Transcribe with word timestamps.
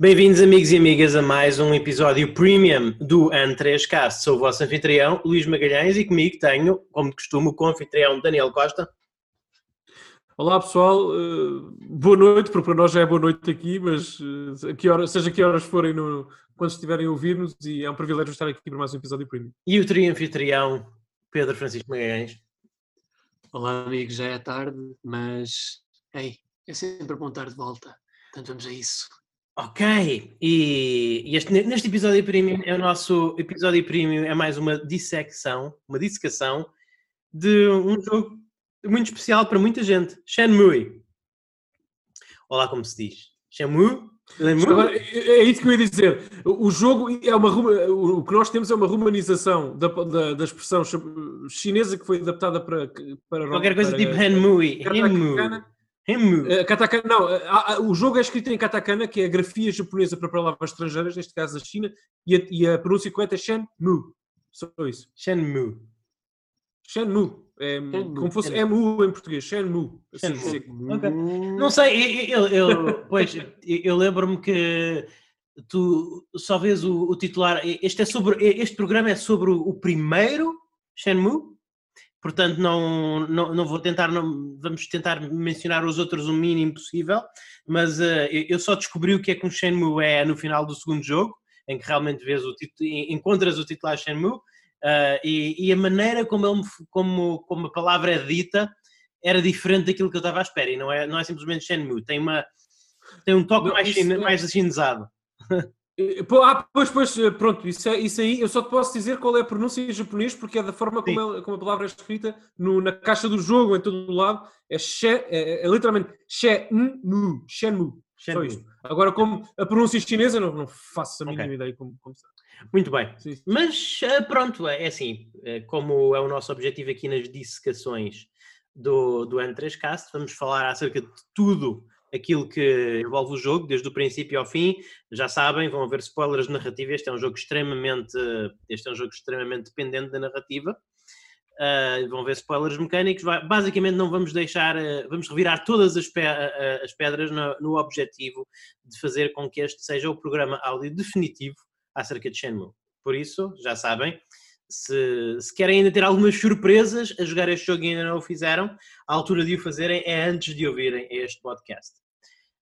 Bem-vindos, 0.00 0.40
amigos 0.40 0.70
e 0.70 0.76
amigas, 0.76 1.16
a 1.16 1.22
mais 1.22 1.58
um 1.58 1.74
episódio 1.74 2.32
premium 2.32 2.92
do 3.00 3.30
An3Cast. 3.30 4.22
Sou 4.22 4.36
o 4.36 4.38
vosso 4.38 4.62
anfitrião, 4.62 5.20
Luís 5.24 5.44
Magalhães, 5.44 5.96
e 5.96 6.04
comigo 6.04 6.38
tenho, 6.38 6.78
como 6.92 7.10
de 7.10 7.16
costume, 7.16 7.48
o 7.48 7.52
co-anfitrião 7.52 8.20
Daniel 8.20 8.52
Costa. 8.52 8.88
Olá 10.36 10.60
pessoal, 10.60 11.08
uh, 11.08 11.72
boa 11.80 12.16
noite, 12.16 12.48
porque 12.48 12.66
para 12.66 12.76
nós 12.76 12.92
já 12.92 13.00
é 13.00 13.06
boa 13.06 13.20
noite 13.20 13.50
aqui, 13.50 13.80
mas 13.80 14.20
uh, 14.20 14.72
que 14.76 14.88
hora, 14.88 15.04
seja 15.08 15.32
que 15.32 15.42
horas 15.42 15.64
forem 15.64 15.92
no, 15.92 16.28
quando 16.56 16.70
estiverem 16.70 17.06
a 17.06 17.10
ouvir-nos, 17.10 17.56
e 17.64 17.82
é 17.82 17.90
um 17.90 17.96
privilégio 17.96 18.30
estar 18.30 18.46
aqui 18.46 18.60
para 18.70 18.78
mais 18.78 18.94
um 18.94 18.98
episódio 18.98 19.26
premium. 19.26 19.50
E 19.66 19.80
o 19.80 19.84
trio 19.84 20.08
anfitrião 20.12 20.86
Pedro 21.28 21.56
Francisco 21.56 21.90
Magalhães. 21.90 22.40
Olá 23.52 23.82
amigos, 23.82 24.14
já 24.14 24.26
é 24.26 24.38
tarde, 24.38 24.78
mas 25.02 25.82
ei, 26.14 26.36
é 26.68 26.72
sempre 26.72 27.16
bom 27.16 27.30
estar 27.30 27.48
de 27.48 27.56
volta, 27.56 27.96
portanto 28.30 28.46
vamos 28.46 28.64
a 28.64 28.70
isso. 28.70 29.17
Ok, 29.60 30.36
e 30.40 31.34
este, 31.34 31.52
neste 31.52 31.88
episódio 31.88 32.22
premium 32.22 32.60
é 32.64 32.74
o 32.74 32.78
nosso 32.78 33.34
episódio 33.36 33.84
premium, 33.84 34.22
é 34.22 34.32
mais 34.32 34.56
uma 34.56 34.78
dissecção, 34.78 35.74
uma 35.88 35.98
dissecação 35.98 36.64
de 37.34 37.66
um 37.66 38.00
jogo 38.00 38.38
muito 38.86 39.06
especial 39.06 39.44
para 39.46 39.58
muita 39.58 39.82
gente, 39.82 40.16
Shenmue. 40.24 41.02
Olá, 42.48 42.68
como 42.68 42.84
se 42.84 43.08
diz? 43.08 43.32
Shenmue? 43.50 44.08
Agora, 44.70 44.96
é, 44.96 45.40
é 45.40 45.42
isso 45.42 45.60
que 45.60 45.66
eu 45.66 45.72
ia 45.72 45.78
dizer. 45.78 46.20
O 46.44 46.70
jogo 46.70 47.18
é 47.20 47.34
uma 47.34 47.50
o 47.88 48.22
que 48.22 48.32
nós 48.34 48.50
temos 48.50 48.70
é 48.70 48.76
uma 48.76 48.86
romanização 48.86 49.76
da, 49.76 49.88
da, 49.88 50.34
da 50.34 50.44
expressão 50.44 50.84
chinesa 51.50 51.98
que 51.98 52.06
foi 52.06 52.20
adaptada 52.20 52.60
para, 52.60 52.92
para 53.28 53.48
qualquer 53.48 53.74
coisa 53.74 53.90
para, 53.90 53.98
tipo 53.98 54.14
Henmue. 54.14 54.84
Henmue. 56.08 56.40
Uh, 56.40 56.64
katakana, 56.64 57.02
não, 57.04 57.26
uh, 57.26 57.90
o 57.90 57.94
jogo 57.94 58.16
é 58.16 58.22
escrito 58.22 58.50
em 58.50 58.56
katakana, 58.56 59.06
que 59.06 59.20
é 59.20 59.26
a 59.26 59.28
grafia 59.28 59.70
japonesa 59.70 60.16
para 60.16 60.30
palavras 60.30 60.70
estrangeiras, 60.70 61.14
neste 61.14 61.34
caso 61.34 61.58
a 61.58 61.60
China, 61.60 61.92
e 62.26 62.34
a, 62.34 62.46
e 62.50 62.66
a 62.66 62.78
pronúncia 62.78 63.10
correta 63.10 63.34
é 63.34 63.38
Shenmue. 63.38 64.14
Só 64.50 64.72
isso. 64.88 65.10
Shenmue. 65.14 65.76
Shenmue. 66.86 67.44
É, 67.60 67.78
Shenmue. 67.78 68.14
Como 68.14 68.30
fosse 68.30 68.64
MU 68.64 69.04
em 69.04 69.10
português. 69.10 69.44
Shenmue. 69.44 70.00
Assim, 70.14 70.34
Shenmue. 70.34 70.94
Okay. 70.94 71.10
Não 71.10 71.70
sei, 71.70 72.32
eu, 72.32 72.46
eu, 72.46 72.70
eu 72.70 73.04
pois, 73.04 73.36
eu 73.62 73.94
lembro-me 73.94 74.40
que 74.40 75.06
tu 75.68 76.26
só 76.34 76.56
vês 76.56 76.84
o, 76.84 77.02
o, 77.02 77.16
titular. 77.16 77.60
Este, 77.82 78.00
é 78.00 78.04
sobre, 78.06 78.42
este 78.46 78.74
programa 78.74 79.10
é 79.10 79.16
sobre 79.16 79.50
o 79.50 79.74
primeiro 79.74 80.58
Shenmue 80.96 81.57
portanto 82.20 82.58
não, 82.58 83.26
não, 83.26 83.54
não 83.54 83.66
vou 83.66 83.78
tentar, 83.78 84.08
não, 84.08 84.56
vamos 84.58 84.86
tentar 84.88 85.20
mencionar 85.20 85.84
os 85.84 85.98
outros 85.98 86.28
o 86.28 86.32
mínimo 86.32 86.74
possível, 86.74 87.22
mas 87.66 88.00
uh, 88.00 88.28
eu 88.30 88.58
só 88.58 88.74
descobri 88.74 89.14
o 89.14 89.22
que 89.22 89.30
é 89.30 89.34
que 89.34 89.46
um 89.46 89.50
Shenmue 89.50 90.04
é 90.04 90.24
no 90.24 90.36
final 90.36 90.66
do 90.66 90.74
segundo 90.74 91.02
jogo, 91.02 91.34
em 91.68 91.78
que 91.78 91.86
realmente 91.86 92.24
vês 92.24 92.42
o 92.44 92.54
encontras 92.80 93.58
o 93.58 93.64
titular 93.64 93.96
Shenmue, 93.96 94.32
uh, 94.32 95.20
e, 95.22 95.66
e, 95.66 95.72
a 95.72 95.76
maneira 95.76 96.24
como, 96.24 96.46
ele, 96.46 96.62
como, 96.90 97.40
como 97.40 97.66
a 97.66 97.72
palavra 97.72 98.12
é 98.14 98.18
dita 98.18 98.70
era 99.22 99.42
diferente 99.42 99.86
daquilo 99.86 100.10
que 100.10 100.16
eu 100.16 100.20
estava 100.20 100.38
à 100.38 100.42
espera, 100.42 100.70
e 100.70 100.76
não 100.76 100.90
é, 100.90 101.06
não 101.06 101.18
é 101.18 101.24
simplesmente 101.24 101.64
Shenmue, 101.64 102.04
tem, 102.04 102.18
uma, 102.18 102.44
tem 103.24 103.34
um 103.34 103.44
toque 103.44 103.70
mais, 103.70 104.06
mais 104.18 104.50
chinesado. 104.50 105.06
Ah, 106.44 106.64
pois, 106.72 106.90
pois, 106.90 107.18
eh, 107.18 107.30
pronto, 107.30 107.66
isso, 107.66 107.88
é, 107.88 107.98
isso 107.98 108.20
aí, 108.20 108.40
eu 108.40 108.48
só 108.48 108.62
te 108.62 108.70
posso 108.70 108.92
dizer 108.92 109.18
qual 109.18 109.36
é 109.36 109.40
a 109.40 109.44
pronúncia 109.44 109.82
em 109.82 109.92
japonês, 109.92 110.32
porque 110.32 110.58
é 110.58 110.62
da 110.62 110.72
forma 110.72 111.02
como, 111.02 111.36
é, 111.36 111.42
como 111.42 111.56
a 111.56 111.60
palavra 111.60 111.86
é 111.86 111.88
escrita 111.88 112.36
no, 112.56 112.80
na 112.80 112.92
caixa 112.92 113.28
do 113.28 113.38
jogo, 113.38 113.74
em 113.74 113.80
todo 113.80 114.08
o 114.08 114.12
lado, 114.12 114.48
é, 114.70 114.78
she, 114.78 115.08
é, 115.08 115.26
é, 115.30 115.66
é 115.66 115.68
literalmente 115.68 116.12
Shenmue, 116.28 117.42
Shenmue, 117.48 117.94
só 118.16 118.44
isto. 118.44 118.64
Agora, 118.82 119.12
como 119.12 119.48
a 119.56 119.66
pronúncia 119.66 119.98
chinesa, 120.00 120.38
não, 120.38 120.52
não 120.52 120.66
faço 120.66 121.22
a 121.22 121.26
mínima 121.26 121.44
okay. 121.44 121.54
ideia 121.54 121.76
como, 121.76 121.96
como 122.00 122.14
Muito 122.72 122.90
bem, 122.90 123.12
sim, 123.18 123.34
sim. 123.34 123.42
mas 123.46 124.00
eh, 124.02 124.20
pronto, 124.22 124.68
é 124.68 124.86
assim, 124.86 125.30
eh, 125.44 125.60
como 125.60 126.14
é 126.14 126.20
o 126.20 126.28
nosso 126.28 126.52
objetivo 126.52 126.90
aqui 126.90 127.08
nas 127.08 127.28
dissecações 127.28 128.26
do, 128.74 129.24
do 129.24 129.38
N3Cast, 129.38 130.06
vamos 130.12 130.32
falar 130.32 130.68
acerca 130.68 131.00
de 131.00 131.08
tudo 131.34 131.84
aquilo 132.12 132.48
que 132.48 133.00
envolve 133.04 133.34
o 133.34 133.36
jogo, 133.36 133.66
desde 133.66 133.88
o 133.88 133.92
princípio 133.92 134.38
ao 134.38 134.46
fim. 134.46 134.76
Já 135.12 135.28
sabem, 135.28 135.68
vão 135.68 135.82
haver 135.82 136.00
spoilers 136.00 136.46
de 136.46 136.52
narrativa. 136.52 136.92
Este 136.92 137.08
é 137.08 137.12
um 137.12 137.18
jogo 137.18 137.36
extremamente, 137.36 138.16
este 138.68 138.88
é 138.88 138.92
um 138.92 138.94
jogo 138.94 139.10
extremamente 139.12 139.66
dependente 139.66 140.10
da 140.10 140.18
narrativa. 140.18 140.76
Uh, 141.60 142.08
vão 142.08 142.24
ver 142.24 142.32
spoilers 142.32 142.78
mecânicos. 142.78 143.24
Basicamente, 143.48 143.96
não 143.96 144.10
vamos 144.10 144.32
deixar, 144.32 144.76
uh, 144.76 145.08
vamos 145.10 145.28
revirar 145.28 145.64
todas 145.64 145.96
as, 145.96 146.06
pe 146.06 146.20
uh, 146.20 146.84
as 146.84 146.94
pedras 146.94 147.32
no, 147.32 147.56
no, 147.60 147.76
objetivo 147.76 148.46
de 148.84 148.98
fazer 149.00 149.32
com 149.32 149.50
que 149.50 149.60
este 149.60 149.84
seja 149.84 150.08
o 150.08 150.16
programa 150.16 150.60
áudio 150.62 150.94
definitivo 150.94 151.56
acerca 151.96 152.30
de 152.30 152.38
Shenmue. 152.38 152.70
Por 153.02 153.16
isso, 153.16 153.52
já 153.60 153.74
sabem, 153.74 154.16
se, 154.68 155.40
se, 155.40 155.54
querem 155.54 155.78
ainda 155.78 155.90
ter 155.90 156.04
algumas 156.04 156.38
surpresas 156.38 157.14
a 157.18 157.24
jogar 157.24 157.48
este 157.48 157.66
jogo 157.66 157.84
e 157.84 157.88
ainda 157.88 158.04
não 158.04 158.18
o 158.18 158.22
fizeram, 158.22 158.76
a 159.06 159.14
altura 159.14 159.44
de 159.44 159.54
o 159.54 159.60
fazerem 159.60 160.02
é 160.04 160.24
antes 160.24 160.54
de 160.54 160.66
ouvirem 160.66 161.08
este 161.10 161.40
podcast. 161.40 161.92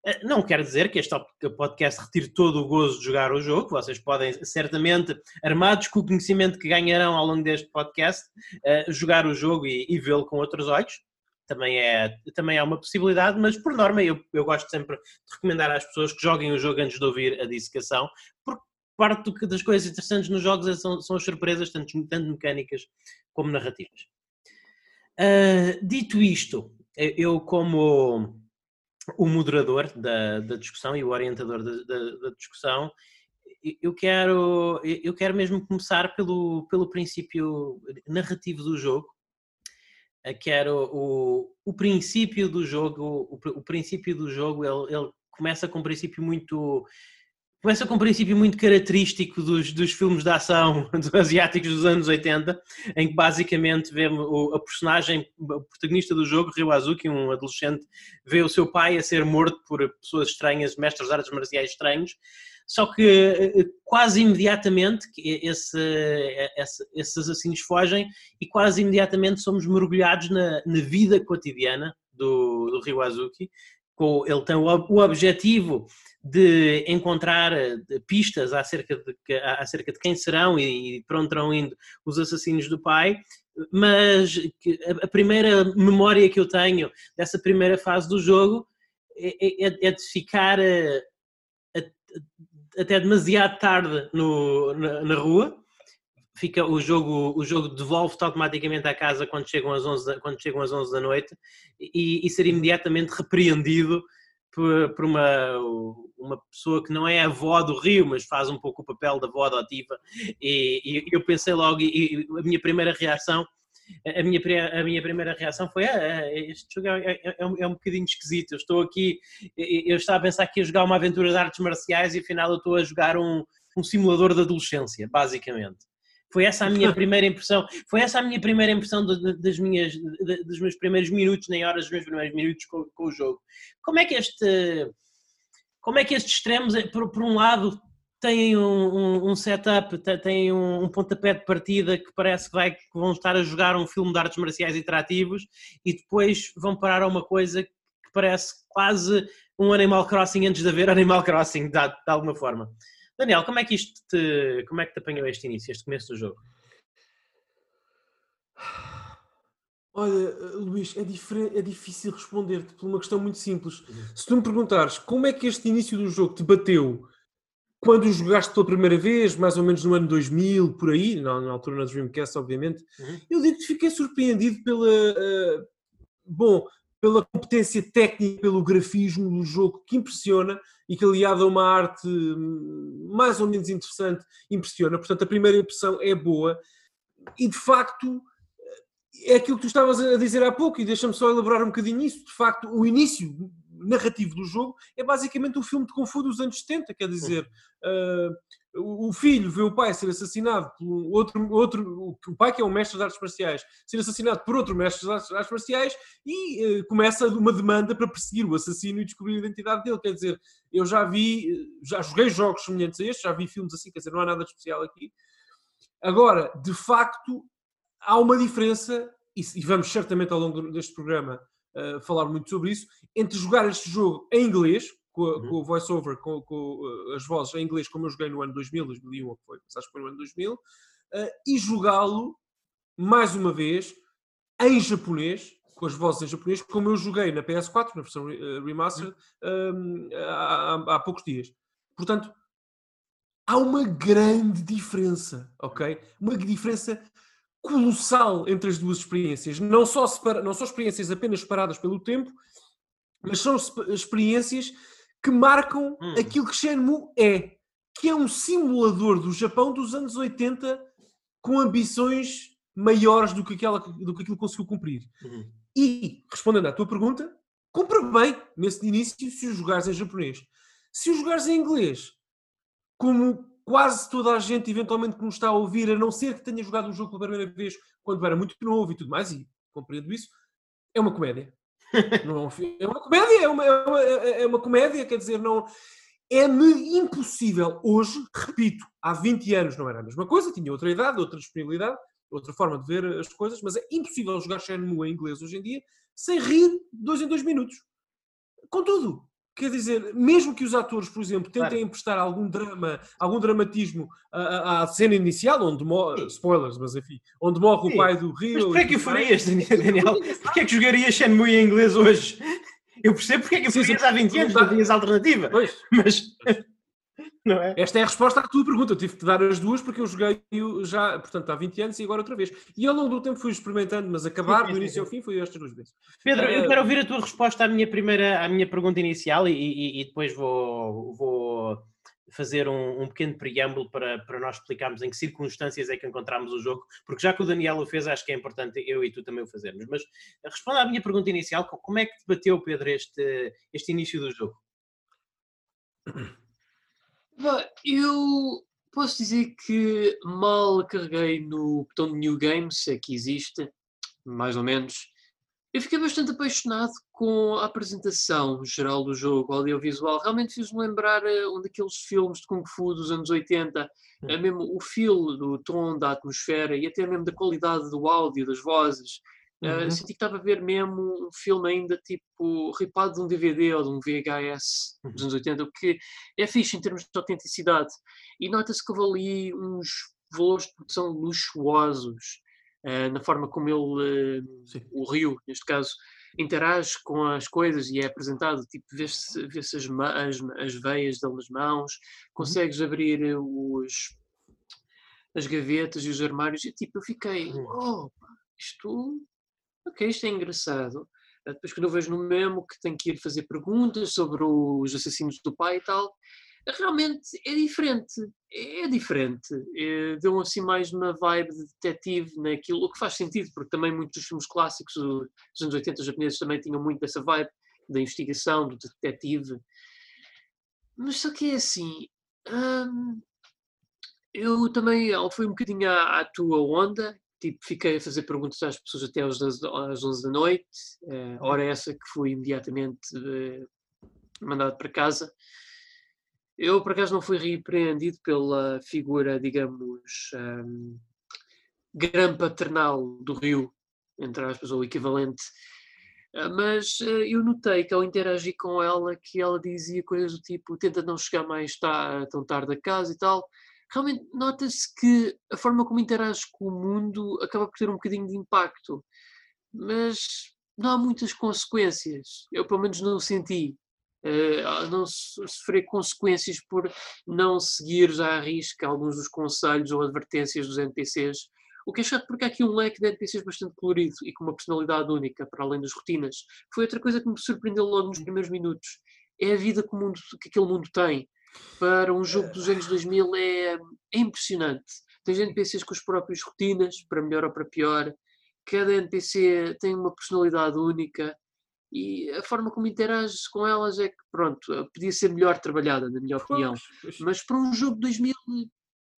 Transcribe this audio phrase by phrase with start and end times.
[0.07, 1.19] Eh, não quer dizer que este
[1.57, 6.07] podcast retire todo o gozo de jogar o jogo, vocês podem certamente, armados com o
[6.07, 8.25] conhecimento que ganharão ao longo deste podcast,
[8.65, 11.01] eh, jogar o jogo e, e vê-lo com outros olhos.
[11.49, 15.71] Também é, também é uma possibilidade, mas por norma eu, eu gosto sempre de recomendar
[15.71, 18.09] às pessoas que joguem o jogo antes de ouvir a dissecação,
[18.45, 18.63] porque
[18.97, 22.87] parte do, das coisas interessantes nos jogos é são, são as surpresas, tanto, tanto mecânicas
[23.33, 24.07] como narrativas.
[25.19, 28.41] Uh, dito isto, eu como
[29.17, 32.91] o moderador da, da discussão e o orientador da, da, da, discussão,
[33.81, 39.07] eu quero, eu quero mesmo começar pelo, pelo princípio narrativo do jogo.
[40.41, 45.79] Quero o, o princípio do jogo, o, o princípio do jogo, ele, ele começa com
[45.79, 46.85] um princípio muito
[47.67, 52.63] Começa com um princípio muito característico dos, dos filmes de ação asiáticos dos anos 80,
[52.95, 57.85] em que basicamente vemos o, a personagem, o protagonista do jogo, Ryo Azuki, um adolescente,
[58.25, 62.15] vê o seu pai a ser morto por pessoas estranhas, mestres de artes marciais estranhos,
[62.69, 65.81] só que eh, quase imediatamente esse,
[66.57, 68.07] esse, esses assassinos fogem
[68.41, 73.51] e quase imediatamente somos mergulhados na, na vida cotidiana do, do Ryo Azuki.
[74.27, 75.89] Ele tem o, o objetivo
[76.31, 77.77] de encontrar eh,
[78.07, 82.81] pistas acerca de, acerca de quem serão e, para onde terão indo os assassinos do
[82.81, 83.19] pai,
[83.73, 84.39] mas
[85.03, 88.67] a primeira memória que eu tenho dessa primeira fase do jogo
[89.17, 91.03] é, é, é de ficar eh,
[92.79, 95.57] até demasiado tarde no, na, na, rua.
[96.37, 100.61] Fica o jogo, o jogo devolve-te automaticamente à casa quando chegam às 11 quando chegam
[100.61, 101.35] às 11 da noite
[101.81, 104.05] e, e ser imediatamente repreendido
[104.57, 105.59] por, por, uma,
[106.19, 109.29] uma pessoa que não é avó do Rio, mas faz um pouco o papel da
[109.29, 109.99] avó adotiva.
[110.41, 113.47] E, e eu pensei logo, e, e, a minha primeira reação.
[114.05, 114.41] A minha,
[114.81, 118.05] a minha primeira reação foi: ah, este jogo é, é, é, um, é um bocadinho
[118.05, 118.53] esquisito.
[118.53, 119.21] Eu estou aqui,
[119.57, 122.57] eu estava a pensar que ia jogar uma aventura de artes marciais e afinal eu
[122.57, 123.45] estou a jogar um,
[123.77, 125.87] um simulador de adolescência, basicamente.
[126.33, 127.67] Foi essa a minha primeira impressão.
[127.89, 129.95] Foi essa a minha primeira impressão das minhas,
[130.45, 133.41] dos meus primeiros minutos, nem horas, dos meus primeiros minutos com, com, o jogo.
[133.83, 134.91] Como é que este.
[135.81, 137.81] como é que estes extremos, eh, por, por um lado,
[138.21, 142.73] têm um, um, um setup, têm um, um, pontapé de partida que parece que, vai,
[142.73, 145.47] que vão estar a jogar um filme de artes marciais interativos
[145.85, 147.71] e depois vão parar a uma coisa que
[148.13, 149.27] parece quase
[149.59, 152.69] um Animal Crossing antes de haver Animal Crossing, de, de alguma forma.
[153.19, 156.09] Daniel, como é que isto te, como é que te apanhou este início, este começo
[156.09, 156.37] do jogo?
[159.95, 161.01] Olha, Luís, é,
[161.59, 163.81] é difícil responder-te por uma questão muito simples.
[163.81, 164.05] Uhum.
[164.15, 167.09] Se tu me perguntares como é que este início do jogo te bateu
[167.81, 171.53] quando jogaste pela primeira vez, mais ou menos no ano 2000, por aí, na, na
[171.53, 173.21] altura na Dreamcast, obviamente, uhum.
[173.31, 175.67] eu digo que fiquei surpreendido pela, uh,
[176.27, 176.67] bom,
[177.01, 182.09] pela competência técnica, pelo grafismo do jogo que impressiona e que aliado a uma arte
[182.09, 184.99] hum, mais ou menos interessante, impressiona.
[184.99, 186.59] Portanto, a primeira impressão é boa
[187.39, 188.23] e de facto
[189.25, 192.03] é aquilo que tu estavas a dizer há pouco, e deixa-me só elaborar um bocadinho
[192.03, 192.25] isso.
[192.25, 193.35] De facto, o início
[193.85, 197.49] narrativo do jogo é basicamente um filme de Kung dos anos 70, quer dizer,
[197.85, 198.35] uh,
[198.79, 202.71] o filho vê o pai ser assassinado por outro, outro, o pai que é um
[202.71, 206.87] mestre de artes marciais, ser assassinado por outro mestre de artes, artes marciais e uh,
[206.87, 209.99] começa uma demanda para perseguir o assassino e descobrir a identidade dele.
[209.99, 210.41] Quer dizer,
[210.73, 214.13] eu já vi, já joguei jogos semelhantes a estes, já vi filmes assim, quer dizer,
[214.13, 215.11] não há nada de especial aqui.
[216.03, 217.45] Agora, de facto,
[218.01, 221.41] há uma diferença, e vamos certamente ao longo deste programa
[221.77, 225.49] uh, falar muito sobre isso, entre jogar este jogo em inglês, com, uhum.
[225.49, 228.53] com o voice-over, com, com uh, as vozes em inglês, como eu joguei no ano
[228.53, 230.59] 2000, 2001, ou foi, acho que foi no ano 2000, uh,
[231.47, 232.37] e jogá-lo,
[232.97, 233.95] mais uma vez,
[234.61, 238.27] em japonês, com as vozes em japonês, como eu joguei na PS4, na versão
[238.65, 239.15] remastered,
[239.45, 241.53] um, há, há poucos dias.
[241.95, 242.33] Portanto,
[243.47, 246.01] há uma grande diferença, ok?
[246.19, 247.03] Uma diferença
[247.67, 249.61] colossal entre as duas experiências.
[249.61, 252.31] Não só, separa, não são experiências apenas separadas pelo tempo,
[253.23, 253.57] mas são
[253.89, 254.73] experiências
[255.23, 256.15] que marcam hum.
[256.19, 257.57] aquilo que Shenmue é,
[257.99, 260.81] que é um simulador do Japão dos anos 80
[261.41, 265.03] com ambições maiores do que, aquela, do que aquilo que conseguiu cumprir.
[265.23, 265.51] Uhum.
[265.75, 267.35] E, respondendo à tua pergunta,
[267.73, 270.43] cumpre bem nesse início se o jogares em japonês.
[270.93, 272.13] Se o jogares em inglês,
[272.99, 276.45] como quase toda a gente, eventualmente, que nos está a ouvir, a não ser que
[276.45, 279.47] tenha jogado o jogo pela primeira vez quando era muito novo e tudo mais, e
[279.75, 280.29] compreendo isso,
[280.95, 281.53] é uma comédia.
[282.25, 285.19] não é, um filme, é uma comédia, é uma, é, uma, é uma comédia, quer
[285.19, 285.67] dizer, não.
[286.31, 291.21] É-me impossível hoje, repito, há 20 anos não era a mesma coisa, tinha outra idade,
[291.21, 291.97] outra disponibilidade,
[292.31, 295.63] outra forma de ver as coisas, mas é impossível jogar Shenmue em inglês hoje em
[295.63, 295.81] dia
[296.17, 297.77] sem rir dois em dois minutos.
[298.71, 299.23] Contudo,
[299.57, 301.79] Quer dizer, mesmo que os atores, por exemplo, tentem claro.
[301.87, 307.59] emprestar algum drama, algum dramatismo à, à cena inicial, onde morre, spoilers, mas enfim, onde
[307.59, 307.95] morre Sim.
[307.95, 308.55] o pai do Rio.
[308.55, 310.21] Mas porquê é que o farias, Daniel?
[310.43, 312.39] Porquê é que jogarias Shenmue em inglês hoje?
[313.03, 315.49] Eu percebo porque é que o farias há 20 anos, não tinhas alternativa.
[315.49, 315.75] Pois.
[315.91, 316.37] Mas
[317.63, 317.75] é?
[317.77, 318.93] Esta é a resposta à tua pergunta.
[318.93, 320.43] Eu tive que dar as duas porque eu joguei
[320.83, 322.53] já, portanto, há 20 anos e agora outra vez.
[322.77, 325.59] E ao longo do tempo fui experimentando, mas acabar do início ao fim foi estas
[325.59, 325.95] duas vezes.
[326.23, 329.01] Pedro, uh, eu ah, quero ouvir a tua resposta à minha primeira, à minha pergunta
[329.01, 331.79] inicial e, e, e depois vou, vou
[332.31, 336.53] fazer um, um, pequeno preâmbulo para, para nós explicarmos em que circunstâncias é que encontramos
[336.53, 339.11] o jogo, porque já que o Daniel o fez, acho que é importante eu e
[339.11, 339.87] tu também o fazermos.
[339.89, 340.03] Mas
[340.45, 344.31] responda à minha pergunta inicial, como é que te bateu, Pedro, este, este início do
[344.31, 344.55] jogo?
[347.85, 353.71] Eu posso dizer que mal carreguei no botão de New Games, se é que existe,
[354.25, 355.11] mais ou menos.
[355.77, 360.21] Eu fiquei bastante apaixonado com a apresentação geral do jogo, audiovisual.
[360.23, 363.83] Realmente fiz-me lembrar uh, um daqueles filmes de Kung Fu dos anos 80,
[364.23, 364.27] hum.
[364.31, 368.47] é mesmo o feel do tom, da atmosfera e até mesmo da qualidade do áudio,
[368.47, 369.21] das vozes.
[369.65, 369.87] Ah, uhum.
[369.87, 373.75] Uh, senti que estava a ver mesmo um filme ainda tipo ripado de um DVD
[373.75, 375.99] ou de um VHS dos anos 80, o que
[376.39, 377.89] é fixe em termos de autenticidade.
[378.39, 379.89] E nota-se que houve ali uns
[380.33, 382.41] valores de produção luxuosos
[382.85, 385.91] uh, na forma como ele, uh, o Rio, neste caso,
[386.39, 391.35] interage com as coisas e é apresentado, tipo, vê-se vê as, as, as veias dele
[391.35, 392.31] nas mãos, uhum.
[392.35, 392.87] consegues uhum.
[392.87, 394.19] abrir os,
[395.35, 398.11] as gavetas e os armários e tipo, eu fiquei, oh,
[398.59, 399.19] isto
[399.87, 401.09] ok, isto é engraçado.
[401.47, 404.95] Eh, depois quando eu vejo no memo que tenho que ir fazer perguntas sobre os
[404.95, 406.15] assassinos do pai e tal,
[406.79, 408.15] realmente é diferente,
[408.53, 409.49] é diferente.
[409.77, 413.95] É, Deu assim mais uma vibe de detetive naquilo, o que faz sentido, porque também
[413.95, 417.49] muitos dos filmes clássicos dos anos 80 japoneses também tinham muito dessa vibe
[417.89, 419.59] da investigação, do detetive.
[420.97, 422.09] Mas só que é assim,
[422.51, 423.21] hum,
[424.35, 428.79] eu também fui um bocadinho à, à tua onda, tipo, fiquei a fazer perguntas às
[428.79, 430.67] pessoas até às, às 11 da noite,
[431.03, 433.69] uh, hora essa que fui imediatamente uh,
[434.41, 435.33] mandado para casa.
[436.59, 440.99] Eu, por acaso, não fui repreendido pela figura, digamos, um,
[441.95, 443.73] grande paternal do Rio,
[444.19, 445.43] entre aspas, ou equivalente.
[446.35, 450.77] Ah, mas eu notei que ao interagir com ela, que ela dizia coisas do tipo,
[450.77, 451.79] tenta não chegar mais
[452.31, 453.47] tão tarde a casa e tal.
[453.93, 458.27] Realmente nota-se que a forma como interage com o mundo acaba por ter um bocadinho
[458.27, 459.05] de impacto.
[459.73, 460.19] Mas
[460.77, 462.47] não há muitas consequências.
[462.53, 463.77] Eu, pelo menos, não senti.
[464.25, 466.91] Uh, não sofrer consequências por
[467.27, 471.49] não seguir à risca alguns dos conselhos ou advertências dos NPCs.
[471.87, 474.43] O que é chato porque há aqui um leque de NPCs bastante colorido e com
[474.43, 476.39] uma personalidade única, para além das rotinas.
[476.75, 478.99] Foi outra coisa que me surpreendeu logo nos primeiros minutos.
[479.41, 481.29] É a vida que, mundo, que aquele mundo tem.
[481.79, 483.75] Para um jogo dos anos 2000 é,
[484.15, 484.85] é impressionante.
[485.25, 488.13] Tens NPCs com as próprias rotinas, para melhor ou para pior.
[488.65, 491.37] Cada NPC tem uma personalidade única
[491.93, 496.21] e a forma como interages com elas é que, pronto, podia ser melhor trabalhada, na
[496.21, 496.75] minha opinião.
[497.21, 498.35] Mas para um jogo de 2000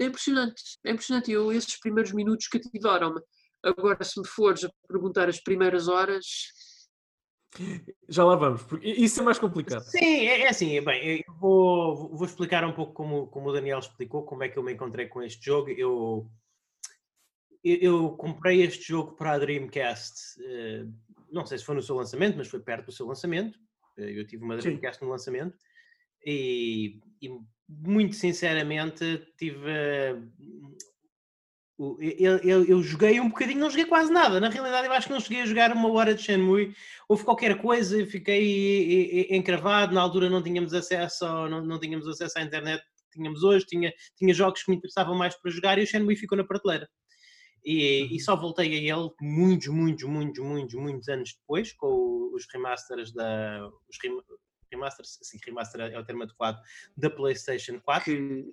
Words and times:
é 0.01 0.05
impressionante, 0.05 0.63
é 0.85 0.91
impressionante. 0.93 1.33
Eu, 1.33 1.53
esses 1.53 1.79
primeiros 1.81 2.13
minutos 2.13 2.47
cativaram-me. 2.49 3.21
Agora, 3.65 4.03
se 4.05 4.21
me 4.21 4.27
fores 4.27 4.65
a 4.65 4.71
perguntar 4.87 5.29
as 5.29 5.41
primeiras 5.41 5.89
horas. 5.89 6.25
Já 8.09 8.25
lá 8.25 8.37
vamos, 8.37 8.63
porque 8.63 8.89
isso 8.89 9.21
é 9.21 9.23
mais 9.23 9.39
complicado. 9.39 9.83
Sim, 9.83 10.27
é, 10.27 10.43
é 10.43 10.49
assim, 10.49 10.81
bem, 10.83 11.25
eu 11.27 11.35
vou, 11.35 12.17
vou 12.17 12.27
explicar 12.27 12.65
um 12.65 12.73
pouco 12.73 12.93
como, 12.93 13.27
como 13.29 13.49
o 13.49 13.53
Daniel 13.53 13.79
explicou, 13.79 14.23
como 14.23 14.43
é 14.43 14.49
que 14.49 14.59
eu 14.59 14.63
me 14.63 14.73
encontrei 14.73 15.07
com 15.07 15.23
este 15.23 15.45
jogo. 15.45 15.71
Eu, 15.71 16.31
eu 17.65 18.11
comprei 18.13 18.63
este 18.63 18.87
jogo 18.89 19.13
para 19.13 19.33
a 19.33 19.39
Dreamcast, 19.39 20.41
eh, 20.45 20.87
não 21.31 21.45
sei 21.45 21.59
se 21.59 21.65
foi 21.65 21.75
no 21.75 21.83
seu 21.83 21.97
lançamento, 21.97 22.37
mas 22.37 22.49
foi 22.49 22.61
perto 22.61 22.87
do 22.87 22.93
seu 22.93 23.07
lançamento. 23.07 23.59
Eh, 23.97 24.19
eu 24.19 24.27
tive 24.27 24.45
uma 24.45 24.57
Dreamcast 24.57 24.99
Sim. 24.99 25.05
no 25.05 25.11
lançamento 25.11 25.57
e, 26.25 27.01
e, 27.21 27.31
muito 27.69 28.15
sinceramente 28.15 29.27
tive. 29.37 29.59
Eu, 31.79 32.39
eu, 32.39 32.65
eu, 32.65 32.83
joguei 32.83 33.21
um 33.21 33.29
bocadinho, 33.29 33.61
não 33.61 33.71
joguei 33.71 33.85
quase 33.85 34.13
nada. 34.13 34.41
Na 34.41 34.49
realidade, 34.49 34.89
eu 34.89 34.93
acho 34.93 35.07
que 35.07 35.13
não 35.13 35.21
cheguei 35.21 35.43
a 35.43 35.47
jogar 35.47 35.73
uma 35.73 35.93
hora 35.93 36.13
de 36.13 36.23
Shenmue. 36.23 36.75
Houve 37.09 37.25
qualquer 37.25 37.61
coisa, 37.63 38.05
fiquei 38.07 39.29
encravado. 39.31 39.95
Na 39.95 40.01
altura 40.01 40.29
não 40.29 40.43
tínhamos 40.43 40.75
acesso, 40.75 41.25
não, 41.49 41.65
não 41.65 41.79
tínhamos 41.79 42.09
acesso 42.09 42.39
à 42.39 42.43
internet 42.43 42.83
tínhamos 43.13 43.43
hoje. 43.43 43.67
Tinha, 43.67 43.93
tinha 44.17 44.33
jogos 44.33 44.63
que 44.63 44.71
me 44.71 44.77
interessavam 44.77 45.17
mais 45.17 45.35
para 45.37 45.51
jogar 45.51 45.79
e 45.79 45.83
o 45.83 45.87
Shenmue 45.87 46.17
ficou 46.17 46.39
na 46.39 46.45
prateleira. 46.45 46.89
E, 47.65 48.07
e, 48.07 48.13
uhum. 48.13 48.19
só 48.21 48.37
voltei 48.37 48.73
a 48.73 48.97
ele 48.97 49.11
muitos, 49.21 49.69
muitos, 49.69 50.05
muitos, 50.05 50.45
muitos, 50.45 50.75
muitos 50.75 51.09
anos 51.09 51.35
depois, 51.35 51.73
com 51.73 52.31
os 52.33 52.47
remasters 52.53 53.13
da. 53.13 53.69
Os 53.89 53.99
remasters, 54.71 55.19
sim, 55.23 55.39
remaster 55.45 55.81
é 55.81 55.99
o 55.99 56.05
termo 56.05 56.23
adequado, 56.23 56.61
da 56.97 57.11
PlayStation 57.11 57.81
4. 57.81 58.05
Que, 58.05 58.45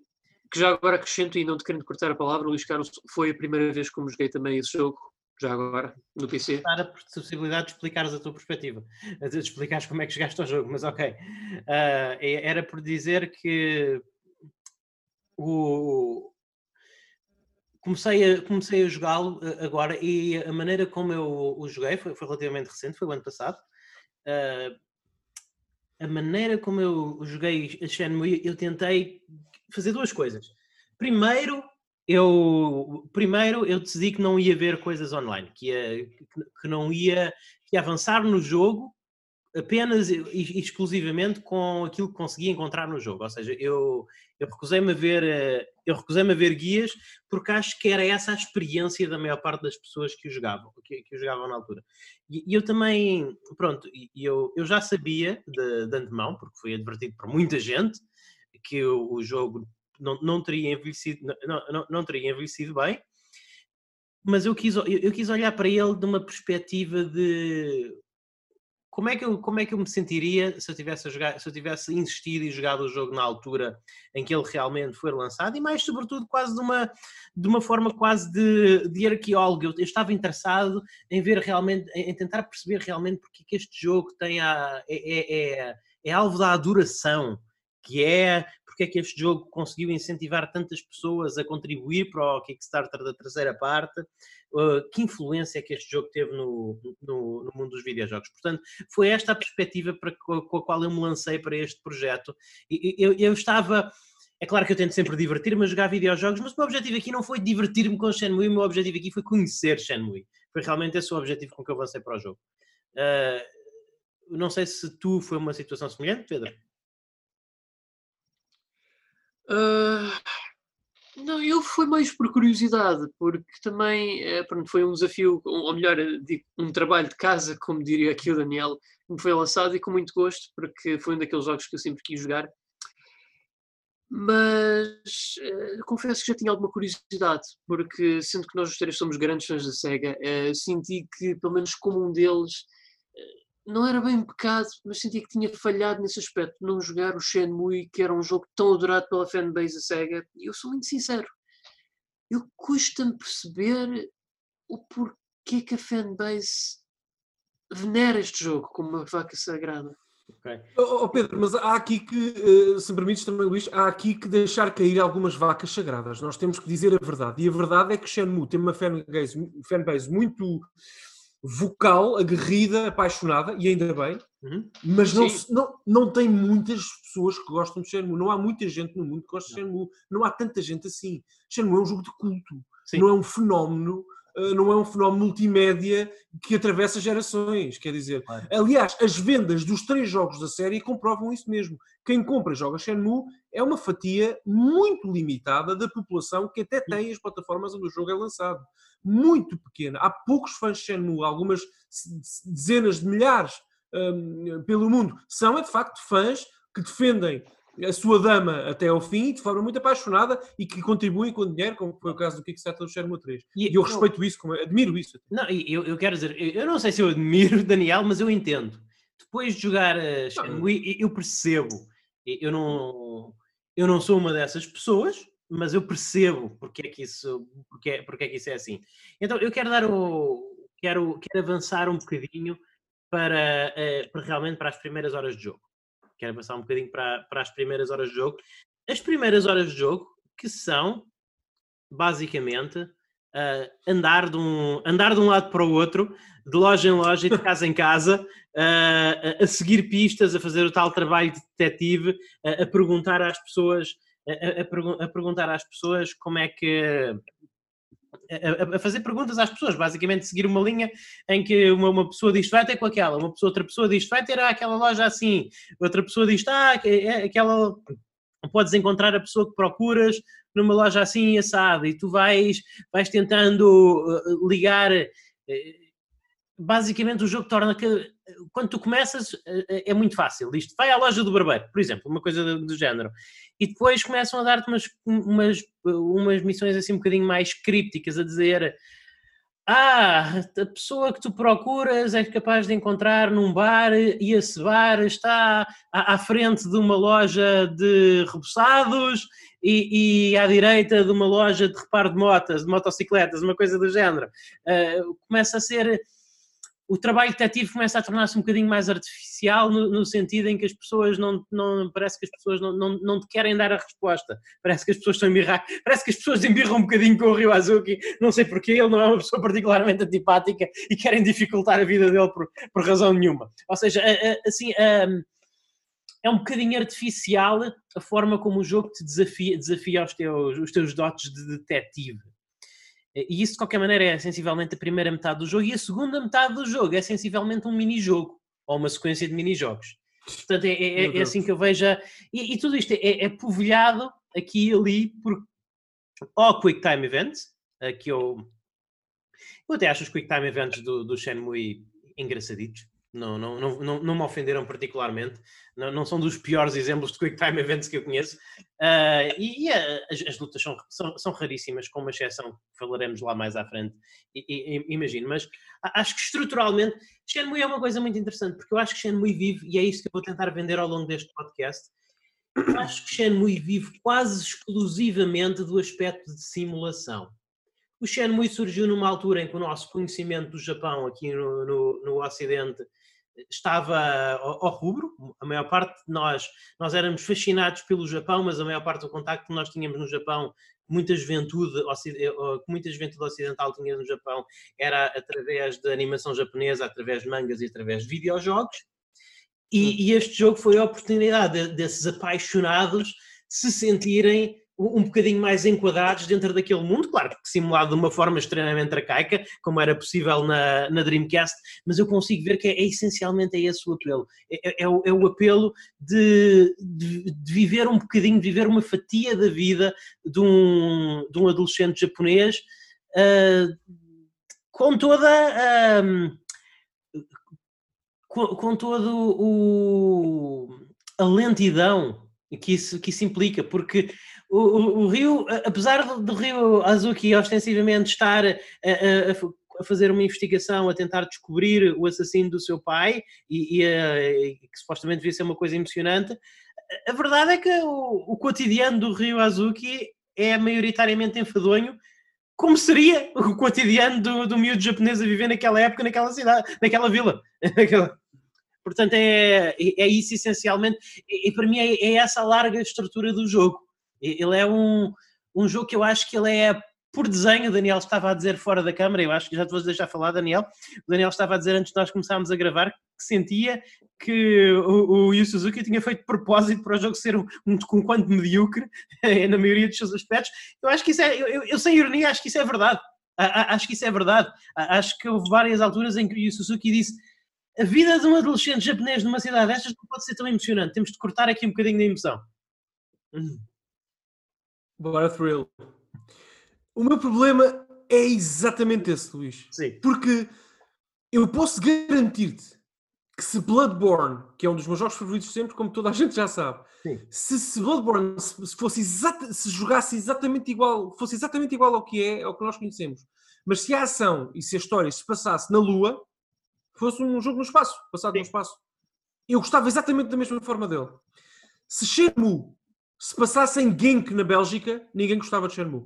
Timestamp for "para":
65.52-65.70, 92.12-92.36, 99.94-100.14, 101.40-101.56, 112.02-112.18, 233.12-233.72, 234.12-234.22, 234.58-234.70, 236.92-237.24, 237.30-237.42, 245.52-245.64, 461.52-461.68, 476.84-476.98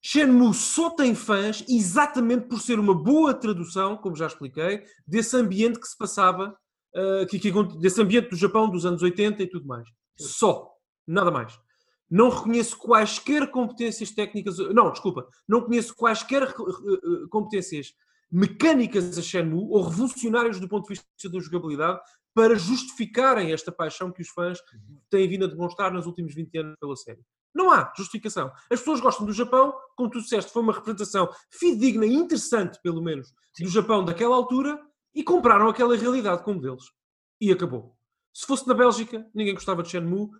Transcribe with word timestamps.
Shenmue 0.00 0.54
só 0.54 0.90
tem 0.90 1.14
fãs 1.14 1.64
exatamente 1.68 2.46
por 2.46 2.60
ser 2.60 2.78
uma 2.78 2.94
boa 2.94 3.32
tradução, 3.32 3.96
como 3.96 4.16
já 4.16 4.26
expliquei, 4.26 4.84
desse 5.06 5.36
ambiente 5.36 5.80
que 5.80 5.88
se 5.88 5.96
passava, 5.96 6.56
uh, 6.94 7.26
que, 7.26 7.38
que, 7.38 7.50
desse 7.78 8.00
ambiente 8.00 8.30
do 8.30 8.36
Japão 8.36 8.68
dos 8.70 8.84
anos 8.84 9.02
80 9.02 9.42
e 9.42 9.48
tudo 9.48 9.66
mais. 9.66 9.88
Só. 10.16 10.70
Nada 11.06 11.30
mais. 11.30 11.58
Não 12.10 12.28
reconheço 12.28 12.76
quaisquer 12.78 13.50
competências 13.50 14.10
técnicas. 14.10 14.58
Não, 14.58 14.90
desculpa. 14.90 15.26
Não 15.48 15.62
conheço 15.62 15.94
quaisquer 15.94 16.42
uh, 16.42 17.28
competências 17.28 17.94
mecânicas 18.30 19.16
a 19.16 19.22
Shenmue 19.22 19.68
ou 19.70 19.82
revolucionárias 19.82 20.60
do 20.60 20.68
ponto 20.68 20.86
de 20.86 20.94
vista 20.94 21.30
da 21.30 21.40
jogabilidade 21.40 22.00
para 22.34 22.56
justificarem 22.56 23.52
esta 23.52 23.70
paixão 23.70 24.10
que 24.10 24.20
os 24.20 24.28
fãs 24.28 24.58
têm 25.08 25.28
vindo 25.28 25.44
a 25.44 25.48
demonstrar 25.48 25.92
nos 25.92 26.06
últimos 26.06 26.34
20 26.34 26.58
anos 26.58 26.76
pela 26.80 26.96
série. 26.96 27.20
Não 27.54 27.70
há 27.70 27.92
justificação. 27.96 28.50
As 28.70 28.80
pessoas 28.80 29.00
gostam 29.00 29.24
do 29.24 29.32
Japão, 29.32 29.72
como 29.96 30.10
tu 30.10 30.20
disseste, 30.20 30.52
foi 30.52 30.60
uma 30.60 30.72
representação 30.72 31.30
fidedigna 31.48 32.04
e 32.04 32.12
interessante, 32.12 32.80
pelo 32.82 33.00
menos, 33.00 33.32
do 33.60 33.68
Japão 33.68 34.04
daquela 34.04 34.34
altura 34.34 34.80
e 35.14 35.22
compraram 35.22 35.68
aquela 35.68 35.96
realidade 35.96 36.42
como 36.42 36.60
deles. 36.60 36.84
E 37.40 37.52
acabou. 37.52 37.96
Se 38.32 38.44
fosse 38.44 38.66
na 38.66 38.74
Bélgica, 38.74 39.24
ninguém 39.32 39.54
gostava 39.54 39.84
de 39.84 39.90
Shenmue. 39.90 40.30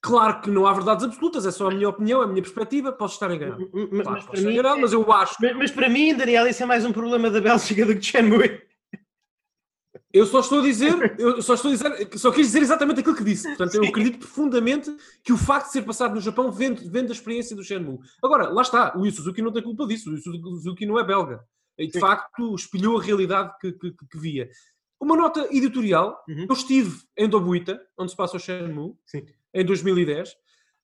Claro 0.00 0.40
que 0.40 0.50
não 0.50 0.66
há 0.66 0.72
verdades 0.72 1.04
absolutas, 1.04 1.44
é 1.44 1.50
só 1.50 1.68
a 1.68 1.74
minha 1.74 1.88
opinião, 1.88 2.22
a 2.22 2.26
minha 2.28 2.42
perspectiva, 2.42 2.92
posso 2.92 3.14
estar 3.14 3.34
enganado. 3.34 3.68
Mas, 3.72 4.02
claro, 4.02 4.18
mas, 4.18 4.24
para, 4.26 4.40
mim, 4.40 4.52
enganado, 4.52 4.80
mas 4.80 4.92
eu 4.92 5.12
acho. 5.12 5.36
Mas, 5.40 5.56
mas, 5.56 5.70
para 5.72 5.88
mim, 5.88 6.14
Daniel, 6.14 6.46
isso 6.46 6.62
é 6.62 6.66
mais 6.66 6.84
um 6.84 6.92
problema 6.92 7.28
da 7.28 7.40
Bélgica 7.40 7.84
do 7.84 7.94
que 7.94 7.98
de 7.98 8.06
Shenmue. 8.06 8.65
Eu 10.12 10.24
só 10.24 10.40
estou 10.40 10.60
a 10.60 10.62
dizer, 10.62 10.94
eu 11.18 11.42
só 11.42 11.54
estou 11.54 11.70
a 11.70 11.74
dizer, 11.74 12.18
só 12.18 12.30
quis 12.30 12.46
dizer 12.46 12.62
exatamente 12.62 13.00
aquilo 13.00 13.16
que 13.16 13.24
disse. 13.24 13.48
Portanto, 13.48 13.74
eu 13.74 13.84
acredito 13.84 14.18
profundamente 14.18 14.94
que 15.22 15.32
o 15.32 15.36
facto 15.36 15.66
de 15.66 15.72
ser 15.72 15.82
passado 15.82 16.14
no 16.14 16.20
Japão 16.20 16.50
vende, 16.50 16.88
vende 16.88 17.10
a 17.10 17.14
experiência 17.14 17.54
do 17.54 17.62
Shenmue. 17.62 17.98
Agora, 18.22 18.48
lá 18.48 18.62
está, 18.62 18.96
o 18.96 19.04
Yu 19.04 19.12
Suzuki 19.12 19.42
não 19.42 19.52
tem 19.52 19.62
culpa 19.62 19.86
disso, 19.86 20.10
o 20.10 20.14
Yu 20.14 20.22
Suzuki 20.22 20.86
não 20.86 20.98
é 20.98 21.04
belga. 21.04 21.40
E, 21.78 21.86
de 21.86 21.94
Sim. 21.94 22.00
facto, 22.00 22.54
espelhou 22.54 22.98
a 22.98 23.02
realidade 23.02 23.52
que, 23.60 23.72
que, 23.72 23.92
que 23.92 24.18
via. 24.18 24.48
Uma 24.98 25.16
nota 25.16 25.46
editorial, 25.50 26.22
uhum. 26.26 26.46
eu 26.48 26.54
estive 26.54 27.02
em 27.16 27.28
Dobuita, 27.28 27.78
onde 27.98 28.10
se 28.10 28.16
passa 28.16 28.36
o 28.36 28.40
Shenmue, 28.40 28.94
Sim. 29.04 29.26
em 29.52 29.64
2010. 29.64 30.30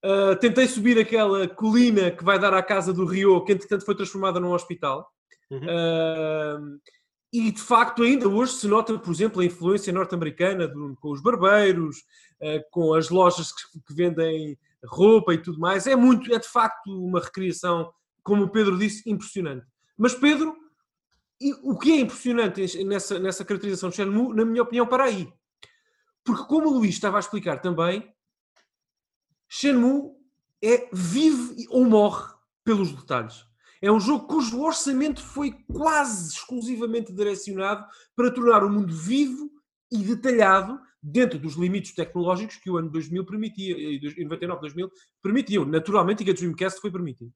Uh, 0.04 0.36
tentei 0.40 0.66
subir 0.66 0.98
aquela 0.98 1.46
colina 1.46 2.10
que 2.10 2.24
vai 2.24 2.38
dar 2.38 2.52
à 2.52 2.62
casa 2.62 2.92
do 2.92 3.06
Rio, 3.06 3.42
que 3.44 3.52
entretanto 3.52 3.84
foi 3.84 3.94
transformada 3.94 4.38
num 4.38 4.52
hospital. 4.52 5.08
Uhum. 5.50 5.60
Uh, 5.60 6.80
e 7.32 7.50
de 7.50 7.62
facto, 7.62 8.02
ainda 8.02 8.28
hoje 8.28 8.52
se 8.52 8.68
nota, 8.68 8.98
por 8.98 9.10
exemplo, 9.10 9.40
a 9.40 9.44
influência 9.44 9.92
norte-americana 9.92 10.70
com 11.00 11.10
os 11.10 11.22
barbeiros, 11.22 11.96
uh, 12.40 12.62
com 12.70 12.92
as 12.92 13.08
lojas 13.08 13.50
que, 13.52 13.80
que, 13.80 13.94
vendem 13.94 14.58
roupa 14.84 15.32
e 15.32 15.38
tudo 15.38 15.58
mais. 15.58 15.86
É 15.86 15.96
muito, 15.96 16.32
é 16.32 16.38
de 16.38 16.48
facto 16.48 16.90
uma 16.90 17.20
recriação, 17.20 17.90
como 18.22 18.44
o 18.44 18.50
Pedro 18.50 18.78
disse, 18.78 19.08
impressionante. 19.10 19.66
Mas 19.96 20.14
Pedro, 20.14 20.54
o 21.62 21.78
que 21.78 21.92
é 21.92 22.00
impressionante 22.00 22.84
nessa, 22.84 23.18
nessa 23.18 23.44
caracterização 23.44 23.88
de 23.88 23.96
Shenmue, 23.96 24.34
na 24.34 24.44
minha 24.44 24.62
opinião, 24.62 24.86
para 24.86 25.04
aí. 25.04 25.32
Porque, 26.22 26.44
como 26.44 26.68
o 26.68 26.78
Luís 26.78 26.94
estava 26.94 27.16
a 27.16 27.20
explicar 27.20 27.60
também, 27.62 28.12
Shenmue 29.48 30.12
é 30.62 30.88
vive 30.92 31.66
ou 31.70 31.84
morre 31.84 32.30
pelos 32.62 32.92
detalhes. 32.92 33.44
É 33.82 33.90
um 33.90 33.98
jogo 33.98 34.28
cujo 34.28 34.62
orçamento 34.62 35.20
foi 35.20 35.52
quase 35.72 36.28
exclusivamente 36.28 37.12
direcionado 37.12 37.84
para 38.14 38.30
tornar 38.30 38.62
o 38.62 38.70
mundo 38.70 38.94
vivo 38.94 39.50
e 39.90 39.98
detalhado 39.98 40.80
dentro 41.02 41.36
dos 41.36 41.56
limites 41.56 41.92
tecnológicos 41.92 42.56
que 42.56 42.70
o 42.70 42.76
ano 42.76 42.88
2000 42.88 43.26
permitia, 43.26 43.76
e 43.76 44.22
99, 44.22 44.60
2000 44.60 44.90
permitiam, 45.20 45.64
naturalmente, 45.64 46.22
e 46.22 46.24
que 46.24 46.30
a 46.30 46.34
Dreamcast 46.34 46.80
foi 46.80 46.92
permitido. 46.92 47.32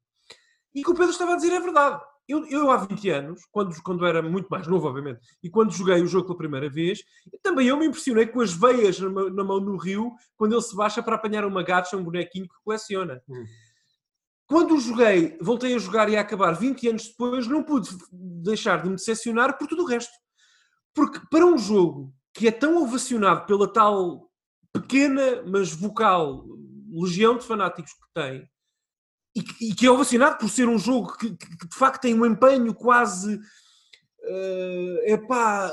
E 0.72 0.82
o 0.82 0.85
que 0.85 0.90
o 0.90 0.94
Pedro 0.94 1.11
estava 1.11 1.32
a 1.32 1.37
dizer 1.37 1.52
é 1.52 1.59
verdade. 1.59 2.00
Eu, 2.28 2.44
eu, 2.46 2.70
há 2.70 2.76
20 2.76 3.11
anos, 3.11 3.42
quando, 3.50 3.74
quando 3.82 4.06
era 4.06 4.22
muito 4.22 4.48
mais 4.48 4.66
novo, 4.68 4.87
obviamente, 4.87 5.20
e 5.42 5.50
quando 5.50 5.72
joguei 5.72 6.00
o 6.00 6.06
jogo 6.06 6.26
pela 6.26 6.38
primeira 6.38 6.68
vez, 6.68 7.02
também 7.42 7.66
eu 7.66 7.76
me 7.76 7.87
impressionei 7.87 8.26
com 8.26 8.40
as 8.40 8.52
veias 8.52 9.00
na, 9.00 9.30
na 9.30 9.44
mão 9.44 9.59
no 9.59 9.76
rio, 9.76 10.12
quando 10.37 10.52
ele 10.52 10.62
se 10.62 10.76
baixa 10.76 11.02
para 11.02 11.16
apanhar 11.16 11.44
uma 11.44 11.62
gacha, 11.62 11.96
um 11.96 12.04
bonequinho 12.04 12.48
que 12.48 12.54
coleciona. 12.64 13.20
Hum. 13.28 13.44
Quando 14.46 14.78
joguei, 14.78 15.37
voltei 15.40 15.74
a 15.74 15.78
jogar 15.78 16.09
e 16.09 16.16
a 16.16 16.20
acabar 16.20 16.52
20 16.52 16.88
anos 16.88 17.09
depois, 17.09 17.46
não 17.48 17.64
pude 17.64 17.90
deixar 18.12 18.82
de 18.82 18.88
me 18.88 18.96
decepcionar 18.96 19.59
por 19.59 19.66
tudo 19.66 19.82
o 19.82 19.87
resto. 19.87 20.12
Porque 20.94 21.20
para 21.30 21.44
um 21.44 21.59
jogo 21.59 22.14
que 22.32 22.46
é 22.46 22.52
tão 22.52 22.82
ovacionado 22.82 23.44
pela 23.46 23.70
tal 23.70 24.30
pequena, 24.72 25.42
mas 25.46 25.72
vocal 25.72 26.44
legião 26.90 27.37
de 27.37 27.44
fanáticos 27.44 27.92
que 27.92 28.06
tem, 28.14 28.48
e 29.61 29.74
que, 29.74 29.87
é 29.87 29.90
ovacionado 29.90 30.38
por 30.38 30.48
ser 30.48 30.66
um 30.66 30.78
jogo 30.78 31.14
que, 31.18 31.37
que, 31.37 31.56
que 31.59 31.68
de 31.68 31.76
facto 31.76 32.00
tem 32.00 32.14
um 32.14 32.24
empenho 32.24 32.74
quase 32.74 33.37
uh, 33.37 34.98
epá, 35.04 35.70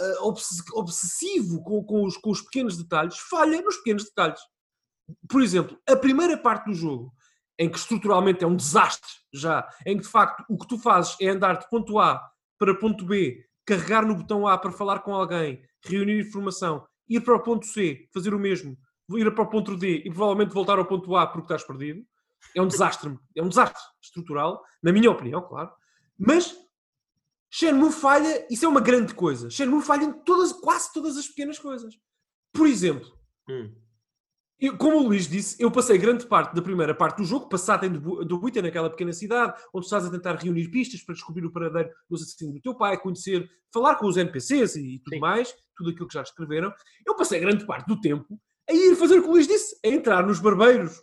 obsessivo 0.74 1.64
com, 1.64 1.82
com, 1.84 2.06
os, 2.06 2.18
com 2.18 2.30
os 2.30 2.42
pequenos 2.42 2.78
detalhes, 2.78 3.18
falha 3.18 3.62
nos 3.62 3.78
pequenos 3.78 4.04
detalhes. 4.04 4.42
Por 5.30 5.42
exemplo, 5.42 5.80
a 5.88 5.96
primeira 5.96 6.38
parte 6.38 6.66
do 6.66 6.74
jogo 6.74 7.14
em 7.58 7.70
que 7.70 7.78
estruturalmente 7.78 8.44
é 8.44 8.48
um 8.48 8.56
desastre 8.56 9.10
já, 9.32 9.68
em 9.86 9.98
que 9.98 10.04
de 10.04 10.10
facto 10.10 10.44
o 10.50 10.58
que 10.58 10.68
tu 10.68 10.78
fazes 10.78 11.16
é 11.22 11.30
andar 11.30 11.60
de 11.60 11.70
ponto 11.70 12.00
A 12.00 12.22
para 12.58 12.76
ponto 12.76 13.06
B, 13.06 13.46
carregar 13.66 14.06
no 14.06 14.16
botão 14.16 14.48
A 14.48 14.58
para 14.58 14.72
falar 14.72 15.00
com 15.00 15.14
alguém, 15.14 15.62
reunir 15.84 16.20
informação, 16.20 16.86
ir 17.08 17.22
para 17.22 17.36
o 17.36 17.40
ponto 17.40 17.66
C, 17.66 18.08
fazer 18.14 18.34
o 18.34 18.40
mesmo, 18.40 18.78
ir 19.12 19.34
para 19.34 19.44
o 19.44 19.50
ponto 19.50 19.76
D 19.76 20.04
e 20.06 20.10
provavelmente 20.10 20.54
voltar 20.54 20.80
ao 20.80 20.86
ponto 20.86 21.16
A 21.16 21.28
porque 21.28 21.46
estás 21.46 21.64
perdido. 21.64 22.04
É 22.56 22.62
um 22.62 22.68
desastre, 22.68 23.18
é 23.36 23.42
um 23.42 23.48
desastre 23.48 23.82
estrutural, 24.02 24.62
na 24.82 24.92
minha 24.92 25.10
opinião, 25.10 25.42
claro. 25.42 25.72
Mas 26.18 26.56
Shenmue 27.50 27.92
falha, 27.92 28.48
isso 28.50 28.66
é 28.66 28.68
uma 28.68 28.82
grande 28.82 29.14
coisa. 29.14 29.50
Shenmue 29.50 29.82
falha 29.82 30.06
em 30.06 30.12
todas, 30.12 30.52
quase 30.54 30.92
todas 30.92 31.18
as 31.18 31.28
pequenas 31.28 31.60
coisas. 31.60 31.94
Por 32.52 32.68
exemplo, 32.68 33.08
hum. 33.48 33.72
Eu, 34.64 34.78
como 34.78 34.96
o 34.96 35.04
Luís 35.04 35.28
disse, 35.28 35.62
eu 35.62 35.70
passei 35.70 35.98
grande 35.98 36.26
parte 36.26 36.56
da 36.56 36.62
primeira 36.62 36.96
parte 36.96 37.18
do 37.18 37.26
jogo, 37.26 37.50
passado 37.50 37.86
em 37.86 37.92
do 37.92 38.42
Wither, 38.42 38.64
naquela 38.64 38.90
pequena 38.90 39.12
cidade, 39.12 39.62
onde 39.74 39.86
estás 39.86 40.06
a 40.06 40.10
tentar 40.10 40.36
reunir 40.36 40.70
pistas 40.70 41.04
para 41.04 41.14
descobrir 41.14 41.46
o 41.46 41.52
paradeiro 41.52 41.90
dos 42.10 42.22
assassinos 42.22 42.54
do 42.54 42.62
teu 42.62 42.74
pai, 42.74 42.98
conhecer, 42.98 43.46
falar 43.74 43.96
com 43.96 44.08
os 44.08 44.16
NPCs 44.16 44.78
e, 44.78 45.02
tudo 45.04 45.16
Sim. 45.16 45.20
mais, 45.20 45.54
tudo 45.76 45.90
aquilo 45.90 46.08
que 46.08 46.14
já 46.14 46.22
descreveram. 46.22 46.74
Eu 47.06 47.14
passei 47.14 47.42
grande 47.42 47.66
parte 47.66 47.88
do 47.88 48.00
tempo 48.00 48.40
a 48.70 48.74
ir 48.74 48.96
fazer 48.96 49.20
o 49.20 49.24
que 49.24 49.28
o 49.28 49.32
Luís 49.32 49.48
disse, 49.48 49.78
a 49.84 49.90
entrar 49.90 50.26
nos 50.26 50.40
barbeiros, 50.40 50.98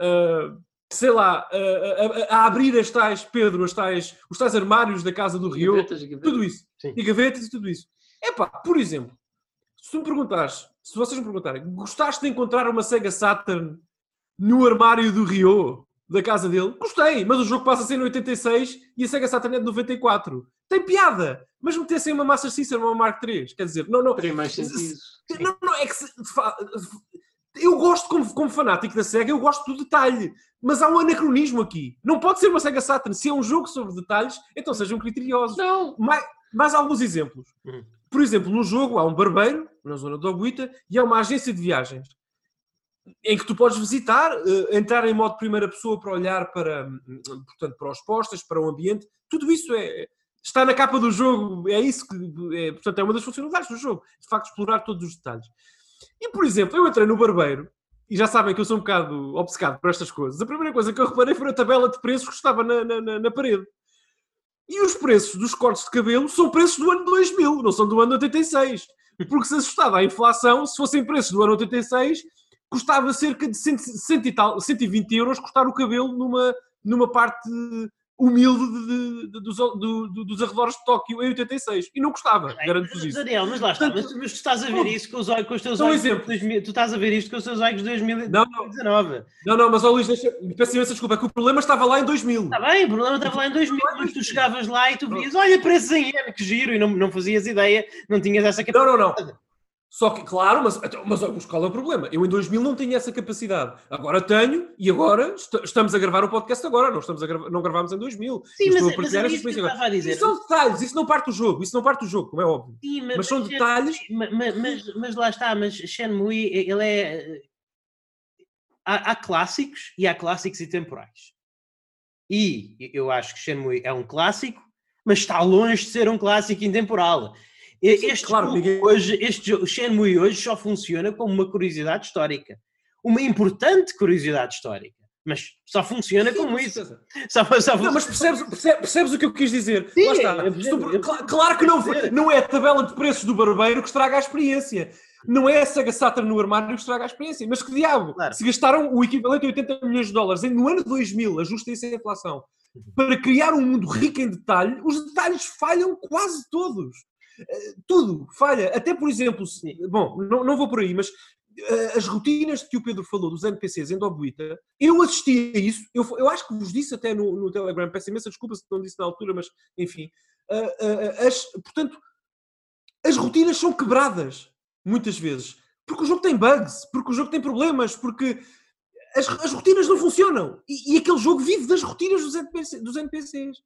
uh, 0.00 0.56
sei 0.92 1.10
lá, 1.10 1.48
uh, 1.52 2.30
a, 2.30 2.36
a, 2.36 2.46
abrir 2.46 2.78
as 2.78 2.88
tais, 2.88 3.24
Pedro, 3.24 3.64
as 3.64 3.72
tais, 3.72 4.16
os 4.30 4.38
tais 4.38 4.54
armários 4.54 5.02
da 5.02 5.12
casa 5.12 5.40
do 5.40 5.50
Rio, 5.50 5.74
gavetas, 5.74 6.04
gavetas. 6.04 6.22
tudo 6.22 6.44
isso. 6.44 6.64
Sim. 6.78 6.94
E 6.96 7.02
gavetas 7.02 7.46
e 7.46 7.50
tudo 7.50 7.68
isso. 7.68 7.88
Epá, 8.22 8.46
por 8.46 8.76
exemplo, 8.76 9.18
se 9.76 9.90
tu 9.90 9.98
me 9.98 10.04
perguntares, 10.04 10.69
se 10.82 10.96
vocês 10.96 11.18
me 11.18 11.24
perguntarem, 11.24 11.62
gostaste 11.74 12.22
de 12.22 12.28
encontrar 12.28 12.68
uma 12.68 12.82
Sega 12.82 13.10
Saturn 13.10 13.78
no 14.38 14.66
armário 14.66 15.12
do 15.12 15.24
Rio, 15.24 15.86
da 16.08 16.22
casa 16.22 16.48
dele? 16.48 16.74
Gostei, 16.78 17.24
mas 17.24 17.38
o 17.38 17.44
jogo 17.44 17.64
passa 17.64 17.82
a 17.82 17.86
ser 17.86 17.94
em 17.94 18.02
86 18.02 18.78
e 18.96 19.04
a 19.04 19.08
Sega 19.08 19.28
Saturn 19.28 19.56
é 19.56 19.58
de 19.60 19.66
94. 19.66 20.46
Tem 20.68 20.84
piada, 20.84 21.46
mas 21.60 21.76
metessem 21.76 22.12
uma 22.12 22.24
Master 22.24 22.50
System 22.50 22.78
ou 22.78 22.84
uma 22.86 22.94
Mark 22.94 23.22
III, 23.22 23.46
quer 23.54 23.64
dizer, 23.64 23.88
não, 23.88 24.02
não. 24.02 24.14
Tem 24.14 24.32
mais 24.32 24.52
sentido. 24.52 24.98
Não, 25.40 25.56
não, 25.62 25.74
é 25.74 25.86
que 25.86 25.94
se, 25.94 26.06
eu 27.56 27.78
gosto, 27.78 28.08
como, 28.08 28.32
como 28.34 28.50
fanático 28.50 28.94
da 28.94 29.04
SEGA, 29.04 29.30
eu 29.30 29.38
gosto 29.38 29.64
do 29.70 29.82
detalhe. 29.82 30.32
Mas 30.62 30.82
há 30.82 30.88
um 30.88 30.98
anacronismo 30.98 31.62
aqui. 31.62 31.96
Não 32.04 32.20
pode 32.20 32.38
ser 32.38 32.48
uma 32.48 32.60
SEGA 32.60 32.80
Saturn. 32.80 33.14
Se 33.14 33.28
é 33.28 33.32
um 33.32 33.42
jogo 33.42 33.66
sobre 33.66 33.94
detalhes, 33.94 34.38
então 34.56 34.74
sejam 34.74 34.98
criteriosos. 34.98 35.56
Não. 35.56 35.96
Mais, 35.98 36.24
mais 36.52 36.74
alguns 36.74 37.00
exemplos. 37.00 37.48
Uhum. 37.64 37.84
Por 38.10 38.20
exemplo, 38.20 38.50
no 38.50 38.62
jogo 38.62 38.98
há 38.98 39.04
um 39.04 39.14
barbeiro, 39.14 39.68
na 39.84 39.96
zona 39.96 40.18
do 40.18 40.28
Obuita, 40.28 40.70
e 40.88 40.98
há 40.98 41.04
uma 41.04 41.20
agência 41.20 41.52
de 41.52 41.60
viagens 41.60 42.08
em 43.24 43.36
que 43.36 43.46
tu 43.46 43.54
podes 43.54 43.78
visitar, 43.78 44.36
uh, 44.36 44.76
entrar 44.76 45.06
em 45.06 45.14
modo 45.14 45.36
primeira 45.36 45.68
pessoa 45.68 45.98
para 45.98 46.12
olhar 46.12 46.52
para, 46.52 46.88
portanto, 47.46 47.76
para 47.76 47.90
os 47.90 48.00
postas, 48.02 48.42
para 48.42 48.60
o 48.60 48.68
ambiente. 48.68 49.06
Tudo 49.28 49.50
isso 49.50 49.74
é, 49.74 50.06
está 50.42 50.64
na 50.64 50.74
capa 50.74 50.98
do 50.98 51.10
jogo. 51.10 51.68
É 51.68 51.80
isso 51.80 52.06
que, 52.06 52.56
é, 52.56 52.72
portanto, 52.72 52.98
é 52.98 53.02
uma 53.02 53.12
das 53.12 53.24
funcionalidades 53.24 53.68
do 53.68 53.76
jogo. 53.76 54.02
De 54.20 54.28
facto, 54.28 54.46
explorar 54.46 54.80
todos 54.80 55.08
os 55.08 55.16
detalhes. 55.16 55.46
E, 56.20 56.28
por 56.28 56.44
exemplo, 56.44 56.76
eu 56.76 56.86
entrei 56.86 57.06
no 57.06 57.16
barbeiro, 57.16 57.68
e 58.08 58.16
já 58.16 58.26
sabem 58.26 58.54
que 58.54 58.60
eu 58.60 58.64
sou 58.64 58.76
um 58.76 58.80
bocado 58.80 59.36
obcecado 59.36 59.80
por 59.80 59.88
estas 59.88 60.10
coisas. 60.10 60.40
A 60.40 60.46
primeira 60.46 60.72
coisa 60.72 60.92
que 60.92 61.00
eu 61.00 61.06
reparei 61.06 61.34
foi 61.34 61.48
a 61.48 61.54
tabela 61.54 61.88
de 61.88 62.00
preços 62.00 62.28
que 62.28 62.34
estava 62.34 62.64
na, 62.64 62.84
na, 62.84 63.18
na 63.20 63.30
parede. 63.30 63.64
E 64.70 64.80
os 64.82 64.94
preços 64.94 65.34
dos 65.34 65.52
cortes 65.52 65.82
de 65.82 65.90
cabelo 65.90 66.28
são 66.28 66.48
preços 66.48 66.78
do 66.78 66.88
ano 66.92 67.04
2000, 67.04 67.60
não 67.60 67.72
são 67.72 67.88
do 67.88 68.00
ano 68.00 68.12
86. 68.12 68.86
Porque 69.28 69.48
se 69.48 69.54
ajustava 69.56 69.98
à 69.98 70.04
inflação, 70.04 70.64
se 70.64 70.76
fossem 70.76 71.04
preços 71.04 71.32
do 71.32 71.42
ano 71.42 71.54
86, 71.54 72.22
custava 72.70 73.12
cerca 73.12 73.48
de 73.48 73.56
100, 73.56 73.78
100 73.78 74.22
e 74.26 74.32
tal, 74.32 74.60
120 74.60 75.12
euros 75.16 75.40
cortar 75.40 75.66
o 75.66 75.72
cabelo 75.72 76.16
numa, 76.16 76.54
numa 76.84 77.10
parte 77.10 77.50
humilde 78.20 78.66
de, 78.66 78.86
de, 78.86 79.32
de, 79.32 79.40
dos, 79.40 79.56
do, 79.56 80.24
dos 80.24 80.42
arredores 80.42 80.74
de 80.74 80.84
Tóquio 80.84 81.22
em 81.22 81.28
86. 81.28 81.90
E 81.94 82.00
não 82.00 82.10
gostava, 82.10 82.54
garanto-vos 82.54 83.04
isso. 83.04 83.18
Daniel, 83.18 83.46
mas 83.46 83.60
lá 83.60 83.72
está, 83.72 83.88
mas, 83.88 84.14
mas, 84.14 84.32
tu 84.32 84.36
estás 84.36 84.62
a 84.62 84.66
ver 84.66 84.86
isso 84.86 85.10
com 85.10 85.18
os, 85.18 85.26
com 85.28 85.54
os 85.54 85.62
teus 85.62 85.80
um 85.80 85.86
olhos. 85.86 86.04
exemplo. 86.04 86.26
2000, 86.26 86.62
tu 86.62 86.68
estás 86.68 86.92
a 86.92 86.98
ver 86.98 87.12
isto 87.12 87.30
com 87.30 87.36
os 87.36 87.44
teus 87.44 87.60
olhos 87.60 87.82
de 87.82 87.88
2019. 87.88 89.22
Não, 89.46 89.56
não, 89.56 89.70
mas 89.70 89.82
ó 89.82 89.90
Luís, 89.90 90.06
deixa, 90.06 90.30
peço 90.56 90.76
imensa 90.76 90.92
desculpa, 90.92 91.14
é 91.14 91.18
que 91.18 91.24
o 91.24 91.32
problema 91.32 91.60
estava 91.60 91.84
lá 91.84 92.00
em 92.00 92.04
2000. 92.04 92.44
Está 92.44 92.60
bem, 92.60 92.84
o 92.84 92.88
problema 92.88 93.16
estava 93.16 93.36
lá 93.36 93.46
em 93.46 93.52
2000, 93.52 93.80
mas 93.96 94.12
tu 94.12 94.22
chegavas 94.22 94.66
lá 94.66 94.92
e 94.92 94.96
tu 94.96 95.08
vias, 95.08 95.34
olha, 95.34 95.60
preços 95.60 95.90
em 95.92 96.04
yen, 96.06 96.32
que 96.36 96.44
giro, 96.44 96.74
e 96.74 96.78
não, 96.78 96.90
não 96.90 97.10
fazias 97.10 97.46
ideia, 97.46 97.86
não 98.08 98.20
tinhas 98.20 98.44
essa 98.44 98.62
capacidade. 98.62 98.98
Não, 98.98 99.08
não, 99.08 99.26
não. 99.26 99.49
Só 99.90 100.10
que, 100.10 100.22
claro, 100.22 100.62
mas, 100.62 100.76
então, 100.76 101.02
mas, 101.04 101.20
mas 101.20 101.44
qual 101.44 101.64
é 101.64 101.66
o 101.66 101.70
problema? 101.72 102.08
Eu 102.12 102.24
em 102.24 102.28
2000 102.28 102.62
não 102.62 102.76
tinha 102.76 102.96
essa 102.96 103.10
capacidade. 103.10 103.76
Agora 103.90 104.20
tenho 104.20 104.72
e 104.78 104.88
agora 104.88 105.34
est 105.34 105.52
estamos 105.64 105.92
a 105.96 105.98
gravar 105.98 106.22
o 106.22 106.28
podcast 106.28 106.64
agora. 106.64 106.92
Não, 106.92 107.00
estamos 107.00 107.20
a 107.20 107.26
não 107.26 107.60
gravámos 107.60 107.92
em 107.92 107.98
2000. 107.98 108.40
Sim, 108.44 108.68
estou 108.68 108.84
mas, 108.84 108.92
a 108.92 108.96
partilhar 108.96 109.22
mas 109.24 109.32
essa 109.32 109.34
experiência 109.34 109.66
agora. 109.66 109.86
A 109.86 109.88
dizer. 109.90 110.10
Isso 110.12 110.20
são 110.20 110.38
detalhes, 110.38 110.80
isso 110.80 110.94
não 110.94 111.04
parte 111.04 111.26
do 111.26 111.32
jogo. 111.32 111.64
Isso 111.64 111.76
não 111.76 111.82
parte 111.82 112.04
do 112.04 112.06
jogo, 112.06 112.30
como 112.30 112.40
é 112.40 112.46
óbvio. 112.46 112.78
Sim, 112.80 113.00
mas, 113.00 113.16
mas, 113.16 113.26
são 113.26 113.40
detalhes. 113.42 113.96
Mas, 114.10 114.56
mas, 114.56 114.94
mas, 114.94 115.16
lá 115.16 115.28
está, 115.28 115.56
mas 115.56 115.74
Shenmue, 115.74 116.46
ele 116.54 116.84
é. 116.84 117.42
Há, 118.86 119.10
há 119.10 119.16
clássicos 119.16 119.92
e 119.98 120.06
há 120.06 120.14
clássicos 120.14 120.60
intemporais. 120.60 121.34
E 122.30 122.76
eu 122.94 123.10
acho 123.10 123.34
que 123.34 123.40
Shenmue 123.40 123.82
é 123.82 123.92
um 123.92 124.04
clássico, 124.04 124.62
mas 125.04 125.18
está 125.18 125.42
longe 125.42 125.84
de 125.84 125.90
ser 125.90 126.08
um 126.08 126.16
clássico 126.16 126.62
intemporal. 126.62 127.34
Este, 127.82 128.26
claro, 128.26 128.52
hoje, 128.82 129.18
este 129.22 129.50
jogo, 129.50 129.66
Shenmue 129.66 130.18
hoje 130.18 130.40
só 130.40 130.56
funciona 130.56 131.12
como 131.12 131.32
uma 131.32 131.50
curiosidade 131.50 132.06
histórica. 132.06 132.58
Uma 133.02 133.22
importante 133.22 133.96
curiosidade 133.96 134.54
histórica. 134.54 135.00
Mas 135.24 135.50
só 135.66 135.82
funciona 135.82 136.30
Sim, 136.30 136.36
como 136.38 136.58
isso. 136.58 136.80
Só, 137.28 137.44
só 137.60 137.76
não, 137.76 137.92
mas 137.92 138.06
percebes, 138.06 138.42
percebes, 138.42 138.80
percebes, 138.80 139.12
o 139.12 139.18
que 139.18 139.24
eu 139.26 139.32
quis 139.32 139.50
dizer? 139.50 139.90
Sim, 139.92 140.06
Lá 140.06 140.12
está. 140.12 140.36
É, 140.44 140.96
é, 140.96 140.98
claro, 140.98 141.26
claro 141.26 141.58
que 141.58 141.66
não, 141.66 141.82
foi, 141.82 142.10
não 142.10 142.30
é 142.30 142.38
a 142.38 142.48
tabela 142.48 142.82
de 142.84 142.94
preços 142.94 143.24
do 143.24 143.34
barbeiro 143.34 143.82
que 143.82 143.88
estraga 143.88 144.16
a 144.16 144.18
experiência. 144.18 144.90
Não 145.26 145.46
é 145.48 145.60
a 145.60 145.66
Sega 145.66 145.92
Saturn 145.92 146.28
no 146.28 146.40
armário 146.40 146.68
que 146.68 146.80
estraga 146.80 147.04
a 147.04 147.06
experiência. 147.06 147.46
Mas 147.46 147.62
que 147.62 147.72
diabo? 147.72 148.14
Claro. 148.14 148.34
Se 148.34 148.44
gastaram 148.44 148.94
o 148.94 149.04
equivalente 149.04 149.44
a 149.44 149.48
80 149.48 149.80
milhões 149.82 150.06
de 150.06 150.12
dólares 150.14 150.42
no 150.42 150.68
ano 150.68 150.82
2000, 150.82 151.40
ajusta 151.40 151.70
isso 151.70 151.84
à 151.84 151.88
inflação, 151.90 152.42
para 152.96 153.20
criar 153.20 153.52
um 153.52 153.60
mundo 153.60 153.88
rico 153.88 154.20
em 154.20 154.30
detalhe, 154.30 154.80
os 154.84 155.04
detalhes 155.06 155.44
falham 155.44 155.94
quase 155.96 156.48
todos. 156.50 156.96
Eh, 157.48 157.74
tudo 157.86 158.26
falha. 158.32 158.68
Até, 158.74 158.94
por 158.94 159.08
exemplo, 159.08 159.46
se, 159.46 159.74
bom, 159.88 160.22
não, 160.22 160.44
não 160.44 160.56
vou 160.56 160.68
por 160.68 160.80
aí, 160.80 160.94
mas 160.94 161.08
uh, 161.08 161.96
as 161.96 162.06
rotinas 162.06 162.62
que 162.62 162.76
o 162.76 162.82
Pedro 162.82 163.04
falou 163.04 163.30
dos 163.30 163.44
NPCs 163.44 163.90
em 163.90 163.98
Dobuita, 163.98 164.58
eu 164.78 165.00
assisti 165.02 165.52
a 165.54 165.58
isso, 165.58 165.82
eu, 165.94 166.04
eu 166.18 166.28
acho 166.28 166.46
que 166.46 166.54
vos 166.54 166.72
disse 166.72 166.94
até 166.94 167.14
no, 167.14 167.36
no 167.36 167.50
Telegram, 167.50 167.90
peço 167.90 168.10
imensa 168.10 168.30
desculpa 168.30 168.54
se 168.54 168.64
não 168.70 168.80
disse 168.80 168.98
na 168.98 169.04
altura, 169.04 169.34
mas 169.34 169.48
enfim. 169.76 170.10
Uh, 170.50 170.64
uh, 170.64 171.26
as, 171.26 171.44
portanto, 171.62 171.98
as 173.04 173.16
rotinas 173.16 173.56
são 173.56 173.72
quebradas, 173.72 174.50
muitas 174.84 175.18
vezes, 175.18 175.56
porque 175.86 176.04
o 176.04 176.06
jogo 176.06 176.20
tem 176.20 176.36
bugs, 176.36 176.86
porque 176.92 177.10
o 177.10 177.14
jogo 177.14 177.30
tem 177.30 177.40
problemas, 177.40 177.96
porque 177.96 178.40
as, 179.14 179.28
as 179.28 179.52
rotinas 179.52 179.88
não 179.88 179.96
funcionam. 179.96 180.62
E, 180.68 180.94
e, 180.94 180.98
aquele 180.98 181.18
jogo 181.18 181.40
vive 181.40 181.66
das 181.66 181.82
rotinas 181.82 182.22
dos, 182.22 182.34
NPC, 182.34 182.80
dos 182.80 182.96
NPCs 182.96 183.58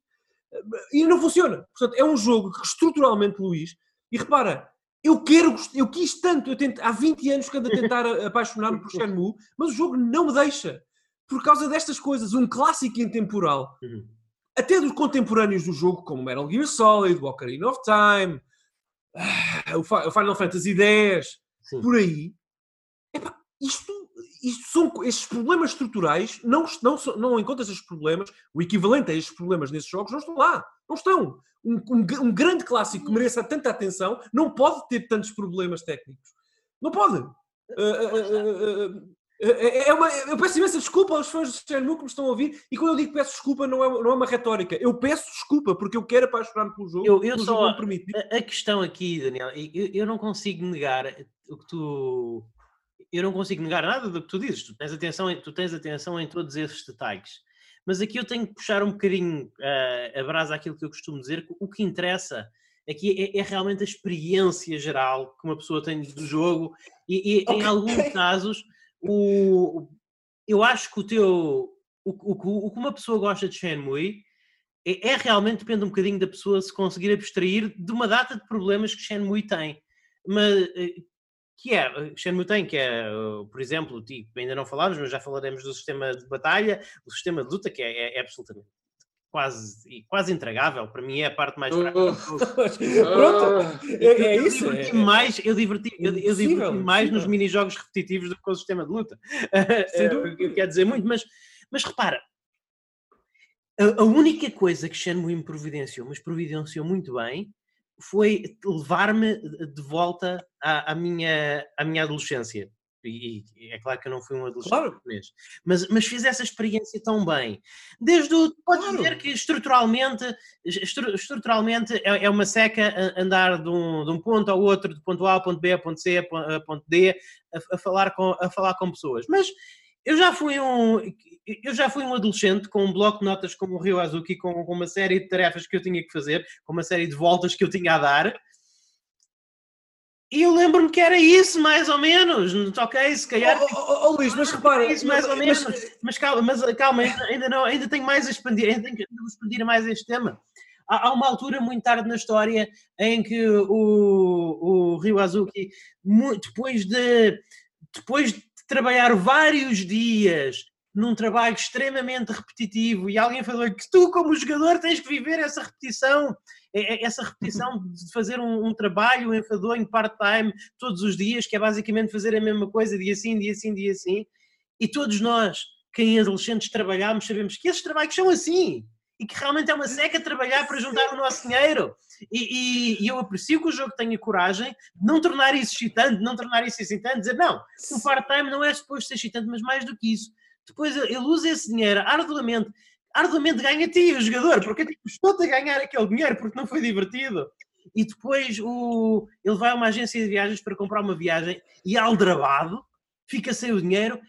e 0.91 1.05
não 1.05 1.19
funciona. 1.19 1.67
Portanto, 1.77 1.99
é 1.99 2.03
um 2.03 2.17
jogo 2.17 2.51
que 2.51 2.65
estruturalmente, 2.65 3.41
Luís, 3.41 3.75
e 4.11 4.17
repara, 4.17 4.69
eu 5.03 5.23
quero, 5.23 5.55
eu 5.73 5.87
quis 5.87 6.19
tanto, 6.19 6.49
eu 6.49 6.55
tento, 6.55 6.81
há 6.81 6.91
20 6.91 7.29
anos 7.29 7.49
que 7.49 7.57
ando 7.57 7.67
a 7.67 7.71
tentar 7.71 8.05
apaixonar-me 8.25 8.81
por 8.81 8.89
Shenmue, 8.89 9.33
mas 9.57 9.69
o 9.69 9.73
jogo 9.73 9.95
não 9.95 10.27
me 10.27 10.33
deixa. 10.33 10.81
Por 11.27 11.43
causa 11.43 11.69
destas 11.69 11.99
coisas, 11.99 12.33
um 12.33 12.47
clássico 12.47 12.99
intemporal, 12.99 13.77
uhum. 13.81 14.07
até 14.57 14.79
dos 14.79 14.91
contemporâneos 14.93 15.65
do 15.65 15.73
jogo, 15.73 16.03
como 16.03 16.23
Metal 16.23 16.49
Gear 16.49 16.67
Solid, 16.67 17.23
Ocarina 17.23 17.67
of 17.67 17.79
Time, 17.83 18.41
uh, 19.15 20.07
o 20.07 20.11
Final 20.11 20.35
Fantasy 20.35 20.75
X, 20.79 21.39
por 21.81 21.95
aí, 21.95 22.33
epá, 23.13 23.35
isto 23.61 24.04
isto 24.47 24.71
são, 24.71 24.91
estes 25.03 25.25
problemas 25.25 25.71
estruturais, 25.71 26.39
não, 26.43 26.65
não, 26.83 26.97
não 27.17 27.39
encontras 27.39 27.67
estes 27.67 27.85
problemas, 27.85 28.31
o 28.53 28.61
equivalente 28.61 29.11
a 29.11 29.13
estes 29.13 29.35
problemas 29.35 29.71
nesses 29.71 29.89
jogos, 29.89 30.11
não 30.11 30.19
estão 30.19 30.35
lá. 30.35 30.63
Não 30.87 30.95
estão. 30.95 31.39
Um, 31.63 31.81
um, 31.89 32.05
um 32.21 32.31
grande 32.31 32.63
clássico 32.63 33.05
que 33.05 33.11
mereça 33.11 33.43
tanta 33.43 33.69
atenção 33.69 34.19
não 34.31 34.51
pode 34.51 34.87
ter 34.87 35.07
tantos 35.07 35.31
problemas 35.31 35.81
técnicos. 35.81 36.29
Não 36.81 36.91
pode. 36.91 37.17
Uh, 37.17 37.33
uh, 38.13 38.97
uh, 38.97 39.15
é 39.41 39.93
uma, 39.93 40.07
eu 40.09 40.37
peço 40.37 40.59
imensa 40.59 40.77
desculpa 40.77 41.15
aos 41.15 41.27
fãs 41.27 41.51
de 41.51 41.63
Shenmue 41.67 41.95
que 41.95 42.03
me 42.03 42.07
estão 42.07 42.25
a 42.25 42.29
ouvir 42.29 42.61
e 42.71 42.77
quando 42.77 42.91
eu 42.91 42.95
digo 42.95 43.11
peço 43.11 43.31
desculpa 43.31 43.67
não 43.67 43.83
é, 43.83 43.89
não 43.89 44.11
é 44.11 44.13
uma 44.13 44.25
retórica, 44.25 44.77
eu 44.79 44.93
peço 44.93 45.29
desculpa 45.29 45.75
porque 45.75 45.97
eu 45.97 46.05
quero 46.05 46.25
apaixonar-me 46.25 46.73
pelo 46.73 46.87
jogo, 46.87 47.05
eu, 47.05 47.21
eu 47.21 47.37
só, 47.39 47.67
jogo. 47.67 47.93
A, 48.15 48.37
a, 48.37 48.41
questão 48.41 48.81
aqui, 48.81 49.19
Daniel, 49.19 49.49
eu, 49.49 49.89
eu 49.93 50.05
não 50.05 50.17
consigo 50.17 50.65
negar 50.65 51.05
o 51.49 51.57
que 51.57 51.67
tu 51.67 52.45
eu 53.15 53.23
não 53.23 53.33
consigo 53.33 53.61
negar 53.61 53.83
nada 53.83 54.09
do 54.09 54.21
que 54.21 54.27
tu 54.27 54.39
dizes, 54.39 54.63
tu 54.63 54.75
tens 54.75 54.91
atenção 54.91 55.29
em, 55.29 55.41
tu 55.41 55.51
tens 55.51 55.73
atenção 55.73 56.19
em 56.19 56.27
todos 56.27 56.55
esses 56.55 56.85
detalhes. 56.85 57.41
Mas 57.85 58.01
aqui 58.01 58.17
eu 58.17 58.25
tenho 58.25 58.47
que 58.47 58.53
puxar 58.53 58.81
um 58.81 58.91
bocadinho 58.91 59.45
uh, 59.59 60.19
a 60.19 60.23
brasa 60.23 60.55
àquilo 60.55 60.75
que 60.77 60.83
eu 60.83 60.89
costumo 60.89 61.19
dizer, 61.19 61.45
o 61.59 61.67
que 61.67 61.83
interessa 61.83 62.49
aqui 62.89 63.31
é, 63.35 63.39
é, 63.39 63.41
realmente 63.41 63.81
a 63.81 63.83
experiência 63.83 64.77
geral 64.79 65.35
que 65.39 65.47
uma 65.47 65.57
pessoa 65.57 65.83
tem 65.83 66.01
do 66.01 66.25
jogo 66.25 66.75
e, 67.07 67.39
e 67.39 67.41
okay. 67.43 67.55
em 67.55 67.63
alguns 67.63 68.09
casos 68.13 68.63
o, 69.01 69.87
eu 70.47 70.63
acho 70.63 70.91
que 70.93 70.99
o 70.99 71.03
teu 71.03 71.71
o, 72.03 72.11
o, 72.11 72.67
o 72.67 72.71
que 72.71 72.79
uma 72.79 72.93
pessoa 72.93 73.17
gosta 73.17 73.49
de 73.49 73.55
Shenmue 73.55 74.21
é, 74.85 75.09
é, 75.09 75.15
realmente 75.17 75.59
depende 75.59 75.83
um 75.83 75.87
bocadinho 75.87 76.19
da 76.19 76.27
pessoa 76.27 76.61
se 76.61 76.71
conseguir 76.71 77.11
abstrair 77.11 77.73
de 77.75 77.91
uma 77.91 78.07
data 78.07 78.35
de 78.35 78.47
problemas 78.47 78.93
que 78.93 79.01
Shenmue 79.01 79.47
tem 79.47 79.81
mas 80.27 80.69
eh, 80.75 80.95
que 81.57 81.73
é 81.73 81.91
Shenmue 82.15 82.45
tem, 82.45 82.65
que 82.65 82.77
é, 82.77 83.05
por 83.51 83.61
exemplo, 83.61 84.01
tipo, 84.03 84.37
ainda 84.37 84.55
não 84.55 84.65
falámos, 84.65 84.97
mas 84.97 85.09
já 85.09 85.19
falaremos 85.19 85.63
do 85.63 85.73
sistema 85.73 86.11
de 86.11 86.27
batalha, 86.27 86.81
o 87.05 87.11
sistema 87.11 87.43
de 87.43 87.49
luta, 87.51 87.69
que 87.69 87.81
é, 87.81 87.91
é, 87.91 88.17
é 88.17 88.21
absolutamente 88.21 88.67
quase, 89.35 90.05
quase 90.07 90.31
intragável, 90.31 90.87
para 90.87 91.01
mim 91.01 91.19
é 91.19 91.25
a 91.25 91.31
parte 91.31 91.59
mais 91.59 91.75
fraca. 91.75 91.91
Pronto, 93.03 93.87
é, 93.99 94.05
é 94.05 94.37
eu 94.37 94.47
isso. 94.47 94.63
Diverti 94.63 94.91
é, 94.91 94.93
mais, 94.93 95.41
eu 95.43 95.53
diverti, 95.53 95.93
eu, 95.99 96.17
eu 96.17 96.35
diverti 96.35 96.77
mais 96.77 97.11
nos 97.11 97.27
mini-jogos 97.27 97.75
repetitivos 97.75 98.29
do 98.29 98.37
que 98.37 98.41
com 98.41 98.51
o 98.51 98.55
sistema 98.55 98.85
de 98.85 98.91
luta. 98.91 99.19
eu 100.39 100.53
quero 100.53 100.69
dizer 100.69 100.85
muito, 100.85 101.05
mas, 101.05 101.25
mas 101.69 101.83
repara, 101.83 102.21
a, 103.77 104.01
a 104.01 104.03
única 104.05 104.49
coisa 104.49 104.87
que 104.87 104.95
Shenmue 104.95 105.35
me 105.35 105.43
providenciou, 105.43 106.07
mas 106.07 106.19
providenciou 106.19 106.85
muito 106.85 107.15
bem, 107.15 107.53
foi 107.99 108.43
levar-me 108.63 109.37
de 109.73 109.81
volta 109.81 110.45
à, 110.61 110.91
à, 110.91 110.95
minha, 110.95 111.65
à 111.77 111.83
minha 111.83 112.03
adolescência. 112.03 112.69
E, 113.07 113.43
e, 113.55 113.71
é 113.71 113.79
claro 113.79 113.99
que 113.99 114.07
eu 114.07 114.11
não 114.11 114.21
fui 114.21 114.35
um 114.35 114.47
adolescente 114.47 114.69
claro. 114.69 114.99
mas, 115.63 115.87
mas 115.89 116.07
fiz 116.07 116.23
essa 116.25 116.43
experiência 116.43 116.99
tão 117.03 117.23
bem. 117.23 117.61
Desde 118.01 118.33
o. 118.33 118.51
Podes 118.65 118.83
claro. 118.83 118.97
dizer 118.97 119.17
que 119.17 119.29
estruturalmente, 119.29 120.25
estru, 120.65 121.13
estruturalmente 121.13 121.93
é, 122.03 122.25
é, 122.25 122.29
uma 122.29 122.45
seca 122.45 123.13
andar 123.15 123.61
de 123.61 123.69
um, 123.69 124.03
de 124.03 124.11
um 124.11 124.19
ponto 124.19 124.49
ao 124.49 124.59
outro, 124.59 124.93
de 124.93 125.01
ponto 125.03 125.25
A 125.25 125.33
ao 125.33 125.43
ponto 125.43 125.59
B, 125.59 125.73
a 125.73 125.77
ponto 125.77 125.99
C, 126.01 126.17
a 126.17 126.59
ponto 126.61 126.83
D, 126.87 127.15
a, 127.53 127.75
a, 127.75 127.77
falar, 127.77 128.11
com, 128.15 128.35
a 128.41 128.49
falar 128.49 128.73
com 128.75 128.91
pessoas. 128.91 129.25
Mas 129.29 129.47
eu 130.03 130.17
já 130.17 130.33
fui 130.33 130.59
um 130.59 130.99
eu 131.47 131.73
já 131.73 131.89
fui 131.89 132.03
um 132.03 132.13
adolescente 132.13 132.67
com 132.67 132.83
um 132.83 132.93
bloco 132.93 133.19
de 133.19 133.25
notas 133.25 133.53
como 133.53 133.75
o 133.75 133.81
Rio 133.81 133.99
Azuki, 133.99 134.35
com, 134.35 134.65
com 134.65 134.73
uma 134.73 134.87
série 134.87 135.19
de 135.19 135.27
tarefas 135.27 135.67
que 135.67 135.75
eu 135.75 135.81
tinha 135.81 136.01
que 136.01 136.11
fazer, 136.11 136.45
com 136.63 136.73
uma 136.73 136.83
série 136.83 137.07
de 137.07 137.15
voltas 137.15 137.55
que 137.55 137.63
eu 137.63 137.69
tinha 137.69 137.93
a 137.93 137.99
dar. 137.99 138.35
E 140.31 140.41
eu 140.41 140.53
lembro-me 140.53 140.89
que 140.89 140.99
era 140.99 141.17
isso, 141.17 141.61
mais 141.61 141.87
ou 141.87 141.99
menos. 141.99 142.53
Ok, 142.77 143.15
se 143.15 143.27
calhar. 143.27 143.61
Oh, 143.61 143.67
oh, 143.71 144.07
oh, 144.07 144.11
Luís, 144.17 144.33
mas 144.33 144.51
repara. 144.51 144.91
Isso, 144.91 145.05
mais 145.05 145.25
ou 145.25 145.35
menos. 145.35 145.63
Mas, 145.63 145.97
mas 146.01 146.17
calma, 146.17 146.41
mas, 146.41 146.73
calma 146.73 147.03
ainda, 147.03 147.23
ainda, 147.25 147.49
não, 147.49 147.63
ainda 147.63 147.87
tenho 147.87 148.03
mais 148.03 148.27
a 148.27 148.31
expandir, 148.31 148.67
ainda 148.67 148.81
tenho 148.81 148.95
que 148.95 149.05
expandir 149.27 149.63
mais 149.63 149.85
este 149.85 150.05
tema. 150.05 150.41
Há, 150.89 151.07
há, 151.07 151.13
uma 151.13 151.27
altura 151.27 151.61
muito 151.61 151.83
tarde 151.83 152.07
na 152.07 152.15
história 152.15 152.67
em 152.99 153.21
que 153.21 153.47
o, 153.47 154.59
o 154.61 154.97
Rio 154.97 155.19
Azuki, 155.19 155.69
depois 156.43 156.85
de, 156.85 157.39
depois 157.93 158.33
de 158.33 158.43
trabalhar 158.67 159.15
vários 159.15 159.85
dias 159.85 160.65
num 160.95 161.13
trabalho 161.13 161.55
extremamente 161.55 162.31
repetitivo 162.31 163.09
e 163.09 163.17
alguém 163.17 163.43
falou 163.43 163.69
que 163.69 163.83
tu, 163.91 164.09
como 164.11 164.33
jogador, 164.33 164.79
tens 164.79 165.01
que 165.01 165.09
viver 165.09 165.39
essa 165.39 165.61
repetição, 165.61 166.33
é, 166.73 166.95
é 166.95 167.05
essa 167.05 167.21
repetição 167.21 167.83
de 167.85 168.11
fazer 168.13 168.39
um, 168.39 168.65
um 168.65 168.73
trabalho 168.73 169.35
enfadonho, 169.35 169.89
part-time, 169.89 170.53
todos 170.79 171.01
os 171.01 171.17
dias, 171.17 171.45
que 171.45 171.55
é 171.55 171.59
basicamente 171.59 172.11
fazer 172.11 172.33
a 172.33 172.41
mesma 172.41 172.71
coisa, 172.71 172.97
dia 172.97 173.15
sim, 173.15 173.37
dia 173.37 173.53
sim, 173.53 173.73
dia 173.73 173.93
sim. 173.93 174.25
E 174.79 174.87
todos 174.87 175.19
nós, 175.19 175.65
que 175.93 176.01
em 176.01 176.19
adolescentes 176.19 176.69
trabalhamos, 176.69 177.27
sabemos 177.27 177.57
que 177.57 177.67
esses 177.67 177.83
trabalhos 177.83 178.15
são 178.15 178.29
assim 178.29 178.85
e 179.19 179.25
que 179.25 179.35
realmente 179.35 179.71
é 179.71 179.73
uma 179.73 179.87
seca 179.87 180.19
trabalhar 180.19 180.67
para 180.67 180.79
juntar 180.79 181.13
o 181.13 181.17
nosso 181.17 181.47
dinheiro. 181.47 181.95
E, 182.31 182.39
e, 182.39 183.03
e, 183.03 183.07
eu 183.07 183.17
aprecio 183.19 183.61
que 183.61 183.67
o 183.67 183.71
jogo 183.71 183.91
tenha 183.97 184.17
coragem 184.17 184.71
de 184.71 185.05
não 185.05 185.19
tornar 185.19 185.53
isso 185.55 185.73
excitante, 185.73 186.21
não 186.21 186.35
tornar 186.35 186.65
isso 186.65 186.81
excitante, 186.81 187.19
dizer 187.19 187.33
não, 187.33 187.61
o 187.91 188.01
part-time 188.01 188.49
não 188.49 188.63
é 188.63 188.73
suposto 188.73 189.09
ser 189.09 189.15
excitante, 189.15 189.47
mas 189.47 189.61
mais 189.61 189.83
do 189.83 189.95
que 189.97 190.13
isso, 190.13 190.31
depois 190.67 190.95
ele 190.95 191.17
usa 191.17 191.49
esse 191.49 191.69
dinheiro 191.69 192.01
arduamente, 192.01 192.69
arduamente 193.13 193.61
ganha 193.61 193.87
ti 193.87 194.13
o 194.13 194.21
jogador, 194.21 194.63
porque 194.63 194.85
tipo, 194.85 195.01
estou 195.05 195.31
a 195.31 195.45
ganhar 195.45 195.77
aquele 195.77 196.07
dinheiro 196.07 196.35
porque 196.37 196.57
não 196.57 196.67
foi 196.67 196.81
divertido. 196.81 197.49
E 197.95 198.05
depois 198.05 198.59
o, 198.59 199.27
ele 199.43 199.55
vai 199.55 199.69
a 199.69 199.75
uma 199.75 199.87
agência 199.87 200.21
de 200.21 200.29
viagens 200.29 200.61
para 200.61 200.75
comprar 200.75 201.01
uma 201.01 201.15
viagem 201.15 201.61
e 201.85 201.97
aldrabado, 201.97 202.83
fica 203.27 203.53
sem 203.53 203.71
o 203.71 203.81
dinheiro. 203.81 204.19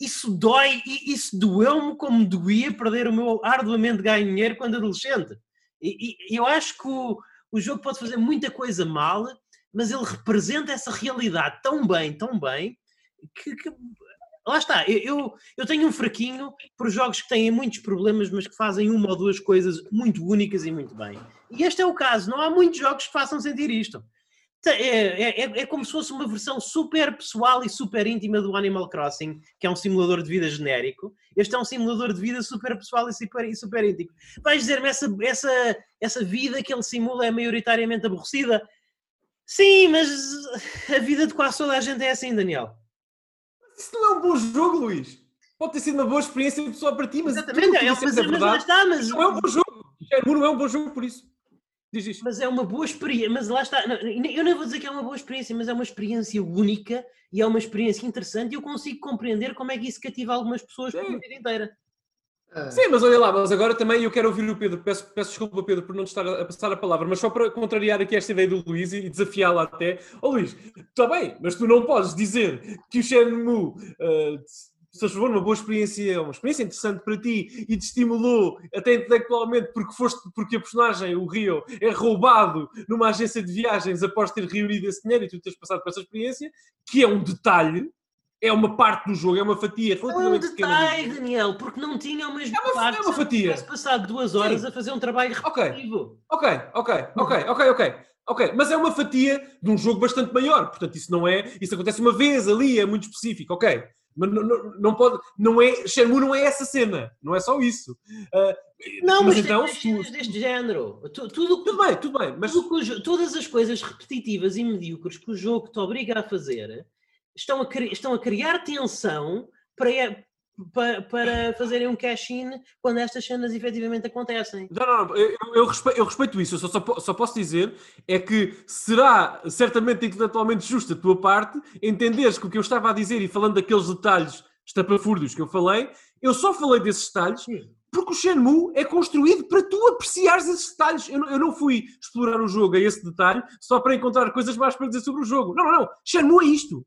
Isso 0.00 0.30
dói, 0.30 0.82
e 0.84 1.12
isso 1.12 1.38
doeu-me 1.38 1.96
como 1.96 2.24
doía 2.24 2.72
perder 2.72 3.06
o 3.06 3.12
meu 3.12 3.40
arduamente 3.44 4.02
ganho 4.02 4.26
dinheiro 4.26 4.56
quando 4.56 4.76
adolescente. 4.76 5.38
E, 5.80 6.16
e 6.30 6.36
eu 6.36 6.46
acho 6.46 6.76
que 6.78 6.88
o, 6.88 7.18
o 7.52 7.60
jogo 7.60 7.82
pode 7.82 7.98
fazer 7.98 8.16
muita 8.16 8.50
coisa 8.50 8.84
mal, 8.84 9.26
mas 9.72 9.90
ele 9.90 10.04
representa 10.04 10.72
essa 10.72 10.90
realidade 10.90 11.60
tão 11.62 11.86
bem, 11.86 12.12
tão 12.12 12.40
bem, 12.40 12.78
que, 13.34 13.54
que 13.54 13.70
lá 14.46 14.58
está, 14.58 14.84
eu, 14.88 15.32
eu 15.56 15.66
tenho 15.66 15.86
um 15.86 15.92
fraquinho 15.92 16.52
por 16.76 16.90
jogos 16.90 17.22
que 17.22 17.28
têm 17.28 17.50
muitos 17.50 17.78
problemas, 17.78 18.30
mas 18.30 18.46
que 18.46 18.56
fazem 18.56 18.90
uma 18.90 19.10
ou 19.10 19.16
duas 19.16 19.38
coisas 19.38 19.82
muito 19.90 20.24
únicas 20.26 20.64
e 20.64 20.70
muito 20.70 20.94
bem. 20.94 21.18
E 21.50 21.62
este 21.62 21.82
é 21.82 21.86
o 21.86 21.94
caso, 21.94 22.30
não 22.30 22.40
há 22.40 22.50
muitos 22.50 22.78
jogos 22.78 23.06
que 23.06 23.12
façam 23.12 23.40
sentir 23.40 23.70
isto. 23.70 24.02
É, 24.64 24.70
é, 24.70 25.40
é, 25.40 25.60
é 25.62 25.66
como 25.66 25.84
se 25.84 25.90
fosse 25.90 26.12
uma 26.12 26.26
versão 26.26 26.60
super 26.60 27.16
pessoal 27.16 27.64
e 27.64 27.68
super 27.68 28.06
íntima 28.06 28.40
do 28.40 28.56
Animal 28.56 28.88
Crossing, 28.88 29.40
que 29.58 29.66
é 29.66 29.70
um 29.70 29.74
simulador 29.74 30.22
de 30.22 30.28
vida 30.28 30.48
genérico. 30.48 31.12
Este 31.36 31.54
é 31.54 31.58
um 31.58 31.64
simulador 31.64 32.12
de 32.12 32.20
vida 32.20 32.40
super 32.42 32.76
pessoal 32.76 33.08
e 33.08 33.12
super, 33.12 33.44
e 33.44 33.56
super 33.56 33.82
íntimo. 33.84 34.10
Vais 34.42 34.60
dizer-me, 34.60 34.88
essa, 34.88 35.12
essa, 35.20 35.76
essa 36.00 36.24
vida 36.24 36.62
que 36.62 36.72
ele 36.72 36.82
simula 36.82 37.26
é 37.26 37.30
maioritariamente 37.32 38.06
aborrecida? 38.06 38.62
Sim, 39.44 39.88
mas 39.88 40.08
a 40.94 40.98
vida 41.00 41.26
de 41.26 41.34
quase 41.34 41.58
toda 41.58 41.76
a 41.76 41.80
gente 41.80 42.04
é 42.04 42.12
assim, 42.12 42.32
Daniel. 42.32 42.76
Isso 43.82 43.90
não 43.94 44.14
é 44.14 44.16
um 44.16 44.20
bom 44.20 44.36
jogo, 44.36 44.78
Luís. 44.78 45.18
Pode 45.58 45.72
ter 45.72 45.80
sido 45.80 45.94
uma 45.94 46.06
boa 46.06 46.20
experiência 46.20 46.62
pessoal 46.62 46.94
para 46.94 47.08
ti, 47.08 47.20
mas 47.20 47.34
Exatamente, 47.34 47.76
é, 47.76 47.90
mas, 47.90 48.16
é 48.16 48.22
verdade. 48.22 48.58
Está, 48.58 48.86
mas... 48.86 49.08
Não 49.08 49.22
é 49.22 49.26
um 49.26 49.40
bom 49.40 49.48
jogo. 49.48 49.96
Shenmue 50.02 50.38
não 50.38 50.44
é 50.44 50.50
um 50.50 50.56
bom 50.56 50.68
jogo 50.68 50.90
por 50.92 51.04
isso. 51.04 51.24
Diz 51.92 52.06
isto. 52.06 52.24
Mas 52.24 52.40
é 52.40 52.46
uma 52.46 52.64
boa 52.64 52.84
experiência, 52.84 53.28
mas 53.28 53.48
lá 53.48 53.60
está. 53.60 53.82
Eu 53.84 54.44
não 54.44 54.54
vou 54.54 54.64
dizer 54.64 54.78
que 54.78 54.86
é 54.86 54.90
uma 54.90 55.02
boa 55.02 55.16
experiência, 55.16 55.54
mas 55.54 55.68
é 55.68 55.72
uma 55.72 55.82
experiência 55.82 56.42
única 56.42 57.04
e 57.32 57.40
é 57.40 57.46
uma 57.46 57.58
experiência 57.58 58.06
interessante 58.06 58.52
e 58.52 58.54
eu 58.54 58.62
consigo 58.62 59.00
compreender 59.00 59.52
como 59.54 59.72
é 59.72 59.78
que 59.78 59.88
isso 59.88 60.00
cativa 60.00 60.32
algumas 60.32 60.62
pessoas 60.62 60.92
por 60.92 61.00
a 61.00 61.18
vida 61.18 61.34
inteira. 61.34 61.76
Ah. 62.54 62.70
Sim, 62.70 62.88
mas 62.90 63.02
olha 63.02 63.18
lá, 63.18 63.32
mas 63.32 63.50
agora 63.50 63.74
também 63.74 64.02
eu 64.02 64.10
quero 64.10 64.28
ouvir 64.28 64.48
o 64.48 64.56
Pedro. 64.56 64.82
Peço, 64.82 65.06
peço 65.14 65.30
desculpa, 65.30 65.62
Pedro, 65.62 65.84
por 65.84 65.94
não 65.94 66.04
estar 66.04 66.26
a, 66.26 66.44
passar 66.44 66.70
a 66.70 66.76
palavra, 66.76 67.08
mas 67.08 67.18
só 67.18 67.30
para 67.30 67.50
contrariar 67.50 68.00
aqui 68.00 68.14
esta 68.14 68.32
ideia 68.32 68.48
do 68.48 68.62
Luís 68.66 68.92
e 68.92 69.08
desafiá-la 69.08 69.62
até. 69.62 69.98
Ó 70.20 70.28
oh, 70.28 70.32
Luís, 70.32 70.54
está 70.76 71.06
bem, 71.06 71.36
mas 71.40 71.54
tu 71.54 71.66
não 71.66 71.82
podes 71.86 72.14
dizer 72.14 72.78
que 72.90 72.98
o 72.98 73.02
Shenmue, 73.02 73.68
uh, 73.68 74.38
se 74.92 75.08
for 75.08 75.30
uma 75.30 75.40
boa 75.40 75.54
experiência, 75.54 76.20
uma 76.20 76.32
experiência 76.32 76.64
interessante 76.64 77.02
para 77.02 77.18
ti 77.18 77.64
e 77.66 77.76
te 77.78 77.86
estimulou 77.86 78.58
até 78.74 78.94
intelectualmente 78.94 79.72
porque, 79.72 79.94
foste, 79.94 80.20
porque 80.34 80.56
a 80.56 80.60
personagem, 80.60 81.16
o 81.16 81.24
Rio, 81.24 81.64
é 81.80 81.90
roubado 81.90 82.68
numa 82.86 83.08
agência 83.08 83.42
de 83.42 83.50
viagens 83.50 84.02
após 84.02 84.30
ter 84.30 84.44
reunido 84.44 84.86
esse 84.86 85.02
dinheiro 85.02 85.24
e 85.24 85.28
tu 85.28 85.40
tens 85.40 85.56
passado 85.56 85.82
por 85.82 85.88
essa 85.88 86.00
experiência, 86.00 86.50
que 86.86 87.02
é 87.02 87.08
um 87.08 87.22
detalhe 87.22 87.90
é 88.42 88.52
uma 88.52 88.76
parte 88.76 89.06
do 89.06 89.14
jogo, 89.14 89.38
é 89.38 89.42
uma 89.42 89.56
fatia 89.56 89.94
relativamente 89.94 90.46
um 90.46 90.54
detalhe, 90.56 90.96
pequena. 90.96 91.14
Daniel, 91.14 91.54
porque 91.54 91.80
não 91.80 91.96
tinha 91.96 92.28
o 92.28 92.34
mesmo 92.34 92.56
é 92.56 92.60
uma, 92.60 92.72
parte. 92.74 92.98
É 92.98 93.00
uma 93.00 93.12
fatia. 93.12 93.56
Se 93.56 93.64
passado 93.64 94.06
duas 94.08 94.34
horas 94.34 94.62
Sim. 94.62 94.66
a 94.66 94.72
fazer 94.72 94.90
um 94.90 94.98
trabalho 94.98 95.32
repetitivo. 95.32 96.18
Ok, 96.28 96.48
ok, 96.74 96.94
ok, 97.14 97.36
ok, 97.48 97.70
ok. 97.70 97.94
Ok, 98.28 98.52
mas 98.54 98.70
é 98.70 98.76
uma 98.76 98.92
fatia 98.92 99.42
de 99.60 99.70
um 99.70 99.76
jogo 99.76 99.98
bastante 99.98 100.32
maior, 100.32 100.68
portanto 100.68 100.94
isso 100.94 101.10
não 101.10 101.26
é, 101.26 101.52
isso 101.60 101.74
acontece 101.74 102.00
uma 102.00 102.12
vez 102.12 102.46
ali, 102.46 102.78
é 102.78 102.86
muito 102.86 103.02
específico, 103.02 103.52
ok. 103.52 103.82
Mas 104.16 104.32
não, 104.32 104.42
não, 104.44 104.72
não 104.78 104.94
pode, 104.94 105.18
não 105.36 105.60
é, 105.60 105.88
Shenmue 105.88 106.20
não 106.20 106.32
é 106.32 106.44
essa 106.44 106.64
cena, 106.64 107.10
não 107.20 107.34
é 107.34 107.40
só 107.40 107.58
isso. 107.58 107.92
Uh, 108.32 108.54
não, 109.02 109.24
mas, 109.24 109.36
mas 109.36 109.44
então, 109.44 109.66
tu... 109.66 110.12
deste 110.12 110.38
género. 110.38 111.00
Tudo, 111.12 111.28
tudo, 111.28 111.64
tudo 111.64 111.84
bem, 111.84 111.96
tudo 111.96 112.18
bem, 112.18 112.36
mas 112.38 112.52
tudo, 112.52 113.02
todas 113.02 113.34
as 113.34 113.46
coisas 113.48 113.82
repetitivas 113.82 114.56
e 114.56 114.62
medíocres 114.62 115.18
que 115.18 115.30
o 115.30 115.36
jogo 115.36 115.68
te 115.68 115.80
obriga 115.80 116.20
a 116.20 116.22
fazer 116.22 116.86
estão 117.36 117.62
a, 117.62 117.68
estão 117.90 118.14
a 118.14 118.18
criar 118.18 118.60
tensão 118.60 119.48
para, 119.76 120.24
para, 120.72 121.02
para 121.02 121.54
fazerem 121.54 121.86
um 121.86 121.96
cash-in 121.96 122.50
quando 122.80 122.98
estas 122.98 123.24
cenas 123.24 123.52
efetivamente 123.52 124.06
acontecem. 124.06 124.68
Não, 124.70 124.86
não, 124.86 125.06
não. 125.06 125.16
Eu, 125.16 125.36
eu, 125.54 125.66
respeito, 125.66 125.98
eu 125.98 126.04
respeito 126.04 126.40
isso. 126.40 126.54
Eu 126.54 126.58
só, 126.58 126.68
só, 126.68 127.00
só, 127.00 127.14
posso 127.14 127.34
dizer 127.34 127.74
é 128.06 128.18
que 128.18 128.54
será 128.66 129.42
certamente 129.48 130.06
intelectualmente 130.06 130.66
justo 130.66 130.92
a 130.92 130.96
tua 130.96 131.20
parte 131.20 131.60
entenderes 131.82 132.38
que 132.38 132.46
o 132.46 132.50
que 132.50 132.58
eu 132.58 132.62
estava 132.62 132.90
a 132.90 132.92
dizer 132.92 133.20
e 133.20 133.28
falando 133.28 133.54
daqueles 133.54 133.88
detalhes 133.88 134.44
estapafúrdios 134.64 135.34
que 135.34 135.42
eu 135.42 135.48
falei, 135.48 135.90
eu 136.20 136.32
só 136.32 136.54
falei 136.54 136.80
desses 136.80 137.06
detalhes 137.06 137.44
porque 137.92 138.12
o 138.12 138.14
Shenmue 138.14 138.72
é 138.74 138.84
construído 138.84 139.44
para 139.44 139.62
tu 139.62 139.88
apreciares 139.88 140.48
esses 140.48 140.70
detalhes. 140.70 141.08
Eu 141.10 141.18
não, 141.18 141.30
eu 141.30 141.38
não, 141.38 141.52
fui 141.52 141.84
explorar 142.00 142.40
o 142.40 142.48
jogo 142.48 142.74
a 142.74 142.80
esse 142.80 143.04
detalhe 143.04 143.42
só 143.60 143.80
para 143.80 143.94
encontrar 143.94 144.30
coisas 144.32 144.56
mais 144.56 144.74
para 144.74 144.86
dizer 144.86 145.02
sobre 145.02 145.20
o 145.20 145.26
jogo. 145.26 145.54
Não, 145.54 145.64
não, 145.64 145.72
não. 145.80 145.88
Shenmue 146.02 146.46
é 146.46 146.48
isto. 146.48 146.86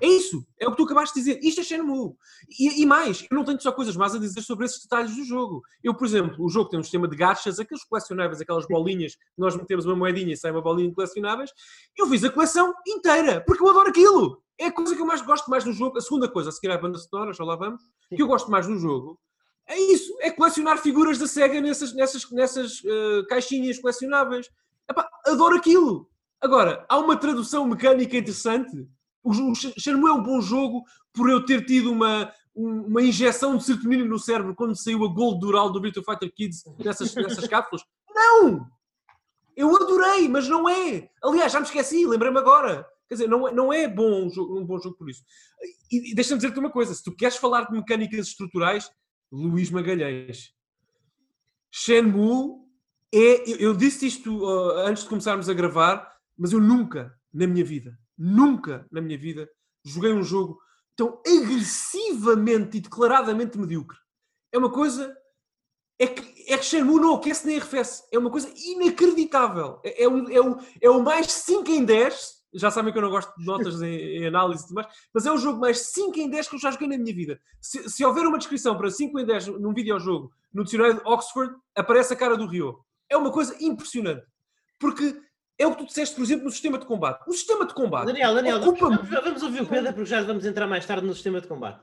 É 0.00 0.06
isso, 0.06 0.46
é 0.58 0.66
o 0.66 0.70
que 0.70 0.78
tu 0.78 0.84
acabaste 0.84 1.14
de 1.14 1.20
dizer. 1.20 1.46
Isto 1.46 1.60
é 1.60 1.64
Shenmue. 1.64 2.14
E, 2.58 2.82
e, 2.82 2.86
mais, 2.86 3.26
eu 3.30 3.36
não 3.36 3.44
tenho 3.44 3.60
só 3.60 3.70
coisas 3.70 3.94
más 3.94 4.14
a 4.14 4.18
dizer 4.18 4.40
sobre 4.40 4.64
esses 4.64 4.82
detalhes 4.82 5.14
do 5.14 5.24
jogo. 5.24 5.62
Eu, 5.84 5.94
por 5.94 6.06
exemplo, 6.06 6.44
o 6.44 6.48
jogo 6.48 6.70
tem 6.70 6.80
um 6.80 6.82
sistema 6.82 7.06
de 7.06 7.14
gachas, 7.14 7.60
aqueles 7.60 7.84
colecionáveis, 7.84 8.40
aquelas 8.40 8.66
bolinhas 8.66 9.14
que 9.16 9.20
nós 9.36 9.54
metemos 9.54 9.84
uma 9.84 9.94
moedinha 9.94 10.32
e 10.32 10.36
sai 10.36 10.50
uma 10.50 10.62
bolinha 10.62 10.88
de 10.88 10.94
colecionáveis. 10.94 11.50
Eu 11.96 12.06
fiz 12.06 12.24
a 12.24 12.30
coleção 12.30 12.72
inteira, 12.86 13.42
porque 13.46 13.62
eu 13.62 13.68
adoro 13.68 13.90
aquilo. 13.90 14.42
É 14.58 14.66
a 14.66 14.72
coisa 14.72 14.94
que 14.94 15.02
eu 15.02 15.06
mais 15.06 15.20
gosto 15.20 15.50
mais 15.50 15.64
no 15.64 15.72
jogo. 15.72 15.98
A 15.98 16.00
segunda 16.00 16.28
coisa, 16.28 16.50
se 16.50 16.60
calhar 16.60 16.78
a 16.78 16.80
banda 16.80 16.98
sonora, 16.98 17.34
já 17.34 17.44
lá 17.44 17.56
vamos, 17.56 17.82
que 18.08 18.22
eu 18.22 18.26
gosto 18.26 18.50
mais 18.50 18.66
no 18.66 18.78
jogo, 18.78 19.20
é 19.66 19.78
isso, 19.78 20.16
é 20.20 20.30
colecionar 20.30 20.78
figuras 20.78 21.18
da 21.18 21.26
SEGA 21.26 21.60
nessas, 21.60 21.92
nessas, 21.92 22.30
nessas 22.30 22.80
uh, 22.80 23.26
caixinhas 23.28 23.78
colecionáveis. 23.78 24.48
Epá, 24.88 25.06
adoro 25.26 25.56
aquilo. 25.56 26.08
Agora, 26.40 26.86
há 26.88 26.98
uma 26.98 27.16
tradução 27.16 27.66
mecânica 27.66 28.16
interessante 28.16 28.88
o, 29.30 30.08
é 30.08 30.12
um 30.12 30.22
bom 30.22 30.40
jogo 30.40 30.84
por 31.12 31.28
eu 31.28 31.44
ter 31.44 31.64
tido 31.64 31.90
uma, 31.90 32.32
uma 32.54 33.02
injeção 33.02 33.56
de 33.56 33.64
serotonina 33.64 34.04
no 34.04 34.18
cérebro 34.18 34.54
quando 34.54 34.76
saiu 34.76 35.04
a 35.04 35.08
Gold 35.08 35.40
Dural 35.40 35.70
do 35.70 35.80
Virtua 35.80 36.04
Fighter 36.04 36.32
Kids 36.32 36.64
nessas, 36.78 37.14
nessas 37.14 37.46
cápsulas. 37.48 37.84
Não! 38.14 38.66
Eu 39.56 39.74
adorei, 39.74 40.28
mas 40.28 40.48
não 40.48 40.68
é. 40.68 41.08
Aliás, 41.22 41.52
já 41.52 41.60
me 41.60 41.66
esqueci, 41.66 42.06
lembrei-me 42.06 42.38
agora. 42.38 42.86
Quer 43.08 43.14
dizer, 43.14 43.28
não 43.28 43.48
é, 43.48 43.52
não 43.52 43.72
é 43.72 43.88
bom 43.88 44.26
um, 44.26 44.30
jogo, 44.30 44.58
um 44.58 44.64
bom 44.64 44.78
jogo 44.78 44.96
por 44.96 45.08
isso. 45.08 45.22
E, 45.90 46.12
e 46.12 46.14
deixa-me 46.14 46.38
dizer-te 46.38 46.58
uma 46.58 46.70
coisa: 46.70 46.94
se 46.94 47.02
tu 47.02 47.14
queres 47.14 47.36
falar 47.36 47.62
de 47.64 47.72
mecânicas 47.72 48.26
estruturais, 48.26 48.90
Luís 49.32 49.70
Magalhães. 49.70 50.52
Shenmue 51.70 52.66
é. 53.12 53.50
Eu, 53.50 53.56
eu 53.58 53.76
disse 53.76 54.06
isto 54.06 54.44
uh, 54.44 54.78
antes 54.86 55.04
de 55.04 55.08
começarmos 55.08 55.48
a 55.48 55.54
gravar, 55.54 56.12
mas 56.36 56.52
eu 56.52 56.60
nunca, 56.60 57.14
na 57.32 57.46
minha 57.46 57.64
vida, 57.64 57.98
nunca 58.16 58.86
na 58.90 59.00
minha 59.00 59.18
vida 59.18 59.48
joguei 59.84 60.12
um 60.12 60.22
jogo 60.22 60.58
tão 60.96 61.20
agressivamente 61.26 62.78
e 62.78 62.80
declaradamente 62.80 63.58
medíocre. 63.58 63.98
É 64.52 64.58
uma 64.58 64.70
coisa. 64.70 65.16
É 65.98 66.06
que, 66.06 66.52
é 66.52 66.58
que 66.58 66.64
Shenmue 66.64 67.00
não 67.00 67.14
aquece 67.14 67.46
nem 67.46 67.58
arrefece. 67.58 68.02
É 68.12 68.18
uma 68.18 68.30
coisa 68.30 68.52
inacreditável. 68.54 69.80
É, 69.84 70.04
é, 70.04 70.08
o, 70.08 70.30
é, 70.30 70.40
o, 70.40 70.58
é 70.82 70.90
o 70.90 71.02
mais 71.02 71.30
5 71.30 71.70
em 71.70 71.84
10. 71.84 72.36
Já 72.54 72.70
sabem 72.70 72.92
que 72.92 72.98
eu 72.98 73.02
não 73.02 73.10
gosto 73.10 73.34
de 73.36 73.44
notas 73.44 73.82
em, 73.82 74.18
em, 74.18 74.26
análise 74.26 74.64
e 74.64 74.66
tudo 74.66 74.76
mais, 74.76 74.86
mas 75.12 75.26
é 75.26 75.32
o 75.32 75.36
jogo 75.36 75.60
mais 75.60 75.78
5 75.92 76.18
em 76.18 76.30
10 76.30 76.48
que 76.48 76.54
eu 76.54 76.58
já 76.58 76.70
joguei 76.70 76.88
na 76.88 76.96
minha 76.96 77.14
vida. 77.14 77.38
Se, 77.60 77.88
se 77.88 78.04
houver 78.04 78.26
uma 78.26 78.38
descrição 78.38 78.76
para 78.78 78.90
5 78.90 79.18
em 79.18 79.26
10 79.26 79.48
num 79.48 79.74
videojogo, 79.74 80.30
no 80.54 80.64
dicionário 80.64 80.96
de 80.96 81.02
Oxford, 81.04 81.54
aparece 81.74 82.14
a 82.14 82.16
cara 82.16 82.36
do 82.36 82.46
Rio. 82.46 82.78
É 83.10 83.16
uma 83.16 83.30
coisa 83.30 83.54
impressionante. 83.62 84.24
Porque 84.78 85.20
é 85.58 85.66
o 85.66 85.72
que 85.72 85.78
tu 85.78 85.86
disseste, 85.86 86.14
por 86.14 86.22
exemplo, 86.22 86.44
no 86.44 86.50
sistema 86.50 86.78
de 86.78 86.86
combate. 86.86 87.28
O 87.28 87.32
sistema 87.32 87.66
de 87.66 87.74
combate. 87.74 88.06
Daniel, 88.06 88.34
Daniel, 88.34 88.60
vamos, 88.60 89.08
vamos 89.08 89.42
ouvir 89.42 89.62
o 89.62 89.66
Pedro, 89.66 89.92
porque 89.92 90.10
já 90.10 90.22
vamos 90.22 90.44
entrar 90.44 90.66
mais 90.66 90.84
tarde 90.84 91.06
no 91.06 91.14
sistema 91.14 91.40
de 91.40 91.46
combate. 91.46 91.82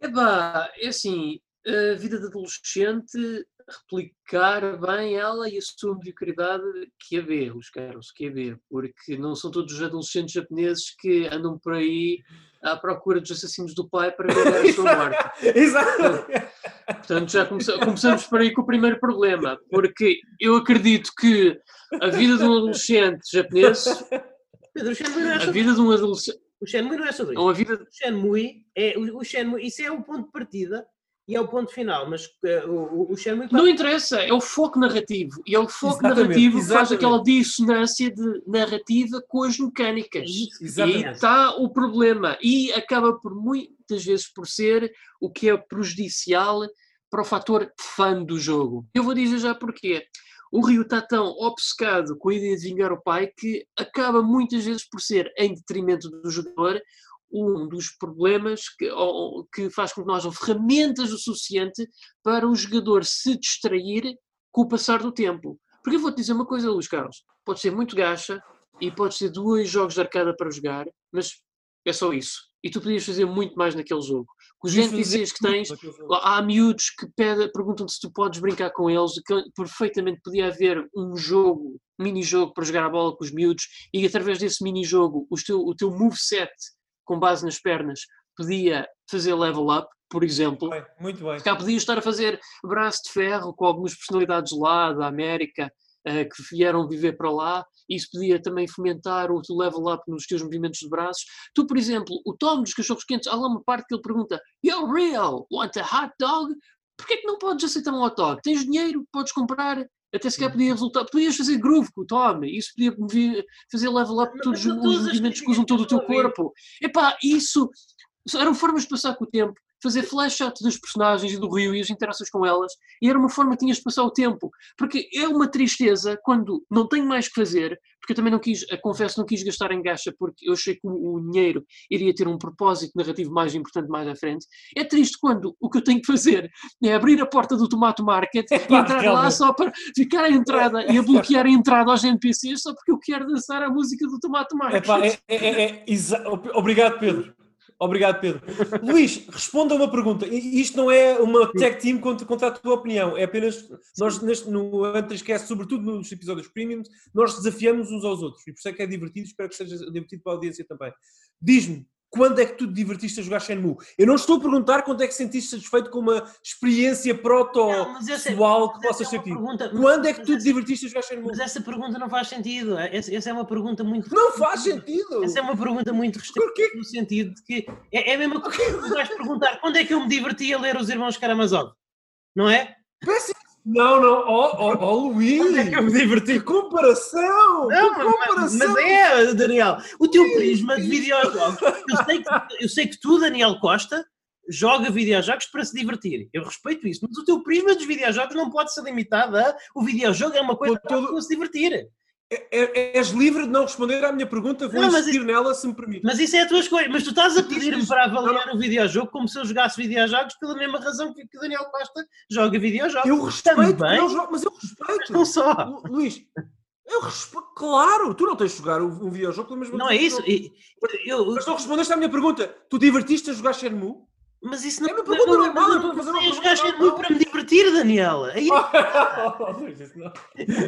Epá, 0.00 0.70
é 0.76 0.88
assim, 0.88 1.40
a 1.66 1.94
vida 1.94 2.20
de 2.20 2.26
adolescente, 2.26 3.46
replicar 3.68 4.78
bem 4.78 5.16
ela 5.16 5.48
e 5.48 5.58
a 5.58 5.60
sua 5.60 5.96
mediocridade 5.96 6.62
que 7.00 7.18
a 7.18 7.22
vê, 7.22 7.50
os 7.50 7.68
caros, 7.68 8.12
que 8.12 8.28
a 8.28 8.30
vê, 8.30 8.56
porque 8.70 9.16
não 9.18 9.34
são 9.34 9.50
todos 9.50 9.74
os 9.74 9.82
adolescentes 9.82 10.32
japoneses 10.32 10.94
que 10.98 11.26
andam 11.26 11.58
por 11.58 11.74
aí 11.74 12.22
à 12.62 12.76
procura 12.76 13.20
dos 13.20 13.30
assassinos 13.32 13.74
do 13.74 13.88
pai 13.88 14.12
para 14.12 14.32
ver 14.32 14.48
a 14.48 14.72
sua 14.72 14.96
morte. 14.96 15.58
Exato. 15.58 16.26
Portanto, 16.86 17.32
já 17.32 17.44
começamos 17.44 18.26
por 18.26 18.40
aí 18.40 18.52
com 18.52 18.62
o 18.62 18.66
primeiro 18.66 19.00
problema, 19.00 19.58
porque 19.70 20.20
eu 20.40 20.56
acredito 20.56 21.10
que 21.18 21.58
a 22.00 22.08
vida 22.08 22.36
de 22.36 22.44
um 22.44 22.56
adolescente 22.56 23.22
japonês. 23.32 23.84
Pedro, 24.72 24.92
é 24.92 25.34
a 25.34 25.50
vida 25.50 25.74
de 25.74 25.80
um 25.80 25.90
adolescente. 25.90 26.38
O 26.60 26.66
Shenmue 26.66 26.96
não 26.96 27.06
é 27.06 27.12
sobre 27.12 27.34
isso. 27.34 27.42
Uma 27.42 27.52
vida... 27.52 27.74
O 27.74 27.86
Shenmue 27.90 28.64
é 28.74 28.96
o, 28.96 29.18
o 29.18 29.24
Shenmue, 29.24 29.66
isso 29.66 29.82
é 29.82 29.90
o 29.90 30.02
ponto 30.02 30.26
de 30.26 30.32
partida 30.32 30.86
e 31.28 31.34
é 31.34 31.40
o 31.40 31.48
ponto 31.48 31.72
final, 31.72 32.08
mas 32.08 32.26
uh, 32.26 32.70
o, 32.70 33.12
o 33.12 33.16
Shenmue... 33.16 33.48
Não 33.50 33.66
interessa, 33.66 34.20
é 34.20 34.32
o 34.32 34.40
foco 34.40 34.78
narrativo. 34.78 35.42
E 35.44 35.56
é 35.56 35.58
o 35.58 35.68
foco 35.68 35.98
exatamente, 36.06 36.28
narrativo 36.28 36.60
que 36.60 36.72
faz 36.72 36.92
aquela 36.92 37.22
dissonância 37.22 38.10
de 38.14 38.42
narrativa 38.46 39.22
com 39.26 39.42
as 39.42 39.58
mecânicas. 39.58 40.30
Exatamente. 40.60 41.06
E 41.06 41.10
está 41.10 41.56
o 41.56 41.68
problema. 41.68 42.38
E 42.40 42.72
acaba 42.72 43.12
por 43.14 43.34
muitas 43.34 44.04
vezes 44.04 44.32
por 44.32 44.46
ser 44.46 44.92
o 45.20 45.28
que 45.28 45.50
é 45.50 45.56
prejudicial 45.56 46.60
para 47.10 47.22
o 47.22 47.24
fator 47.24 47.72
fã 47.80 48.22
do 48.22 48.38
jogo. 48.38 48.86
Eu 48.94 49.02
vou 49.02 49.14
dizer 49.14 49.38
já 49.38 49.54
porquê. 49.54 50.06
O 50.52 50.64
Rio 50.64 50.82
está 50.82 51.02
tão 51.02 51.26
obcecado 51.26 52.16
com 52.16 52.28
a 52.28 52.34
ideia 52.34 52.56
de 52.56 52.68
vingar 52.68 52.92
o 52.92 53.02
pai 53.02 53.32
que 53.36 53.66
acaba 53.76 54.22
muitas 54.22 54.64
vezes 54.64 54.88
por 54.88 55.00
ser, 55.00 55.32
em 55.36 55.54
detrimento 55.54 56.08
do 56.08 56.30
jogador, 56.30 56.80
um 57.32 57.68
dos 57.68 57.90
problemas 57.98 58.68
que, 58.68 58.90
que 59.52 59.70
faz 59.70 59.92
com 59.92 60.02
que 60.02 60.08
nós 60.08 60.24
não 60.24 60.32
ferramentas 60.32 61.12
o 61.12 61.18
suficiente 61.18 61.88
para 62.22 62.48
o 62.48 62.54
jogador 62.54 63.04
se 63.04 63.36
distrair 63.38 64.16
com 64.52 64.62
o 64.62 64.68
passar 64.68 65.02
do 65.02 65.12
tempo. 65.12 65.58
Porque 65.82 65.96
eu 65.96 66.00
vou-te 66.00 66.16
dizer 66.16 66.32
uma 66.32 66.46
coisa, 66.46 66.70
Luís 66.70 66.88
Carlos, 66.88 67.22
pode 67.44 67.60
ser 67.60 67.70
muito 67.70 67.94
gacha 67.94 68.42
e 68.80 68.90
pode 68.90 69.14
ser 69.14 69.30
dois 69.30 69.68
jogos 69.68 69.94
de 69.94 70.00
arcada 70.00 70.34
para 70.36 70.50
jogar, 70.50 70.86
mas 71.12 71.32
é 71.86 71.92
só 71.92 72.12
isso. 72.12 72.40
E 72.64 72.70
tu 72.70 72.80
podias 72.80 73.06
fazer 73.06 73.24
muito 73.24 73.54
mais 73.54 73.74
naquele 73.74 74.02
jogo. 74.02 74.26
Com 74.58 74.66
os 74.66 74.76
NPCs 74.76 75.32
que 75.32 75.38
tens, 75.38 75.68
há 76.22 76.42
miúdos 76.42 76.90
que 76.90 77.06
perguntam-te 77.14 77.92
se 77.92 78.00
tu 78.00 78.10
podes 78.10 78.40
brincar 78.40 78.70
com 78.70 78.90
eles, 78.90 79.12
que 79.24 79.44
perfeitamente 79.54 80.20
podia 80.24 80.48
haver 80.48 80.84
um 80.96 81.16
jogo, 81.16 81.78
um 81.98 82.04
mini-jogo 82.04 82.52
para 82.52 82.64
jogar 82.64 82.86
a 82.86 82.90
bola 82.90 83.16
com 83.16 83.22
os 83.22 83.30
miúdos, 83.30 83.68
e 83.94 84.04
através 84.04 84.38
desse 84.38 84.64
mini-jogo 84.64 85.26
o 85.30 85.36
teu, 85.36 85.60
o 85.60 85.74
teu 85.76 85.90
moveset 85.90 86.50
com 87.06 87.18
base 87.18 87.44
nas 87.44 87.58
pernas 87.58 88.00
podia 88.36 88.86
fazer 89.10 89.34
level 89.34 89.70
up, 89.70 89.88
por 90.10 90.22
exemplo. 90.22 90.68
Bem, 90.68 90.84
muito 91.00 91.24
bem. 91.24 91.40
Cá 91.40 91.56
podia 91.56 91.76
estar 91.76 91.98
a 91.98 92.02
fazer 92.02 92.38
braço 92.62 93.04
de 93.04 93.12
ferro 93.12 93.54
com 93.54 93.64
algumas 93.64 93.94
personalidades 93.94 94.52
lá 94.52 94.92
da 94.92 95.06
América 95.06 95.72
uh, 96.06 96.28
que 96.28 96.42
vieram 96.54 96.86
viver 96.86 97.16
para 97.16 97.30
lá. 97.30 97.64
Isso 97.88 98.08
podia 98.12 98.40
também 98.40 98.68
fomentar 98.68 99.30
o 99.30 99.40
level 99.50 99.86
up 99.92 100.02
nos 100.06 100.26
teus 100.26 100.42
movimentos 100.42 100.80
de 100.80 100.88
braços. 100.88 101.24
Tu, 101.54 101.66
por 101.66 101.76
exemplo, 101.76 102.20
o 102.26 102.36
Tom 102.36 102.62
dos 102.62 102.74
cachorros 102.74 103.04
quentes, 103.04 103.28
há 103.28 103.34
lá 103.34 103.48
uma 103.48 103.62
parte 103.64 103.86
que 103.88 103.94
ele 103.94 104.02
pergunta: 104.02 104.40
You're 104.64 104.92
real, 104.92 105.46
want 105.50 105.76
a 105.76 105.82
hot 105.82 106.12
dog? 106.20 106.54
Porquê 106.96 107.18
que 107.18 107.26
não 107.26 107.38
podes 107.38 107.64
aceitar 107.64 107.92
um 107.92 108.02
hot 108.02 108.16
dog? 108.16 108.40
Tens 108.42 108.64
dinheiro, 108.64 109.04
podes 109.12 109.32
comprar 109.32 109.84
até 110.16 110.30
sequer 110.30 110.50
podia 110.50 110.72
resultar. 110.72 111.04
Podias 111.04 111.36
fazer 111.36 111.58
groove 111.58 111.92
com 111.92 112.02
o 112.02 112.06
Tommy, 112.06 112.56
isso 112.56 112.72
podia 112.74 113.44
fazer 113.70 113.88
level 113.88 114.20
up 114.22 114.38
todos 114.42 114.64
os 114.64 114.76
movimentos 114.76 115.40
que 115.40 115.50
usam 115.50 115.64
todo 115.64 115.82
o 115.82 115.86
teu 115.86 116.00
corpo. 116.02 116.52
Epá, 116.82 117.16
isso 117.22 117.70
eram 118.34 118.54
formas 118.54 118.82
de 118.82 118.88
passar 118.88 119.14
com 119.14 119.24
o 119.24 119.30
tempo 119.30 119.54
fazer 119.86 120.02
flash 120.02 120.40
out 120.40 120.62
dos 120.62 120.78
personagens 120.78 121.32
e 121.32 121.38
do 121.38 121.48
Rio 121.48 121.74
e 121.74 121.80
as 121.80 121.90
interações 121.90 122.28
com 122.28 122.44
elas, 122.44 122.72
e 123.00 123.08
era 123.08 123.18
uma 123.18 123.28
forma 123.28 123.52
que 123.52 123.58
tinhas 123.58 123.76
de 123.76 123.82
passar 123.84 124.02
o 124.02 124.10
tempo. 124.10 124.50
Porque 124.76 125.08
é 125.14 125.28
uma 125.28 125.48
tristeza 125.48 126.18
quando 126.22 126.64
não 126.70 126.88
tenho 126.88 127.06
mais 127.06 127.28
que 127.28 127.34
fazer, 127.34 127.78
porque 128.00 128.12
eu 128.12 128.16
também 128.16 128.32
não 128.32 128.38
quis, 128.38 128.64
confesso, 128.82 129.18
não 129.18 129.26
quis 129.26 129.42
gastar 129.42 129.72
em 129.72 129.82
gacha, 129.82 130.14
porque 130.16 130.48
eu 130.48 130.52
achei 130.52 130.74
que 130.74 130.80
o, 130.84 131.20
dinheiro 131.20 131.64
iria 131.90 132.14
ter 132.14 132.28
um 132.28 132.38
propósito 132.38 132.92
narrativo 132.94 133.32
mais 133.32 133.54
importante 133.54 133.88
mais 133.88 134.06
à 134.06 134.14
frente. 134.14 134.46
É 134.76 134.84
triste 134.84 135.18
quando 135.20 135.56
o 135.60 135.68
que 135.68 135.78
eu 135.78 135.84
tenho 135.84 136.00
que 136.00 136.06
fazer 136.06 136.50
é 136.84 136.94
abrir 136.94 137.20
a 137.20 137.26
porta 137.26 137.56
do 137.56 137.68
Tomato 137.68 138.04
Market 138.04 138.46
é, 138.52 138.56
e 138.56 138.58
entrar 138.58 139.00
realmente. 139.00 139.24
lá 139.24 139.30
só 139.30 139.52
para 139.52 139.72
ficar 139.94 140.24
a 140.24 140.30
entrada 140.30 140.84
e 140.92 140.98
a 140.98 141.02
bloquear 141.02 141.46
a 141.46 141.50
entrada 141.50 141.90
aos 141.90 142.04
NPCs 142.04 142.62
só 142.62 142.74
porque 142.74 142.92
eu 142.92 142.98
quero 142.98 143.26
dançar 143.26 143.62
a 143.62 143.68
música 143.68 144.06
do 144.06 144.18
Tomato 144.20 144.56
Market. 144.56 145.18
É, 145.28 145.36
é, 145.36 145.64
é, 145.64 145.84
Obrigado, 146.54 146.98
Pedro. 146.98 147.35
Obrigado, 147.78 148.20
Pedro. 148.20 148.40
Luís, 148.82 149.26
responda 149.28 149.74
uma 149.74 149.90
pergunta. 149.90 150.26
Isto 150.26 150.78
não 150.78 150.90
é 150.90 151.18
uma 151.18 151.52
tech 151.52 151.80
team 151.80 151.98
contra, 151.98 152.26
contra 152.26 152.48
a 152.48 152.50
tua 152.50 152.74
opinião, 152.74 153.16
é 153.16 153.24
apenas 153.24 153.68
nós 153.98 154.20
neste, 154.22 154.48
no 154.48 154.84
Antrescast, 154.84 155.46
sobretudo 155.46 155.84
nos 155.84 156.10
episódios 156.10 156.48
premiums, 156.48 156.88
nós 157.14 157.34
desafiamos 157.36 157.90
uns 157.90 158.04
aos 158.04 158.22
outros 158.22 158.46
e 158.46 158.52
por 158.52 158.58
isso 158.58 158.68
é 158.68 158.72
que 158.72 158.82
é 158.82 158.86
divertido, 158.86 159.26
espero 159.26 159.48
que 159.48 159.56
seja 159.56 159.76
divertido 159.90 160.22
para 160.22 160.32
a 160.32 160.36
audiência 160.36 160.64
também. 160.66 160.92
Diz-me, 161.40 161.86
quando 162.10 162.40
é 162.40 162.46
que 162.46 162.54
tu 162.54 162.66
te 162.66 162.72
divertiste 162.72 163.20
a 163.20 163.22
jogar 163.22 163.40
Shenmue? 163.40 163.76
Eu 163.98 164.06
não 164.06 164.14
estou 164.14 164.36
a 164.36 164.40
perguntar 164.40 164.82
quando 164.82 165.02
é 165.02 165.06
que 165.06 165.14
sentiste 165.14 165.50
satisfeito 165.50 165.90
com 165.90 165.98
uma 166.00 166.24
experiência 166.42 167.14
proto-pessoal 167.16 168.72
que 168.72 168.80
possas 168.80 169.08
sentir. 169.08 169.34
Pergunta, 169.34 169.68
quando 169.70 170.06
é 170.06 170.12
que 170.12 170.20
tu 170.20 170.32
essa, 170.32 170.38
te 170.38 170.44
divertiste 170.44 170.86
a 170.86 170.88
jogar 170.88 171.02
Shenmue? 171.02 171.26
Mas 171.28 171.38
essa 171.38 171.60
pergunta 171.60 171.98
não 171.98 172.08
faz 172.08 172.28
sentido. 172.28 172.78
Essa, 172.78 173.14
essa 173.14 173.30
é 173.30 173.32
uma 173.32 173.46
pergunta 173.46 173.84
muito... 173.84 174.14
Não 174.14 174.32
faz 174.32 174.60
sentido! 174.62 175.24
Essa 175.24 175.40
é 175.40 175.42
uma 175.42 175.56
pergunta 175.56 175.92
muito 175.92 176.18
restrita 176.18 176.76
no 176.76 176.84
sentido 176.84 177.34
de 177.34 177.42
que 177.42 177.66
é, 177.92 178.12
é 178.12 178.14
a 178.14 178.18
mesma 178.18 178.40
coisa 178.40 178.58
que 178.58 178.72
tu 178.72 178.88
vais 178.88 179.08
perguntar 179.08 179.60
quando 179.60 179.76
é 179.76 179.84
que 179.84 179.94
eu 179.94 180.00
me 180.00 180.08
diverti 180.08 180.52
a 180.52 180.58
ler 180.58 180.76
Os 180.76 180.88
Irmãos 180.88 181.16
Karamazov? 181.16 181.72
Não 182.34 182.48
é? 182.48 182.76
Péssimo 183.00 183.45
não, 183.66 184.00
não, 184.00 184.28
ó 184.28 184.56
oh, 184.56 184.78
oh, 184.78 184.86
oh, 184.86 185.08
Luís! 185.08 185.56
É 185.56 185.68
que 185.68 185.74
eu 185.74 185.82
me 185.82 185.92
diverti. 185.92 186.38
Comparação! 186.38 187.66
Não, 187.66 187.94
comparação. 187.94 188.36
Mas, 188.36 188.54
mas 188.54 188.76
é, 188.76 189.34
Daniel, 189.34 189.78
o 189.98 190.06
teu 190.06 190.22
prisma 190.36 190.76
de 190.76 190.88
videojogos. 190.88 191.60
Eu 191.60 192.04
sei, 192.04 192.22
que, 192.22 192.30
eu 192.60 192.68
sei 192.68 192.86
que 192.86 193.00
tu, 193.00 193.18
Daniel 193.18 193.58
Costa, 193.58 194.06
joga 194.48 194.88
videojogos 194.88 195.46
para 195.46 195.64
se 195.64 195.76
divertir. 195.76 196.28
Eu 196.32 196.44
respeito 196.44 196.86
isso, 196.86 197.00
mas 197.08 197.18
o 197.18 197.24
teu 197.24 197.42
prisma 197.42 197.74
dos 197.74 197.84
videojogos 197.84 198.36
não 198.36 198.50
pode 198.50 198.72
ser 198.72 198.82
limitado 198.82 199.36
a 199.36 199.56
o 199.74 199.82
videojogo 199.82 200.36
é 200.36 200.40
uma 200.40 200.56
coisa 200.56 200.78
para 200.78 200.96
todo... 200.96 201.20
se 201.20 201.28
divertir. 201.28 201.88
É, 202.28 202.48
é, 202.50 202.98
és 202.98 203.10
livre 203.10 203.44
de 203.44 203.48
não 203.48 203.62
responder 203.62 204.04
à 204.04 204.10
minha 204.10 204.26
pergunta, 204.26 204.66
vou 204.66 204.80
não, 204.80 204.88
insistir 204.88 205.18
isso, 205.18 205.24
nela 205.24 205.54
se 205.54 205.64
me 205.64 205.74
permite. 205.74 206.04
Mas 206.04 206.18
isso 206.18 206.34
é 206.34 206.40
a 206.40 206.48
tua 206.48 206.58
escolha. 206.58 206.88
Mas 206.88 207.04
tu 207.04 207.10
estás 207.10 207.36
a 207.36 207.42
pedir-me 207.42 207.86
para 207.86 208.04
avaliar 208.04 208.52
o 208.52 208.58
videojogo 208.58 209.12
como 209.12 209.28
se 209.28 209.38
eu 209.38 209.44
jogasse 209.44 209.80
videojogos 209.80 210.34
pela 210.34 210.56
mesma 210.56 210.80
razão 210.80 211.14
que, 211.14 211.24
que 211.24 211.38
Daniel 211.38 211.66
Costa 211.66 212.04
joga 212.28 212.58
videojogos. 212.58 213.08
Eu 213.08 213.22
respeito, 213.22 213.78
não 213.78 214.08
jogo, 214.08 214.28
mas 214.32 214.42
eu 214.42 214.50
respeito. 214.50 214.98
Mas 214.98 215.10
não 215.10 215.24
só. 215.24 215.80
Luís, 215.88 216.20
eu 216.84 217.00
respeito. 217.00 217.46
Claro, 217.54 218.12
tu 218.12 218.26
não 218.26 218.34
tens 218.34 218.52
de 218.52 218.58
jogar 218.58 218.82
um 218.82 219.08
videojogo 219.08 219.48
pela 219.48 219.60
mesma 219.60 219.78
Não 219.78 219.88
é 219.88 219.96
isso. 219.96 220.20
Eu, 221.06 221.32
mas 221.32 221.46
não 221.46 221.54
respondeste 221.54 221.92
à 221.92 221.96
minha 221.96 222.10
pergunta. 222.10 222.48
Tu 222.68 222.76
divertiste 222.76 223.30
a 223.30 223.34
jogar 223.34 223.52
Shenmue? 223.52 224.05
Mas 224.42 224.64
isso 224.64 224.82
não 224.82 224.90
é 224.90 224.92
uma 224.92 225.04
pergunta 225.04 225.32
não, 225.32 225.38
normal. 225.38 225.68
Não, 225.70 225.94
não, 225.94 226.04
não, 226.04 226.22
eu 226.22 226.40
gasto 226.40 226.78
muito 226.78 226.96
para 226.96 227.10
me 227.10 227.18
divertir, 227.18 227.72
Daniela. 227.72 228.32
Aí... 228.36 228.48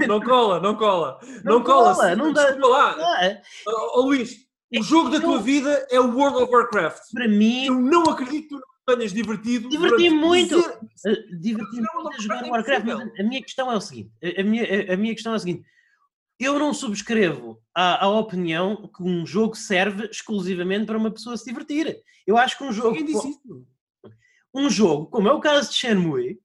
não 0.07 0.21
cola, 0.21 0.61
não 0.61 0.75
cola. 0.75 1.21
Não, 1.45 1.63
cola, 1.63 1.95
cola 1.95 2.17
não 2.17 2.33
dá. 2.33 2.57
lá. 2.57 2.97
Oh, 3.95 4.03
Luís, 4.03 4.37
o 4.77 4.83
jogo 4.83 5.11
da 5.11 5.21
tua 5.21 5.39
vida 5.39 5.87
é 5.91 6.01
o 6.01 6.15
World 6.17 6.43
of 6.43 6.53
Warcraft. 6.53 7.13
Para 7.13 7.29
mim. 7.29 7.67
Eu 7.67 7.75
não 7.75 8.03
acredito 8.05 8.43
que 8.43 8.49
tu 8.49 8.61
não 8.87 8.97
tenhas 8.97 9.13
divertido. 9.13 9.69
Diverti-me 9.69 10.17
muito. 10.17 10.59
Uh, 10.59 11.39
Diverti-me 11.41 11.87
muito 11.95 12.17
a 12.17 12.21
jogar 12.21 12.45
Warcraft. 12.45 12.87
Mas 12.87 13.21
a 13.21 13.23
minha 13.23 13.43
questão 13.43 13.71
é 13.71 13.77
o 13.77 13.81
seguinte: 13.81 14.11
a 14.39 14.43
minha, 14.43 14.93
a 14.93 14.97
minha 14.97 15.15
questão 15.15 15.33
é 15.35 15.37
a 15.37 15.39
seguinte 15.39 15.65
eu 16.39 16.59
não 16.59 16.73
subscrevo 16.73 17.61
a, 17.75 18.05
a, 18.05 18.09
opinião 18.09 18.89
que 18.95 19.03
um 19.03 19.27
jogo 19.27 19.57
serve 19.57 20.07
exclusivamente 20.07 20.87
para 20.87 20.99
uma 20.99 21.11
pessoa 21.11 21.37
se 21.37 21.45
divertir. 21.45 22.01
Eu 22.27 22.39
acho 22.39 22.57
que 22.57 22.65
um 22.65 22.73
jogo. 22.73 22.95
Quem 22.95 23.05
disse 23.05 23.31
isso? 23.31 23.67
Um 24.55 24.71
jogo, 24.71 25.07
como 25.07 25.29
é 25.29 25.33
o 25.33 25.41
caso 25.41 25.71
de 25.71 25.77
Shenmue, 25.77 26.41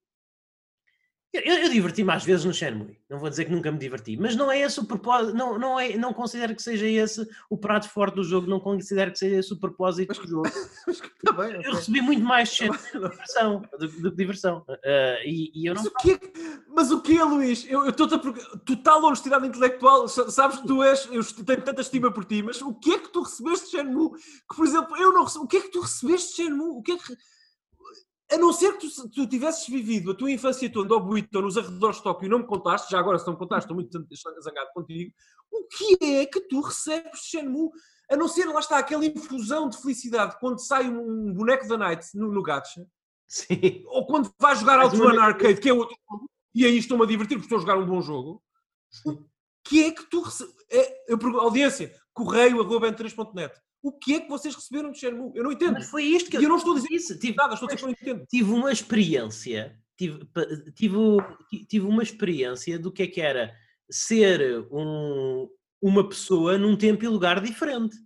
eu, 1.33 1.41
eu 1.41 1.69
diverti 1.69 2.03
mais 2.03 2.23
vezes 2.23 2.45
no 2.45 2.53
Shenmue. 2.53 2.95
Não 3.09 3.17
vou 3.17 3.27
dizer 3.27 3.45
que 3.45 3.51
nunca 3.51 3.71
me 3.71 3.79
diverti, 3.79 4.15
mas 4.15 4.35
não 4.35 4.51
é 4.51 4.61
esse 4.61 4.79
o 4.79 4.85
propósito. 4.85 5.35
Não, 5.35 5.57
não, 5.57 5.79
é, 5.79 5.97
não 5.97 6.13
considero 6.13 6.55
que 6.55 6.61
seja 6.61 6.85
esse 6.87 7.27
o 7.49 7.57
prato 7.57 7.89
forte 7.89 8.15
do 8.15 8.23
jogo. 8.23 8.47
Não 8.47 8.59
considero 8.59 9.11
que 9.11 9.17
seja 9.17 9.37
esse 9.37 9.51
o 9.51 9.59
propósito 9.59 10.13
do 10.21 10.27
jogo. 10.27 10.49
tá 11.25 11.31
bem, 11.31 11.55
eu 11.63 11.73
recebi 11.73 12.01
muito 12.01 12.23
mais 12.23 12.51
diversão 12.51 13.63
do, 13.79 13.87
do 13.87 14.11
que 14.11 14.17
diversão. 14.17 14.63
Uh, 14.69 15.25
e, 15.25 15.51
e, 15.55 15.65
eu 15.65 15.73
não. 15.73 15.83
Mas 15.83 15.91
o 15.91 15.95
que, 15.95 16.33
mas 16.67 16.91
o 16.91 17.01
que 17.01 17.17
é, 17.17 17.23
Luís? 17.23 17.65
Eu 17.67 17.89
estou-te 17.89 18.13
a. 18.13 18.19
Total 18.59 19.03
honestidade 19.03 19.47
intelectual. 19.47 20.07
Sabes 20.07 20.59
que 20.59 20.67
tu 20.67 20.83
és. 20.83 21.09
Eu 21.11 21.23
tenho 21.45 21.61
tanta 21.63 21.81
estima 21.81 22.11
por 22.11 22.25
ti, 22.25 22.43
mas 22.43 22.61
o 22.61 22.75
que 22.75 22.93
é 22.93 22.99
que 22.99 23.11
tu 23.11 23.23
recebeste 23.23 23.65
de 23.65 23.71
Shenmue? 23.71 24.11
Que, 24.11 24.55
por 24.55 24.65
exemplo, 24.65 24.95
eu 24.97 25.11
não 25.11 25.23
recebi. 25.23 25.45
O 25.45 25.47
que 25.47 25.57
é 25.57 25.61
que 25.61 25.71
tu 25.71 25.81
recebeste 25.81 26.29
de 26.29 26.35
Shenmue? 26.35 26.77
O 26.77 26.83
que 26.83 26.91
é 26.91 26.97
que 26.97 27.17
a 28.33 28.37
não 28.37 28.51
ser 28.51 28.77
que 28.77 28.87
tu, 28.87 29.09
tu 29.09 29.27
tivesses 29.27 29.67
vivido 29.67 30.11
a 30.11 30.15
tua 30.15 30.31
infância 30.31 30.71
toda 30.71 30.93
ao 30.95 30.99
Buito 30.99 31.39
nos 31.39 31.55
arredores 31.55 31.97
de 31.97 32.03
Tóquio 32.03 32.25
e 32.25 32.29
não 32.29 32.39
me 32.39 32.47
contaste, 32.47 32.91
já 32.91 32.99
agora 32.99 33.19
se 33.19 33.27
não 33.27 33.33
me 33.33 33.39
contaste, 33.39 33.71
estou 33.71 33.75
muito 33.75 34.41
zangado 34.41 34.69
contigo, 34.73 35.13
o 35.51 35.67
que 35.67 35.97
é 36.01 36.25
que 36.25 36.41
tu 36.41 36.61
recebes 36.61 37.21
de 37.21 37.27
Shenmue? 37.27 37.69
A 38.09 38.17
não 38.17 38.27
ser, 38.27 38.45
lá 38.45 38.59
está, 38.59 38.79
aquela 38.79 39.05
infusão 39.05 39.69
de 39.69 39.79
felicidade 39.79 40.37
quando 40.39 40.59
sai 40.59 40.89
um 40.89 41.31
boneco 41.31 41.67
da 41.67 41.77
Night 41.77 42.07
no, 42.15 42.31
no 42.31 42.41
Gacha. 42.41 42.85
Sim. 43.27 43.83
Ou 43.85 44.05
quando 44.05 44.33
vais 44.39 44.59
jogar 44.59 44.79
ao 44.79 44.89
One 44.89 45.17
Arcade, 45.19 45.61
que 45.61 45.69
é 45.69 45.73
outro 45.73 45.95
jogo, 46.09 46.29
e 46.55 46.65
aí 46.65 46.77
estou-me 46.77 47.03
a 47.03 47.07
divertir 47.07 47.37
porque 47.37 47.45
estou 47.45 47.57
a 47.57 47.61
jogar 47.61 47.77
um 47.77 47.85
bom 47.85 48.01
jogo. 48.01 48.43
O 49.05 49.23
que 49.63 49.83
é 49.83 49.91
que 49.91 50.03
tu 50.09 50.21
recebes? 50.21 50.53
É, 50.71 51.11
eu 51.11 51.17
pergunto, 51.17 51.39
audiência, 51.39 51.95
correio 52.13 52.61
arroba 52.61 52.91
n3.net 52.91 53.59
o 53.83 53.91
que 53.91 54.15
é 54.15 54.21
que 54.21 54.29
vocês 54.29 54.55
receberam 54.55 54.91
de 54.91 54.97
Shenmue? 54.97 55.33
Eu 55.35 55.43
não 55.43 55.51
entendo. 55.51 55.73
Mas 55.73 55.89
foi 55.89 56.03
isto 56.05 56.31
que 56.31 56.37
e 56.37 56.43
eu 56.43 56.49
não 56.49 56.55
estou 56.55 56.71
a 56.71 56.75
dizer 56.75 56.93
isso. 56.93 57.19
Tive, 57.19 57.35
nada, 57.35 57.53
estou 57.53 57.67
a 57.67 57.73
dizer 57.73 57.85
que 57.85 57.85
não 57.85 57.91
entendo. 57.91 58.25
Tive 58.27 58.51
uma 58.51 58.71
experiência, 58.71 59.77
tive, 59.97 60.19
tive, 60.73 60.97
tive 61.67 61.85
uma 61.85 62.01
experiência 62.01 62.79
do 62.79 62.91
que 62.91 63.03
é 63.03 63.07
que 63.07 63.19
era 63.19 63.53
ser 63.91 64.65
um, 64.71 65.49
uma 65.81 66.07
pessoa 66.07 66.57
num 66.57 66.77
tempo 66.77 67.03
e 67.03 67.07
lugar 67.09 67.41
diferente. 67.41 67.97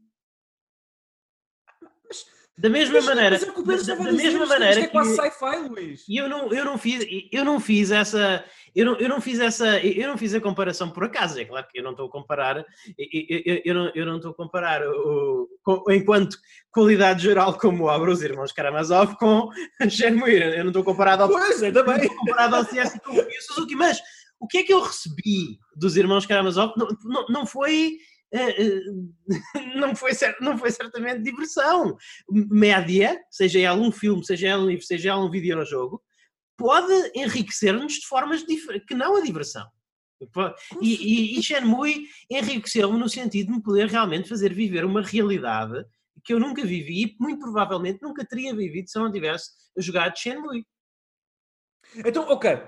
Da 2.57 2.69
mesma 2.69 2.95
mas, 2.95 3.05
maneira, 3.05 3.39
mas 3.67 3.85
da, 3.85 3.93
da 3.93 4.11
mesma 4.11 4.45
maneira 4.47 4.81
é 4.81 4.87
que, 4.87 4.97
é 4.97 5.03
sci-fi, 5.03 5.67
Luís. 5.69 6.03
E 6.09 6.17
eu 6.17 6.27
não, 6.27 6.51
eu 6.51 6.65
não 6.65 6.75
fiz, 6.75 7.05
eu 7.31 7.45
não 7.45 7.59
fiz 7.59 7.91
essa, 7.91 8.43
eu 8.75 8.83
não, 8.83 8.95
eu 8.95 9.07
não 9.07 9.21
fiz 9.21 9.39
essa, 9.39 9.79
eu 9.79 10.07
não 10.07 10.17
fiz 10.17 10.33
a 10.33 10.41
comparação 10.41 10.89
por 10.89 11.03
acaso. 11.03 11.39
É 11.39 11.45
claro 11.45 11.67
que 11.71 11.77
eu 11.77 11.83
não 11.83 11.91
estou 11.91 12.07
a 12.07 12.11
comparar, 12.11 12.57
eu, 12.57 12.65
eu, 13.45 13.61
eu 13.63 13.75
não, 13.75 13.91
eu 13.93 14.05
não 14.07 14.15
estou 14.15 14.31
a 14.31 14.33
comparar 14.33 14.81
o, 14.87 15.47
com, 15.61 15.83
enquanto 15.91 16.35
qualidade 16.71 17.21
geral 17.21 17.53
como 17.59 17.83
obra 17.83 18.09
os 18.09 18.23
irmãos 18.23 18.51
Karamazov 18.51 19.15
com 19.17 19.51
Shenmue. 19.87 20.41
Eu 20.41 20.63
não 20.63 20.71
estou 20.71 20.83
comparado 20.83 21.23
ao, 21.23 21.29
pois, 21.29 21.61
é, 21.61 21.71
também. 21.71 22.07
comparado 22.07 22.55
ao 22.55 22.65
CS 22.65 22.95
e 22.95 23.41
Suzuki, 23.41 23.75
mas 23.75 24.01
o 24.39 24.47
que 24.47 24.57
é 24.57 24.63
que 24.63 24.73
eu 24.73 24.81
recebi 24.81 25.59
dos 25.75 25.95
irmãos 25.95 26.25
Karamazov 26.25 26.73
não, 26.75 26.87
não, 27.03 27.27
não 27.27 27.45
foi 27.45 27.99
não 29.75 29.95
foi, 29.95 30.11
não 30.41 30.57
foi 30.57 30.71
certamente 30.71 31.21
diversão. 31.21 31.97
Média, 32.29 33.19
seja 33.31 33.59
ela 33.59 33.79
um 33.79 33.91
filme, 33.91 34.25
seja 34.25 34.49
ela 34.49 34.63
um 34.63 34.67
livro, 34.67 34.85
seja 34.85 35.09
ela 35.11 35.23
um 35.23 35.31
videojogo, 35.31 36.01
pode 36.57 37.11
enriquecer-nos 37.15 37.93
de 37.93 38.07
formas 38.07 38.43
que 38.87 38.95
não 38.95 39.15
a 39.15 39.21
diversão. 39.21 39.67
E, 40.81 41.35
e, 41.35 41.39
e 41.39 41.43
Shenmue 41.43 42.07
enriqueceu-me 42.29 42.97
no 42.97 43.07
sentido 43.07 43.47
de 43.47 43.53
me 43.53 43.61
poder 43.61 43.87
realmente 43.87 44.27
fazer 44.27 44.51
viver 44.51 44.83
uma 44.83 45.01
realidade 45.01 45.85
que 46.23 46.33
eu 46.33 46.39
nunca 46.39 46.65
vivi 46.65 47.03
e 47.03 47.15
muito 47.19 47.39
provavelmente 47.39 48.01
nunca 48.01 48.25
teria 48.25 48.55
vivido 48.55 48.89
se 48.89 48.97
eu 48.97 49.03
não 49.03 49.11
tivesse 49.11 49.51
jogado 49.77 50.17
Shenmue. 50.17 50.65
Então, 52.03 52.27
ok, 52.27 52.59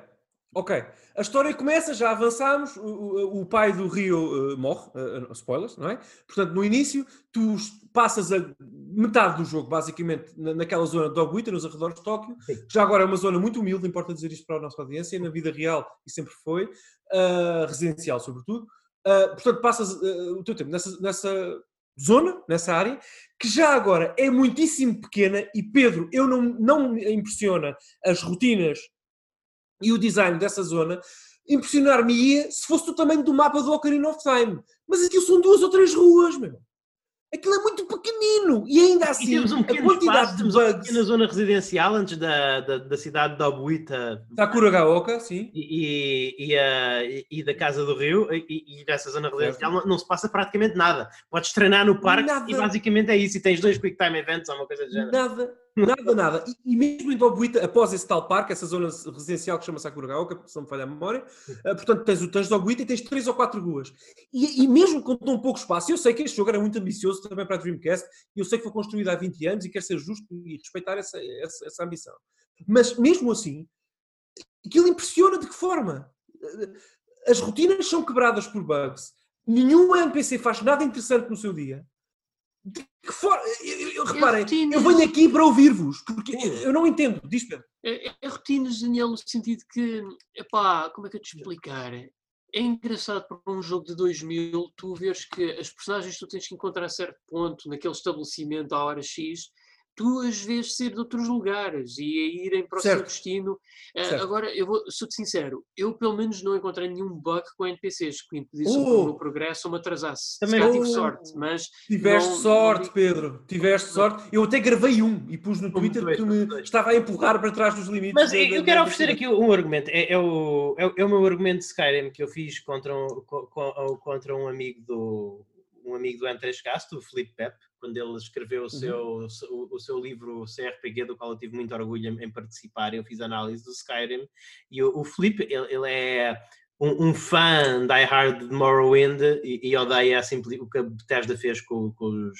Ok. 0.53 0.83
A 1.15 1.21
história 1.21 1.53
começa, 1.53 1.93
já 1.93 2.09
avançámos, 2.09 2.75
o, 2.75 2.81
o, 2.81 3.41
o 3.41 3.45
pai 3.45 3.71
do 3.71 3.87
Rio 3.87 4.53
uh, 4.53 4.57
morre, 4.57 4.89
uh, 4.95 5.31
spoilers, 5.33 5.77
não 5.77 5.89
é? 5.89 5.99
Portanto, 6.25 6.55
no 6.55 6.63
início, 6.63 7.05
tu 7.31 7.55
passas 7.93 8.31
a 8.31 8.37
metade 8.59 9.37
do 9.37 9.45
jogo, 9.45 9.69
basicamente, 9.69 10.33
na, 10.35 10.55
naquela 10.55 10.85
zona 10.85 11.13
de 11.13 11.19
Oguita, 11.19 11.51
nos 11.51 11.65
arredores 11.65 11.95
de 11.95 12.03
Tóquio. 12.03 12.35
Sim. 12.41 12.57
Já 12.67 12.81
agora 12.81 13.03
é 13.03 13.05
uma 13.05 13.15
zona 13.15 13.37
muito 13.37 13.59
humilde, 13.59 13.87
importa 13.87 14.13
dizer 14.13 14.31
isto 14.31 14.45
para 14.47 14.57
a 14.57 14.61
nossa 14.61 14.81
audiência, 14.81 15.19
na 15.19 15.29
vida 15.29 15.51
real 15.51 15.87
e 16.05 16.11
sempre 16.11 16.33
foi, 16.43 16.65
uh, 16.65 17.65
residencial 17.67 18.19
sobretudo. 18.19 18.65
portanto, 19.03 19.61
passas 19.61 19.93
o 19.93 20.43
teu 20.43 20.55
tempo 20.55 20.71
nessa, 20.71 20.99
nessa 20.99 21.61
zona, 22.01 22.41
nessa 22.47 22.73
área, 22.73 22.99
que 23.39 23.47
já 23.47 23.75
agora 23.75 24.15
é 24.17 24.29
muitíssimo 24.29 24.99
pequena 24.99 25.47
e 25.53 25.61
Pedro, 25.61 26.09
eu 26.11 26.25
não, 26.25 26.41
não 26.41 26.93
me 26.93 27.13
impressiona 27.13 27.75
as 28.03 28.21
rotinas 28.21 28.79
e 29.82 29.91
o 29.91 29.97
design 29.97 30.38
dessa 30.38 30.63
zona, 30.63 30.99
impressionar-me-ia 31.47 32.51
se 32.51 32.65
fosse 32.65 32.86
do 32.86 32.95
tamanho 32.95 33.23
do 33.23 33.34
mapa 33.34 33.61
do 33.61 33.71
Ocarina 33.71 34.09
of 34.09 34.19
Time. 34.19 34.59
Mas 34.88 35.03
aquilo 35.03 35.23
são 35.23 35.41
duas 35.41 35.61
ou 35.61 35.69
três 35.69 35.93
ruas, 35.93 36.38
meu. 36.38 36.59
Aquilo 37.32 37.53
é 37.53 37.59
muito 37.59 37.86
pequenino. 37.86 38.63
E 38.67 38.80
ainda 38.80 39.05
assim 39.05 39.25
e 39.25 39.30
temos 39.36 39.51
um 39.51 39.59
a 39.59 39.63
quantidade 39.63 40.32
espaço, 40.32 40.38
de 40.38 40.43
bugs... 40.43 40.91
na 40.91 41.01
zona 41.03 41.27
residencial 41.27 41.93
antes 41.93 42.17
da, 42.17 42.59
da, 42.61 42.77
da 42.80 42.97
cidade 42.97 43.38
de 43.38 43.43
Obuita 43.43 44.25
Sakuragaoka, 44.36 45.19
sim. 45.19 45.51
E, 45.53 46.39
e, 46.39 46.55
e, 46.55 47.25
e, 47.30 47.43
da 47.43 47.53
Casa 47.53 47.86
do 47.86 47.95
Rio 47.95 48.27
e, 48.34 48.84
nessa 48.88 49.11
zona 49.11 49.30
residencial 49.30 49.71
não, 49.71 49.86
não, 49.86 49.99
se 49.99 50.07
passa 50.07 50.27
praticamente 50.27 50.75
nada. 50.75 51.07
Podes 51.30 51.53
treinar 51.53 51.86
no 51.86 52.01
parque 52.01 52.25
nada. 52.25 52.49
e 52.49 52.55
basicamente 52.55 53.11
é 53.11 53.17
isso. 53.17 53.38
E 53.38 53.41
tens 53.41 53.59
dois 53.59 53.77
quick 53.77 53.95
time 53.95 54.17
events 54.17 54.49
ou 54.49 54.55
uma 54.55 54.65
coisa 54.65 54.88
do 54.88 54.91
género. 54.91 55.11
Nada, 55.11 55.53
nada, 55.86 56.15
nada 56.15 56.45
e, 56.65 56.75
mesmo 56.75 57.11
em 57.11 57.21
Obuita, 57.21 57.63
após 57.63 57.93
esse 57.93 58.07
tal 58.07 58.27
parque 58.27 58.53
essa 58.53 58.65
zona 58.65 58.88
residencial 58.88 59.59
que 59.59 59.65
chama 59.65 59.80
Sakuragaoka 59.80 60.41
se 60.47 60.55
não 60.55 60.63
me 60.63 60.69
falha 60.69 60.84
a 60.84 60.88
memória, 60.88 61.25
uh, 61.49 61.75
portanto 61.75 62.03
tens 62.03 62.21
o 62.21 62.30
Tanjo 62.32 62.47
de 62.47 62.53
Obuita 62.53 62.82
e 62.82 62.86
tens 62.86 63.01
três 63.01 63.27
ou 63.27 63.34
quatro 63.34 63.61
ruas 63.61 63.93
e, 64.34 64.67
mesmo 64.67 65.01
com 65.01 65.15
tão 65.15 65.39
pouco 65.39 65.59
espaço, 65.59 65.91
eu 65.91 65.97
sei 65.97 66.13
que 66.13 66.23
este 66.23 66.38
jogo 66.38 66.49
era 66.49 66.59
muito 66.59 66.77
ambicioso 66.77 67.21
também 67.21 67.45
para 67.45 67.55
a 67.55 67.59
Dreamcast, 67.59 68.07
e 68.36 68.39
eu 68.39 68.45
sei 68.45 68.57
que 68.57 68.63
foi 68.63 68.73
construído 68.73 69.09
há 69.09 69.15
20 69.15 69.47
anos 69.47 69.65
e 69.65 69.69
quer 69.69 69.82
ser 69.82 69.97
justo 69.97 70.25
e 70.45 70.57
respeitar 70.57 70.97
essa, 70.97 71.17
essa, 71.41 71.65
essa 71.65 71.84
ambição. 71.84 72.13
Mas 72.67 72.97
mesmo 72.97 73.32
assim, 73.32 73.67
aquilo 74.65 74.88
impressiona 74.88 75.38
de 75.39 75.47
que 75.47 75.53
forma? 75.53 76.11
As 77.27 77.39
rotinas 77.39 77.88
são 77.88 78.03
quebradas 78.03 78.47
por 78.47 78.63
bugs, 78.63 79.13
nenhum 79.45 79.95
NPC 79.95 80.38
faz 80.38 80.61
nada 80.61 80.84
interessante 80.84 81.30
no 81.30 81.38
seu 81.38 81.53
dia. 81.53 81.86
De 82.64 82.84
que 82.84 83.12
forma? 83.12 83.43
Eu, 83.64 83.89
eu, 83.89 84.03
reparem, 84.05 84.41
rotinas... 84.41 84.76
eu 84.76 84.82
venho 84.82 85.10
aqui 85.10 85.30
para 85.30 85.45
ouvir-vos, 85.45 86.01
porque 86.01 86.36
eu 86.36 86.74
não 86.74 86.86
entendo. 86.86 87.22
Diz 87.28 87.47
Pedro. 87.47 87.66
É, 87.84 88.10
é, 88.10 88.16
é 88.22 88.28
rotinas, 88.28 88.82
Daniel, 88.82 89.10
no 89.10 89.18
sentido 89.18 89.64
que, 89.72 90.03
epá, 90.36 90.89
como 90.89 91.07
é 91.07 91.10
que 91.10 91.18
eu 91.18 91.22
te 91.22 91.38
explicar? 91.38 91.93
é 92.53 92.62
engraçado 92.62 93.26
para 93.28 93.53
um 93.53 93.62
jogo 93.62 93.86
de 93.86 93.95
2000 93.95 94.74
tu 94.76 94.93
vês 94.95 95.26
que 95.26 95.51
as 95.51 95.70
personagens 95.70 96.18
tu 96.18 96.28
tens 96.28 96.47
que 96.47 96.55
encontrar 96.55 96.86
a 96.86 96.89
certo 96.89 97.20
ponto 97.28 97.70
naquele 97.70 97.93
estabelecimento 97.93 98.74
à 98.74 98.84
hora 98.84 99.01
X 99.01 99.51
tu 99.99 100.21
as 100.21 100.41
vês 100.41 100.77
ser 100.77 100.91
de 100.91 100.97
outros 100.97 101.27
lugares 101.27 101.97
e 101.97 102.03
a 102.03 102.45
irem 102.45 102.65
para 102.65 102.79
o 102.79 102.81
certo. 102.81 102.99
seu 102.99 103.05
destino. 103.05 103.59
Uh, 103.93 104.21
agora, 104.21 104.49
eu 104.55 104.65
vou, 104.65 104.81
sou-te 104.89 105.13
sincero, 105.13 105.61
eu 105.75 105.93
pelo 105.93 106.15
menos 106.15 106.41
não 106.41 106.55
encontrei 106.55 106.87
nenhum 106.87 107.09
bug 107.09 107.43
com 107.57 107.67
NPCs 107.67 108.21
que 108.21 108.37
impedisse 108.37 108.77
uh, 108.77 108.81
o 108.81 109.03
meu 109.07 109.15
progresso 109.15 109.67
ou 109.67 109.73
me 109.73 109.77
atrasasse. 109.77 110.39
Também 110.39 110.71
tive 110.71 110.85
sorte, 110.85 111.33
mas. 111.35 111.67
Tiveste 111.85 112.29
não, 112.29 112.37
sorte, 112.37 112.85
não... 112.85 112.93
Pedro, 112.93 113.43
tiveste 113.45 113.89
sorte. 113.89 114.23
Eu 114.31 114.43
até 114.43 114.57
gravei 114.61 115.01
um 115.01 115.25
e 115.27 115.37
pus 115.37 115.59
no 115.59 115.69
Twitter 115.69 116.05
que 116.05 116.15
tu 116.15 116.25
me 116.25 116.61
estava 116.61 116.91
a 116.91 116.95
empurrar 116.95 117.37
para 117.41 117.51
trás 117.51 117.75
dos 117.75 117.89
limites. 117.89 118.13
Mas 118.13 118.31
eu, 118.31 118.45
eu 118.45 118.63
quero 118.63 118.81
oferecer 118.83 119.09
aqui 119.09 119.27
um 119.27 119.51
argumento. 119.51 119.89
É, 119.89 120.13
é, 120.13 120.17
o, 120.17 120.77
é, 120.79 120.93
é, 120.97 121.03
o 121.03 121.09
meu 121.09 121.25
argumento 121.25 121.59
de 121.59 121.65
Skyrim 121.65 122.09
que 122.09 122.23
eu 122.23 122.27
fiz 122.29 122.61
contra 122.61 122.95
um, 122.95 123.21
contra 124.01 124.33
um 124.33 124.47
amigo 124.47 124.81
do 124.81 125.45
um 125.85 125.95
amigo 125.95 126.19
do 126.19 126.25
M3Cast, 126.25 126.95
o 126.95 127.01
Felipe 127.01 127.33
Pep, 127.35 127.55
quando 127.80 127.97
ele 127.97 128.15
escreveu 128.15 128.61
o 128.61 128.63
uhum. 128.63 128.69
seu, 128.69 128.97
uhum. 128.97 129.27
o, 129.51 129.75
o, 129.75 129.80
seu 129.80 129.99
livro 129.99 130.45
CRPG, 130.45 131.05
do 131.05 131.17
qual 131.17 131.32
eu 131.32 131.38
tive 131.38 131.55
muito 131.55 131.73
orgulho 131.73 132.21
em, 132.21 132.32
participar, 132.32 132.93
eu 132.93 133.03
fiz 133.03 133.21
análise 133.21 133.63
do 133.63 133.71
Skyrim, 133.71 134.27
e 134.69 134.84
o, 134.84 134.99
o 134.99 135.03
Felipe, 135.03 135.43
ele, 135.49 135.73
ele 135.73 135.89
é 135.89 136.41
um, 136.80 137.09
um, 137.09 137.13
fã 137.13 137.86
die 137.86 138.05
hard 138.05 138.39
de 138.39 138.53
Morrowind 138.53 139.21
e, 139.43 139.59
e 139.63 139.75
odeia 139.75 140.19
assim, 140.19 140.41
o 140.59 140.69
que 140.69 140.77
a 140.77 140.84
Bethesda 140.84 141.38
fez 141.38 141.61
com, 141.61 141.91
com, 141.93 142.05
os, 142.05 142.39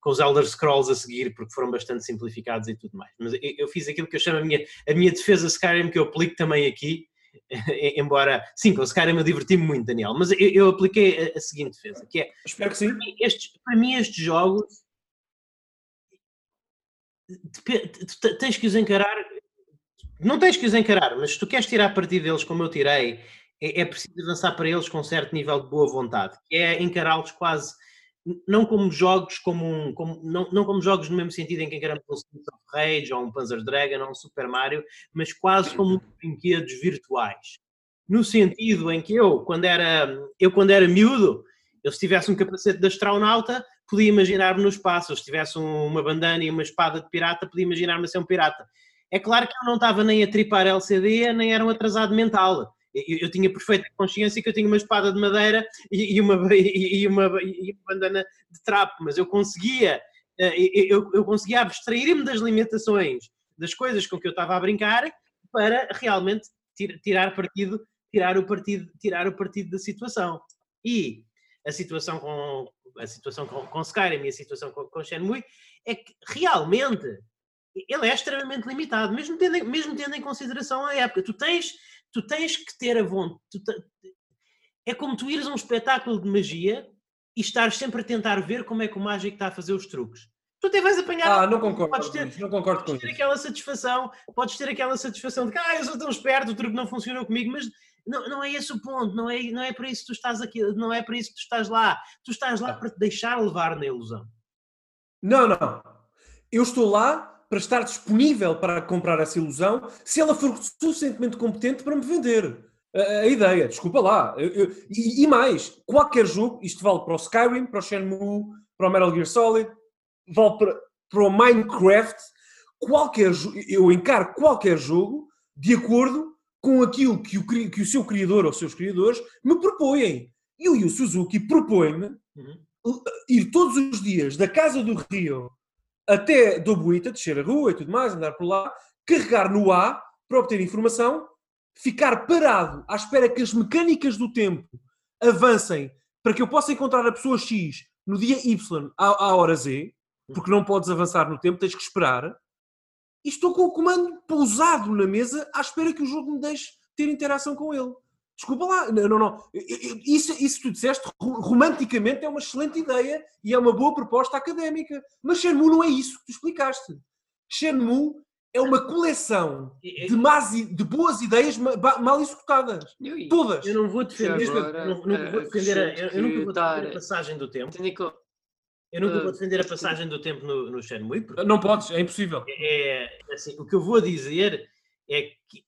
com 0.00 0.10
os 0.10 0.18
Elder 0.18 0.46
Scrolls 0.46 0.90
a 0.90 0.94
seguir, 0.94 1.34
porque 1.34 1.54
foram 1.54 1.70
bastante 1.70 2.04
simplificados 2.04 2.68
e 2.68 2.76
tudo 2.76 2.96
mais. 2.96 3.12
Mas 3.18 3.34
eu, 3.34 3.40
eu 3.58 3.68
fiz 3.68 3.88
aquilo 3.88 4.08
que 4.08 4.16
eu 4.16 4.20
chamo 4.20 4.38
a 4.38 4.44
minha, 4.44 4.64
a 4.88 4.94
minha 4.94 5.10
defesa 5.10 5.46
Skyrim, 5.46 5.90
que 5.90 5.98
eu 5.98 6.04
aplico 6.04 6.34
também 6.36 6.66
aqui, 6.66 7.06
embora, 7.96 8.44
sim, 8.54 8.74
com 8.74 8.80
o 8.80 8.84
Skyrim 8.84 9.16
eu 9.16 9.24
diverti-me 9.24 9.64
muito, 9.64 9.86
Daniel, 9.86 10.14
mas 10.14 10.30
eu, 10.32 10.38
eu 10.38 10.68
apliquei 10.68 11.32
a, 11.32 11.38
a, 11.38 11.40
seguinte 11.40 11.76
defesa, 11.76 12.06
que 12.06 12.20
é, 12.20 12.30
Espero 12.46 12.70
que 12.70 12.76
sim. 12.76 12.88
Para 12.88 12.98
mim, 12.98 13.16
estes, 13.20 13.52
para 13.64 13.76
mim 13.76 13.94
estes 13.94 14.24
jogos 14.24 14.64
tens 18.38 18.56
que 18.56 18.66
os 18.66 18.74
encarar, 18.74 19.14
não 20.18 20.38
tens 20.38 20.56
que 20.56 20.66
os 20.66 20.74
encarar, 20.74 21.16
mas 21.16 21.32
se 21.32 21.38
tu 21.38 21.46
queres 21.46 21.66
tirar 21.66 21.94
partido 21.94 22.24
deles 22.24 22.44
como 22.44 22.62
eu 22.62 22.68
tirei, 22.68 23.20
é, 23.60 23.80
é 23.80 23.84
preciso 23.84 24.20
avançar 24.22 24.52
para 24.52 24.68
eles 24.68 24.88
com 24.88 24.98
um 24.98 25.04
certo 25.04 25.34
nível 25.34 25.60
de 25.60 25.68
boa 25.68 25.90
vontade, 25.90 26.36
que 26.48 26.56
é 26.56 26.82
encará-los 26.82 27.30
quase 27.32 27.74
não 28.46 28.66
como 28.66 28.90
jogos 28.90 29.38
como 29.38 29.64
um, 29.64 29.94
como, 29.94 30.20
não, 30.22 30.48
não 30.50 30.64
como 30.64 30.82
jogos 30.82 31.08
no 31.08 31.16
mesmo 31.16 31.30
sentido 31.30 31.60
em 31.60 31.68
que 31.68 31.76
encaramos 31.76 32.04
um 32.08 32.14
Streets 32.14 32.48
of 32.48 32.62
Rage 32.72 33.12
ou 33.12 33.24
um 33.24 33.32
Panzer 33.32 33.64
Dragon 33.64 34.04
ou 34.04 34.10
um 34.10 34.14
Super 34.14 34.46
Mario, 34.46 34.84
mas 35.12 35.32
quase 35.32 35.74
como 35.74 36.02
brinquedos 36.18 36.80
virtuais. 36.80 37.58
No 38.08 38.22
sentido 38.24 38.90
em 38.90 39.00
que 39.00 39.14
eu, 39.14 39.40
quando 39.40 39.64
era, 39.64 40.18
eu 40.38 40.50
quando 40.50 40.70
era 40.70 40.86
miúdo, 40.86 41.44
eu 41.82 41.92
se 41.92 41.98
tivesse 41.98 42.30
um 42.30 42.36
capacete 42.36 42.78
de 42.78 42.86
astronauta, 42.86 43.64
podia 43.88 44.08
imaginar-me 44.08 44.62
no 44.62 44.68
espaço. 44.68 45.16
Se 45.16 45.24
tivesse 45.24 45.58
uma 45.58 46.02
bandana 46.02 46.44
e 46.44 46.50
uma 46.50 46.62
espada 46.62 47.00
de 47.00 47.08
pirata, 47.08 47.46
podia 47.46 47.64
imaginar-me 47.64 48.06
ser 48.06 48.18
um 48.18 48.26
pirata. 48.26 48.66
É 49.10 49.18
claro 49.18 49.46
que 49.46 49.54
eu 49.54 49.66
não 49.66 49.74
estava 49.74 50.04
nem 50.04 50.22
a 50.22 50.30
tripar 50.30 50.66
LCD, 50.66 51.32
nem 51.32 51.54
era 51.54 51.64
um 51.64 51.70
atrasado 51.70 52.14
mental 52.14 52.74
eu, 52.94 53.18
eu, 53.22 53.30
tinha 53.30 53.52
perfeita 53.52 53.88
consciência 53.96 54.42
que 54.42 54.48
eu 54.48 54.52
tinha 54.52 54.66
uma 54.66 54.76
espada 54.76 55.12
de 55.12 55.20
madeira 55.20 55.66
e, 55.90 56.16
e, 56.16 56.20
uma, 56.20 56.34
e, 56.54 57.06
uma, 57.06 57.42
e 57.42 57.72
uma 57.72 57.94
bandana 57.94 58.24
de 58.50 58.62
trapo, 58.62 59.04
mas 59.04 59.18
eu 59.18 59.26
conseguia, 59.26 60.00
eh, 60.38 60.54
eu, 60.88 61.10
eu 61.14 61.24
conseguia 61.24 61.60
abstrair-me 61.60 62.24
das 62.24 62.40
limitações 62.40 63.30
das 63.60 63.74
coisas 63.74 64.06
com 64.06 64.18
que 64.18 64.26
eu 64.26 64.30
estava 64.30 64.56
a 64.56 64.60
brincar 64.60 65.12
para 65.52 65.88
realmente 65.92 66.48
tirar 67.02 67.34
partido, 67.36 67.86
tirar 68.10 68.38
o 68.38 68.46
partido, 68.46 68.90
tirar 68.98 69.28
o 69.28 69.36
partido 69.36 69.70
da 69.70 69.78
situação. 69.78 70.40
E 70.82 71.22
a 71.66 71.70
situação 71.70 72.18
com 72.18 72.72
a 72.98 73.06
situação 73.06 73.46
com, 73.46 73.66
com 73.66 73.80
Skyrim 73.82 74.24
e 74.24 74.28
a 74.28 74.32
situação 74.32 74.72
com, 74.72 74.84
com 74.84 75.04
Shenmue 75.04 75.44
é 75.86 75.94
que 75.94 76.14
realmente 76.26 77.06
ele 77.74 78.08
é 78.08 78.14
extremamente 78.14 78.66
limitado, 78.66 79.12
mesmo 79.12 79.36
tendo, 79.36 79.64
mesmo 79.66 79.94
tendo 79.94 80.16
em 80.16 80.20
consideração 80.20 80.84
a 80.84 80.94
época. 80.94 81.22
Tu 81.22 81.32
tens, 81.34 81.74
tu 82.12 82.26
tens 82.26 82.56
que 82.56 82.76
ter 82.78 82.96
a 82.98 83.02
vontade. 83.02 83.40
É 84.86 84.94
como 84.94 85.16
tu 85.16 85.30
ires 85.30 85.46
a 85.46 85.50
um 85.50 85.54
espetáculo 85.54 86.20
de 86.20 86.28
magia 86.28 86.88
e 87.36 87.40
estares 87.40 87.76
sempre 87.76 88.00
a 88.00 88.04
tentar 88.04 88.40
ver 88.40 88.64
como 88.64 88.82
é 88.82 88.88
que 88.88 88.98
o 88.98 89.00
mágico 89.00 89.34
está 89.34 89.48
a 89.48 89.52
fazer 89.52 89.72
os 89.72 89.86
truques. 89.86 90.28
Tu 90.60 90.66
até 90.66 90.80
vais 90.80 90.98
apanhar. 90.98 91.30
Ah, 91.30 91.46
não 91.46 91.58
concordo. 91.58 91.90
Podes 91.90 92.10
ter, 92.10 92.38
não 92.38 92.50
concordo 92.50 92.84
podes 92.84 93.00
ter 93.00 93.10
aquela 93.10 93.36
satisfação, 93.36 94.10
podes 94.34 94.56
ter 94.56 94.68
aquela 94.68 94.96
satisfação 94.96 95.46
de 95.46 95.52
que 95.52 95.58
ah, 95.58 95.76
eu 95.76 95.84
sou 95.84 95.98
tão 95.98 96.10
esperto, 96.10 96.52
o 96.52 96.54
truque 96.54 96.74
não 96.74 96.86
funcionou 96.86 97.24
comigo, 97.24 97.50
mas 97.50 97.66
não, 98.06 98.28
não 98.28 98.44
é 98.44 98.52
esse 98.52 98.72
o 98.72 98.80
ponto, 98.80 99.14
não 99.14 99.30
é, 99.30 99.42
não 99.44 99.62
é 99.62 99.72
para 99.72 99.88
isso 99.88 100.02
que 100.02 100.08
tu 100.08 100.12
estás 100.12 100.42
aqui, 100.42 100.62
não 100.74 100.92
é 100.92 101.02
para 101.02 101.16
isso 101.16 101.30
que 101.30 101.36
tu 101.36 101.42
estás 101.42 101.68
lá. 101.68 101.98
Tu 102.24 102.30
estás 102.30 102.60
lá 102.60 102.70
ah. 102.70 102.74
para 102.74 102.90
te 102.90 102.98
deixar 102.98 103.40
levar 103.40 103.76
na 103.76 103.86
ilusão. 103.86 104.26
Não, 105.22 105.46
não. 105.46 105.82
Eu 106.52 106.62
estou 106.62 106.90
lá 106.90 107.29
para 107.50 107.58
estar 107.58 107.82
disponível 107.82 108.54
para 108.54 108.80
comprar 108.80 109.18
essa 109.18 109.38
ilusão 109.38 109.82
se 110.04 110.20
ela 110.20 110.36
for 110.36 110.56
suficientemente 110.56 111.36
competente 111.36 111.82
para 111.82 111.96
me 111.96 112.06
vender 112.06 112.64
a, 112.94 113.00
a 113.00 113.26
ideia. 113.26 113.66
Desculpa 113.66 114.00
lá. 114.00 114.34
Eu, 114.38 114.48
eu, 114.50 114.76
e, 114.88 115.24
e, 115.24 115.26
mais, 115.26 115.82
qualquer 115.84 116.24
jogo, 116.24 116.60
isto 116.62 116.82
vale 116.82 117.00
para 117.00 117.12
o 117.12 117.16
Skyrim, 117.16 117.66
para 117.66 117.80
o 117.80 117.82
Shenmue, 117.82 118.44
para 118.78 118.88
o 118.88 118.90
Metal 118.90 119.12
Gear 119.12 119.26
Solid, 119.26 119.68
vale 120.32 120.58
para, 120.58 120.80
para 121.10 121.24
o 121.24 121.30
Minecraft. 121.30 122.16
Qualquer 122.78 123.32
eu 123.68 123.90
encaro 123.90 124.32
qualquer 124.34 124.78
jogo 124.78 125.28
de 125.56 125.74
acordo 125.74 126.30
com 126.62 126.82
aquilo 126.82 127.20
que 127.20 127.36
o, 127.36 127.46
que 127.46 127.82
o 127.82 127.86
seu 127.86 128.04
criador 128.04 128.44
ou 128.44 128.52
os 128.52 128.58
seus 128.58 128.74
criadores 128.74 129.20
me 129.44 129.58
propõem. 129.60 130.32
E 130.58 130.68
o 130.68 130.76
Yu 130.76 130.88
Suzuki 130.88 131.40
propõe-me 131.40 132.10
uhum. 132.36 133.02
ir 133.28 133.50
todos 133.50 133.76
os 133.76 134.00
dias 134.00 134.36
da 134.36 134.46
casa 134.46 134.84
do 134.84 134.94
Rio 135.10 135.50
até 136.08 136.58
Dobuíta, 136.58 137.12
descer 137.12 137.38
a 137.38 137.42
rua 137.42 137.70
e 137.70 137.74
tudo 137.74 137.90
mais, 137.90 138.14
andar 138.14 138.32
por 138.32 138.44
lá, 138.44 138.72
carregar 139.06 139.52
no 139.52 139.70
A 139.72 140.02
para 140.28 140.38
obter 140.38 140.60
informação, 140.60 141.28
ficar 141.74 142.26
parado 142.26 142.84
à 142.88 142.96
espera 142.96 143.28
que 143.28 143.42
as 143.42 143.52
mecânicas 143.52 144.16
do 144.16 144.32
tempo 144.32 144.68
avancem 145.20 145.90
para 146.22 146.34
que 146.34 146.42
eu 146.42 146.48
possa 146.48 146.72
encontrar 146.72 147.06
a 147.06 147.12
pessoa 147.12 147.38
X 147.38 147.84
no 148.06 148.18
dia 148.18 148.38
Y 148.44 148.90
à, 148.96 149.06
à 149.06 149.34
hora 149.34 149.54
Z, 149.54 149.94
porque 150.34 150.50
não 150.50 150.64
podes 150.64 150.88
avançar 150.88 151.28
no 151.28 151.38
tempo, 151.38 151.58
tens 151.58 151.74
que 151.74 151.82
esperar. 151.82 152.36
E 153.24 153.28
estou 153.28 153.52
com 153.52 153.62
o 153.62 153.72
comando 153.72 154.20
pousado 154.26 154.94
na 154.94 155.06
mesa 155.06 155.48
à 155.54 155.60
espera 155.60 155.92
que 155.92 156.02
o 156.02 156.06
jogo 156.06 156.32
me 156.32 156.40
deixe 156.40 156.72
ter 156.96 157.08
interação 157.08 157.54
com 157.54 157.74
ele. 157.74 157.92
Desculpa 158.40 158.64
lá, 158.64 158.90
não, 158.90 159.18
não. 159.18 159.44
Isso, 159.52 160.32
isso 160.42 160.56
que 160.56 160.62
tu 160.62 160.72
disseste, 160.72 161.06
romanticamente 161.20 162.24
é 162.24 162.28
uma 162.28 162.38
excelente 162.38 162.78
ideia 162.78 163.22
e 163.44 163.52
é 163.52 163.58
uma 163.58 163.70
boa 163.70 163.94
proposta 163.94 164.38
académica. 164.38 165.04
Mas 165.22 165.40
Shenmue 165.40 165.68
não 165.68 165.84
é 165.84 165.88
isso 165.88 166.18
que 166.20 166.24
tu 166.24 166.30
explicaste. 166.30 166.98
Shenmue 167.50 168.14
é 168.54 168.62
uma 168.62 168.80
coleção 168.86 169.76
de, 169.82 170.16
más, 170.16 170.52
de 170.52 170.84
boas 170.84 171.20
ideias 171.20 171.58
mal 171.58 172.18
executadas. 172.18 172.96
Todas. 173.28 173.66
Eu 173.66 173.74
não 173.74 173.90
vou 173.90 174.04
defender, 174.04 174.48
agora, 174.48 174.86
não, 174.86 175.02
não 175.02 175.30
vou 175.32 175.40
defender 175.42 175.78
a, 175.78 176.16
eu 176.16 176.22
nunca 176.22 176.44
vou 176.44 176.52
defender 176.54 176.88
a 176.88 176.92
passagem 176.94 177.36
do 177.36 177.50
tempo. 177.50 177.76
Eu 178.90 179.00
nunca 179.02 179.20
vou 179.20 179.32
defender 179.32 179.60
a 179.60 179.68
passagem 179.68 180.08
do 180.08 180.18
tempo 180.18 180.46
no, 180.46 180.70
no 180.70 180.82
Shenmue. 180.82 181.26
Não 181.44 181.60
podes, 181.60 181.90
é 181.90 182.00
impossível. 182.00 182.42
É, 182.48 183.18
assim, 183.30 183.54
o 183.58 183.66
que 183.66 183.74
eu 183.74 183.82
vou 183.82 184.00
dizer 184.00 184.66
é 185.10 185.30
que 185.46 185.62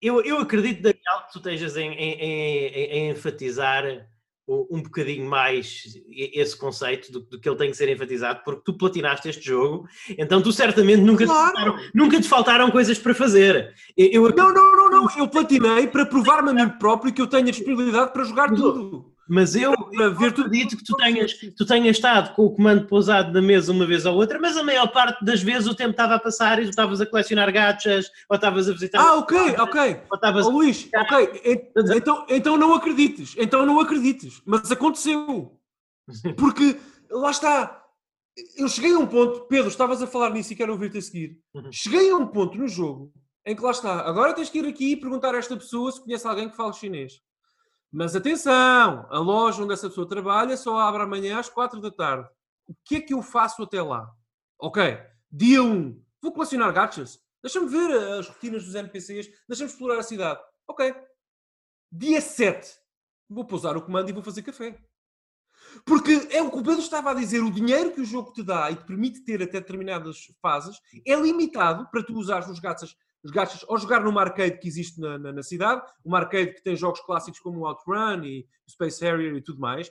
eu, 0.00 0.22
eu 0.22 0.38
acredito, 0.38 0.82
Daniel, 0.82 1.26
que 1.26 1.32
tu 1.32 1.38
estejas 1.38 1.76
em, 1.76 1.92
em, 1.92 2.12
em, 2.14 2.84
em 2.84 3.10
enfatizar 3.10 3.84
um 4.48 4.80
bocadinho 4.82 5.28
mais 5.28 5.84
esse 6.10 6.56
conceito 6.56 7.12
do, 7.12 7.20
do, 7.20 7.38
que 7.38 7.46
ele 7.46 7.58
tem 7.58 7.70
que 7.70 7.76
ser 7.76 7.88
enfatizado, 7.90 8.40
porque 8.42 8.62
tu 8.64 8.72
platinaste 8.72 9.28
este 9.28 9.44
jogo, 9.44 9.86
então 10.16 10.40
tu 10.40 10.50
certamente 10.52 11.02
nunca, 11.02 11.26
claro. 11.26 11.52
te, 11.52 11.54
faltaram, 11.54 11.90
nunca 11.94 12.20
te 12.20 12.28
faltaram 12.28 12.70
coisas 12.70 12.98
para 12.98 13.14
fazer. 13.14 13.74
Eu, 13.94 14.26
eu... 14.26 14.34
Não, 14.34 14.52
não, 14.52 14.76
não, 14.76 14.90
não, 14.90 15.08
eu 15.18 15.28
platinei 15.28 15.86
para 15.86 16.06
provar-me 16.06 16.50
a 16.50 16.54
mim 16.54 16.78
próprio 16.78 17.12
que 17.12 17.20
eu 17.20 17.26
tenho 17.26 17.48
a 17.48 17.50
disponibilidade 17.50 18.12
para 18.12 18.24
jogar 18.24 18.48
tudo. 18.48 19.12
Mas 19.28 19.54
eu, 19.54 19.74
acredito 20.26 20.74
que 20.74 20.82
tu 20.82 20.96
tenhas, 20.96 21.34
tu 21.34 21.66
tenhas 21.66 21.96
estado 21.96 22.34
com 22.34 22.46
o 22.46 22.50
comando 22.50 22.86
pousado 22.86 23.30
na 23.30 23.42
mesa 23.42 23.70
uma 23.72 23.86
vez 23.86 24.06
ou 24.06 24.16
outra, 24.16 24.38
mas 24.38 24.56
a 24.56 24.62
maior 24.62 24.88
parte 24.88 25.22
das 25.22 25.42
vezes 25.42 25.68
o 25.68 25.74
tempo 25.74 25.90
estava 25.90 26.14
a 26.14 26.18
passar 26.18 26.58
e 26.58 26.64
tu 26.64 26.70
estavas 26.70 26.98
a 27.00 27.06
colecionar 27.06 27.52
gachas, 27.52 28.10
ou 28.28 28.36
estavas 28.36 28.68
a 28.68 28.72
visitar. 28.72 29.00
Ah, 29.00 29.16
ok, 29.16 29.38
ok. 29.58 30.00
Ou 30.10 30.16
estavas 30.16 30.46
oh, 30.46 30.50
Luís, 30.50 30.88
ok. 30.94 31.42
Então, 31.94 32.26
então 32.28 32.56
não 32.56 32.72
acredites, 32.72 33.34
então 33.36 33.66
não 33.66 33.78
acredites. 33.80 34.40
Mas 34.46 34.72
aconteceu. 34.72 35.52
Porque 36.38 36.78
lá 37.10 37.30
está. 37.30 37.84
Eu 38.56 38.68
cheguei 38.68 38.94
a 38.94 38.98
um 38.98 39.06
ponto, 39.06 39.40
Pedro, 39.42 39.68
estavas 39.68 40.00
a 40.00 40.06
falar 40.06 40.30
nisso 40.30 40.52
e 40.52 40.56
quero 40.56 40.72
ouvir-te 40.72 40.98
a 40.98 41.02
seguir. 41.02 41.38
Uhum. 41.54 41.70
Cheguei 41.72 42.10
a 42.10 42.16
um 42.16 42.26
ponto 42.26 42.56
no 42.56 42.68
jogo 42.68 43.12
em 43.44 43.54
que 43.54 43.62
lá 43.62 43.72
está. 43.72 44.06
Agora 44.08 44.32
tens 44.32 44.48
que 44.48 44.58
ir 44.58 44.66
aqui 44.66 44.92
e 44.92 44.96
perguntar 44.96 45.34
a 45.34 45.38
esta 45.38 45.56
pessoa 45.56 45.90
se 45.90 46.02
conhece 46.02 46.26
alguém 46.26 46.48
que 46.48 46.56
fala 46.56 46.72
chinês. 46.72 47.20
Mas 47.90 48.14
atenção, 48.14 49.06
a 49.10 49.18
loja 49.18 49.62
onde 49.62 49.72
essa 49.72 49.88
pessoa 49.88 50.08
trabalha 50.08 50.56
só 50.56 50.78
abre 50.78 51.02
amanhã 51.02 51.38
às 51.38 51.48
4 51.48 51.80
da 51.80 51.90
tarde. 51.90 52.28
O 52.66 52.74
que 52.84 52.96
é 52.96 53.00
que 53.00 53.14
eu 53.14 53.22
faço 53.22 53.62
até 53.62 53.80
lá? 53.82 54.10
Ok, 54.58 54.82
dia 55.30 55.62
1, 55.62 56.04
vou 56.20 56.32
colecionar 56.32 56.72
gachas. 56.72 57.18
Deixa-me 57.42 57.68
ver 57.68 58.18
as 58.18 58.28
rotinas 58.28 58.64
dos 58.64 58.74
NPCs, 58.74 59.28
deixa-me 59.48 59.70
explorar 59.70 60.00
a 60.00 60.02
cidade. 60.02 60.40
Ok. 60.66 60.94
Dia 61.90 62.20
7, 62.20 62.78
vou 63.28 63.46
pousar 63.46 63.76
o 63.76 63.82
comando 63.82 64.10
e 64.10 64.12
vou 64.12 64.22
fazer 64.22 64.42
café. 64.42 64.78
Porque 65.84 66.28
é 66.30 66.42
o 66.42 66.50
que 66.50 66.58
o 66.58 66.62
Pedro 66.62 66.80
estava 66.80 67.10
a 67.10 67.14
dizer: 67.14 67.40
o 67.40 67.50
dinheiro 67.50 67.92
que 67.92 68.00
o 68.00 68.04
jogo 68.04 68.32
te 68.32 68.42
dá 68.42 68.70
e 68.70 68.76
te 68.76 68.84
permite 68.84 69.24
ter 69.24 69.42
até 69.42 69.60
determinadas 69.60 70.26
fases 70.42 70.78
é 71.06 71.14
limitado 71.14 71.88
para 71.90 72.02
tu 72.02 72.14
usares 72.14 72.48
os 72.48 72.58
gachas 72.58 72.94
os 73.22 73.30
gachas 73.30 73.64
ou 73.68 73.78
jogar 73.78 74.02
numa 74.02 74.20
arcade 74.20 74.58
que 74.58 74.68
existe 74.68 75.00
na, 75.00 75.18
na, 75.18 75.32
na, 75.32 75.42
cidade, 75.42 75.82
uma 76.04 76.18
arcade 76.18 76.54
que 76.54 76.62
tem 76.62 76.76
jogos 76.76 77.00
clássicos 77.00 77.40
como 77.40 77.60
o 77.60 77.66
Outrun 77.66 78.22
e 78.24 78.46
o 78.66 78.70
Space 78.70 79.04
Harrier 79.04 79.34
e 79.34 79.42
tudo 79.42 79.60
mais, 79.60 79.90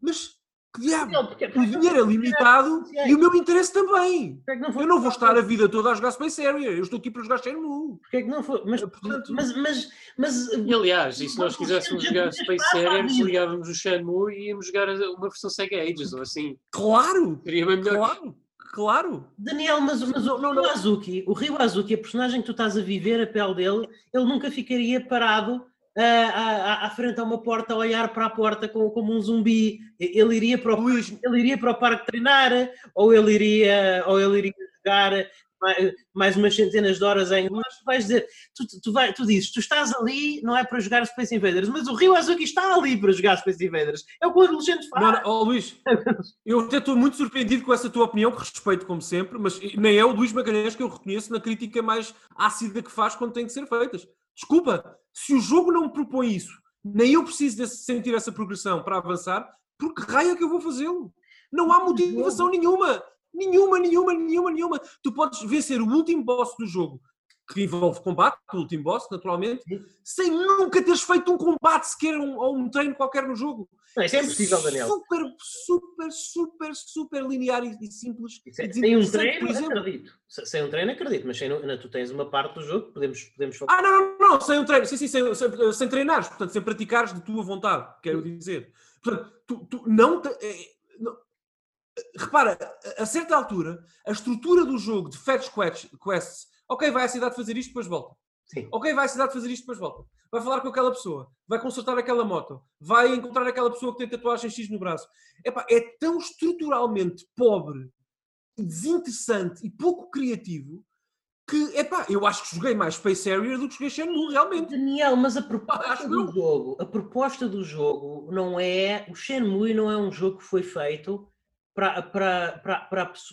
mas 0.00 0.40
que 0.74 0.80
diabo, 0.80 1.12
não, 1.12 1.26
porque, 1.26 1.46
porque, 1.48 1.76
o 1.76 1.80
dinheiro 1.80 2.00
é 2.00 2.06
limitado 2.06 2.82
é, 2.94 3.10
e 3.10 3.14
o 3.14 3.18
meu 3.18 3.34
interesse 3.34 3.70
também. 3.74 4.42
É 4.48 4.56
não 4.56 4.70
eu 4.80 4.86
não 4.86 5.00
vou 5.00 5.10
estar 5.10 5.36
a 5.36 5.42
vida 5.42 5.68
toda 5.68 5.90
a 5.90 5.94
jogar 5.94 6.12
Space 6.12 6.40
Harrier, 6.40 6.72
eu 6.72 6.82
estou 6.82 6.98
aqui 6.98 7.10
para 7.10 7.22
jogar 7.22 7.42
Shenmue. 7.42 7.98
Porquê 7.98 8.16
é 8.16 8.22
que 8.22 8.28
não 8.28 8.42
foi? 8.42 8.62
Mas, 8.64 8.80
portanto, 8.80 9.34
mas, 9.34 9.54
mas, 9.54 9.90
mas, 10.16 10.48
e 10.48 10.72
aliás, 10.72 11.20
e 11.20 11.28
se 11.28 11.38
nós 11.38 11.56
quiséssemos 11.56 12.02
jogar 12.02 12.32
Space 12.32 12.64
Harrier, 12.72 13.04
desligávamos 13.04 13.68
o 13.68 13.74
Shenmue 13.74 14.32
e 14.32 14.48
íamos 14.48 14.66
jogar 14.66 14.88
uma 14.88 15.28
versão 15.28 15.50
Sega 15.50 15.76
Ages 15.76 16.14
ou 16.14 16.22
assim. 16.22 16.56
Claro! 16.70 17.38
Seria 17.44 17.66
bem 17.66 17.76
melhor. 17.76 17.96
Claro! 17.96 18.41
Claro! 18.72 19.28
Daniel, 19.36 19.82
mas, 19.82 20.02
mas 20.02 20.26
o, 20.26 20.38
não, 20.38 20.64
Azuki, 20.70 21.22
o 21.26 21.34
Rio 21.34 21.60
Azuki, 21.60 21.92
a 21.92 21.98
personagem 21.98 22.40
que 22.40 22.46
tu 22.46 22.52
estás 22.52 22.74
a 22.74 22.80
viver, 22.80 23.20
a 23.20 23.26
pele 23.26 23.54
dele, 23.54 23.86
ele 24.14 24.24
nunca 24.24 24.50
ficaria 24.50 24.98
parado 24.98 25.56
uh, 25.56 26.32
à, 26.34 26.86
à 26.86 26.90
frente 26.90 27.20
a 27.20 27.22
uma 27.22 27.42
porta 27.42 27.74
a 27.74 27.76
olhar 27.76 28.08
para 28.14 28.24
a 28.24 28.30
porta 28.30 28.66
como, 28.66 28.90
como 28.90 29.14
um 29.14 29.20
zumbi. 29.20 29.80
Ele 30.00 30.36
iria 30.36 30.56
para 30.56 30.74
o, 30.74 30.88
ele 30.88 31.38
iria 31.38 31.58
para 31.58 31.72
o 31.72 31.74
parque 31.74 32.06
treinar, 32.06 32.50
ou 32.94 33.12
ele 33.12 33.34
iria, 33.34 34.04
ou 34.06 34.18
ele 34.18 34.38
iria 34.38 34.54
jogar 34.78 35.12
mais 36.14 36.36
umas 36.36 36.54
centenas 36.54 36.98
de 36.98 37.04
horas 37.04 37.30
em 37.32 37.46
inglês, 37.46 37.78
tu 37.78 37.84
vais 37.84 38.04
dizer, 38.04 38.26
tu, 38.54 38.64
tu, 38.82 38.92
vai, 38.92 39.12
tu 39.12 39.26
dizes, 39.26 39.52
tu 39.52 39.60
estás 39.60 39.94
ali, 39.94 40.40
não 40.42 40.56
é 40.56 40.64
para 40.64 40.80
jogar 40.80 41.06
Space 41.06 41.34
Invaders, 41.34 41.68
mas 41.68 41.86
o 41.86 41.94
Rio 41.94 42.14
Azuki 42.14 42.42
está 42.42 42.74
ali 42.74 42.96
para 43.00 43.12
jogar 43.12 43.36
Space 43.38 43.64
Invaders. 43.64 44.04
É 44.20 44.26
o 44.26 44.32
que 44.32 44.38
o 44.38 44.42
adolescente 44.42 44.88
faz. 44.88 45.22
Não, 45.22 45.30
oh, 45.30 45.44
Luís, 45.44 45.76
eu 46.44 46.60
até 46.60 46.78
estou 46.78 46.96
muito 46.96 47.16
surpreendido 47.16 47.64
com 47.64 47.72
essa 47.72 47.88
tua 47.88 48.04
opinião, 48.04 48.32
que 48.32 48.38
respeito 48.38 48.86
como 48.86 49.00
sempre, 49.00 49.38
mas 49.38 49.60
nem 49.76 49.96
é 49.96 50.04
o 50.04 50.12
Luís 50.12 50.32
Magalhães 50.32 50.74
que 50.74 50.82
eu 50.82 50.88
reconheço 50.88 51.32
na 51.32 51.40
crítica 51.40 51.82
mais 51.82 52.14
ácida 52.36 52.82
que 52.82 52.90
faz 52.90 53.14
quando 53.14 53.32
tem 53.32 53.46
que 53.46 53.52
ser 53.52 53.66
feitas. 53.66 54.06
Desculpa, 54.34 54.98
se 55.12 55.34
o 55.34 55.40
jogo 55.40 55.70
não 55.70 55.82
me 55.82 55.92
propõe 55.92 56.34
isso, 56.34 56.52
nem 56.84 57.12
eu 57.12 57.24
preciso 57.24 57.58
de 57.58 57.66
sentir 57.66 58.14
essa 58.14 58.32
progressão 58.32 58.82
para 58.82 58.96
avançar, 58.96 59.48
por 59.78 59.94
que 59.94 60.02
raio 60.02 60.32
é 60.32 60.36
que 60.36 60.42
eu 60.42 60.48
vou 60.48 60.60
fazê-lo? 60.60 61.12
Não 61.52 61.70
há 61.72 61.84
motivação 61.84 62.48
nenhuma. 62.48 63.02
Nenhuma, 63.34 63.78
nenhuma, 63.78 64.14
nenhuma, 64.14 64.50
nenhuma. 64.50 64.80
Tu 65.02 65.12
podes 65.12 65.42
vencer 65.42 65.80
o 65.80 65.88
último 65.88 66.22
boss 66.24 66.54
do 66.58 66.66
jogo, 66.66 67.00
que 67.52 67.62
envolve 67.62 68.00
combate, 68.00 68.38
o 68.52 68.58
último 68.58 68.84
boss, 68.84 69.06
naturalmente, 69.10 69.62
sem 70.02 70.30
nunca 70.30 70.82
teres 70.82 71.02
feito 71.02 71.32
um 71.32 71.38
combate 71.38 71.84
sequer 71.84 72.16
um, 72.16 72.36
ou 72.38 72.56
um 72.56 72.68
treino 72.68 72.94
qualquer 72.94 73.26
no 73.26 73.34
jogo. 73.34 73.68
Não, 73.96 74.04
isso 74.04 74.16
é 74.16 74.22
impossível, 74.22 74.62
Daniel. 74.62 74.88
Super, 74.88 75.34
super, 75.38 76.10
super, 76.10 76.74
super 76.74 77.26
linear 77.26 77.62
e, 77.62 77.92
simples. 77.92 78.40
É, 78.58 78.72
sem 78.72 78.96
um 78.96 79.10
treino, 79.10 79.50
acredito. 79.50 80.12
Sem 80.28 80.62
um 80.62 80.70
treino, 80.70 80.92
acredito, 80.92 81.26
mas 81.26 81.36
sem, 81.36 81.48
não, 81.48 81.78
tu 81.78 81.90
tens 81.90 82.10
uma 82.10 82.30
parte 82.30 82.54
do 82.54 82.62
jogo 82.62 82.86
que 82.86 82.92
podemos, 82.92 83.22
podemos 83.24 83.56
falar. 83.56 83.78
Ah, 83.78 83.82
não, 83.82 84.18
não, 84.18 84.28
não, 84.28 84.40
sem 84.40 84.58
um 84.58 84.64
treino, 84.64 84.86
sim, 84.86 84.96
sim, 84.96 85.08
sem, 85.08 85.34
sem, 85.34 85.72
sem 85.72 85.88
treinares, 85.88 86.28
portanto, 86.28 86.52
sem 86.52 86.62
praticares 86.62 87.12
de 87.12 87.20
tua 87.20 87.42
vontade, 87.42 87.94
quero 88.02 88.22
dizer. 88.22 88.72
Portanto, 89.02 89.32
tu, 89.46 89.66
tu 89.66 89.82
não, 89.86 90.22
te, 90.22 90.28
é, 90.28 90.56
não 90.98 91.16
repara, 92.16 92.58
a 92.98 93.06
certa 93.06 93.36
altura, 93.36 93.84
a 94.06 94.12
estrutura 94.12 94.64
do 94.64 94.78
jogo 94.78 95.08
de 95.08 95.18
fetch 95.18 95.50
quests 95.50 96.46
Ok, 96.68 96.90
vai 96.90 97.04
à 97.04 97.08
cidade 97.08 97.36
fazer 97.36 97.56
isto, 97.56 97.68
depois 97.68 97.86
volta. 97.86 98.16
Sim. 98.46 98.68
Ok, 98.72 98.92
vai 98.94 99.04
à 99.04 99.08
cidade 99.08 99.32
fazer 99.32 99.50
isto, 99.50 99.62
depois 99.62 99.78
volta. 99.78 100.08
Vai 100.30 100.40
falar 100.40 100.60
com 100.60 100.68
aquela 100.68 100.90
pessoa, 100.90 101.30
vai 101.46 101.60
consertar 101.60 101.98
aquela 101.98 102.24
moto, 102.24 102.62
vai 102.80 103.14
encontrar 103.14 103.46
aquela 103.46 103.70
pessoa 103.70 103.92
que 103.92 103.98
tem 103.98 104.08
tatuagem 104.08 104.48
X 104.48 104.70
no 104.70 104.78
braço. 104.78 105.06
Epá, 105.44 105.66
é 105.68 105.80
tão 105.98 106.16
estruturalmente 106.16 107.26
pobre, 107.36 107.90
desinteressante 108.56 109.66
e 109.66 109.70
pouco 109.70 110.10
criativo 110.10 110.82
que, 111.46 111.76
epá, 111.76 112.06
eu 112.08 112.26
acho 112.26 112.44
que 112.44 112.56
joguei 112.56 112.74
mais 112.74 112.94
Space 112.94 113.28
Harrier 113.28 113.58
do 113.58 113.68
que 113.68 113.74
joguei 113.74 113.90
Shenmue, 113.90 114.32
realmente. 114.32 114.70
Daniel, 114.70 115.16
mas 115.16 115.36
a 115.36 115.42
proposta 115.42 116.08
do 116.08 116.20
eu. 116.22 116.32
jogo, 116.32 116.76
a 116.80 116.86
proposta 116.86 117.46
do 117.46 117.62
jogo 117.62 118.32
não 118.32 118.58
é, 118.58 119.06
o 119.10 119.14
Shenmue 119.14 119.74
não 119.74 119.90
é 119.90 119.96
um 119.96 120.10
jogo 120.10 120.38
que 120.38 120.44
foi 120.44 120.62
feito 120.62 121.28
para, 121.74 122.02
para, 122.02 122.52
para, 122.62 122.80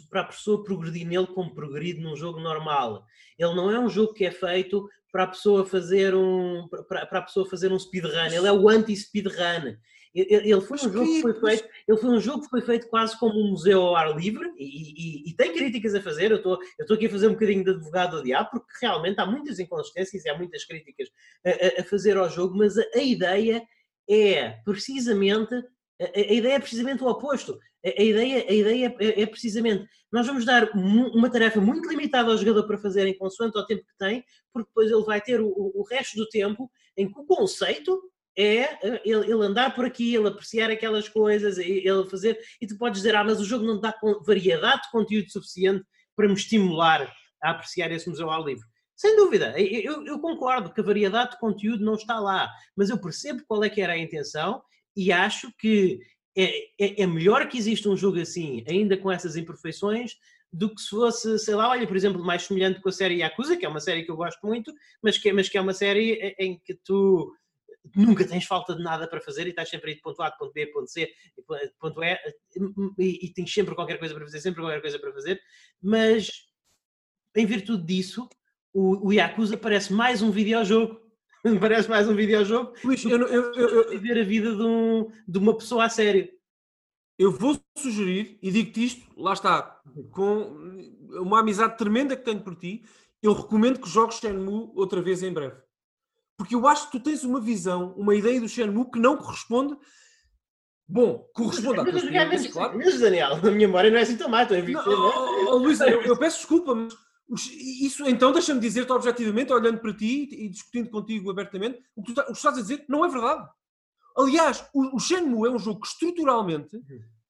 para, 0.10 0.22
a 0.22 0.24
pessoa 0.24 0.64
progredir 0.64 1.06
nele 1.08 1.28
como 1.28 1.54
progride 1.54 2.00
num 2.00 2.16
jogo 2.16 2.40
normal. 2.40 3.04
Ele 3.38 3.54
não 3.56 3.70
é 3.72 3.80
um 3.80 3.90
jogo 3.90 4.14
que 4.14 4.26
é 4.26 4.32
feito 4.32 4.88
para 5.12 5.24
a 5.24 5.28
pessoa 5.28 5.66
fazer 5.66 6.14
um 6.16 6.68
para, 6.88 7.06
para 7.06 7.20
a 7.20 7.24
pessoa 7.24 7.50
fazer 7.50 7.72
um 7.72 7.80
speedrun. 7.80 8.12
Ele 8.32 8.48
é 8.48 8.52
o 8.52 8.70
anti-speedrun. 8.70 9.76
Ele 10.16 10.28
ele 10.52 10.62
foi 10.62 10.78
um 10.78 10.92
jogo 10.92 11.06
que 11.06 11.22
foi 11.22 11.34
mas- 11.42 11.60
feito, 11.60 11.74
ele 11.88 11.98
foi 12.00 12.10
um 12.10 12.20
jogo 12.20 12.42
que 12.44 12.50
foi 12.50 12.62
feito 12.62 12.88
quase 12.90 13.18
como 13.20 13.40
um 13.40 13.52
museu 13.52 13.82
ao 13.82 13.96
ar 13.96 14.16
livre 14.18 14.50
e, 14.58 14.66
e- 14.66 15.30
e 15.30 15.36
tem 15.36 15.54
críticas 15.54 15.94
a 15.94 16.02
fazer. 16.02 16.32
Eu 16.32 16.38
estou 16.38 16.54
eu 16.56 16.84
estou 16.84 16.96
aqui 16.96 17.06
a 17.06 17.10
fazer 17.10 17.28
um 17.28 17.34
bocadinho 17.34 17.64
de 17.64 17.70
advogado 17.72 18.18
do 18.18 18.24
diabo 18.24 18.50
porque 18.52 18.72
realmente 18.82 19.20
há 19.20 19.26
muitas 19.26 19.60
inconsistências 19.60 20.26
e 20.26 20.30
há 20.30 20.36
muitas 20.38 20.66
críticas 20.66 21.10
a, 21.46 21.50
a- 21.50 21.82
a 21.82 21.84
fazer 21.84 22.18
ao 22.18 22.30
jogo, 22.30 22.58
mas 22.58 22.78
a, 22.78 22.84
a 22.96 23.02
ideia 23.04 23.62
é 24.10 24.52
precisamente 24.66 25.54
a- 26.02 26.12
a 26.16 26.34
ideia 26.34 26.54
é 26.56 26.60
precisamente 26.60 27.04
o 27.04 27.08
oposto. 27.08 27.60
A, 27.86 28.01
ideia, 28.03 28.45
a 28.49 28.53
ideia 28.53 28.95
é, 28.99 29.21
é 29.21 29.25
precisamente 29.25 29.88
nós 30.11 30.25
vamos 30.27 30.43
dar 30.43 30.69
uma 30.73 31.30
tarefa 31.30 31.61
muito 31.61 31.88
limitada 31.88 32.32
ao 32.32 32.38
jogador 32.38 32.65
para 32.67 32.77
fazer 32.77 33.05
em 33.07 33.17
consoante 33.17 33.57
ao 33.57 33.65
tempo 33.65 33.84
que 33.86 33.97
tem, 33.97 34.23
porque 34.51 34.67
depois 34.69 34.91
ele 34.91 35.03
vai 35.03 35.21
ter 35.21 35.39
o, 35.39 35.47
o- 35.47 35.84
resto 35.84 36.17
do 36.17 36.27
tempo 36.27 36.69
em 36.97 37.09
que 37.11 37.19
o 37.19 37.25
conceito 37.25 38.01
é 38.38 38.61
eh, 38.86 39.01
ele, 39.05 39.32
andar 39.34 39.75
por 39.75 39.86
aqui, 39.86 40.13
ele 40.15 40.27
apreciar 40.27 40.69
aquelas 40.71 41.07
coisas, 41.07 41.57
ele 41.57 42.03
fazer, 42.09 42.39
e 42.59 42.67
tu 42.67 42.77
podes 42.77 42.99
dizer, 43.01 43.15
ah, 43.15 43.23
mas 43.23 43.39
o 43.39 43.45
jogo 43.45 43.65
não 43.65 43.80
dá 43.80 43.93
variedade 44.25 44.82
de 44.84 44.91
conteúdo 44.91 45.32
suficiente 45.32 45.86
para 46.15 46.27
me 46.27 46.34
estimular 46.34 47.13
a 47.43 47.51
apreciar 47.51 47.91
esse 47.91 48.09
museu 48.09 48.30
ao 48.30 48.45
livre. 48.45 48.65
Sem 48.95 49.15
dúvida, 49.15 49.53
eu- 49.57 50.05
eu 50.05 50.19
concordo 50.19 50.73
que 50.73 50.82
a 50.82 50.84
variedade 50.84 51.32
de 51.32 51.39
conteúdo 51.39 51.86
não 51.86 51.93
está 51.93 52.19
lá, 52.19 52.49
mas 52.75 52.89
eu 52.89 52.97
percebo 52.99 53.43
qual 53.47 53.63
é 53.63 53.69
que 53.69 53.80
era 53.82 53.93
a 53.93 53.97
intenção 53.97 54.61
e 54.97 55.11
acho 55.11 55.49
que 55.57 55.99
é, 56.36 56.69
é- 56.80 57.01
é 57.03 57.07
melhor 57.07 57.47
que 57.47 57.57
exista 57.57 57.89
um 57.89 57.97
jogo 57.97 58.19
assim, 58.19 58.63
ainda 58.67 58.97
com 58.97 59.11
essas 59.11 59.36
imperfeições, 59.36 60.17
do 60.51 60.73
que 60.73 60.82
se 60.82 60.89
fosse, 60.89 61.38
sei 61.39 61.53
lá, 61.53 61.69
olha, 61.69 61.86
por 61.88 61.95
exemplo, 61.95 62.23
mais 62.23 62.43
semelhante 62.43 62.82
com 62.82 62.89
a 62.89 62.91
série 62.91 63.17
Yakuza, 63.19 63.55
que 63.55 63.65
é 63.65 63.69
uma 63.69 63.80
série 63.80 64.03
que 64.03 64.09
eu 64.11 64.15
gosto 64.17 64.45
muito, 64.45 64.73
mas 65.01 65.17
que, 65.17 65.32
mas 65.32 65.47
que 65.47 65.57
é 65.57 65.61
uma 65.61 65.73
série 65.73 66.13
em- 66.13 66.36
em 66.53 66.59
que 66.59 66.73
tu 66.73 67.32
nunca 67.95 68.25
tens 68.27 68.45
falta 68.45 68.75
de 68.75 68.84
nada 68.84 69.07
para 69.07 69.21
fazer 69.21 69.45
e 69.45 69.51
estás 69.51 69.69
sempre 69.69 69.91
aí 69.91 69.95
de 69.95 70.01
ponto 70.01 70.21
A, 70.21 70.30
de 70.30 70.38
ponto 70.38 70.51
B, 70.53 70.65
de 70.65 70.71
ponto 70.71 70.88
C, 70.89 71.05
de 71.38 71.73
ponto 71.80 72.03
E, 72.03 72.17
e, 72.97 73.25
e 73.25 73.34
tens 73.34 73.53
sempre 73.53 73.75
qualquer 73.75 73.97
coisa 73.99 74.13
para 74.13 74.23
fazer, 74.25 74.39
sempre 74.41 74.61
qualquer 74.61 74.82
coisa 74.82 74.97
para 74.99 75.13
fazer, 75.13 75.39
mas 75.82 76.30
em 77.36 77.45
virtude 77.45 77.86
disso, 77.86 78.27
o, 78.73 79.07
o 79.07 79.13
Yakuza 79.13 79.57
parece 79.57 79.93
mais 79.93 80.21
um 80.21 80.32
videojogo. 80.32 80.99
parece 81.60 81.90
mais 81.90 82.08
um 82.08 82.16
videojogo 82.16 82.74
Luís, 82.84 83.04
eu, 83.06 83.12
eu- 83.12 83.54
eu- 83.54 83.70
eu- 83.70 83.90
viver 83.92 84.20
a 84.20 84.24
vida 84.24 84.56
de, 84.56 84.62
um- 84.64 85.10
de 85.28 85.38
uma 85.38 85.56
pessoa 85.58 85.86
a 85.86 85.90
sério. 85.90 86.30
eu 87.18 87.32
vou 87.32 87.60
sugerir, 87.78 88.38
e 88.42 88.50
digo-te 88.52 88.86
isto, 88.86 89.06
lá 89.22 89.34
está, 89.34 89.82
com 90.12 90.88
uma 91.22 91.40
amizade 91.42 91.78
tremenda 91.78 92.16
que 92.16 92.24
tenho 92.24 92.42
por 92.42 92.56
ti, 92.56 92.84
eu 93.22 93.34
recomendo 93.34 93.80
que 93.80 93.90
jogues 93.90 94.18
Shenmue 94.20 94.72
outra 94.74 95.02
vez 95.02 95.22
em 95.22 95.34
breve. 95.34 95.56
Porque 96.38 96.56
eu 96.56 96.66
acho 96.66 96.86
que 96.86 96.98
tu 96.98 97.04
tens 97.04 97.26
uma 97.26 97.42
visão, 97.42 97.94
uma 97.98 98.16
ideia 98.16 98.40
do 98.40 98.48
Shenmue 98.48 98.90
que 98.90 98.98
não 99.00 99.18
corresponde. 99.18 99.76
Bom, 100.88 101.30
corresponde 101.34 101.82
à 101.82 101.84
tua 101.84 101.92
Mas 101.94 102.04
experiência, 102.04 102.52
claro. 102.52 102.78
meses, 102.78 103.02
Daniel. 103.02 103.34
A 103.34 103.42
minha 103.52 103.68
memória 103.68 103.92
não 103.92 103.98
é 103.98 104.02
assim 104.04 104.16
tão 104.16 104.30
má, 104.30 104.44
estou 104.44 104.56
a 104.56 104.62
Não, 104.62 104.64
envelhecer, 104.70 104.94
oh, 104.98 105.12
oh, 105.12 105.46
oh, 105.52 105.58
Luís, 105.58 105.80
eu, 105.82 106.02
eu 106.02 106.18
peço 106.18 106.38
desculpa, 106.38 106.74
mas 106.74 106.96
isso 107.36 108.07
então 108.07 108.32
deixa-me 108.32 108.59
dizer-te 108.59 108.91
objetivamente, 108.91 109.53
olhando 109.53 109.80
para 109.80 109.93
ti 109.93 110.27
e 110.32 110.49
discutindo 110.49 110.89
contigo 110.89 111.30
abertamente, 111.30 111.82
o 111.95 112.01
que 112.01 112.13
tu, 112.13 112.15
tá- 112.15 112.23
o 112.23 112.27
que 112.27 112.34
tu 112.34 112.38
estás 112.38 112.57
a 112.57 112.61
dizer 112.61 112.86
não 112.89 113.05
é 113.05 113.09
verdade. 113.09 113.47
Aliás, 114.17 114.65
o, 114.73 114.95
o 114.95 114.99
Shenmue 114.99 115.47
é 115.47 115.51
um 115.51 115.59
jogo 115.59 115.82
que 115.82 115.88
estruturalmente 115.88 116.82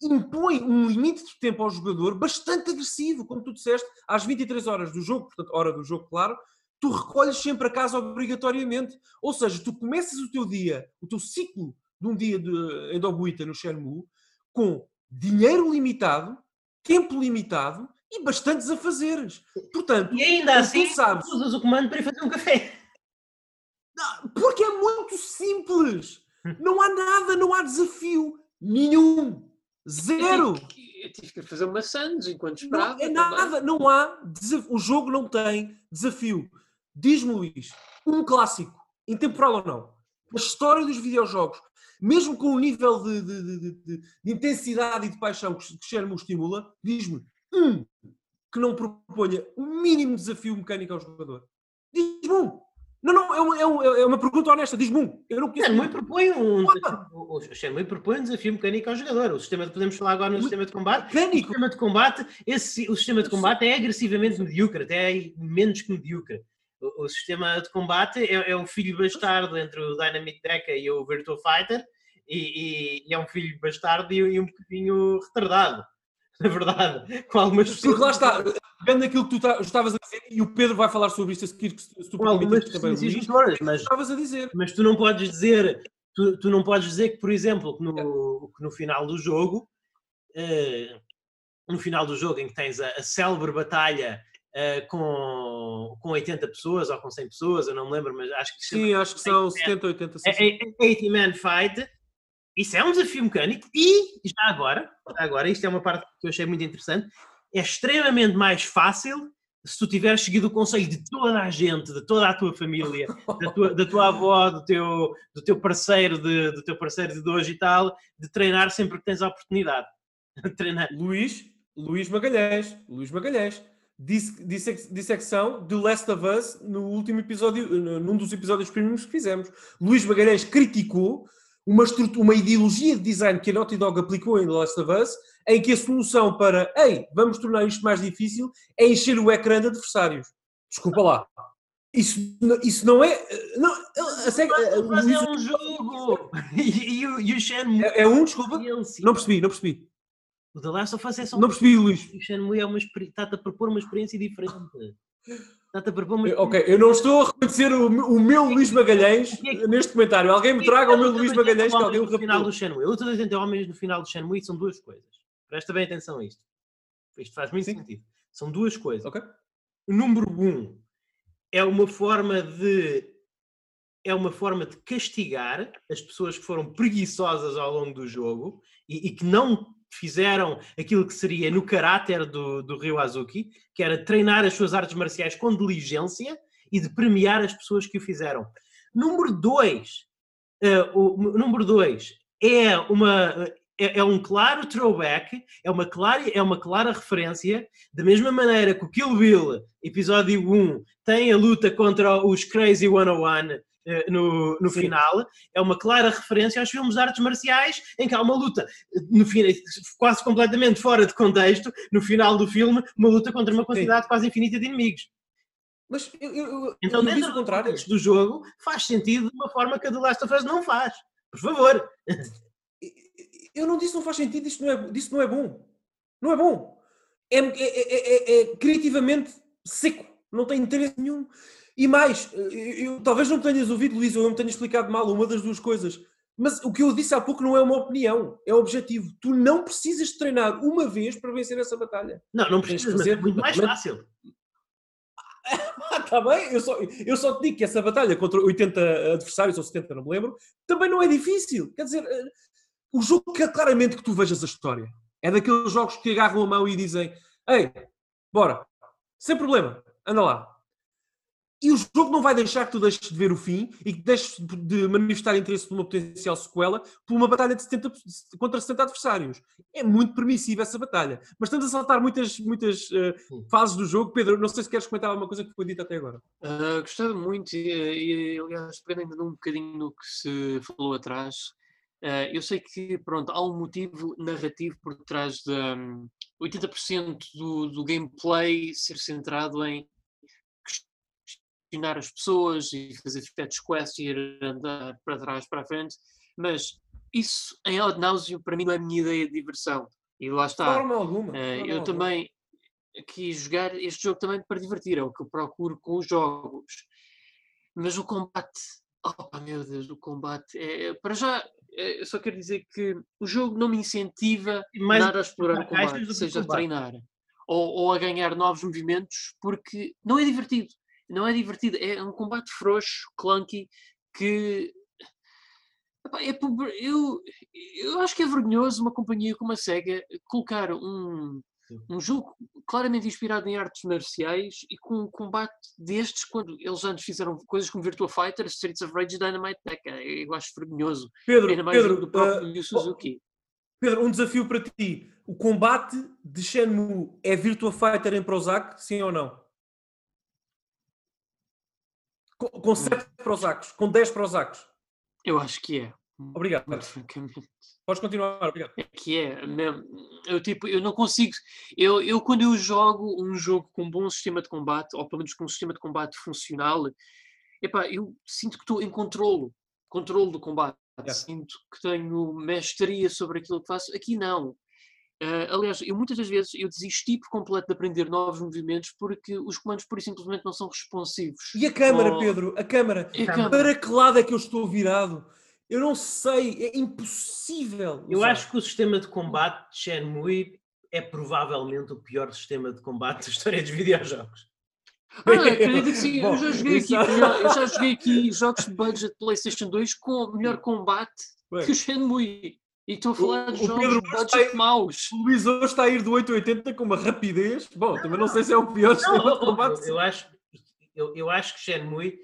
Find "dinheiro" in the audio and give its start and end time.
15.11-15.71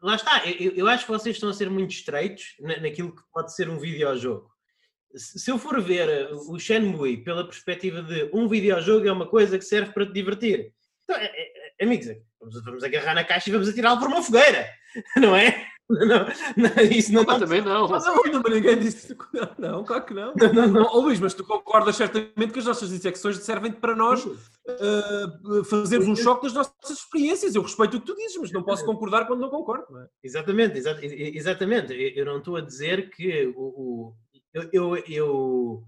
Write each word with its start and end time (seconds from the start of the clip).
Lá 0.00 0.14
está, 0.14 0.46
eu, 0.46 0.70
eu 0.76 0.86
acho 0.86 1.06
que 1.06 1.10
vocês 1.10 1.34
estão 1.34 1.48
a 1.48 1.52
ser 1.52 1.68
muito 1.68 1.90
estreitos 1.90 2.54
na, 2.60 2.78
naquilo 2.78 3.12
que 3.12 3.22
pode 3.32 3.52
ser 3.52 3.68
um 3.68 3.80
videojogo. 3.80 4.48
Se 5.16 5.50
eu 5.50 5.58
for 5.58 5.82
ver 5.82 6.32
o 6.32 6.56
Shenmue 6.56 7.24
pela 7.24 7.42
perspectiva 7.42 8.00
de 8.00 8.30
um 8.32 8.46
videojogo 8.46 9.08
é 9.08 9.12
uma 9.12 9.26
coisa 9.26 9.58
que 9.58 9.64
serve 9.64 9.92
para 9.92 10.06
te 10.06 10.12
divertir, 10.12 10.72
então, 11.02 11.16
é, 11.16 11.26
é, 11.26 11.84
amigos, 11.84 12.06
vamos, 12.38 12.64
vamos 12.64 12.84
agarrar 12.84 13.14
na 13.14 13.24
caixa 13.24 13.48
e 13.48 13.52
vamos 13.52 13.68
atirá-lo 13.68 13.98
por 13.98 14.06
uma 14.06 14.22
fogueira, 14.22 14.68
não 15.16 15.34
é? 15.34 15.66
Não, 15.88 16.26
não, 16.56 16.82
isso 16.90 17.12
não, 17.12 17.24
não 17.24 17.38
também 17.38 17.62
não. 17.62 17.88
Mas, 17.88 18.04
não, 18.04 18.22
não, 18.22 18.42
ninguém 18.42 18.78
disse. 18.78 19.16
Não, 19.58 19.82
claro 19.84 20.04
que 20.04 20.12
não. 20.12 20.34
não, 20.34 20.52
não, 20.52 20.66
não. 20.68 20.90
Oh, 20.92 21.00
Luís, 21.00 21.18
mas 21.18 21.32
tu 21.32 21.44
concordas 21.44 21.96
certamente 21.96 22.52
que 22.52 22.58
as 22.58 22.66
nossas 22.66 22.90
dissecções 22.90 23.38
servem 23.38 23.72
para 23.72 23.96
nós 23.96 24.22
uh, 24.24 25.64
fazermos 25.64 26.08
um 26.08 26.16
choque 26.16 26.42
das 26.42 26.52
nossas 26.52 26.74
experiências. 26.90 27.54
Eu 27.54 27.62
respeito 27.62 27.96
o 27.96 28.00
que 28.00 28.06
tu 28.06 28.14
dizes, 28.14 28.36
mas 28.36 28.52
não 28.52 28.62
posso 28.62 28.84
concordar 28.84 29.26
quando 29.26 29.40
não 29.40 29.48
concordo. 29.48 29.86
Não 29.90 30.02
é? 30.02 30.06
Exatamente, 30.22 30.76
exa 30.76 30.98
exatamente. 31.02 31.94
Eu 32.14 32.26
não 32.26 32.38
estou 32.38 32.56
a 32.56 32.60
dizer 32.60 33.08
que 33.08 33.46
o, 33.56 33.62
o 33.62 34.14
eu, 34.52 34.68
eu, 34.72 34.96
eu 35.08 35.84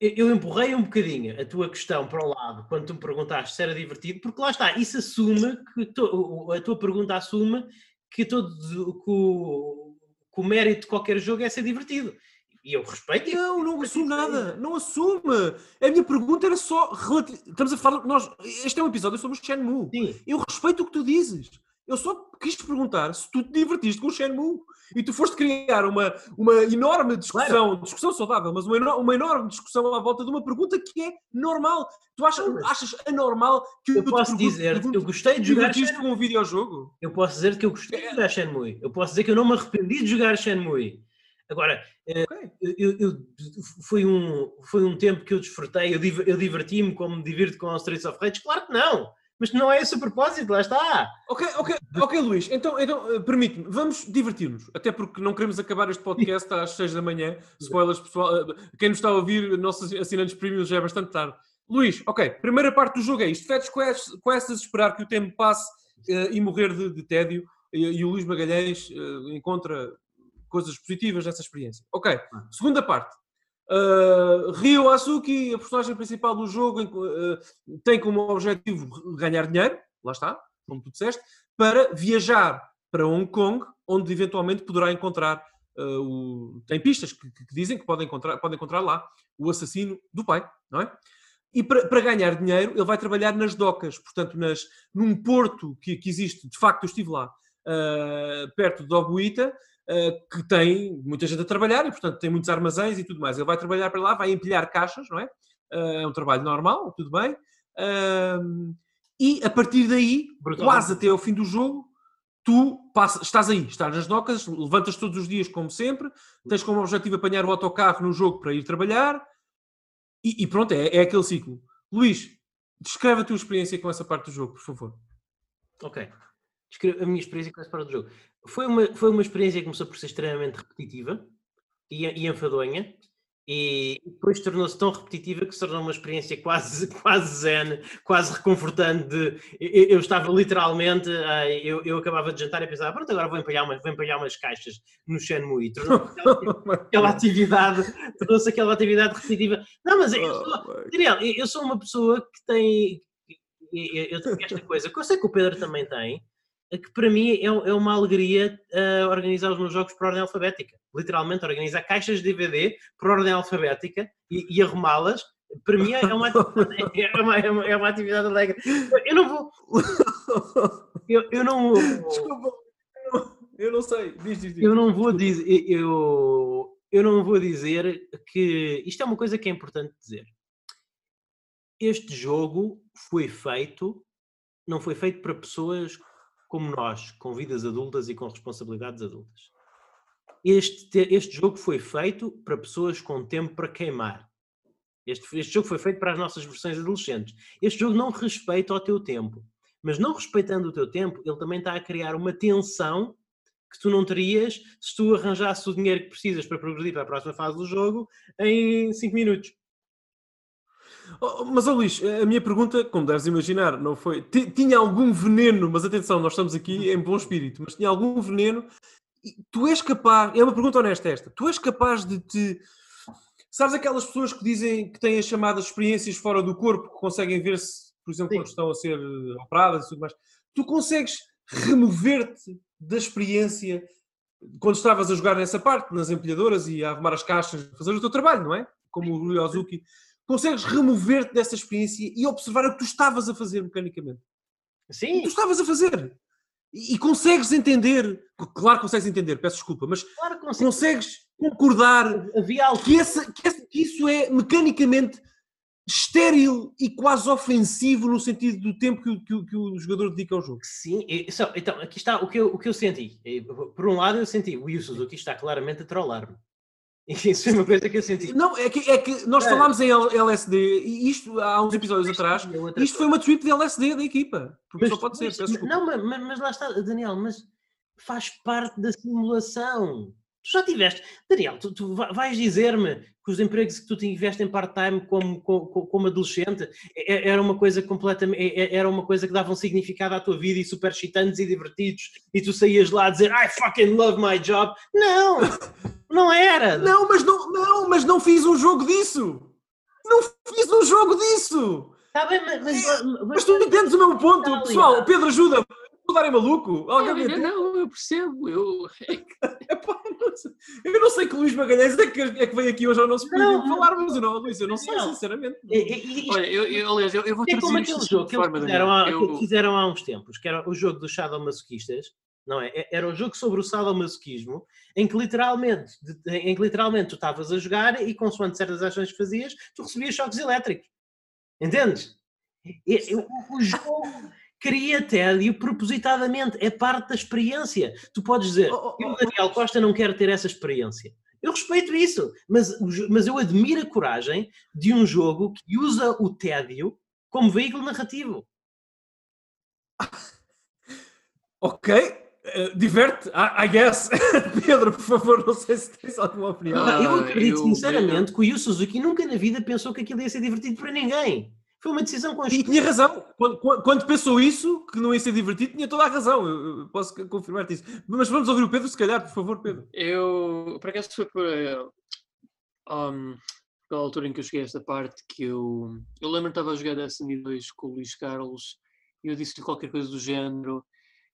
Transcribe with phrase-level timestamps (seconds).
[0.00, 3.62] eu empurrei um bocadinho a tua questão para o lado quando tu me perguntaste se
[3.62, 7.66] era divertido, porque lá está, isso assume que to, a tua pergunta assume
[8.10, 9.96] que todo que o,
[10.34, 12.14] que o mérito de qualquer jogo é ser divertido.
[12.62, 13.34] E eu respeito.
[13.34, 14.56] Não, não assume nada.
[14.56, 15.22] Não assume.
[15.80, 16.92] A minha pergunta era só.
[17.46, 18.04] Estamos a falar.
[18.04, 19.88] Nós, este é um episódio sobre o Shenmue.
[19.90, 20.20] Sim.
[20.26, 21.50] Eu respeito o que tu dizes.
[21.90, 24.60] Eu só quis te perguntar se tu te divertiste com o Shenmue
[24.94, 27.82] e tu foste criar uma, uma enorme discussão, claro.
[27.82, 31.88] discussão saudável, mas uma, uma enorme discussão à volta de uma pergunta que é normal.
[32.16, 36.16] Tu achas, achas anormal que eu, posso dizer eu gostei de jogar Shenmue com um
[36.16, 36.94] videojogo?
[37.02, 38.78] Eu posso dizer que eu gostei de jogar Shenmue.
[38.80, 41.02] Eu posso dizer que eu não me arrependi de jogar Shenmue.
[41.48, 42.50] Agora, eh, okay.
[42.78, 43.16] eu, eu,
[43.82, 47.66] foi, um, foi um tempo que eu desfrutei, eu, eu diverti-me como me divirto com
[47.66, 48.40] o Streets of Rage?
[48.40, 49.10] Claro que não!
[49.40, 51.10] Mas não é esse o propósito, lá está.
[51.26, 52.50] Ok, ok, ok, Luís.
[52.50, 54.70] Então, então eh, permite-me, vamos divertir-nos.
[54.74, 57.38] Até porque não queremos acabar este podcast às 6 da manhã.
[57.58, 58.36] Spoilers, pessoal.
[58.36, 61.34] Eh, quem nos está a ouvir, nossos assinantes premium, já é bastante tarde.
[61.70, 63.46] Luís, ok, primeira parte do jogo é isto.
[63.46, 65.70] Fetch quests, esperar que o tempo passe
[66.10, 67.44] uh, e morrer de, de tédio.
[67.72, 69.90] E, e, o Luís Magalhães uh, encontra
[70.48, 71.84] coisas positivas nessa experiência.
[71.92, 72.46] Ok, ah.
[72.50, 73.16] segunda parte.
[73.70, 77.38] Uh, Ryo Asuki, a personagem principal do jogo, uh,
[77.84, 81.22] tem como objetivo ganhar dinheiro, lá está, como tu disseste,
[81.56, 82.60] para viajar
[82.90, 85.44] para Hong Kong, onde eventualmente poderá encontrar.
[85.78, 86.62] Uh, o...
[86.66, 89.06] Tem pistas que, que, dizem que pode encontrar, pode encontrar lá
[89.38, 90.92] o assassino do pai, não é?
[91.54, 95.96] E para, para, ganhar dinheiro, ele vai trabalhar nas docas, portanto, nas, num porto que,
[95.96, 99.52] que existe, de facto, eu estive lá, uh, perto de Obuita,
[100.30, 103.36] que tem muita gente a trabalhar e, portanto, tem muitos armazéns e tudo mais.
[103.36, 105.28] Ele vai trabalhar para lá, vai empilhar caixas, não é?
[105.72, 107.32] Uh, é um trabalho normal, tudo bem.
[107.78, 108.74] Uh,
[109.18, 110.64] e a partir daí, Brutal.
[110.64, 111.88] quase até ao fim do jogo,
[112.42, 116.10] tu passas, estás aí, estás nas docas, levantas todos os dias como sempre,
[116.48, 119.22] tens como objetivo apanhar o autocarro no jogo para ir trabalhar
[120.24, 121.62] e, e pronto, é, é, aquele ciclo.
[121.92, 122.30] Luís,
[122.80, 124.98] descreve a tua experiência com essa parte do jogo, por favor.
[125.82, 126.10] Ok.
[126.70, 128.10] Descreve a minha experiência com essa parte do jogo.
[128.46, 131.26] Foi uma, foi uma experiência que começou por ser extremamente repetitiva
[131.90, 132.94] e, e enfadonha,
[133.52, 139.08] e depois tornou-se tão repetitiva que se tornou uma experiência quase, quase zen, quase reconfortante.
[139.08, 141.10] De, eu, eu, estava literalmente,
[141.64, 144.36] eu, eu acabava de jantar e pensava, pronto, agora vou empalhar umas, vou empalhar umas
[144.36, 144.74] caixas
[145.04, 145.72] no Shenmue.
[145.72, 149.64] Tornou-se aquela, aquela, atividade, tornou-se aquela atividade repetitiva.
[149.84, 153.02] Não, mas eu sou, oh, Daniel, eu sou uma pessoa que tem,
[153.72, 156.22] eu, eu tenho esta coisa, que eu sei que o Pedro também tem,
[156.78, 160.76] que para mim é, é uma alegria uh, organizar os meus jogos por ordem alfabética.
[160.94, 165.22] Literalmente, organizar caixas de DVD por ordem alfabética e, e arrumá-las,
[165.64, 166.28] para mim é uma,
[166.94, 168.56] é, uma, é, uma, é uma atividade alegre.
[169.04, 169.50] Eu não vou.
[171.08, 171.72] Eu, eu não.
[171.72, 172.52] Desculpa,
[173.58, 174.12] eu não sei.
[174.18, 174.62] Diz, diz, diz.
[174.62, 175.44] Eu não vou dizer.
[175.68, 178.80] Eu, eu não vou dizer que.
[178.86, 180.24] Isto é uma coisa que é importante dizer.
[181.80, 184.06] Este jogo foi feito.
[184.68, 185.98] Não foi feito para pessoas
[186.50, 189.52] como nós, com vidas adultas e com responsabilidades adultas.
[190.44, 194.28] Este, este jogo foi feito para pessoas com tempo para queimar.
[195.06, 197.36] Este, este jogo foi feito para as nossas versões adolescentes.
[197.62, 199.46] Este jogo não respeita o teu tempo.
[199.80, 203.14] Mas não respeitando o teu tempo, ele também está a criar uma tensão
[203.72, 207.06] que tu não terias se tu arranjasses o dinheiro que precisas para progredir para a
[207.06, 208.08] próxima fase do jogo
[208.40, 209.52] em 5 minutos.
[211.20, 214.22] Oh, mas, oh, Luís, a minha pergunta, como deves imaginar, não foi.
[214.22, 218.64] Tinha algum veneno, mas atenção, nós estamos aqui em bom espírito, mas tinha algum veneno.
[219.50, 222.60] Tu és capaz, é uma pergunta honesta esta, tu és capaz de te.
[223.50, 227.42] Sabes aquelas pessoas que dizem que têm as chamadas experiências fora do corpo, que conseguem
[227.42, 228.38] ver-se, por exemplo, Sim.
[228.38, 228.98] quando estão a ser
[229.42, 230.14] operadas e tudo mais.
[230.54, 233.82] Tu consegues remover-te da experiência
[234.58, 238.00] quando estavas a jogar nessa parte, nas empilhadoras e a arrumar as caixas, fazer o
[238.00, 238.66] teu trabalho, não é?
[238.90, 239.82] Como o Rui Ozuki
[240.30, 244.20] consegues remover-te dessa experiência e observar o que tu estavas a fazer mecanicamente.
[244.88, 245.10] Sim.
[245.10, 246.16] O que tu estavas a fazer.
[246.72, 248.22] E, e consegues entender,
[248.54, 252.28] claro que consegues entender, peço desculpa, mas claro consegues concordar
[252.84, 255.20] que, essa, que, que isso é mecanicamente
[255.84, 260.42] estéril e quase ofensivo no sentido do tempo que, que, que o jogador dedica ao
[260.42, 260.60] jogo.
[260.62, 261.04] Sim,
[261.56, 263.20] então aqui está o que eu, o que eu senti.
[263.74, 266.36] Por um lado eu senti, o Yu Suzuki está claramente a trollar-me.
[267.24, 268.32] Isso foi uma coisa que eu senti.
[268.32, 269.50] Não, é que, é que nós é.
[269.50, 272.48] falámos em LSD e isto há uns episódios atrás.
[272.76, 274.58] Isto foi uma trip de LSD da equipa.
[274.70, 275.34] Porque mas, só pode ser.
[275.40, 277.42] Mas, não, mas, mas, lá está, Daniel, mas
[277.98, 280.12] faz parte da simulação.
[280.42, 281.02] Tu já tiveste.
[281.28, 285.66] Daniel, tu, tu vais dizer-me que os empregos que tu tiveste em part-time como, como,
[285.66, 286.66] como, adolescente
[287.06, 288.54] era uma coisa completamente.
[288.56, 292.10] Era uma coisa que dava um significado à tua vida e super excitantes e divertidos
[292.32, 294.74] e tu saías lá a dizer I fucking love my job.
[294.94, 295.40] Não!
[296.10, 296.76] Não era!
[296.78, 299.40] Não, mas não, não, mas não fiz um jogo disso!
[300.04, 301.92] Não fiz um jogo disso!
[302.08, 304.62] Está bem, mas, mas, É, mas- Mas tu entendes o meu ponto.
[304.62, 305.04] Pessoal.
[305.04, 305.64] Pedro, ajuda-me.
[306.04, 306.90] Vou dar em maluco.
[306.90, 308.48] Alguém Não, eu percebo.
[308.48, 308.88] Eu,
[309.70, 310.50] Epá, não sei.
[310.84, 313.28] Eu não sei que Luís Magalhães é que, é que veio aqui hoje ao nosso
[313.30, 315.10] Não, público falar, mas eu não, Luís, eu não sei, Não.
[315.10, 315.58] sinceramente.
[315.70, 318.58] e- e- olha, eu, eu, aliás, eu, eu vou É como aquele jogo que eles
[318.60, 322.06] fizeram há, que Eu, fizeram há uns tempos, que era o jogo dos sadomasoquistas,
[322.46, 322.72] não é?
[322.92, 324.66] Era um jogo sobre o sadomasoquismo,
[324.96, 325.92] em que literalmente,
[326.26, 330.14] em que literalmente tu estavas a jogar e consoante certas ações que fazias, tu recebias
[330.14, 330.88] choques elétricos.
[331.60, 332.16] Entendes?
[332.64, 333.26] E- e- o,
[333.56, 334.02] o jogo
[334.60, 337.94] cria tédio propositadamente, é parte da experiência.
[338.12, 341.14] Tu podes dizer, Oh, oh, eu, oh, Daniel Costa, não quero ter essa experiência.
[341.42, 346.10] Eu respeito isso, mas, o mas eu admiro a coragem de um jogo que usa
[346.20, 346.98] o tédio
[347.30, 348.46] como veículo narrativo.
[351.62, 351.90] Ok,
[352.54, 354.08] eh, diverte, I, I guess.
[354.64, 356.84] Pedro, por favor, não sei se tens alguma opinião.
[356.84, 360.20] Ah, eu acredito eu- sinceramente que o Yu Suzuki nunca na vida pensou que aquilo
[360.22, 361.52] ia ser divertido para ninguém.
[361.82, 362.64] Foi uma decisão E consciente.
[362.64, 363.24] tinha razão.
[363.38, 366.46] Quando, quando- pensou isso, que não ia ser divertido, tinha toda a razão.
[366.46, 367.84] Eu, eu posso confirmar-te isso.
[368.06, 369.88] Mas vamos ouvir o Pedro, se calhar, por favor, Pedro.
[369.94, 371.78] eu, por acaso, foi por, eh,
[372.90, 373.34] um,
[373.88, 376.72] pela altura em que eu cheguei a esta parte que eu, eu lembro que estava
[376.72, 378.76] a jogar Destiny 2 com o Luís Carlos
[379.24, 380.84] e eu disse-lhe qualquer coisa do género.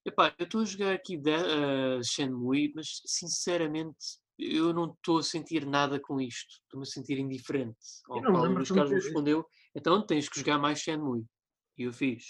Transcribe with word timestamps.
Epá, 0.07 0.33
eu 0.39 0.45
estou 0.45 0.61
a 0.61 0.65
jogar 0.65 0.95
aqui 0.95 1.17
de, 1.17 1.31
uh, 1.31 2.01
Shenmue, 2.05 2.73
mas 2.77 3.01
sinceramente 3.07 3.97
eu 4.39 4.73
não 4.73 4.93
estou 4.93 5.19
a 5.19 5.23
sentir 5.23 5.67
nada 5.67 5.99
com 5.99 6.21
isto. 6.21 6.61
Estou-me 6.63 6.87
a 6.87 6.91
sentir 6.91 7.19
indiferente. 7.19 7.77
Ao 8.09 8.21
qual 8.23 8.45
o 8.45 8.55
Luís 8.55 8.71
me 8.71 8.77
Carlos 8.77 8.91
ter- 8.91 9.05
respondeu, 9.05 9.45
então 9.75 10.07
tens 10.07 10.29
que 10.29 10.39
jogar 10.39 10.59
mais 10.59 10.79
Shenmue. 10.79 11.25
E 11.77 11.83
eu 11.83 11.93
fiz. 11.93 12.23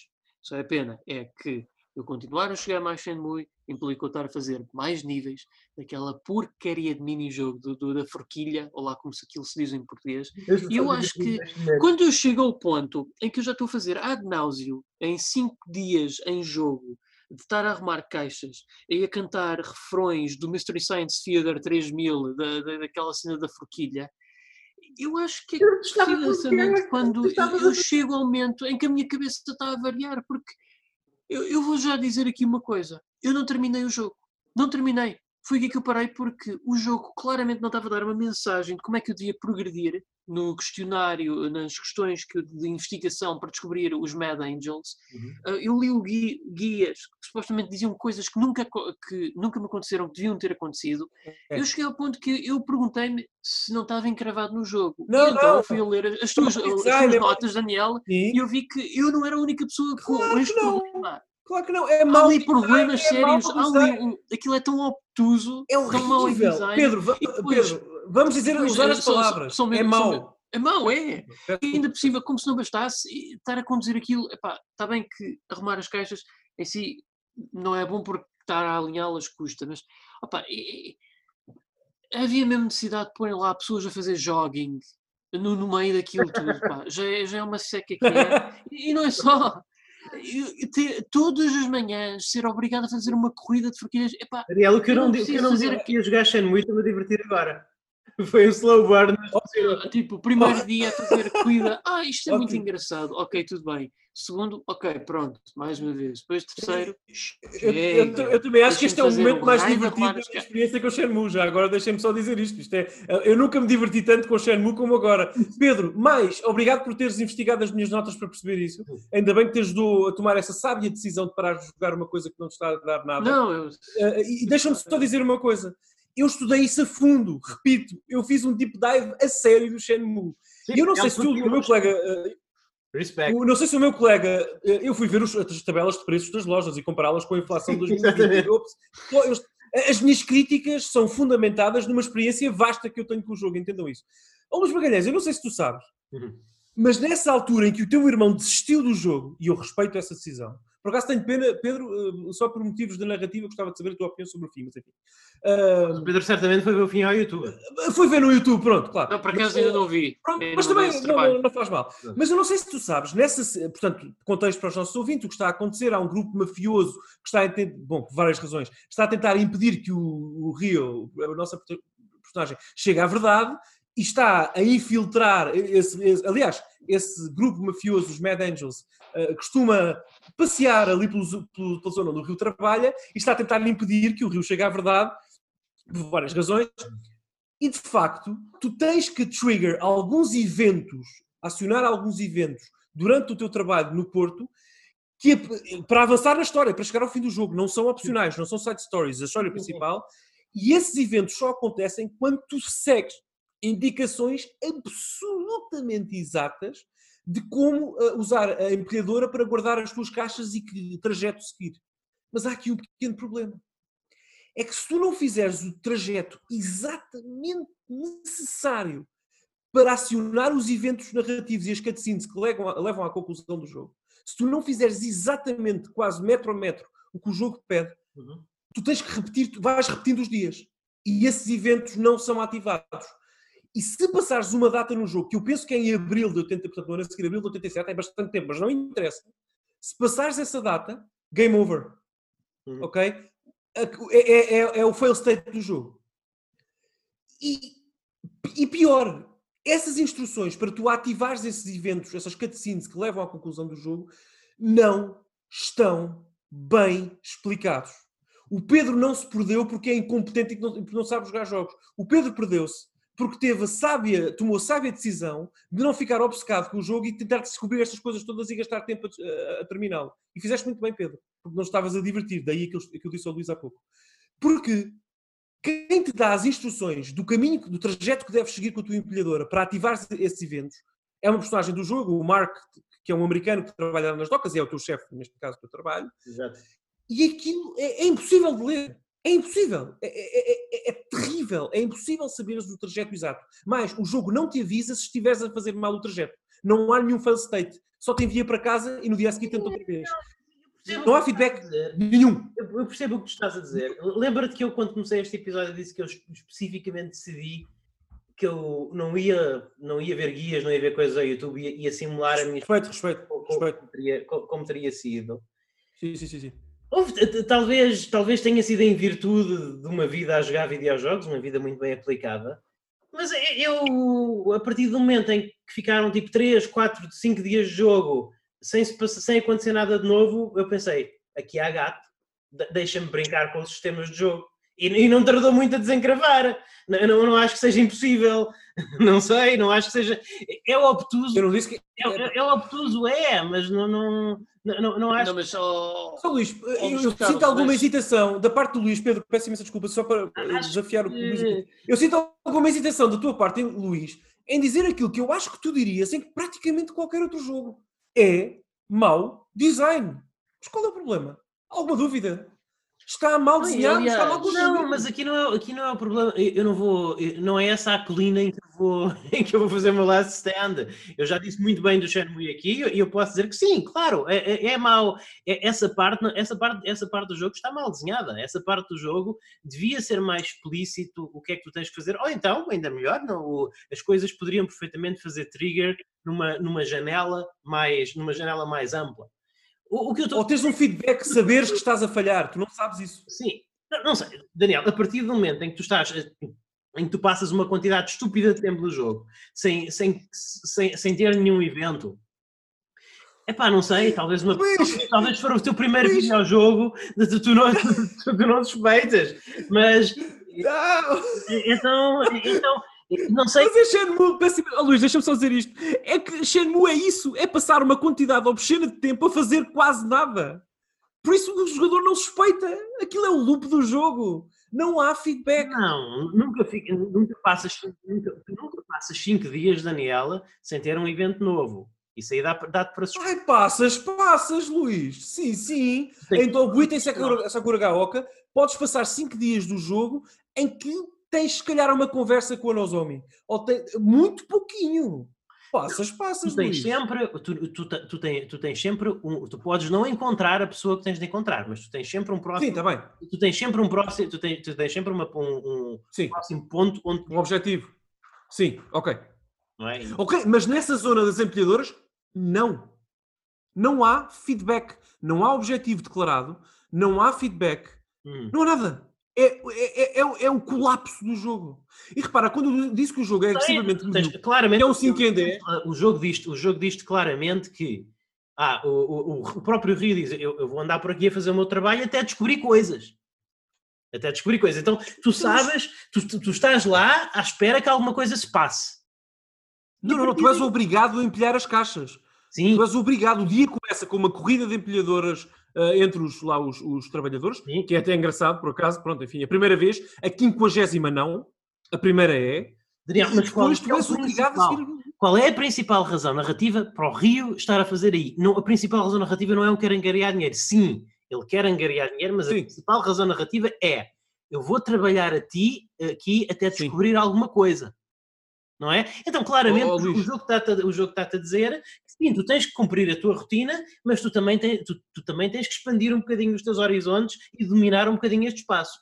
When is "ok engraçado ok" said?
102.51-103.45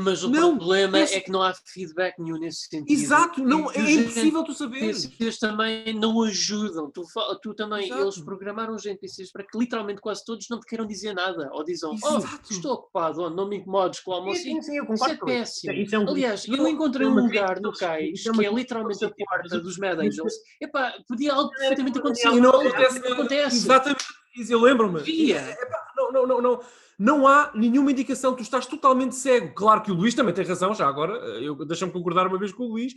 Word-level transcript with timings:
Mas 0.00 0.24
o 0.24 0.30
Não, 0.30 0.56
problema 0.56 0.98
esse- 1.00 1.14
é 1.14 1.20
que 1.20 1.30
não 1.30 1.42
há 1.42 1.52
feedback 1.54 2.18
nenhum 2.18 2.38
nesse 2.38 2.66
sentido. 2.68 2.90
Exato, 2.98 3.42
não, 3.42 3.70
é 3.70 3.82
os 3.82 3.90
impossível 3.90 4.44
tu 4.44 4.54
saberes. 4.54 5.04
NPCs 5.04 5.38
também 5.38 5.94
não 5.94 6.22
ajudam. 6.22 6.90
Tu, 6.90 7.02
tu 7.42 7.54
também, 7.54 7.86
Exato. 7.86 8.02
eles 8.02 8.18
programaram 8.20 8.74
os 8.74 8.84
NPCs 8.84 9.30
para 9.32 9.44
que 9.44 9.58
literalmente 9.58 10.00
quase 10.00 10.24
todos 10.24 10.46
não 10.50 10.58
te 10.60 10.66
queiram 10.66 10.86
dizer 10.86 11.12
nada. 11.14 11.48
Ou 11.52 11.64
dizem, 11.64 11.88
oh, 11.90 12.18
estou 12.50 12.72
ocupado, 12.74 13.22
oh, 13.22 13.30
não 13.30 13.48
me 13.48 13.56
incomodes 13.56 14.00
com 14.00 14.10
o 14.10 14.14
almoço. 14.14 14.40
Sim, 14.40 14.60
sim, 14.62 14.76
eu 14.78 14.92
Isso 14.92 15.04
é 15.04 15.16
péssimo. 15.16 15.72
Isso 15.74 15.94
é 15.94 15.98
um- 15.98 16.08
Aliás, 16.08 16.48
é 16.48 16.52
eu 16.52 16.66
encontrei 16.68 17.06
é 17.06 17.10
um 17.10 17.14
lugar 17.14 17.60
no 17.60 17.72
cais 17.72 18.24
é 18.26 18.30
que 18.32 18.46
é 18.46 18.52
literalmente 18.52 19.04
a 19.04 19.08
ao 19.08 19.14
porta 19.14 19.60
dos 19.60 19.78
Mad 19.78 19.98
Angels. 20.00 20.34
Epá, 20.60 20.94
podia 21.06 21.32
algo 21.32 21.50
perfeitamente 21.50 21.98
acontecer. 21.98 22.28
E 22.28 22.40
não 22.40 22.50
acontece. 22.50 23.56
Exatamente, 23.56 24.04
eu 24.48 24.60
lembro-me. 24.60 25.00
Via. 25.00 25.40
Epá, 25.60 25.78
Não, 26.12 26.26
não, 26.26 26.40
não, 26.40 26.60
não. 26.98 27.26
Há 27.26 27.52
nenhuma 27.54 27.90
indicação, 27.90 28.34
tu 28.34 28.42
estás 28.42 28.66
totalmente 28.66 29.14
cego. 29.14 29.54
Claro 29.54 29.82
que 29.82 29.90
o 29.90 29.94
Luís 29.94 30.14
também 30.14 30.34
tem 30.34 30.44
razão, 30.44 30.74
já 30.74 30.86
agora, 30.86 31.12
eu 31.40 31.54
deixa-me 31.64 31.92
concordar 31.92 32.26
uma 32.26 32.38
vez 32.38 32.52
com 32.52 32.64
o 32.64 32.68
Luís. 32.68 32.94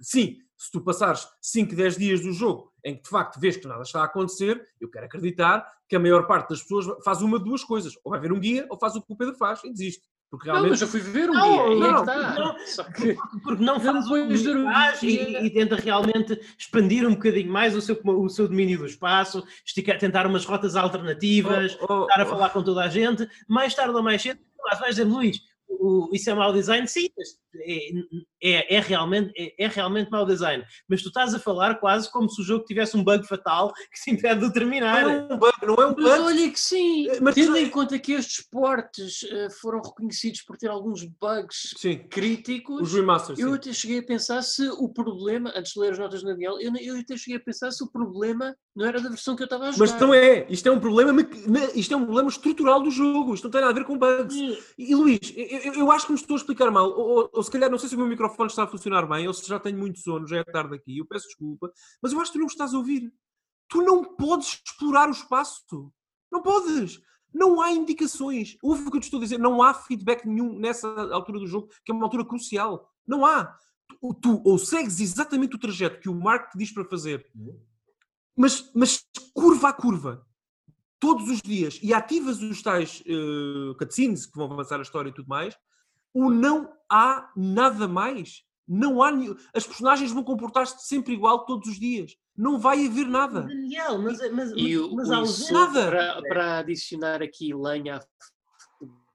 Sim, 0.00 0.36
se 0.56 0.70
tu 0.70 0.80
passares 0.80 1.26
5, 1.40 1.74
10 1.74 1.96
dias 1.96 2.20
do 2.20 2.32
jogo 2.32 2.70
em 2.84 2.96
que 2.96 3.02
de 3.02 3.08
facto 3.08 3.40
vês 3.40 3.56
que 3.56 3.66
nada 3.66 3.82
está 3.82 4.02
a 4.02 4.04
acontecer, 4.04 4.62
eu 4.80 4.90
quero 4.90 5.06
acreditar 5.06 5.66
que 5.88 5.96
a 5.96 6.00
maior 6.00 6.26
parte 6.26 6.50
das 6.50 6.62
pessoas 6.62 6.86
faz 7.04 7.20
uma 7.22 7.38
de 7.38 7.44
duas 7.44 7.64
coisas. 7.64 7.94
Ou 8.04 8.10
vai 8.10 8.20
ver 8.20 8.32
um 8.32 8.38
guia, 8.38 8.66
ou 8.70 8.78
faz 8.78 8.94
o 8.96 9.02
que 9.02 9.12
o 9.12 9.16
Pedro 9.16 9.34
faz 9.34 9.62
e 9.64 9.70
desiste. 9.70 10.02
Porque 10.30 10.46
Não, 10.46 10.54
realmente. 10.54 10.70
mas 10.70 10.80
eu 10.82 10.86
fui 10.88 11.00
ver 11.00 11.28
um 11.28 11.34
Não, 11.34 11.42
dia. 11.42 11.74
e 11.74 11.76
é 11.76 11.90
não, 11.90 11.94
que 12.04 12.10
está. 12.10 12.34
não. 12.38 12.58
Só 12.66 12.84
que 12.84 13.16
porque 13.42 13.64
não 13.64 13.74
Não 13.74 13.80
faz 13.80 14.06
um 14.06 14.64
faz 14.72 15.00
dia- 15.00 15.40
e, 15.40 15.46
e 15.46 15.50
tenta 15.50 15.74
realmente 15.74 16.40
expandir 16.56 17.04
um 17.06 17.14
bocadinho 17.14 17.52
mais 17.52 17.74
o 17.74 17.80
seu, 17.80 17.98
o 18.04 18.28
seu 18.28 18.46
domínio 18.46 18.78
do 18.78 18.86
espaço, 18.86 19.44
esticar, 19.66 19.98
tentar 19.98 20.26
umas 20.28 20.44
rotas 20.44 20.76
alternativas, 20.76 21.76
Oh, 21.80 21.86
oh, 21.88 22.02
estar 22.06 22.20
a 22.20 22.24
oh. 22.24 22.28
falar 22.28 22.50
com 22.50 22.62
toda 22.62 22.84
a 22.84 22.88
gente, 22.88 23.28
mais 23.48 23.74
tarde 23.74 23.92
ou 23.94 24.02
mais 24.04 24.22
cedo, 24.22 24.38
mas 24.62 24.78
vais 24.78 24.90
dizer, 24.94 25.04
Luís, 25.04 25.40
o- 25.80 26.08
isso 26.12 26.28
é 26.30 26.34
mau 26.34 26.52
design, 26.52 26.86
sim, 26.86 27.08
mas 27.16 27.28
é, 27.56 27.90
é, 28.42 28.74
é 28.76 28.80
realmente, 28.80 29.32
é, 29.36 29.64
é 29.64 29.66
realmente 29.66 30.10
mau 30.10 30.24
design, 30.26 30.62
mas 30.88 31.02
tu 31.02 31.08
estás 31.08 31.34
a 31.34 31.38
falar 31.38 31.76
quase 31.80 32.10
como 32.12 32.28
se 32.30 32.40
o 32.42 32.44
jogo 32.44 32.64
tivesse 32.64 32.96
um 32.96 33.02
bug 33.02 33.26
fatal 33.26 33.72
que 33.72 34.00
te 34.04 34.10
impede 34.10 34.46
de 34.46 34.52
terminar. 34.52 35.02
Não 35.02 35.10
é 35.10 35.34
um 35.34 35.38
bug, 35.38 35.52
não 35.66 35.74
é 35.74 35.86
um 35.86 35.94
Mas 35.96 36.04
bug. 36.18 36.20
olha 36.20 36.50
que 36.50 36.60
sim, 36.60 37.08
Eh, 37.08 37.18
mas- 37.20 37.34
tendo 37.34 37.56
em 37.56 37.68
conta 37.70 37.98
que 37.98 38.12
estes 38.12 38.46
portes 38.48 39.24
eh, 39.30 39.48
foram 39.60 39.80
reconhecidos 39.82 40.42
por 40.42 40.56
ter 40.56 40.68
alguns 40.68 41.02
bugs 41.04 41.74
Sim, 41.78 41.98
críticos, 42.08 42.80
os 42.82 42.92
remasters. 42.94 43.38
eu 43.38 43.48
sim. 43.48 43.54
até 43.54 43.72
cheguei 43.72 43.98
a 43.98 44.02
pensar 44.04 44.42
se 44.42 44.68
o 44.68 44.88
problema, 44.88 45.52
antes 45.56 45.72
de 45.72 45.80
ler 45.80 45.92
as 45.92 45.98
notas 45.98 46.22
do 46.22 46.28
Daniel, 46.28 46.60
eu, 46.60 46.72
eu 46.76 46.98
até 47.00 47.16
cheguei 47.16 47.36
a 47.38 47.40
pensar 47.42 47.70
se 47.72 47.82
o 47.82 47.90
problema 47.90 48.54
não 48.76 48.86
era 48.86 49.00
da 49.00 49.08
versão 49.08 49.34
que 49.34 49.42
eu 49.42 49.46
estava 49.46 49.64
a 49.68 49.72
jogar. 49.72 49.90
Mas 49.92 50.00
não 50.00 50.14
é, 50.14 50.46
isto 50.48 50.68
é 50.68 50.72
um 50.72 50.78
problema, 50.80 51.12
isto 51.74 51.92
é 51.92 51.96
um 51.96 52.04
problema 52.04 52.28
estrutural 52.28 52.82
do 52.82 52.90
jogo, 52.90 53.34
isto 53.34 53.44
não 53.44 53.50
tem 53.50 53.60
nada 53.60 53.72
a 53.72 53.74
ver 53.74 53.84
com 53.84 53.98
bugs. 53.98 54.34
E, 54.78 54.90
e, 54.90 54.94
Luís, 54.94 55.18
eu, 55.36 55.69
eu- 55.74 55.80
eu 55.80 55.92
acho 55.92 56.06
que 56.06 56.12
me 56.12 56.18
estou 56.18 56.34
a 56.34 56.38
explicar 56.38 56.70
mal, 56.70 56.88
ou, 56.90 57.08
ou- 57.18 57.30
ou 57.32 57.42
se 57.42 57.50
calhar 57.50 57.70
não 57.70 57.78
sei 57.78 57.88
se 57.88 57.94
o 57.94 57.98
meu 57.98 58.06
microfone 58.06 58.48
está 58.50 58.64
a 58.64 58.66
funcionar 58.66 59.06
bem, 59.06 59.26
ou 59.26 59.34
se 59.34 59.46
já 59.48 59.58
tenho 59.58 59.78
muito 59.78 59.98
sono, 60.00 60.26
já 60.26 60.38
é 60.38 60.44
tarde 60.44 60.74
aqui, 60.76 60.98
eu 60.98 61.06
peço 61.06 61.26
desculpa, 61.26 61.72
mas 62.02 62.12
eu 62.12 62.20
acho 62.20 62.30
que 62.32 62.38
tu 62.38 62.40
não 62.40 62.46
me 62.46 62.52
estás 62.52 62.74
a 62.74 62.78
ouvir. 62.78 63.12
Tu 63.68 63.82
não 63.82 64.04
podes 64.04 64.60
explorar 64.66 65.08
o 65.08 65.12
espaço. 65.12 65.92
Não 66.30 66.42
podes. 66.42 67.00
Não 67.32 67.60
há 67.60 67.70
indicações. 67.70 68.56
Ouve 68.62 68.88
o 68.88 68.90
que 68.90 68.96
eu 68.96 69.00
te 69.00 69.04
estou 69.04 69.18
a 69.20 69.22
dizer, 69.22 69.38
não 69.38 69.62
há 69.62 69.72
feedback 69.72 70.24
nenhum 70.26 70.58
nessa 70.58 70.88
altura 71.12 71.38
do 71.38 71.46
jogo, 71.46 71.68
que 71.84 71.92
é 71.92 71.94
uma 71.94 72.04
altura 72.04 72.24
crucial. 72.24 72.90
Não 73.06 73.24
há. 73.24 73.56
Tu, 73.88 74.14
tu 74.14 74.42
ou 74.44 74.58
segues 74.58 74.98
exatamente 75.00 75.54
o 75.54 75.58
trajeto 75.58 76.00
que 76.00 76.08
o 76.08 76.14
Mark 76.14 76.50
te 76.50 76.58
diz 76.58 76.72
para 76.72 76.84
fazer, 76.84 77.30
mas, 78.36 78.70
mas 78.74 79.04
curva 79.34 79.68
a 79.68 79.72
curva, 79.72 80.26
todos 81.00 81.28
os 81.30 81.40
dias, 81.40 81.80
e 81.82 81.92
ativas 81.94 82.40
os 82.42 82.62
tais 82.62 83.02
eh, 83.06 83.74
cutscenes 83.78 84.26
que 84.26 84.36
vão 84.36 84.52
avançar 84.52 84.78
a 84.78 84.82
história 84.82 85.08
e 85.08 85.14
tudo 85.14 85.28
mais, 85.28 85.56
ou 86.14 86.30
não 86.30 86.70
há 86.90 87.32
nada 87.36 87.88
mais. 87.88 88.44
Não 88.68 89.02
há 89.02 89.10
nenhum... 89.10 89.34
As 89.52 89.66
personagens 89.66 90.12
vão 90.12 90.22
comportar-se 90.22 90.86
sempre 90.86 91.12
igual 91.14 91.44
todos 91.44 91.68
os 91.68 91.80
dias. 91.80 92.14
Não 92.36 92.58
vai 92.58 92.86
haver 92.86 93.06
nada. 93.06 93.42
Daniel, 93.42 93.98
mas, 93.98 94.18
mas, 94.32 94.52
E 94.54 94.78
o, 94.78 94.94
mas 94.94 95.08
o 95.08 95.14
ausência- 95.14 95.52
Nada. 95.52 95.86
Para, 95.90 96.22
para 96.22 96.58
adicionar 96.58 97.20
aqui 97.22 97.52
lenha 97.52 97.96
à 97.96 98.00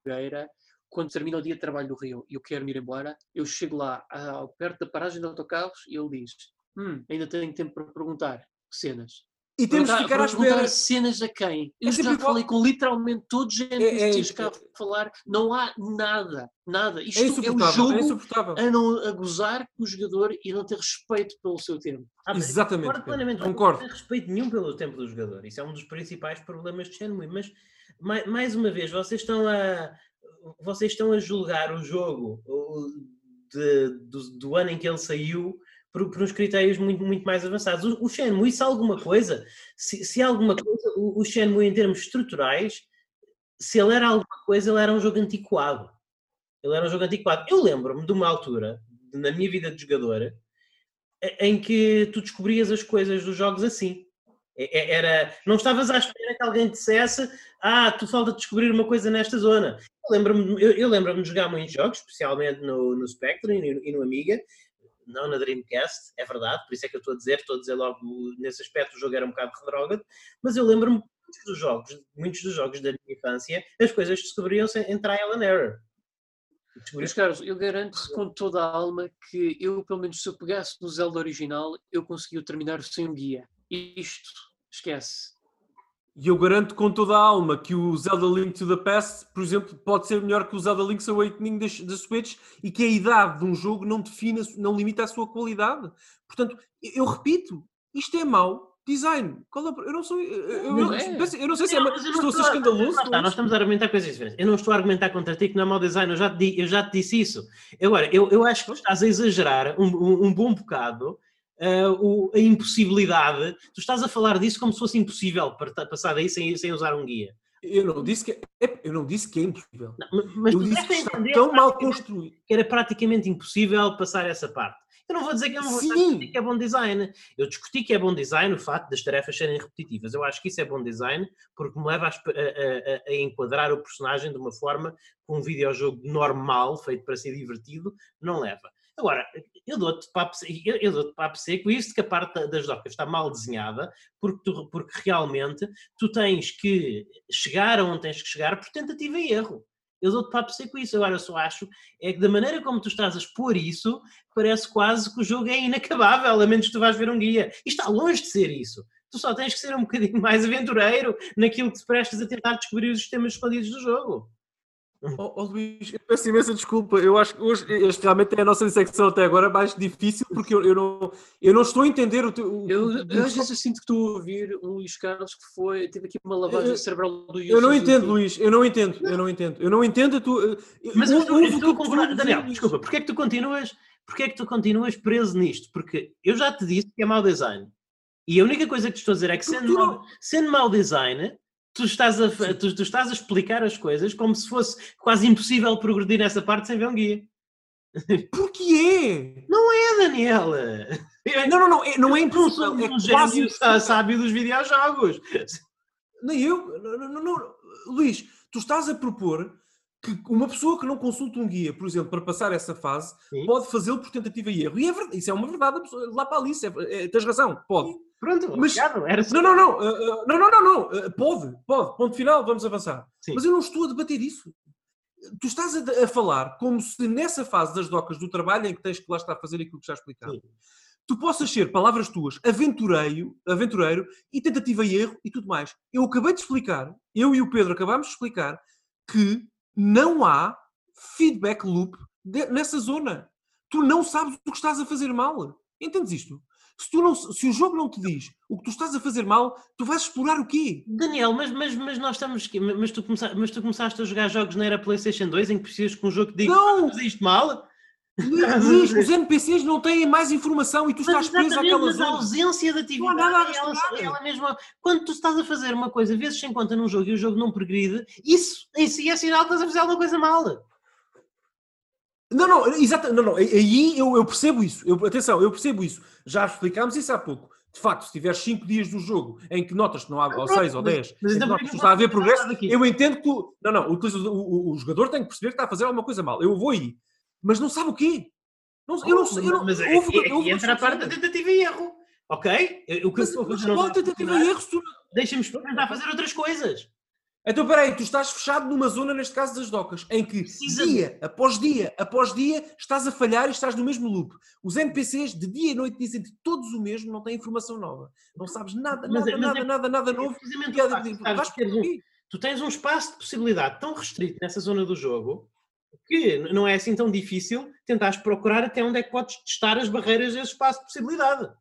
fogueira, 0.03 0.49
quando 0.89 1.09
termina 1.11 1.37
o 1.37 1.41
dia 1.41 1.53
de 1.55 1.61
trabalho 1.61 1.87
do 1.87 1.95
Rio 1.95 2.25
e 2.29 2.33
eu 2.35 2.41
quero 2.41 2.67
ir 2.67 2.75
embora, 2.77 3.15
eu 3.33 3.45
chego 3.45 3.77
lá 3.77 4.05
ao 4.09 4.49
perto 4.49 4.79
da 4.85 4.91
paragem 4.91 5.19
de 5.21 5.25
autocarros 5.27 5.85
e 5.87 5.97
ele 5.97 6.09
diz: 6.21 6.31
Hum, 6.77 7.03
ainda 7.09 7.27
tenho 7.27 7.53
tempo 7.53 7.73
para 7.73 7.85
perguntar 7.85 8.39
que 8.39 8.77
cenas. 8.77 9.23
E 9.57 9.65
temos 9.67 9.87
de 9.87 9.95
Perguntar- 9.95 10.03
ficar 10.03 10.21
à 10.21 10.25
espera. 10.25 10.67
cenas 10.67 11.21
a 11.21 11.29
quem? 11.29 11.73
Eu 11.79 11.87
É 11.87 11.91
já 11.93 12.01
igual. 12.01 12.17
falei 12.19 12.43
com 12.43 12.61
literalmente 12.61 13.23
todos 13.29 13.55
os 13.55 13.61
é- 13.61 13.73
NPCs 13.75 14.31
que 14.31 14.41
há 14.41 14.47
a 14.47 14.51
falar, 14.77 15.09
não 15.25 15.53
há 15.53 15.73
nada, 15.77 16.49
nada. 16.67 17.01
Isto 17.01 17.19
É 17.19 17.21
é, 17.21 17.25
o 17.25 17.29
insuportável. 17.29 17.73
jogo 17.73 17.93
É 17.93 17.99
insuportável. 18.01 18.55
a, 18.57 18.69
não, 18.71 18.97
a 19.07 19.11
gozar 19.13 19.65
com 19.77 19.83
o 19.83 19.87
jogador 19.87 20.35
e 20.43 20.51
não 20.51 20.65
ter 20.65 20.75
respeito 20.75 21.35
pelo 21.41 21.57
seu 21.57 21.79
tempo. 21.79 22.05
Ah, 22.27 22.35
Exatamente, 22.35 22.87
Concordo 22.87 23.05
plenamente. 23.05 23.41
Concordo. 23.41 23.79
Não 23.79 23.87
tem 23.87 23.97
respeito 23.97 24.29
nenhum 24.29 24.49
pelo 24.49 24.75
tempo 24.75 24.97
do 24.97 25.07
jogador. 25.07 25.45
Isso 25.45 25.61
é 25.61 25.63
um 25.63 25.71
dos 25.71 25.83
principais 25.85 26.41
problemas 26.41 26.89
de 26.89 26.95
Shenmue. 26.95 27.27
Mas, 27.27 27.49
mai- 28.01 28.25
mais 28.25 28.55
uma 28.55 28.69
vez, 28.71 28.91
vocês 28.91 29.21
estão 29.21 29.47
a, 29.47 29.89
vocês 30.59 30.91
estão 30.91 31.13
a 31.13 31.19
julgar 31.19 31.73
o 31.73 31.81
jogo 31.81 32.43
de- 33.53 33.89
do, 34.09 34.37
do 34.37 34.55
ano 34.57 34.71
em 34.71 34.77
que 34.77 34.87
ele 34.87 34.97
saiu 34.97 35.57
por, 35.95 36.11
por 36.11 36.21
uns 36.21 36.33
critérios 36.33 36.77
muito, 36.77 37.05
muito 37.05 37.23
mais 37.23 37.45
avançados. 37.45 37.85
O, 37.85 38.03
o 38.03 38.09
Shenmue, 38.09 38.51
se 38.51 38.61
há 38.61 38.65
alguma 38.65 38.99
coisa, 38.99 39.45
se, 39.77 40.03
se 40.03 40.21
há 40.21 40.27
alguma 40.27 40.53
coisa, 40.53 40.93
o, 40.97 41.21
o 41.21 41.23
Shenmue 41.23 41.65
em 41.65 41.73
termos 41.73 41.99
estruturais, 41.99 42.81
se 43.57 43.79
ele 43.79 43.95
era 43.95 44.07
alguma 44.07 44.45
coisa, 44.45 44.69
ele 44.71 44.81
era 44.81 44.91
um 44.91 44.99
jogo 44.99 45.19
antiquado. 45.19 45.89
Ele 46.61 46.75
era 46.75 46.85
um 46.85 46.89
jogo 46.89 47.05
antiquado. 47.05 47.45
Eu 47.49 47.63
lembro-me 47.63 48.05
de 48.05 48.11
uma 48.11 48.27
altura, 48.27 48.81
na 49.13 49.31
minha 49.31 49.49
vida 49.49 49.71
de 49.71 49.81
jogador, 49.81 50.33
em 51.39 51.61
que 51.61 52.09
tu 52.13 52.19
descobrias 52.19 52.69
as 52.69 52.83
coisas 52.83 53.23
dos 53.23 53.37
jogos 53.37 53.63
assim. 53.63 54.05
É- 54.57 54.79
é- 54.79 54.91
Era, 54.91 55.37
não 55.47 55.55
estavas 55.55 55.89
à 55.89 55.97
espera 55.97 56.35
que 56.35 56.43
alguém 56.43 56.69
dissesse 56.69 57.29
ah, 57.61 57.91
tu 57.91 58.05
falta 58.05 58.33
descobrir 58.33 58.69
uma 58.69 58.85
coisa 58.85 59.09
nesta 59.09 59.37
zona. 59.37 59.79
Eu 60.09 60.17
lembro-me 60.17 60.61
eu, 60.61 60.71
eu 60.71 60.89
lembro-me 60.89 61.21
de 61.23 61.29
jogar 61.29 61.49
muitos 61.49 61.73
jogos, 61.73 61.99
especialmente 61.99 62.61
no, 62.61 62.95
no 62.95 63.07
Spectrum 63.07 63.53
e 63.53 63.73
no, 63.73 63.85
e 63.85 63.91
no 63.93 64.03
Amiga, 64.03 64.41
não 65.05 65.27
na 65.27 65.37
Dreamcast, 65.37 66.13
é 66.17 66.25
verdade, 66.25 66.63
por 66.65 66.73
isso 66.73 66.85
é 66.85 66.89
que 66.89 66.95
eu 66.95 66.99
estou 66.99 67.13
a 67.13 67.17
dizer, 67.17 67.39
estou 67.39 67.55
a 67.57 67.59
dizer 67.59 67.73
logo, 67.75 67.99
nesse 68.37 68.61
aspecto 68.61 68.95
o 68.95 68.99
jogo 68.99 69.15
era 69.15 69.25
um 69.25 69.29
bocado 69.29 69.51
redrógado, 69.59 70.05
mas 70.43 70.55
eu 70.55 70.63
lembro-me 70.63 70.97
muitos 70.97 71.43
dos 71.45 71.57
jogos, 71.57 72.03
muitos 72.15 72.41
dos 72.41 72.53
jogos 72.53 72.81
da 72.81 72.91
minha 72.91 73.17
infância, 73.17 73.63
as 73.81 73.91
coisas 73.91 74.21
descobriam-se 74.21 74.79
em 74.79 74.99
trial 74.99 75.33
and 75.33 75.43
error. 75.43 75.79
Meus 76.93 77.13
caros, 77.13 77.41
eu 77.41 77.55
garanto 77.55 77.97
com 78.13 78.29
toda 78.29 78.61
a 78.61 78.69
alma 78.69 79.09
que 79.29 79.57
eu, 79.61 79.83
pelo 79.85 80.01
menos, 80.01 80.21
se 80.21 80.27
eu 80.27 80.37
pegasse 80.37 80.75
no 80.81 80.89
Zelda 80.89 81.19
original, 81.19 81.71
eu 81.89 82.05
conseguia 82.05 82.43
terminar 82.43 82.83
sem 82.83 83.07
um 83.07 83.13
guia. 83.13 83.47
Isto, 83.69 84.29
esquece. 84.69 85.34
E 86.17 86.27
eu 86.29 86.37
garanto 86.37 86.75
com 86.75 86.89
toda 86.89 87.13
a 87.13 87.19
alma 87.19 87.57
que 87.57 87.75
o 87.75 87.95
Zelda 87.97 88.25
Link 88.25 88.53
to 88.57 88.65
the 88.65 88.81
Past, 88.81 89.25
por 89.33 89.43
exemplo, 89.43 89.75
pode 89.83 90.07
ser 90.07 90.21
melhor 90.21 90.47
que 90.47 90.55
o 90.55 90.59
Zelda 90.59 90.81
Link's 90.83 91.09
Awakening 91.09 91.57
da 91.59 91.97
Switch 91.97 92.37
e 92.63 92.71
que 92.71 92.83
a 92.83 92.87
idade 92.87 93.39
de 93.39 93.45
um 93.45 93.53
jogo 93.53 93.83
não 93.85 93.99
define, 93.99 94.41
não 94.57 94.75
limita 94.77 95.03
a 95.03 95.07
sua 95.07 95.27
qualidade. 95.27 95.91
Portanto, 96.25 96.57
eu 96.81 97.03
repito, 97.03 97.61
isto 97.93 98.15
é 98.15 98.23
mau 98.23 98.73
design. 98.87 99.39
É 99.55 99.59
eu 99.59 99.91
não 99.91 100.03
sou. 100.03 100.17
Eu, 100.21 100.71
Não 100.73 100.79
eu- 100.79 100.93
é. 100.93 101.15
eu 101.15 101.47
não 101.49 101.55
sei 101.57 101.67
se 101.67 101.75
é, 101.75 101.79
não 101.79 101.87
estou 101.95 101.99
a 101.99 101.99
ser 101.99 102.11
estou 102.13 102.29
escandaloso. 102.29 103.01
Está, 103.01 103.21
nós 103.21 103.31
estamos 103.31 103.51
a 103.51 103.55
argumentar 103.57 103.89
coisas 103.89 104.09
diferentes. 104.09 104.39
Eu 104.39 104.47
não 104.47 104.55
estou 104.55 104.71
a 104.73 104.77
argumentar 104.77 105.09
contra 105.09 105.35
ti 105.35 105.49
que 105.49 105.55
não 105.55 105.63
é 105.63 105.65
mau 105.65 105.79
design, 105.79 106.13
eu 106.13 106.17
já 106.17 106.29
te, 106.29 106.57
eu 106.57 106.67
já 106.67 106.81
te 106.83 106.93
disse 106.93 107.19
isso. 107.19 107.45
Agora, 107.83 108.07
eu, 108.15 108.29
eu 108.29 108.45
acho 108.45 108.65
que 108.65 108.71
estás 108.71 109.03
a 109.03 109.07
exagerar 109.07 109.75
um, 109.77 109.87
um- 109.87 110.25
um 110.27 110.33
bom 110.33 110.53
bocado 110.53 111.19
ah, 111.61 111.91
o- 111.99 112.31
a 112.33 112.39
impossibilidade. 112.39 113.55
Tu 113.73 113.79
estás 113.81 114.03
a 114.03 114.07
falar 114.07 114.37
disso 114.39 114.59
como 114.59 114.73
se 114.73 114.79
fosse 114.79 114.97
impossível 114.97 115.51
para 115.55 115.85
passar 115.85 116.13
daí 116.13 116.29
sem, 116.29 116.55
sem 116.57 116.71
usar 116.71 116.95
um 116.95 117.05
guia. 117.05 117.33
Eu 117.63 117.83
não 117.85 118.03
disse 118.03 118.23
que 118.25 118.31
é, 118.61 118.79
eu 118.83 118.93
não 118.93 119.05
disse 119.05 119.29
que 119.29 119.39
é 119.39 119.43
impossível. 119.43 119.95
Não, 119.97 120.23
mas- 120.35 120.53
eu 120.53 120.59
tu 120.59 120.65
disse 120.65 120.85
que 120.87 120.93
está 120.93 121.23
tão 121.33 121.51
mal 121.51 121.75
construído. 121.77 122.35
que 122.45 122.53
era 122.53 122.63
praticamente 122.63 123.27
impossível 123.29 123.97
passar 123.97 124.25
essa 124.29 124.47
parte. 124.47 124.77
Eu 125.09 125.13
não 125.15 125.23
vou 125.23 125.33
dizer 125.33 125.51
que 125.51 125.57
eu 125.57 125.61
não 125.61 125.69
vou 125.71 125.79
estar 125.81 125.93
a 125.93 125.97
Sim. 125.97 126.03
discutir 126.09 126.31
que 126.31 126.37
é 126.37 126.41
bom 126.41 126.57
design. 126.57 127.13
Eu 127.37 127.47
discuti 127.47 127.83
que 127.83 127.93
é 127.93 127.97
bom 127.99 128.13
design 128.13 128.53
o 128.55 128.59
facto 128.59 128.89
das 128.89 129.03
tarefas 129.03 129.37
serem 129.37 129.57
repetitivas. 129.59 130.13
Eu 130.15 130.23
acho 130.23 130.41
que 130.41 130.47
isso 130.47 130.59
é 130.61 130.65
bom 130.65 130.81
design 130.83 131.27
porque 131.55 131.79
me 131.79 131.85
leva 131.85 132.07
a, 132.07 132.09
a- 132.09 132.11
a- 132.11 133.01
a 133.11 133.15
enquadrar 133.15 133.71
o 133.71 133.81
personagem 133.83 134.31
de 134.31 134.37
uma 134.37 134.51
forma 134.51 134.91
que 134.91 134.97
um 135.33 135.41
videojogo 135.41 136.01
normal, 136.03 136.75
feito 136.77 137.03
para 137.05 137.15
ser 137.15 137.35
divertido, 137.35 137.93
não 138.19 138.39
leva. 138.39 138.67
Agora, 138.97 139.25
eu 139.67 139.77
dou-te 139.77 140.11
papo, 140.11 140.35
eu, 140.65 140.77
eu 140.77 140.91
dou 140.91 141.13
papo 141.13 141.37
seco, 141.37 141.71
isto 141.71 141.93
que 141.93 142.01
a 142.01 142.03
parte 142.03 142.47
das 142.47 142.67
docas 142.67 142.93
está 142.93 143.05
mal 143.05 143.31
desenhada, 143.31 143.91
porque, 144.19 144.41
tu, 144.43 144.69
porque 144.69 145.01
realmente 145.03 145.67
tu 145.97 146.11
tens 146.11 146.51
que 146.51 147.07
chegar 147.31 147.79
aonde 147.79 148.01
tens 148.01 148.21
que 148.21 148.27
chegar 148.27 148.59
por 148.59 148.69
tentativa 148.69 149.17
e 149.19 149.31
erro. 149.31 149.65
Eu 150.01 150.11
dou-te 150.11 150.29
papo 150.29 150.51
seco 150.51 150.77
isso. 150.77 150.95
Agora, 150.95 151.15
eu 151.15 151.19
só 151.19 151.35
acho 151.37 151.67
é 152.01 152.13
que 152.13 152.19
da 152.19 152.29
maneira 152.29 152.61
como 152.61 152.79
tu 152.79 152.89
estás 152.89 153.15
a 153.15 153.17
expor 153.17 153.57
isso, 153.57 154.01
parece 154.35 154.71
quase 154.71 155.13
que 155.13 155.21
o 155.21 155.23
jogo 155.23 155.49
é 155.49 155.59
inacabável, 155.59 156.39
a 156.39 156.47
menos 156.47 156.67
que 156.67 156.73
tu 156.73 156.79
vais 156.79 156.95
ver 156.95 157.09
um 157.09 157.17
guia. 157.17 157.51
E 157.65 157.69
está 157.69 157.87
longe 157.87 158.21
de 158.21 158.27
ser 158.27 158.51
isso. 158.51 158.85
Tu 159.11 159.17
só 159.17 159.33
tens 159.33 159.53
que 159.53 159.59
ser 159.59 159.75
um 159.75 159.81
bocadinho 159.81 160.19
mais 160.21 160.45
aventureiro 160.45 161.17
naquilo 161.35 161.71
que 161.71 161.79
te 161.79 161.85
prestas 161.85 162.21
a 162.21 162.27
tentar 162.27 162.55
descobrir 162.55 162.91
os 162.91 162.99
sistemas 162.99 163.33
escondidos 163.33 163.71
do 163.71 163.79
jogo. 163.81 164.29
Oh, 165.01 165.33
oh, 165.35 165.43
Luís, 165.43 165.93
eu 165.93 165.99
peço 165.99 166.29
imensa 166.29 166.53
desculpa. 166.53 166.97
Eu 166.97 167.17
acho 167.17 167.35
que 167.35 167.41
hoje 167.41 167.65
este 167.69 168.03
realmente 168.03 168.33
é 168.35 168.41
a 168.41 168.45
nossa 168.45 168.65
dissecção 168.65 169.07
até 169.07 169.23
agora 169.23 169.49
mais 169.49 169.75
difícil 169.75 170.25
porque 170.33 170.53
eu, 170.53 170.63
eu, 170.63 170.73
não, 170.73 171.11
eu 171.41 171.53
não 171.53 171.61
estou 171.61 171.83
a 171.83 171.87
entender 171.87 172.25
o 172.25 172.31
teu. 172.31 172.65
Eu, 172.67 172.91
eu 172.91 173.23
às 173.23 173.35
vezes 173.35 173.49
eu 173.49 173.55
sinto 173.55 173.75
que 173.75 173.81
estou 173.81 174.09
a 174.09 174.11
ouvir 174.13 174.57
um 174.63 174.69
Luís 174.69 174.97
Carlos 174.97 175.35
que 175.35 175.53
foi, 175.53 175.87
teve 175.89 176.07
aqui 176.07 176.17
uma 176.23 176.37
lavagem 176.37 176.69
eu, 176.69 176.77
cerebral 176.77 177.27
do 177.27 177.39
Eu 177.39 177.61
não 177.61 177.73
entendo, 177.73 178.07
Luís, 178.07 178.39
eu 178.39 178.49
não 178.49 178.65
entendo, 178.65 178.99
eu 179.07 179.17
não 179.17 179.29
entendo. 179.29 179.61
Eu 179.61 179.69
não 179.69 179.83
entendo 179.83 180.17
a 180.17 180.21
tua. 180.21 180.57
Mas 180.95 181.11
eu, 181.11 181.21
eu, 181.21 181.43
estou 181.43 181.93
a 182.01 182.13
Daniel, 182.13 182.43
desculpa, 182.43 182.79
porque 182.79 182.97
é 182.97 182.99
que 182.99 183.07
tu 183.07 183.13
continuas, 183.15 183.75
porque 184.07 184.23
é 184.23 184.29
que 184.29 184.35
tu 184.35 184.45
continuas 184.45 184.95
preso 184.95 185.37
nisto? 185.37 185.69
Porque 185.71 186.13
eu 186.23 186.35
já 186.35 186.51
te 186.51 186.65
disse 186.65 186.91
que 186.95 187.03
é 187.03 187.05
mau 187.05 187.21
design. 187.21 187.67
E 188.27 188.39
a 188.39 188.43
única 188.43 188.65
coisa 188.65 188.87
que 188.87 188.95
te 188.95 188.99
estou 188.99 189.11
a 189.11 189.15
dizer 189.15 189.29
é 189.29 189.37
que 189.37 189.45
sendo, 189.45 189.73
mau, 189.73 190.01
sendo 190.19 190.51
mau 190.51 190.67
design, 190.67 191.37
tu 191.75 191.83
estás, 191.83 192.19
a, 192.21 192.29
tu, 192.29 192.73
tu, 192.73 192.81
estás 192.81 193.09
a 193.09 193.13
explicar 193.13 193.61
as 193.61 193.77
coisas 193.77 194.13
como 194.13 194.33
se 194.33 194.47
fosse 194.47 194.95
quase 194.97 195.27
impossível 195.27 195.77
progredir 195.77 196.17
nessa 196.17 196.41
parte 196.41 196.67
sem 196.67 196.77
ver 196.77 196.87
um 196.87 196.95
guia. 196.95 197.21
Porquê? 198.31 199.45
Não 199.49 199.71
é, 199.71 199.97
Daniela. 199.97 200.87
Não, 201.49 201.59
não, 201.59 201.69
não, 201.69 201.83
é, 201.83 201.97
não 201.97 202.17
é 202.17 202.21
impossível. 202.21 202.79
É 202.79 202.85
um 202.85 202.97
quase 202.97 203.41
impossível. 203.41 203.79
sábio 203.79 204.17
dos 204.17 204.31
videojogos. 204.31 205.19
Nem 206.23 206.41
eu. 206.41 206.79
Não, 206.81 207.09
não, 207.09 207.23
não, 207.23 207.55
Luís, 207.87 208.25
tu 208.51 208.59
estás 208.59 208.87
a 208.89 208.95
propor 208.95 209.53
que 210.05 210.31
uma 210.31 210.47
pessoa 210.47 210.79
que 210.79 210.85
não 210.85 210.97
consulta 210.97 211.39
um 211.39 211.47
guia, 211.47 211.73
por 211.73 211.87
exemplo, 211.87 212.09
para 212.09 212.21
passar 212.21 212.51
essa 212.51 212.75
fase, 212.75 213.15
Sim. 213.29 213.45
pode 213.45 213.67
fazê-lo 213.67 213.99
por 213.99 214.11
tentativa 214.11 214.51
e 214.51 214.63
erro. 214.63 214.79
E 214.79 214.87
é 214.87 214.91
verdade, 214.91 215.17
isso 215.17 215.31
é 215.31 215.33
uma 215.33 215.47
verdade. 215.47 215.81
Lá 216.11 216.25
para 216.25 216.37
ali, 216.37 216.51
é, 216.51 217.03
é, 217.03 217.07
tens 217.07 217.25
razão, 217.25 217.59
pode. 217.67 217.93
Pronto, 218.19 218.57
mas, 218.57 218.77
era 218.77 218.99
não, 219.31 219.41
não, 219.41 219.55
não, 219.55 219.77
uh, 219.77 220.25
não, 220.27 220.39
não, 220.39 220.51
não, 220.51 220.63
não, 220.63 220.81
uh, 220.83 221.11
pode, 221.15 221.55
pode, 221.67 221.97
ponto 221.97 222.15
final, 222.15 222.45
vamos 222.45 222.65
avançar. 222.65 223.05
Sim. 223.21 223.33
Mas 223.33 223.43
eu 223.43 223.51
não 223.51 223.59
estou 223.59 223.85
a 223.85 223.87
debater 223.87 224.21
isso. 224.21 224.53
Tu 225.41 225.47
estás 225.47 225.75
a, 225.75 226.03
a, 226.03 226.07
falar 226.07 226.57
como 226.57 226.79
se 226.79 227.07
nessa 227.07 227.43
fase 227.43 227.75
das 227.75 227.89
docas 227.89 228.17
do 228.17 228.29
trabalho 228.29 228.67
em 228.67 228.75
que 228.75 228.81
tens 228.81 228.99
que 228.99 229.05
lá 229.09 229.17
estar 229.17 229.33
a 229.33 229.39
fazer 229.39 229.57
aquilo 229.57 229.79
que 229.79 229.87
já 229.87 229.93
explicaste, 229.93 230.41
tu 231.07 231.17
possas 231.17 231.51
ser, 231.51 231.71
palavras 231.71 232.09
tuas, 232.09 232.39
aventureiro, 232.43 233.35
aventureiro 233.47 234.07
e 234.31 234.41
tentativa 234.41 234.85
e 234.85 234.95
erro 234.95 235.17
e 235.23 235.29
tudo 235.29 235.47
mais. 235.47 235.75
Eu 235.91 236.03
acabei 236.03 236.33
de 236.33 236.41
explicar, 236.41 236.95
eu 237.13 237.35
e 237.35 237.41
o 237.41 237.49
Pedro 237.49 237.73
acabámos 237.73 238.07
de 238.07 238.13
explicar 238.13 238.59
que 239.11 239.45
não 239.75 240.23
há 240.23 240.57
feedback 241.17 241.63
loop 241.63 241.97
de, 242.23 242.45
nessa 242.47 242.79
zona. 242.79 243.29
Tu 243.69 243.81
não 243.81 244.03
sabes 244.03 244.35
o 244.45 244.51
que 244.51 244.57
estás 244.57 244.79
a 244.79 244.85
fazer 244.85 245.11
mal. 245.11 245.59
Entendes 245.81 246.11
isto? 246.11 246.41
Se, 246.77 246.91
tu 246.91 247.01
não, 247.01 247.15
se 247.15 247.47
o 247.47 247.53
jogo 247.53 247.75
não 247.75 247.89
te 247.89 248.01
diz 248.01 248.31
o 248.49 248.57
que 248.57 248.65
tu 248.65 248.69
estás 248.69 248.93
a 248.93 248.99
fazer 248.99 249.25
mal, 249.25 249.57
tu 249.77 249.85
vais 249.85 250.01
explorar 250.01 250.39
o 250.39 250.45
quê? 250.45 250.83
Daniel, 250.85 251.31
mas, 251.31 251.49
mas, 251.51 251.73
mas 251.75 251.97
nós 251.97 252.15
estamos. 252.15 252.49
Mas 252.77 252.91
tu, 252.91 253.01
começaste, 253.01 253.37
mas 253.37 253.51
tu 253.51 253.61
começaste 253.61 254.01
a 254.01 254.05
jogar 254.05 254.27
jogos 254.27 254.55
na 254.55 254.65
era 254.65 254.79
PlayStation 254.79 255.27
2 255.29 255.51
em 255.51 255.57
que 255.57 255.63
precisas 255.63 255.95
que 255.95 256.05
um 256.05 256.11
jogo 256.11 256.31
te 256.31 256.39
diga 256.39 256.53
não. 256.53 256.89
isto 256.99 257.23
mal? 257.23 257.65
Luís, 258.17 258.91
os 258.93 259.09
NPCs 259.09 259.63
não 259.63 259.81
têm 259.81 260.05
mais 260.05 260.31
informação 260.31 260.89
e 260.89 260.93
tu 260.93 261.01
estás 261.01 261.27
preso 261.27 261.59
àquela 261.59 261.91
zona. 261.91 262.05
a 262.05 262.13
ausência 262.13 262.71
de 262.71 262.79
atividade. 262.79 263.15
Nada 263.15 263.37
a 263.39 263.53
ela, 263.53 263.73
ela 263.99 264.21
mesma, 264.21 264.57
quando 264.81 265.03
tu 265.03 265.11
estás 265.11 265.37
a 265.37 265.43
fazer 265.43 265.73
uma 265.73 265.89
coisa, 265.89 266.15
vezes 266.15 266.39
se 266.39 266.45
encontra 266.45 266.77
num 266.77 266.87
jogo 266.87 267.09
e 267.09 267.13
o 267.13 267.17
jogo 267.17 267.37
não 267.37 267.51
progride, 267.51 268.05
isso 268.23 268.67
em 268.77 268.87
si 268.87 269.09
é 269.09 269.17
sinal 269.17 269.45
que 269.45 269.53
estás 269.53 269.61
a 269.61 269.65
fazer 269.65 269.79
alguma 269.79 269.97
coisa 269.97 270.17
mal. 270.17 270.45
Não, 272.31 272.47
não, 272.47 272.67
exato, 272.75 273.13
não, 273.13 273.21
não, 273.21 273.35
aí 273.35 273.97
eu, 273.97 274.15
eu 274.15 274.25
percebo 274.25 274.63
isso, 274.63 274.87
eu, 274.87 274.95
atenção, 275.05 275.41
eu 275.41 275.51
percebo 275.51 275.83
isso, 275.83 276.01
já 276.25 276.45
explicámos 276.45 276.95
isso 276.95 277.11
há 277.11 277.17
pouco. 277.17 277.53
De 277.71 277.81
facto, 277.81 278.05
se 278.05 278.13
tiveres 278.13 278.37
5 278.37 278.65
dias 278.65 278.87
do 278.87 278.99
jogo 278.99 279.37
em 279.51 279.61
que 279.61 279.73
notas 279.73 280.05
que 280.05 280.11
não 280.11 280.21
há, 280.21 280.33
ou 280.33 280.47
6 280.47 280.75
ou 280.75 280.81
10, 280.81 281.15
mas, 281.21 281.35
então, 281.35 281.57
que 281.57 281.75
está 281.75 281.89
a 281.89 281.91
haver 281.91 282.09
progresso, 282.09 282.47
eu 282.61 282.85
entendo 282.85 283.17
que 283.17 283.23
tu, 283.23 283.53
não, 283.61 283.71
não, 283.73 283.89
o, 283.89 283.99
o, 283.99 284.71
o, 284.71 284.77
jogador 284.77 285.09
tem 285.09 285.21
que 285.21 285.27
perceber 285.27 285.49
que 285.49 285.55
está 285.55 285.65
a 285.65 285.67
fazer 285.67 285.83
alguma 285.83 286.03
coisa 286.03 286.23
mal. 286.23 286.41
Eu 286.41 286.57
vou 286.57 286.69
aí, 286.69 286.95
mas 287.41 287.59
não 287.59 287.69
sabe 287.69 287.89
o 287.89 287.93
quê? 287.93 288.31
Não, 288.87 288.95
eu 289.07 289.15
não 289.15 289.25
sei, 289.25 289.45
eu 289.45 289.51
não, 289.51 289.65
mas 289.65 289.81
aqui, 289.81 289.93
houve, 289.93 290.19
aqui 290.19 290.49
entra 290.51 290.73
a 290.73 290.75
parte 290.75 290.99
da 290.99 291.07
tentativa 291.07 291.49
e 291.49 291.61
erro, 291.61 291.91
ok? 292.29 292.85
O 293.03 293.11
que 293.11 293.21
mas, 293.21 293.33
eu 293.33 293.43
a 293.43 293.57
fazer 293.57 293.93
tentativa 293.93 294.39
e 294.39 294.49
erro? 294.49 294.61
Deixa-me 295.13 295.41
experimentar 295.41 295.87
fazer 295.87 296.07
outras 296.07 296.33
coisas. 296.33 296.89
Então, 297.47 297.67
peraí, 297.67 297.95
tu 297.95 298.01
estás 298.01 298.31
fechado 298.31 298.67
numa 298.67 298.87
zona, 298.87 299.13
neste 299.13 299.35
caso 299.35 299.53
das 299.53 299.69
docas, 299.69 300.07
em 300.09 300.25
que 300.25 300.43
dia 300.43 301.19
após 301.21 301.59
dia 301.59 301.93
após 301.95 302.33
dia 302.33 302.65
estás 302.77 303.05
a 303.05 303.11
falhar 303.11 303.47
e 303.47 303.51
estás 303.51 303.75
no 303.75 303.85
mesmo 303.85 304.09
loop. 304.09 304.33
Os 304.63 304.75
NPCs 304.75 305.35
de 305.35 305.45
dia 305.45 305.71
e 305.71 305.75
noite 305.75 305.95
dizem 305.97 306.23
todos 306.43 306.73
o 306.73 306.81
mesmo, 306.81 307.11
não 307.11 307.21
têm 307.21 307.35
informação 307.35 307.77
nova. 307.77 308.11
Não 308.35 308.47
sabes 308.47 308.73
nada, 308.73 309.07
nada, 309.07 309.09
mas, 309.09 309.25
nada, 309.39 309.59
é, 309.59 309.63
nada, 309.63 309.87
nada, 309.87 310.11
novo. 310.11 310.35
É 310.35 312.01
tu 312.29 312.39
tens 312.39 312.61
um 312.61 312.67
espaço 312.67 313.11
de 313.11 313.17
possibilidade 313.17 313.79
tão 313.79 313.93
restrito 313.93 314.39
nessa 314.41 314.59
zona 314.59 314.83
do 314.83 314.95
jogo 314.95 315.47
que 316.05 316.37
não 316.53 316.67
é 316.67 316.75
assim 316.75 316.95
tão 316.95 317.09
difícil 317.09 317.71
tentares 317.85 318.17
procurar 318.17 318.63
até 318.63 318.83
onde 318.83 318.99
é 318.99 319.03
que 319.03 319.11
podes 319.11 319.37
testar 319.43 319.77
as 319.77 319.89
barreiras 319.89 320.33
desse 320.33 320.51
espaço 320.51 320.79
de 320.79 320.85
possibilidade. 320.85 321.51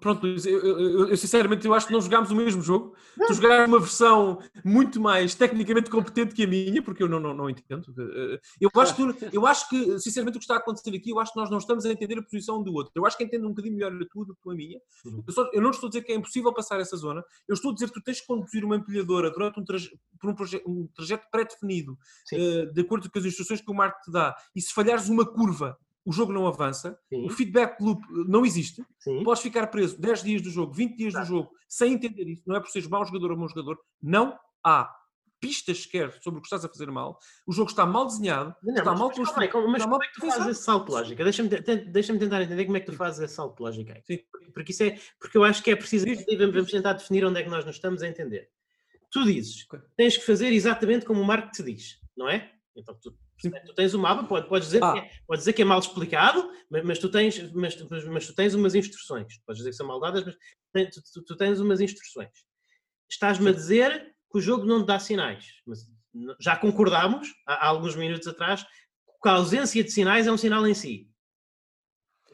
Pronto, 0.00 0.26
eu, 0.26 0.36
eu, 0.46 1.08
eu, 1.08 1.16
sinceramente 1.16 1.66
eu 1.66 1.74
acho 1.74 1.86
que 1.86 1.92
não 1.92 2.00
jogámos 2.00 2.30
o 2.30 2.34
mesmo 2.34 2.62
jogo. 2.62 2.94
Não. 3.16 3.26
Tu 3.26 3.34
jogaste 3.34 3.68
uma 3.68 3.80
versão 3.80 4.38
muito 4.64 5.00
mais 5.00 5.34
tecnicamente 5.34 5.90
competente 5.90 6.34
que 6.34 6.44
a 6.44 6.46
minha, 6.46 6.82
porque 6.82 7.02
eu 7.02 7.08
não, 7.08 7.20
não, 7.20 7.34
não 7.34 7.50
entendo. 7.50 7.92
Eh, 7.98 8.40
eu 8.60 8.70
acho, 8.80 8.94
que, 8.94 9.02
eu 9.32 9.46
acho 9.46 9.68
que, 9.68 9.98
sinceramente, 9.98 10.36
o 10.36 10.40
que 10.40 10.44
está 10.44 10.54
a 10.54 10.58
acontecer 10.58 10.94
aqui, 10.94 11.10
eu 11.10 11.18
acho 11.18 11.32
que 11.32 11.38
nós 11.38 11.50
não 11.50 11.58
estamos 11.58 11.84
a 11.84 11.92
entender 11.92 12.18
a 12.18 12.22
posição 12.22 12.60
um 12.60 12.62
do 12.62 12.72
outro. 12.72 12.92
Eu 12.94 13.06
acho 13.06 13.16
que 13.16 13.24
entendo 13.24 13.46
um 13.46 13.50
bocadinho 13.50 13.74
melhor 13.74 13.92
a 13.92 14.06
tua 14.06 14.24
do 14.24 14.34
que 14.34 14.50
a 14.50 14.54
minha. 14.54 14.80
Uhum. 15.04 15.22
Eu, 15.26 15.32
só, 15.32 15.50
eu, 15.52 15.62
não 15.62 15.70
estou 15.70 15.88
a 15.88 15.90
dizer 15.90 16.02
que 16.02 16.12
é 16.12 16.14
impossível 16.14 16.52
passar 16.52 16.80
essa 16.80 16.96
zona. 16.96 17.24
Eu 17.46 17.54
estou 17.54 17.70
a 17.70 17.74
dizer 17.74 17.88
que 17.88 17.94
tu 17.94 18.02
tens 18.02 18.20
que 18.20 18.26
conduzir 18.26 18.64
uma 18.64 18.76
empilhadora 18.76 19.30
durante 19.30 19.60
um, 19.60 19.64
traje, 19.64 19.90
por 20.20 20.30
um, 20.30 20.34
proje, 20.34 20.62
um 20.66 20.86
trajeto 20.94 21.26
pré-definido, 21.30 21.92
uh, 22.32 22.72
de 22.72 22.80
acordo 22.80 23.10
com 23.10 23.18
as 23.18 23.24
instruções 23.24 23.60
que 23.60 23.70
o 23.70 23.74
Marco 23.74 24.00
te 24.02 24.10
dá. 24.10 24.36
E 24.54 24.60
se 24.60 24.72
falhares 24.72 25.08
uma 25.08 25.26
curva 25.26 25.76
o 26.08 26.12
jogo 26.12 26.32
não 26.32 26.46
avança, 26.46 26.98
Sim. 27.10 27.26
o 27.26 27.28
feedback 27.28 27.78
loop 27.82 28.02
não 28.26 28.46
existe, 28.46 28.82
Sim. 28.98 29.22
podes 29.22 29.42
ficar 29.42 29.66
preso 29.66 30.00
10 30.00 30.22
dias 30.22 30.40
do 30.40 30.48
jogo, 30.48 30.72
20 30.72 30.96
dias 30.96 31.12
do 31.12 31.22
jogo, 31.22 31.50
sem 31.68 31.92
entender 31.92 32.26
isso, 32.26 32.42
não 32.46 32.56
é 32.56 32.60
por 32.60 32.70
seres 32.70 32.88
mau 32.88 33.04
jogador 33.04 33.32
ou 33.32 33.36
bom 33.36 33.46
jogador, 33.46 33.78
não 34.00 34.34
há 34.64 34.90
pistas 35.38 35.82
sequer 35.82 36.10
sobre 36.22 36.38
o 36.38 36.40
que 36.40 36.46
estás 36.46 36.64
a 36.64 36.68
fazer 36.68 36.90
mal, 36.90 37.18
o 37.46 37.52
jogo 37.52 37.68
está 37.68 37.84
mal 37.84 38.06
desenhado, 38.06 38.56
não, 38.62 38.74
está 38.74 38.90
mas, 38.90 39.00
mal 39.00 39.10
construído. 39.10 39.52
Mas, 39.52 39.72
mas 39.72 39.82
como 39.82 40.02
é 40.02 40.06
que 40.06 40.14
tu 40.14 40.20
fazes 40.26 40.46
esse 40.46 40.62
salto 40.62 40.90
lógico? 40.90 41.22
Deixa-me 41.22 41.48
deixa 41.50 42.18
tentar 42.18 42.42
entender 42.42 42.64
como 42.64 42.78
é 42.78 42.80
que 42.80 42.86
tu 42.86 42.96
fazes 42.96 43.20
esse 43.20 43.34
salto 43.34 43.60
lógico 43.60 43.92
aí. 43.92 44.02
Sim. 44.06 44.18
Porque, 44.54 44.72
isso 44.72 44.82
é, 44.84 44.98
porque 45.20 45.36
eu 45.36 45.44
acho 45.44 45.62
que 45.62 45.70
é 45.70 45.76
preciso, 45.76 46.06
vamos 46.38 46.70
tentar 46.70 46.94
definir 46.94 47.22
onde 47.26 47.38
é 47.38 47.42
que 47.42 47.50
nós 47.50 47.66
nos 47.66 47.76
estamos 47.76 48.02
a 48.02 48.08
entender. 48.08 48.48
Tu 49.10 49.24
dizes, 49.26 49.66
tens 49.94 50.16
que 50.16 50.24
fazer 50.24 50.54
exatamente 50.54 51.04
como 51.04 51.20
o 51.20 51.24
Marco 51.24 51.50
te 51.52 51.62
diz, 51.62 51.98
não 52.16 52.30
é? 52.30 52.50
Então 52.74 52.98
tu 52.98 53.14
Tu 53.40 53.74
tens 53.74 53.94
o 53.94 53.98
mapa, 53.98 54.24
pode, 54.24 54.48
podes, 54.48 54.68
dizer 54.68 54.82
ah. 54.82 54.92
que 54.92 54.98
é, 54.98 55.10
podes 55.26 55.42
dizer 55.42 55.52
que 55.52 55.62
é 55.62 55.64
mal 55.64 55.78
explicado, 55.78 56.50
mas, 56.68 56.84
mas, 56.84 56.98
tu 56.98 57.08
tens, 57.08 57.52
mas, 57.52 57.76
mas, 58.06 58.26
tu 58.26 58.34
tens 58.34 58.54
umas 58.54 58.74
instruções. 58.74 59.38
Podes 59.46 59.58
dizer 59.58 59.70
que 59.70 59.76
são 59.76 59.86
mal 59.86 60.00
dadas, 60.00 60.24
mas 60.74 60.88
tu, 60.90 61.02
tu, 61.12 61.22
tu 61.22 61.36
tens 61.36 61.60
umas 61.60 61.80
instruções. 61.80 62.30
Estás-me 63.08 63.48
a 63.50 63.52
dizer 63.52 64.12
que 64.30 64.38
o 64.38 64.40
jogo 64.40 64.66
não 64.66 64.82
te 64.82 64.88
dá 64.88 64.98
sinais. 64.98 65.46
Mas 65.64 65.86
já 66.40 66.56
concordámos, 66.56 67.28
há, 67.46 67.54
há, 67.54 67.66
alguns 67.68 67.94
minutos 67.94 68.26
atrás, 68.26 68.66
que 69.22 69.28
a 69.28 69.32
ausência 69.32 69.84
de 69.84 69.90
sinais 69.90 70.26
é 70.26 70.32
um 70.32 70.36
sinal 70.36 70.66
em 70.66 70.74
si. 70.74 71.08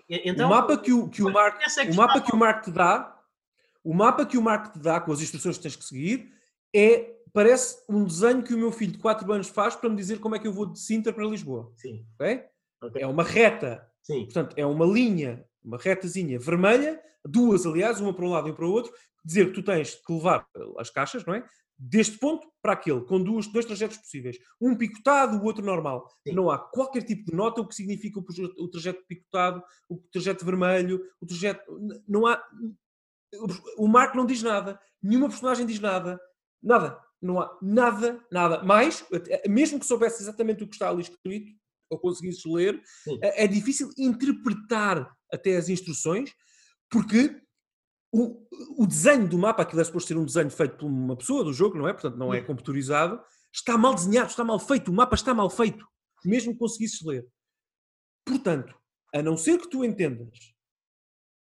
Então, 0.08 0.46
o 0.48 0.50
mapa 0.50 0.76
que 0.76 0.92
o, 0.92 1.08
que 1.08 1.22
o, 1.22 1.32
Mark, 1.32 1.60
é 1.78 1.86
que 1.86 1.92
o 1.92 1.94
mapa 1.94 2.20
que 2.20 2.34
o 2.34 2.38
Mark 2.38 2.64
te 2.64 2.70
dá, 2.70 3.18
o 3.82 3.94
mapa 3.94 4.26
que 4.26 4.36
o 4.36 4.42
Mark 4.42 4.72
te 4.72 4.78
dá 4.78 5.00
com 5.00 5.12
as 5.12 5.20
instruções 5.20 5.56
que 5.56 5.62
tens 5.62 5.76
que 5.76 5.84
seguir 5.84 6.30
é 6.74 7.14
parece 7.34 7.84
um 7.88 8.04
desenho 8.04 8.44
que 8.44 8.54
o 8.54 8.58
meu 8.58 8.70
filho 8.70 8.92
de 8.92 8.98
4 8.98 9.30
anos 9.30 9.48
faz 9.48 9.74
para 9.74 9.90
me 9.90 9.96
dizer 9.96 10.20
como 10.20 10.36
é 10.36 10.38
que 10.38 10.46
eu 10.46 10.52
vou 10.52 10.66
de 10.66 10.78
Sintra 10.78 11.12
para 11.12 11.26
Lisboa. 11.26 11.70
Sim. 11.76 12.06
Okay? 12.14 12.44
okay. 12.80 13.02
É 13.02 13.06
uma 13.06 13.24
reta. 13.24 13.84
Sim. 14.02 14.24
Portanto, 14.24 14.54
é 14.56 14.64
uma 14.64 14.86
linha, 14.86 15.44
uma 15.62 15.76
retazinha 15.76 16.38
vermelha, 16.38 17.02
duas, 17.24 17.66
aliás, 17.66 18.00
uma 18.00 18.14
para 18.14 18.24
um 18.24 18.30
lado 18.30 18.48
e 18.48 18.52
para 18.52 18.64
o 18.64 18.70
outro, 18.70 18.92
dizer 19.24 19.46
que 19.48 19.54
tu 19.54 19.62
tens 19.64 19.96
que 19.96 20.12
levar 20.12 20.46
as 20.78 20.90
caixas, 20.90 21.24
não 21.26 21.34
é? 21.34 21.44
Deste 21.76 22.18
ponto 22.18 22.46
para 22.62 22.74
aquele, 22.74 23.00
com 23.00 23.20
duas, 23.20 23.48
dois 23.48 23.66
trajetos 23.66 23.96
possíveis. 23.96 24.38
Um 24.60 24.76
picotado, 24.76 25.36
o 25.36 25.44
outro 25.44 25.64
normal. 25.64 26.08
Sim. 26.24 26.34
Não 26.34 26.48
há 26.48 26.56
qualquer 26.56 27.02
tipo 27.02 27.24
de 27.28 27.36
nota 27.36 27.60
o 27.60 27.66
que 27.66 27.74
significa 27.74 28.20
o, 28.20 28.24
o 28.62 28.68
trajeto 28.68 29.02
picotado, 29.08 29.60
o 29.88 29.96
trajeto 30.12 30.44
vermelho, 30.44 31.04
o 31.20 31.26
trajeto. 31.26 31.60
Não 32.06 32.28
há. 32.28 32.40
O 33.76 33.88
Marco 33.88 34.16
não 34.16 34.24
diz 34.24 34.40
nada, 34.40 34.78
nenhuma 35.02 35.28
personagem 35.28 35.66
diz 35.66 35.80
nada, 35.80 36.20
nada 36.62 37.03
não 37.24 37.40
há 37.40 37.58
nada, 37.62 38.24
nada. 38.30 38.62
Mais, 38.62 39.04
mesmo 39.48 39.80
que 39.80 39.86
soubesse 39.86 40.22
exatamente 40.22 40.62
o 40.62 40.68
que 40.68 40.74
está 40.74 40.90
ali 40.90 41.02
escrito, 41.02 41.52
ou 41.90 41.98
conseguisses 41.98 42.44
ler, 42.44 42.80
é, 43.22 43.44
é 43.44 43.46
difícil 43.46 43.90
interpretar 43.96 45.10
até 45.32 45.56
as 45.56 45.68
instruções, 45.68 46.32
porque 46.90 47.40
o, 48.12 48.46
o 48.78 48.86
desenho 48.86 49.28
do 49.28 49.38
mapa, 49.38 49.62
aquilo 49.62 49.80
é 49.80 49.84
suposto 49.84 50.08
ser 50.08 50.16
um 50.16 50.24
desenho 50.24 50.50
feito 50.50 50.76
por 50.76 50.86
uma 50.86 51.16
pessoa 51.16 51.44
do 51.44 51.52
jogo, 51.52 51.76
não 51.76 51.88
é? 51.88 51.92
Portanto, 51.92 52.16
não 52.16 52.32
é 52.32 52.40
computadorizado, 52.40 53.20
está 53.52 53.76
mal 53.76 53.94
desenhado, 53.94 54.30
está 54.30 54.44
mal 54.44 54.58
feito, 54.58 54.90
o 54.90 54.94
mapa 54.94 55.14
está 55.14 55.34
mal 55.34 55.50
feito, 55.50 55.86
mesmo 56.24 56.52
que 56.52 56.58
conseguisses 56.58 57.02
ler. 57.04 57.26
Portanto, 58.24 58.74
a 59.14 59.22
não 59.22 59.36
ser 59.36 59.58
que 59.58 59.68
tu 59.68 59.84
entendas 59.84 60.54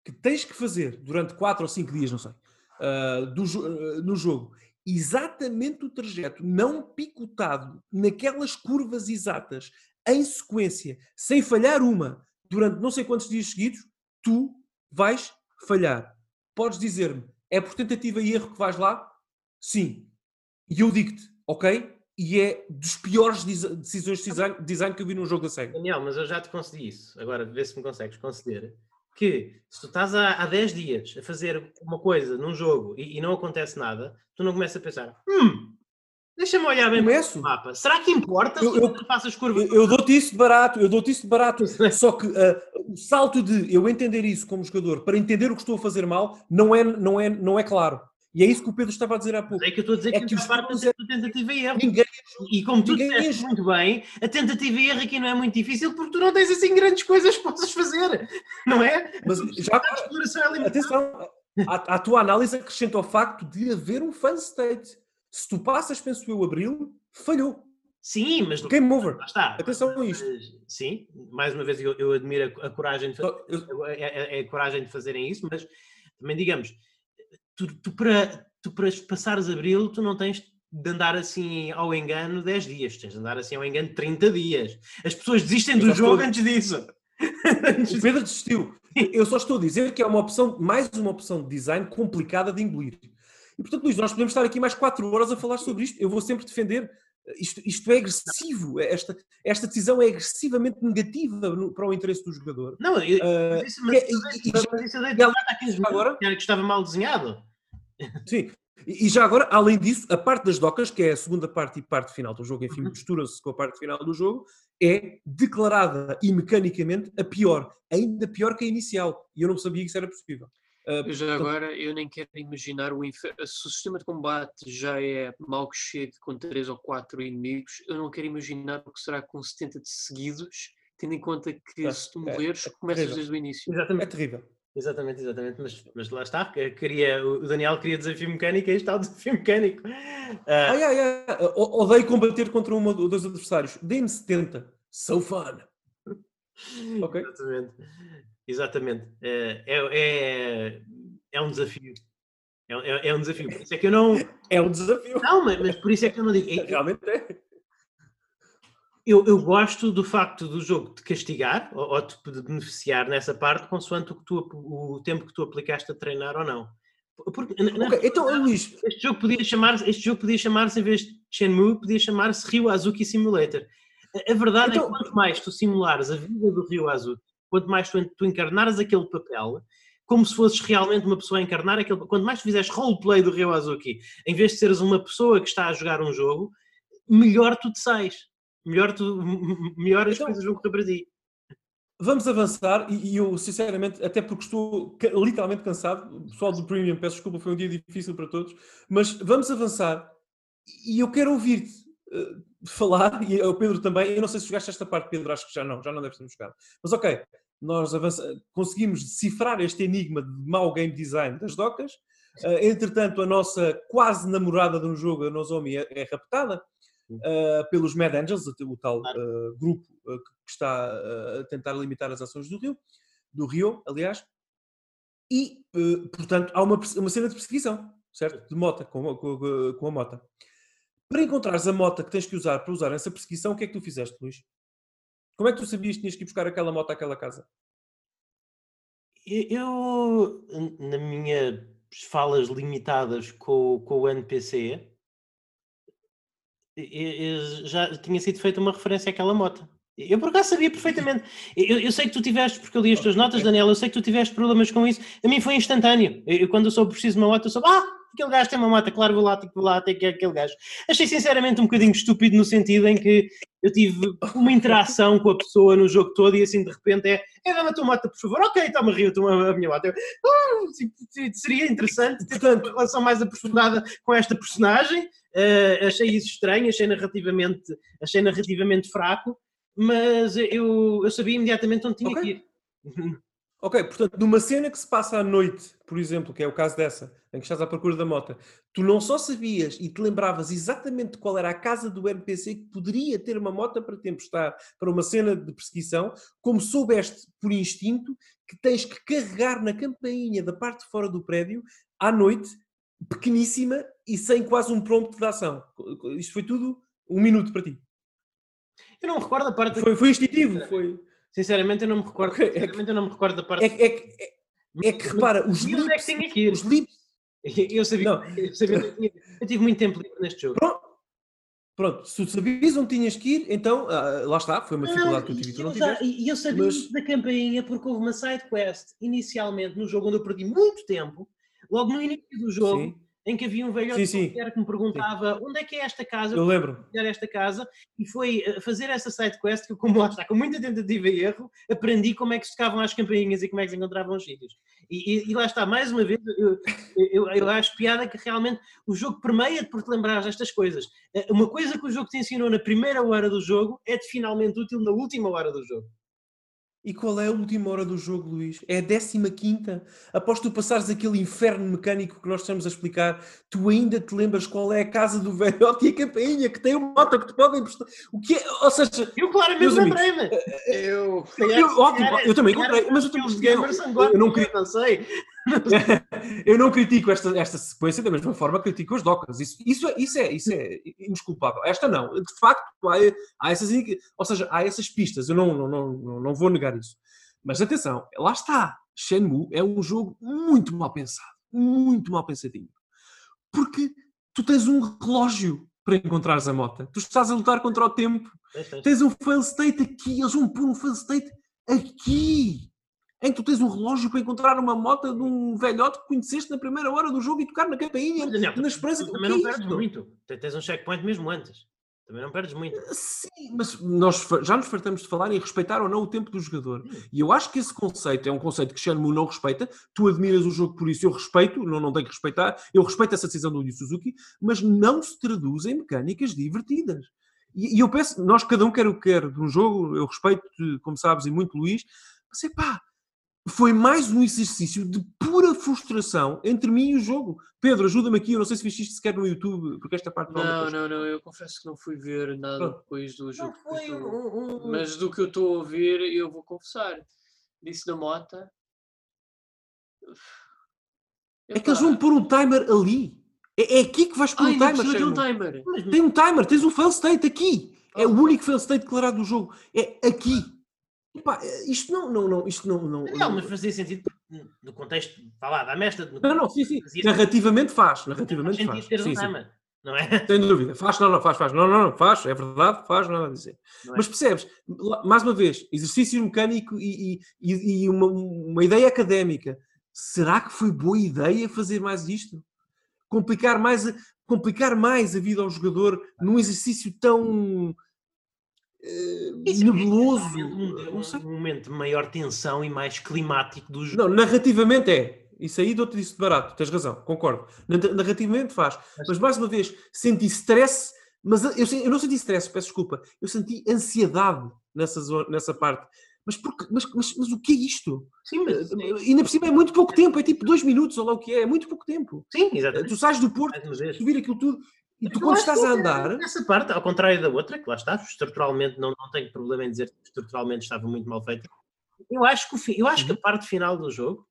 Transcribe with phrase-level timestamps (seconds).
[0.04, 4.14] que tens que fazer durante 4 ou 5 dias, não sei, uh, do, uh, no
[4.14, 4.54] jogo,
[4.86, 9.70] exatamente o trajeto, não picotado, naquelas curvas exatas,
[10.06, 13.80] em sequência, sem falhar uma, durante não sei quantos dias seguidos,
[14.22, 14.54] tu
[14.90, 15.32] vais
[15.66, 16.14] falhar.
[16.54, 19.10] Podes dizer-me, é por tentativa e erro que vais lá?
[19.60, 20.08] Sim.
[20.68, 21.92] E eu digo-te, ok?
[22.16, 25.72] E é dos piores decisões de design, que eu vi num jogo da SEGA.
[25.72, 27.18] Daniel, mas eu já te concedi isso.
[27.20, 28.76] Agora, vê se me consegues conceder
[29.14, 33.18] que se tu estás há, há 10 dias a fazer uma coisa num jogo e,
[33.18, 35.72] e não acontece nada, tu não começas a pensar, hum,
[36.36, 37.38] deixa-me olhar bem Começo.
[37.38, 37.74] o mapa.
[37.74, 39.64] Será que importa eu, se eu, faças curvas?
[39.64, 41.64] Eu, eu dou-te isso de barato, eu dou-te isso de barato.
[41.92, 45.62] Só que uh, o salto de eu entender isso como jogador para entender o que
[45.62, 48.00] estou a fazer mal não é, não é, não é claro.
[48.34, 49.64] E é isso que o Pedro estava a dizer há pouco.
[49.64, 51.78] É que eu estou a dizer É que, que que parte da tentativa e erro.
[51.80, 52.04] Ninguém,
[52.50, 55.54] E como tu disseste é- muito bem, a tentativa e erro aqui não é muito
[55.54, 58.28] difícil porque tu não tens assim grandes coisas que possas fazer,
[58.66, 59.12] não é?
[59.24, 60.68] mas já A exploração é limitada.
[60.68, 61.30] Atenção,
[61.68, 64.98] a, a tua análise acrescenta o facto de haver um fan state.
[65.30, 67.62] Se tu passas, penso eu, abril, falhou.
[68.02, 69.16] Sim, mas Game over.
[69.16, 69.54] lá está.
[69.58, 70.24] Atenção a isto.
[70.66, 74.48] Sim, mais uma vez eu, eu admiro a, a coragem de, é, é- é a
[74.50, 75.66] coragem de fazerem isso, mas
[76.20, 76.74] também digamos,
[77.56, 82.42] tu, tu para, tu para passares abril, tu não tens de andar assim ao engano
[82.42, 84.78] 10 dias, tens de andar assim ao engano 30 dias.
[85.04, 86.86] As pessoas desistem do jogo estou- antes disso.
[87.96, 88.74] O Pedro desistiu.
[89.12, 92.52] Eu só estou a dizer que é uma opção, mais uma opção de design complicada
[92.52, 92.98] de engolir.
[93.58, 96.00] E portanto, Luís, nós podemos estar aqui mais 4 horas a falar sobre isto.
[96.00, 96.90] Eu vou sempre defender.
[97.38, 98.78] Isto, isto é agressivo.
[98.80, 102.76] Esta, esta decisão é agressivamente negativa no- para o interesse do jogador.
[102.78, 107.42] Não, eu, Ah, mas isso, mas, mas de há 15 agora- que estava mal desenhado.
[108.26, 108.50] Sim.
[108.86, 111.78] E e já agora, além disso, a parte das docas, que é a segunda parte
[111.78, 112.90] e parte final do jogo, enfim, Uhum.
[112.90, 114.44] mistura-se com a parte final do jogo,
[114.82, 119.24] é declarada e mecanicamente a pior, ainda pior que a inicial.
[119.34, 120.48] E eu não sabia que isso era possível.
[120.86, 123.46] Ah, Eu já portanto, agora, eu nem quero imaginar o inferno.
[123.46, 127.82] Se o sistema de combate já é mal que chegue com 3 ou 4 inimigos,
[127.88, 131.86] eu não quero imaginar o que será com 70 de seguidos, tendo em conta que
[131.86, 133.16] É, se tu é, morreres, é começas terrível.
[133.16, 133.72] desde o início.
[133.72, 134.08] É Exatamente.
[134.10, 134.44] terrível.
[134.76, 138.76] Exatamente, exatamente, mas, mas lá está, que queria, o Daniel queria desafio mecânico e aí
[138.76, 139.82] está o desafio mecânico.
[139.86, 140.98] Ah, Ai, ai,
[141.28, 143.78] ai, o- odeio combater contra um ou dois adversários.
[143.80, 144.74] Dê-me 70.
[144.90, 145.60] So fun.
[147.02, 147.20] Ok.
[147.20, 147.72] Exatamente.
[148.46, 149.06] Exatamente.
[149.22, 150.82] É, é, é,
[151.32, 151.94] é um desafio.
[152.68, 153.48] É, é, é um desafio.
[153.48, 154.16] Por isso é que eu não.
[154.50, 155.20] É um desafio.
[155.22, 156.48] Não, mas, mas por isso é que eu não digo.
[156.50, 157.38] Eu, Realmente é.
[159.06, 163.34] eu, eu gosto do facto do jogo te castigar ou, ou te de beneficiar nessa
[163.34, 166.68] parte, consoante o, que tu, o tempo que tu aplicaste a treinar ou não.
[167.32, 170.82] Porque, na- na- Ok, Então, Luís, Este jogo podia chamar-se, este jogo podia chamar-se, em
[170.82, 173.64] vez de Shenmue, podia chamar-se Rio Azuki Simulator.
[174.16, 177.22] A, a verdade Então- é que quanto mais tu simulares a vida do Rio Azuki,
[177.54, 179.60] quanto mais tu, tu encarnares aquele papel,
[180.06, 183.30] como se fosses realmente uma pessoa a encarnar aquele quanto mais tu fizeres roleplay do
[183.30, 186.50] Rio Azuki, em vez de seres uma pessoa que está a jogar um jogo,
[187.08, 188.16] melhor tu te sais.
[188.66, 189.04] Melhor, tu,
[189.76, 191.06] melhor as Então- coisas vão correr para ti.
[192.00, 197.16] vamos avançar e, eu, sinceramente, até porque estou literalmente cansado, o pessoal do Premium, peço
[197.16, 198.52] desculpa, foi um dia difícil para todos,
[198.90, 200.10] mas vamos avançar
[200.86, 201.70] e eu quero ouvir-te
[202.12, 202.32] eh,
[202.66, 205.54] falar, e o Pedro também, eu não sei se jogaste esta parte, Pedro, acho que
[205.54, 207.22] já não, já não deve ter jogado, mas ok,
[207.60, 207.92] nós
[208.52, 211.92] conseguimos decifrar este enigma de mau game design das docas,
[212.42, 216.60] Eh, entretanto, a nossa quase namorada no jogo, a Nozomi, é, é raptada
[217.22, 219.86] eh, pelos Mad Angels, o, o tal eh, grupo
[220.44, 220.92] que está
[221.40, 222.76] a tentar limitar as ações do Rio,
[223.32, 224.26] do Rio, aliás,
[225.30, 225.64] e,
[226.12, 228.48] portanto, há uma, uma cena de perseguição, certo?
[228.48, 230.20] De mota, com, a- com, com a mota.
[231.08, 233.66] Para encontrares a mota que tens que usar para usar essa perseguição, o que é
[233.68, 234.42] que tu fizeste, Luís?
[235.36, 237.46] Como é que tu sabias que tinhas que ir buscar aquela moto àquela casa?
[239.26, 240.44] Eu,
[240.78, 241.64] na minhas
[242.08, 244.90] falas limitadas com, com o NPC,
[247.64, 249.66] já tinha sido feita uma referência àquela moto.
[249.96, 251.24] Eu por acaso sabia perfeitamente.
[251.56, 253.88] Eu, eu sei que tu tiveste, porque eu li as tuas notas, Daniel, eu sei
[253.88, 255.00] que tu tiveste problemas com isso.
[255.24, 256.22] A mim foi instantâneo.
[256.26, 258.68] Eu, quando eu soube preciso de uma moto, eu soube, ah, aquele gajo tem uma
[258.68, 260.54] moto, claro, vou lá, que vou lá, tem que é aquele gajo.
[260.88, 263.28] Achei sinceramente um bocadinho estúpido no sentido em que
[263.62, 263.98] eu tive
[264.34, 267.70] uma interação com a pessoa no jogo todo e assim de repente é, é dá-me
[267.70, 269.86] a tua moto, por favor, ok, toma Rio, toma a minha moto.
[269.88, 275.08] "Ah, seria interessante ter uma relação mais aprofundada com esta personagem.
[275.34, 277.62] Eh, achei isso estranho, achei narrativamente,
[278.02, 279.36] achei narrativamente fraco.
[279.76, 282.22] mas eu, eu sabia imediatamente onde tinha Ok.
[282.22, 282.44] que ir.
[283.64, 286.76] Ok, portanto, numa cena que se passa à noite, por exemplo, que é o caso
[286.76, 288.36] dessa, em que estás à procura da moto,
[288.74, 292.64] tu não só sabias e te lembravas exatamente qual era a casa do NPC que
[292.66, 296.12] poderia ter uma moto para te emprestar para uma cena de perseguição,
[296.42, 298.14] como soubeste por instinto
[298.46, 301.62] que tens que carregar na campainha da parte de fora do prédio
[301.98, 302.50] à noite,
[303.08, 305.64] pequeníssima e sem quase um prompt de ação.
[306.18, 307.80] Isto foi tudo um minuto para ti.
[309.00, 309.80] Eu não me recordo da parte.
[309.80, 311.00] Foi, foi instintivo, foi.
[311.34, 312.32] Sinceramente, eu não me recordo.
[312.32, 313.64] Ok, é Sinceramente, eu não me recordo da parte.
[313.64, 316.40] É, que- é, que- é, é que repara, os onde é que lips, tinha que
[316.40, 316.52] ir?
[316.52, 316.94] os lips
[317.44, 318.24] Eu sabia, Não.
[318.36, 320.54] eu, sabia que eu, tinha- eu tive muito tempo livre neste jogo.
[320.54, 320.80] Pronto,
[321.76, 325.26] pronto, se tu sabias onde tinhas que ir, então ah, lá está, foi uma dificuldade
[325.26, 326.04] que eu tive e tu não tiveste.
[326.04, 330.16] E eu sabia mas- da campainha porque houve uma side quest inicialmente no jogo onde
[330.18, 331.28] eu perdi muito tempo,
[331.70, 332.94] logo no início do jogo, Sim,
[333.26, 334.50] em que havia um velhote Sim, sim.
[334.50, 336.84] que me perguntava onde é que é esta casa, eu lembro.
[336.94, 337.66] esta casa
[337.98, 341.08] e foi eh, fazer essa side quest que eu, como lá está, com muita tentativa
[341.08, 343.76] e erro, aprendi como é que se tocavam as campainhas e como é que se
[343.76, 344.52] encontravam os sítios.
[344.90, 346.58] E, e- e lá está, mais uma vez, eu,
[347.12, 350.84] eu, eu acho piada que realmente o jogo permeia-te por te lembrares destas coisas.
[351.14, 354.60] Eh, Uma coisa que o jogo te ensinou na primeira hora do jogo é-te finalmente
[354.60, 355.86] útil na última hora do jogo.
[356.84, 358.62] E qual é a última hora do jogo, Luís?
[358.68, 359.18] É a 15
[360.12, 364.46] Após tu passares aquele inferno mecânico que nós estamos a explicar, tu ainda te lembras
[364.46, 367.34] qual é a casa do velhote e a campainha que tem uma moto que te
[367.34, 367.88] podem emprestar.
[368.12, 368.42] O que é?
[368.62, 370.30] Ou seja, Eu claramente lembrei-me.
[370.66, 373.10] Eu, se calhar- eu- ótimo, calhar- eu também comprei, mas eu
[373.76, 375.06] são eu gordos, não queria- não sei.
[376.46, 379.40] eu não critico esta, esta sequência da mesma forma que critico as docas.
[379.40, 381.62] Isso, isso, é, isso, é, isso é indesculpável.
[381.64, 382.12] Esta não.
[382.12, 382.96] De facto, há,
[383.40, 383.70] há essas,
[384.16, 385.28] ou seja, há essas pistas.
[385.28, 386.96] Eu não, não, não, não- vou negar isso.
[387.42, 388.76] Mas atenção, lá está.
[388.96, 391.28] Shenmue é um jogo muito mal pensado.
[391.52, 392.68] Muito mal pensadinho.
[393.52, 393.90] Porque
[394.32, 396.88] tu tens um relógio para encontrares a moto.
[396.92, 398.30] Tu estás a lutar contra o tempo.
[398.82, 401.30] Tens um fail state aqui, eles vão pôr um fail state
[401.68, 402.70] aqui.
[403.24, 406.50] Em que tu tens um relógio para encontrar uma moto de um velhote que conheceste
[406.50, 409.38] na primeira hora do jogo e tocar na campainha, Daniel, na esperança tu também não
[409.38, 409.74] é perdes isto?
[409.74, 410.06] muito.
[410.26, 411.66] Te- Tens um checkpoint mesmo antes.
[412.06, 412.78] Também não perdes muito.
[412.92, 416.38] Sim, mas nós já nos fartamos de falar em respeitar ou não o tempo do
[416.38, 416.84] jogador.
[417.10, 419.66] E eu acho que esse conceito é um conceito que Shenmue não respeita.
[419.94, 422.56] Tu admiras o jogo por isso, eu respeito, não, não tenho que respeitar.
[422.74, 427.06] Eu respeito essa decisão do Yu Suzuki, mas não se traduz em mecânicas divertidas.
[427.54, 430.04] E, e eu penso, nós cada um quer o que quer de um jogo, eu
[430.04, 430.42] respeito,
[430.82, 431.84] como sabes, e muito Luís,
[432.28, 432.82] mas é pá,
[433.48, 437.38] foi mais um exercício de pura frustração entre mim e o jogo.
[437.60, 440.32] Pedro, ajuda-me aqui, eu não sei se viste isto sequer no YouTube, porque esta parte
[440.32, 442.78] Não, não não, não, eu confesso que não fui ver nada Pronto.
[442.80, 443.54] depois do Não jogo.
[443.62, 446.94] foi um, um- Mas do que eu estou a ouvir, eu vou confessar.
[447.62, 448.50] Disse da Mota.
[451.48, 453.18] É que eles vão pôr um timer ali.
[453.56, 454.92] É, é aqui que vais pôr Ai, ainda timer.
[454.96, 455.64] ter um timer.
[455.90, 457.74] Tem um timer, tens um fail state aqui.
[457.96, 458.08] É Ah.
[458.08, 459.54] o único fail state declarado do jogo.
[459.74, 460.53] É aqui.
[461.14, 464.02] Epá, isto não, não, não, isto não, não, Daniel, mas fazia sentido
[464.62, 466.04] no contexto, vá lá, dá-me esta.
[466.06, 466.80] no- não, não, sim, sim.
[467.04, 468.84] Narrativamente faz, faz narrativamente faz.
[468.84, 469.14] um Sim, sim.
[469.14, 469.50] timer,
[469.84, 470.26] não é?
[470.26, 470.74] Sem dúvida.
[470.74, 471.52] Faz, não, não, faz, faz.
[471.52, 473.56] Não, não, não, faz, é verdade, faz, não a dizer.
[473.84, 473.96] Não é?
[473.98, 474.48] Mas percebes,
[475.04, 479.56] mais uma vez, exercício mecânico e, e, e- e uma, uma ideia académica.
[479.92, 482.42] Será que foi boa ideia fazer mais isto?
[483.08, 483.94] Complicar mais, a-
[484.26, 487.72] complicar mais a vida ao jogador num exercício tão
[488.84, 490.38] eh, Isso é nebuloso?
[490.38, 491.20] Um, Não sei.
[491.20, 494.02] um momento de maior tensão e mais climático do jogo.
[494.02, 495.26] Não, narrativamente é.
[495.40, 497.46] Isso aí dou-te isso de barato, tens razão, concordo.
[497.66, 498.78] Na- Narrativamente faz.
[499.08, 500.92] Mas mais uma vez, senti stress,
[501.22, 503.00] mas eu, eu não senti stress, peço desculpa.
[503.20, 505.86] Eu senti ansiedade nessa, zona, nessa parte.
[506.26, 508.06] Mas, porque, mas, mas, mas o que é isto?
[508.24, 508.70] Sim, mas,
[509.02, 511.18] E ainda por cima é muito pouco tempo, é tipo dois minutos, ou lá o
[511.18, 512.24] que é, é muito pouco tempo.
[512.32, 512.88] sim, exatamente.
[512.88, 513.58] Tu sais do Porto,
[513.94, 514.58] subir aquilo tudo,
[515.04, 517.94] e tu quando estás a andar, Nessa parte, ao contrário da outra, que lá está,
[517.96, 521.48] estruturalmente, não, não tenho problema em dizer que estruturalmente estava muito mal feita.
[522.10, 523.18] Eu acho que, o eu acho que Uhum.
[523.18, 524.26] a parte final do jogo,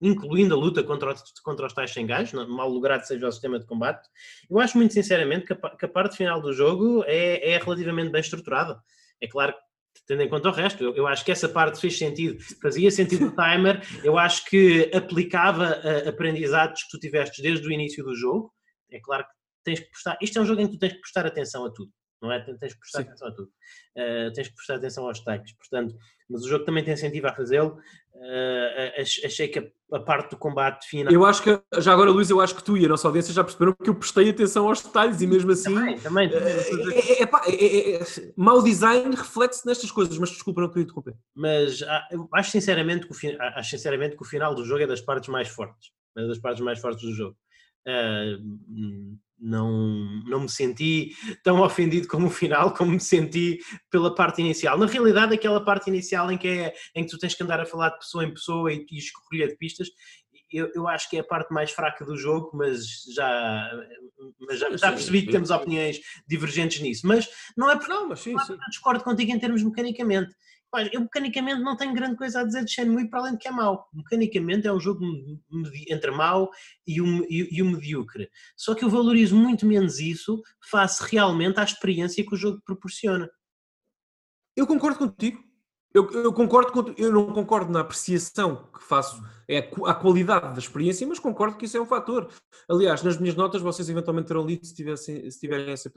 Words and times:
incluindo 0.00 0.54
a 0.54 0.58
luta 0.58 0.82
contra, 0.82 1.12
os- 1.14 1.22
contra 1.42 1.66
os 1.66 1.72
tais 1.72 1.92
não- 2.32 2.48
mal 2.48 2.68
logrado 2.68 3.02
seja 3.04 3.26
o 3.28 3.32
sistema 3.32 3.58
de 3.58 3.66
combate, 3.66 4.06
eu 4.50 4.58
acho 4.60 4.76
muito 4.76 4.92
sinceramente 4.92 5.46
que 5.46 5.52
a, 5.54 5.56
que 5.76 5.84
a 5.84 5.88
parte 5.88 6.16
final 6.16 6.40
do 6.40 6.52
jogo 6.52 7.02
é, 7.06 7.52
é 7.52 7.58
relativamente 7.58 8.10
bem 8.10 8.20
estruturada. 8.20 8.78
É 9.20 9.26
claro 9.26 9.54
que 9.54 10.02
tendo 10.06 10.20
em 10.22 10.28
conta 10.28 10.50
o 10.50 10.52
resto, 10.52 10.84
eu, 10.84 10.94
eu 10.94 11.06
acho 11.06 11.24
que 11.24 11.32
essa 11.32 11.48
parte 11.48 11.80
fez 11.80 11.96
sentido, 11.98 12.38
fazia 12.60 12.90
sentido 12.90 13.28
o 13.28 13.30
timer, 13.34 13.80
eu 14.04 14.18
acho 14.18 14.44
que 14.44 14.90
aplicava 14.94 15.64
a, 15.68 16.08
aprendizados 16.10 16.82
que 16.84 16.90
tu 16.90 16.98
tiveste 16.98 17.40
desde 17.42 17.66
o 17.66 17.72
início 17.72 18.04
do 18.04 18.14
jogo. 18.14 18.52
É 18.90 19.00
claro 19.00 19.24
que 19.24 19.30
tens 19.66 19.80
que 19.80 19.90
prestar. 19.90 20.16
Isto 20.22 20.38
é 20.38 20.42
um 20.42 20.46
jogo 20.46 20.60
em 20.60 20.66
que 20.66 20.74
tu 20.74 20.78
tens 20.78 20.92
que 20.92 21.00
prestar 21.00 21.26
atenção 21.26 21.66
a 21.66 21.70
tudo, 21.70 21.90
não 22.22 22.30
é? 22.30 22.40
Tens 22.40 22.72
que 22.72 22.78
prestar 22.78 23.02
Sim. 23.02 23.08
atenção 23.08 23.28
a 23.28 23.32
tudo. 23.32 23.50
Uh, 23.96 24.32
tens 24.32 24.48
que 24.48 24.54
prestar 24.54 24.76
atenção 24.76 25.06
aos 25.06 25.18
detalhes. 25.18 25.52
Portanto, 25.54 25.96
mas 26.30 26.44
o 26.44 26.48
jogo 26.48 26.64
também 26.64 26.84
tem 26.84 26.94
incentivo 26.94 27.26
a 27.26 27.34
fazê-lo. 27.34 27.78
Uh, 28.14 29.00
ach- 29.00 29.24
achei 29.24 29.48
que 29.48 29.58
a, 29.58 29.96
a 29.96 30.00
parte 30.00 30.30
do 30.30 30.36
combate 30.38 30.88
final. 30.88 31.12
eu 31.12 31.24
acho 31.26 31.42
que, 31.42 31.60
já 31.78 31.92
agora 31.92 32.10
Luís, 32.10 32.30
eu 32.30 32.40
acho 32.40 32.54
que 32.54 32.62
tu 32.62 32.76
e 32.76 32.86
a 32.86 32.88
nossa 32.88 33.08
audiência 33.08 33.34
já 33.34 33.42
perceberam 33.42 33.74
que 33.74 33.90
eu 33.90 33.94
prestei 33.94 34.30
atenção 34.30 34.68
aos 34.68 34.80
detalhes 34.80 35.20
e 35.20 35.26
mesmo 35.26 35.50
assim. 35.50 35.74
também, 35.74 35.98
também. 35.98 36.30
É, 36.30 36.36
é, 36.36 37.22
é, 37.22 37.22
é, 37.22 37.96
é, 37.96 38.02
é, 38.02 38.32
mau 38.36 38.62
design 38.62 39.14
reflete-se 39.14 39.66
nestas 39.66 39.90
coisas, 39.90 40.16
mas 40.16 40.30
desculpa, 40.30 40.60
não 40.60 40.68
queria 40.68 40.84
interromper. 40.84 41.14
mas 41.34 41.82
ah, 41.82 42.08
acho 42.34 42.52
sinceramente, 42.52 43.06
que 43.06 43.12
o, 43.12 43.42
acho 43.42 43.70
sinceramente 43.70 44.16
que 44.16 44.22
o 44.22 44.26
final 44.26 44.54
do 44.54 44.64
jogo 44.64 44.82
é 44.82 44.86
das 44.86 45.00
partes 45.00 45.28
mais 45.28 45.48
fortes. 45.48 45.90
É 46.16 46.26
das 46.26 46.38
partes 46.38 46.62
mais 46.62 46.78
fortes 46.78 47.02
do 47.02 47.12
jogo. 47.12 47.36
Uh, 47.86 49.16
não, 49.38 50.04
não 50.24 50.40
me 50.40 50.48
senti 50.48 51.14
tão 51.42 51.60
ofendido 51.60 52.08
como 52.08 52.26
o 52.26 52.30
final, 52.30 52.72
como 52.74 52.92
me 52.92 53.00
senti 53.00 53.58
pela 53.90 54.14
parte 54.14 54.40
inicial. 54.40 54.78
Na 54.78 54.86
realidade, 54.86 55.34
aquela 55.34 55.62
parte 55.64 55.88
inicial 55.88 56.30
em 56.30 56.38
que, 56.38 56.48
é, 56.48 56.74
em 56.94 57.04
que 57.04 57.10
tu 57.10 57.18
tens 57.18 57.34
que 57.34 57.42
andar 57.42 57.60
a 57.60 57.66
falar 57.66 57.90
de 57.90 57.98
pessoa 57.98 58.24
em 58.24 58.32
pessoa 58.32 58.72
e, 58.72 58.86
e 58.90 58.98
escorrer 58.98 59.48
de 59.48 59.56
pistas, 59.56 59.88
eu, 60.50 60.70
eu, 60.74 60.88
acho 60.88 61.10
que 61.10 61.16
é 61.16 61.20
a 61.20 61.24
parte 61.24 61.52
mais 61.52 61.70
fraca 61.70 62.04
do 62.04 62.16
jogo, 62.16 62.50
mas 62.54 62.86
já, 63.14 63.70
mas 64.40 64.58
já, 64.58 64.76
já 64.76 64.92
percebi 64.92 65.22
que 65.22 65.32
temos 65.32 65.50
opiniões 65.50 66.00
divergentes 66.26 66.80
nisso. 66.80 67.06
Mas 67.06 67.28
não 67.56 67.70
é 67.70 67.76
porque 67.76 67.92
não, 67.92 68.08
mas 68.08 68.20
sim, 68.20 68.38
sim. 68.38 68.52
eu 68.52 68.58
discordo 68.68 69.02
contigo 69.02 69.32
em 69.32 69.38
termos 69.38 69.62
mecanicamente. 69.62 70.34
Eu 70.92 71.00
mecanicamente 71.00 71.62
não 71.62 71.76
tenho 71.76 71.94
grande 71.94 72.16
coisa 72.16 72.40
a 72.40 72.44
dizer 72.44 72.64
de 72.64 72.70
Shenmue 72.70 73.08
para 73.08 73.20
além 73.20 73.32
de 73.32 73.38
que 73.38 73.48
é 73.48 73.50
mau. 73.50 73.88
Mecanicamente 73.94 74.66
é 74.66 74.72
um 74.72 74.80
jogo 74.80 75.00
entre 75.88 76.10
mau 76.10 76.50
e 76.86 77.00
o, 77.00 77.06
e, 77.30 77.56
e 77.56 77.62
o 77.62 77.66
medíocre. 77.66 78.28
Só 78.56 78.74
que 78.74 78.84
eu 78.84 78.90
valorizo 78.90 79.36
muito 79.36 79.64
menos 79.64 79.98
isso 80.00 80.42
face 80.70 81.02
realmente 81.10 81.58
à 81.60 81.64
experiência 81.64 82.24
que 82.24 82.34
o 82.34 82.38
jogo 82.38 82.60
proporciona. 82.64 83.30
Eu 84.54 84.66
concordo 84.66 84.98
contigo. 84.98 85.45
Eu, 85.96 86.10
eu, 86.10 86.30
concordo 86.30 86.72
com, 86.72 86.94
eu 86.98 87.10
não 87.10 87.32
concordo 87.32 87.72
na 87.72 87.80
apreciação 87.80 88.68
que 88.70 88.82
faço 88.82 89.18
é 89.48 89.70
a 89.86 89.94
qualidade 89.94 90.52
da 90.52 90.58
experiência, 90.58 91.06
mas 91.06 91.18
concordo 91.18 91.56
que 91.56 91.64
isso 91.64 91.78
é 91.78 91.80
um 91.80 91.86
fator. 91.86 92.28
Aliás, 92.68 93.02
nas 93.02 93.16
minhas 93.16 93.34
notas, 93.34 93.62
vocês 93.62 93.88
eventualmente 93.88 94.28
terão 94.28 94.44
lido 94.44 94.66
se, 94.66 94.74
tivessem, 94.74 95.30
se 95.30 95.40
tiverem 95.40 95.72
essa 95.72 95.90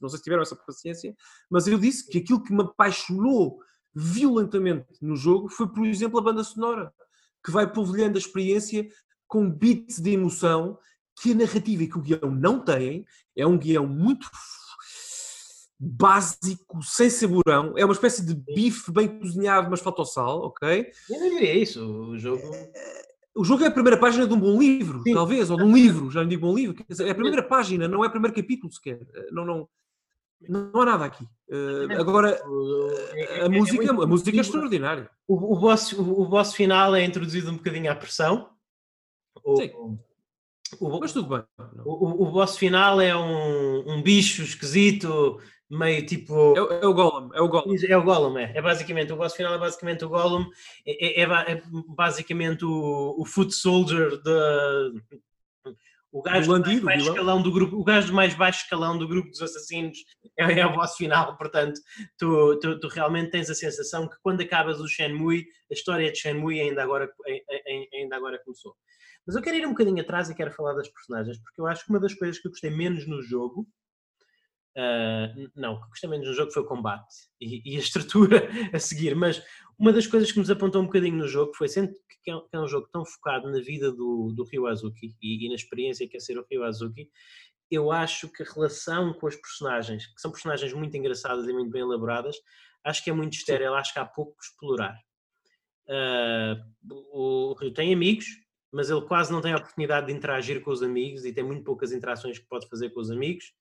não 0.00 0.08
sei 0.08 0.16
se 0.16 0.22
tiveram 0.22 0.40
essa 0.40 0.56
paciência, 0.56 1.14
mas 1.50 1.66
eu 1.66 1.78
disse 1.78 2.08
que 2.08 2.16
aquilo 2.16 2.42
que 2.42 2.50
me 2.50 2.62
apaixonou 2.62 3.58
violentamente 3.94 4.86
no 5.02 5.16
jogo 5.16 5.50
foi, 5.50 5.68
por 5.68 5.84
exemplo, 5.86 6.18
a 6.18 6.22
banda 6.22 6.42
sonora, 6.42 6.90
que 7.44 7.50
vai 7.50 7.70
polvilhando 7.70 8.16
a 8.16 8.20
experiência 8.20 8.88
com 9.26 9.50
bits 9.50 10.00
de 10.00 10.12
emoção 10.12 10.78
que 11.20 11.32
a 11.32 11.34
narrativa 11.34 11.82
e 11.82 11.88
que 11.88 11.98
o 11.98 12.02
guião 12.02 12.30
não 12.30 12.58
têm. 12.64 13.04
É 13.36 13.46
um 13.46 13.58
guião 13.58 13.86
muito 13.86 14.30
básico, 15.78 16.82
sem 16.82 17.08
saborão. 17.08 17.74
É 17.76 17.84
uma 17.84 17.94
espécie 17.94 18.24
de 18.24 18.34
bife 18.34 18.90
bem 18.90 19.06
cozinhado, 19.06 19.70
mas 19.70 19.80
falta 19.80 20.02
o 20.02 20.04
sal, 20.04 20.40
ok? 20.42 20.90
Eu 21.08 21.20
não 21.20 21.30
diria 21.30 21.54
isso. 21.54 21.84
O 21.84 22.18
jogo. 22.18 22.42
O 23.34 23.44
jogo 23.44 23.62
é 23.62 23.68
a 23.68 23.70
primeira 23.70 23.96
página 23.96 24.26
de 24.26 24.34
um 24.34 24.40
bom 24.40 24.58
livro, 24.58 25.00
Sim. 25.04 25.14
talvez, 25.14 25.48
ou 25.48 25.56
de 25.56 25.62
um 25.62 25.72
livro, 25.72 26.10
já 26.10 26.22
não 26.22 26.28
digo 26.28 26.44
bom 26.44 26.56
livro. 26.56 26.84
É 27.00 27.10
a 27.10 27.14
primeira 27.14 27.42
página, 27.42 27.86
não 27.86 28.04
é 28.04 28.08
o 28.08 28.10
primeiro 28.10 28.34
capítulo 28.34 28.72
sequer. 28.72 28.98
Não, 29.30 29.44
não, 29.44 29.68
não 30.48 30.80
há 30.80 30.84
nada 30.84 31.04
aqui. 31.04 31.24
Uh, 31.48 32.00
agora, 32.00 32.34
a, 32.34 33.44
é 33.44 33.48
música, 33.48 33.84
é 33.84 33.88
a 33.90 34.06
música 34.06 34.36
é 34.36 34.40
extraordinária. 34.40 35.08
O, 35.28 35.54
o, 35.54 35.60
boss, 35.60 35.92
o, 35.92 36.22
o 36.22 36.26
boss 36.26 36.52
final 36.52 36.96
é 36.96 37.04
introduzido 37.04 37.50
um 37.52 37.56
bocadinho 37.56 37.92
à 37.92 37.94
pressão. 37.94 38.50
O, 39.44 39.56
Sim. 39.56 39.70
O, 40.80 40.98
Mas 40.98 41.12
tudo 41.12 41.28
bem. 41.28 41.44
O, 41.84 42.24
o, 42.24 42.32
boss 42.32 42.56
final 42.56 43.00
é 43.00 43.16
um, 43.16 43.92
um 43.92 44.02
bicho 44.02 44.42
esquisito, 44.42 45.40
meio 45.70 46.04
tipo. 46.06 46.54
É, 46.56 46.82
é, 46.82 46.86
o 46.86 46.94
Gollum, 46.94 47.30
é 47.34 47.40
o 47.40 47.48
Gollum. 47.48 47.74
É 47.86 47.96
o 47.96 48.02
Gollum, 48.02 48.38
é. 48.38 48.52
É 48.54 48.62
basicamente, 48.62 49.12
o 49.12 49.16
boss 49.16 49.34
final 49.34 49.54
é 49.54 49.58
basicamente 49.58 50.04
o 50.04 50.08
Gollum, 50.08 50.46
é, 50.86 51.22
é, 51.22 51.24
é, 51.24 51.52
é 51.52 51.62
basicamente 51.88 52.64
o, 52.64 53.14
o 53.18 53.24
Foot 53.24 53.54
Soldier 53.54 54.20
de. 54.22 55.02
O 56.10 56.22
gajo 56.22 56.58
do 56.58 56.82
mais 56.82 56.82
baixo 56.82 57.10
escalão 57.10 57.42
do 57.42 57.52
grupo, 57.52 57.76
o 57.76 57.84
gajo 57.84 58.14
mais 58.14 58.34
baixo 58.34 58.62
escalão 58.62 58.96
do 58.96 59.06
grupo 59.06 59.28
dos 59.28 59.42
assassinos 59.42 59.98
é, 60.38 60.60
é 60.60 60.66
o 60.66 60.74
vosso 60.74 60.96
final, 60.96 61.36
portanto, 61.36 61.78
tu, 62.16 62.58
tu, 62.60 62.80
tu, 62.80 62.88
realmente 62.88 63.30
tens 63.30 63.50
a 63.50 63.54
sensação 63.54 64.08
que 64.08 64.16
quando 64.22 64.40
acabas 64.40 64.80
o 64.80 64.88
Shenmue, 64.88 65.46
a 65.70 65.74
história 65.74 66.10
de 66.10 66.18
Shenmue 66.18 66.62
ainda 66.62 66.82
agora, 66.82 67.12
ainda 67.92 68.16
agora 68.16 68.40
começou. 68.42 68.74
Mas 69.26 69.36
eu 69.36 69.42
quero 69.42 69.58
ir 69.58 69.66
um 69.66 69.72
bocadinho 69.72 70.00
atrás 70.00 70.30
e 70.30 70.34
quero 70.34 70.50
falar 70.50 70.72
das 70.72 70.88
personagens, 70.88 71.38
porque 71.40 71.60
eu 71.60 71.66
acho 71.66 71.84
que 71.84 71.90
uma 71.90 72.00
das 72.00 72.14
coisas 72.14 72.38
que 72.38 72.48
eu 72.48 72.52
gostei 72.52 72.70
menos 72.70 73.06
no 73.06 73.20
jogo 73.20 73.68
Uh, 74.78 75.50
não, 75.56 75.74
o 75.74 75.80
que 75.80 75.88
gostei 75.88 76.08
menos 76.08 76.28
no 76.28 76.34
jogo 76.34 76.52
foi 76.52 76.62
o 76.62 76.66
combate 76.66 77.12
e, 77.40 77.60
e, 77.64 77.76
a 77.76 77.80
estrutura 77.80 78.48
a 78.72 78.78
seguir, 78.78 79.16
mas 79.16 79.42
uma 79.76 79.92
das 79.92 80.06
coisas 80.06 80.30
que 80.30 80.38
nos 80.38 80.52
apontou 80.52 80.80
um 80.80 80.84
bocadinho 80.84 81.16
no 81.16 81.26
jogo 81.26 81.52
foi 81.56 81.68
sendo 81.68 81.92
que 82.22 82.30
é, 82.30 82.34
que 82.38 82.48
é 82.52 82.60
um 82.60 82.68
jogo 82.68 82.88
tão 82.92 83.04
focado 83.04 83.50
na 83.50 83.58
vida 83.58 83.90
do, 83.90 84.32
do 84.32 84.44
Ryo 84.44 84.68
Azuki 84.68 85.16
e, 85.20 85.44
e, 85.44 85.48
na 85.48 85.56
experiência 85.56 86.06
que 86.06 86.16
é 86.16 86.20
ser 86.20 86.38
o 86.38 86.46
Ryo 86.48 86.62
Azuki, 86.62 87.10
eu 87.68 87.90
acho 87.90 88.28
que 88.28 88.44
a 88.44 88.46
relação 88.46 89.12
com 89.14 89.26
as 89.26 89.34
personagens, 89.34 90.06
que 90.06 90.20
são 90.20 90.30
personagens 90.30 90.72
muito 90.72 90.96
engraçadas 90.96 91.48
e 91.48 91.52
muito 91.52 91.72
bem 91.72 91.82
elaboradas, 91.82 92.36
acho 92.84 93.02
que 93.02 93.10
é 93.10 93.12
muito 93.12 93.32
estéril, 93.32 93.74
acho 93.74 93.92
que 93.92 93.98
há 93.98 94.04
pouco 94.04 94.36
que 94.36 94.44
explorar. 94.44 94.96
Uh, 95.88 96.94
o 97.10 97.54
Ryo 97.54 97.74
tem 97.74 97.92
amigos, 97.92 98.26
mas 98.70 98.90
ele 98.90 99.02
quase 99.02 99.32
não 99.32 99.40
tem 99.40 99.54
a 99.54 99.56
oportunidade 99.56 100.06
de 100.06 100.12
interagir 100.12 100.62
com 100.62 100.70
os 100.70 100.84
amigos 100.84 101.24
e 101.24 101.32
tem 101.32 101.42
muito 101.42 101.64
poucas 101.64 101.90
interações 101.90 102.38
que 102.38 102.46
pode 102.46 102.68
fazer 102.68 102.90
com 102.90 103.00
os 103.00 103.10
amigos 103.10 103.52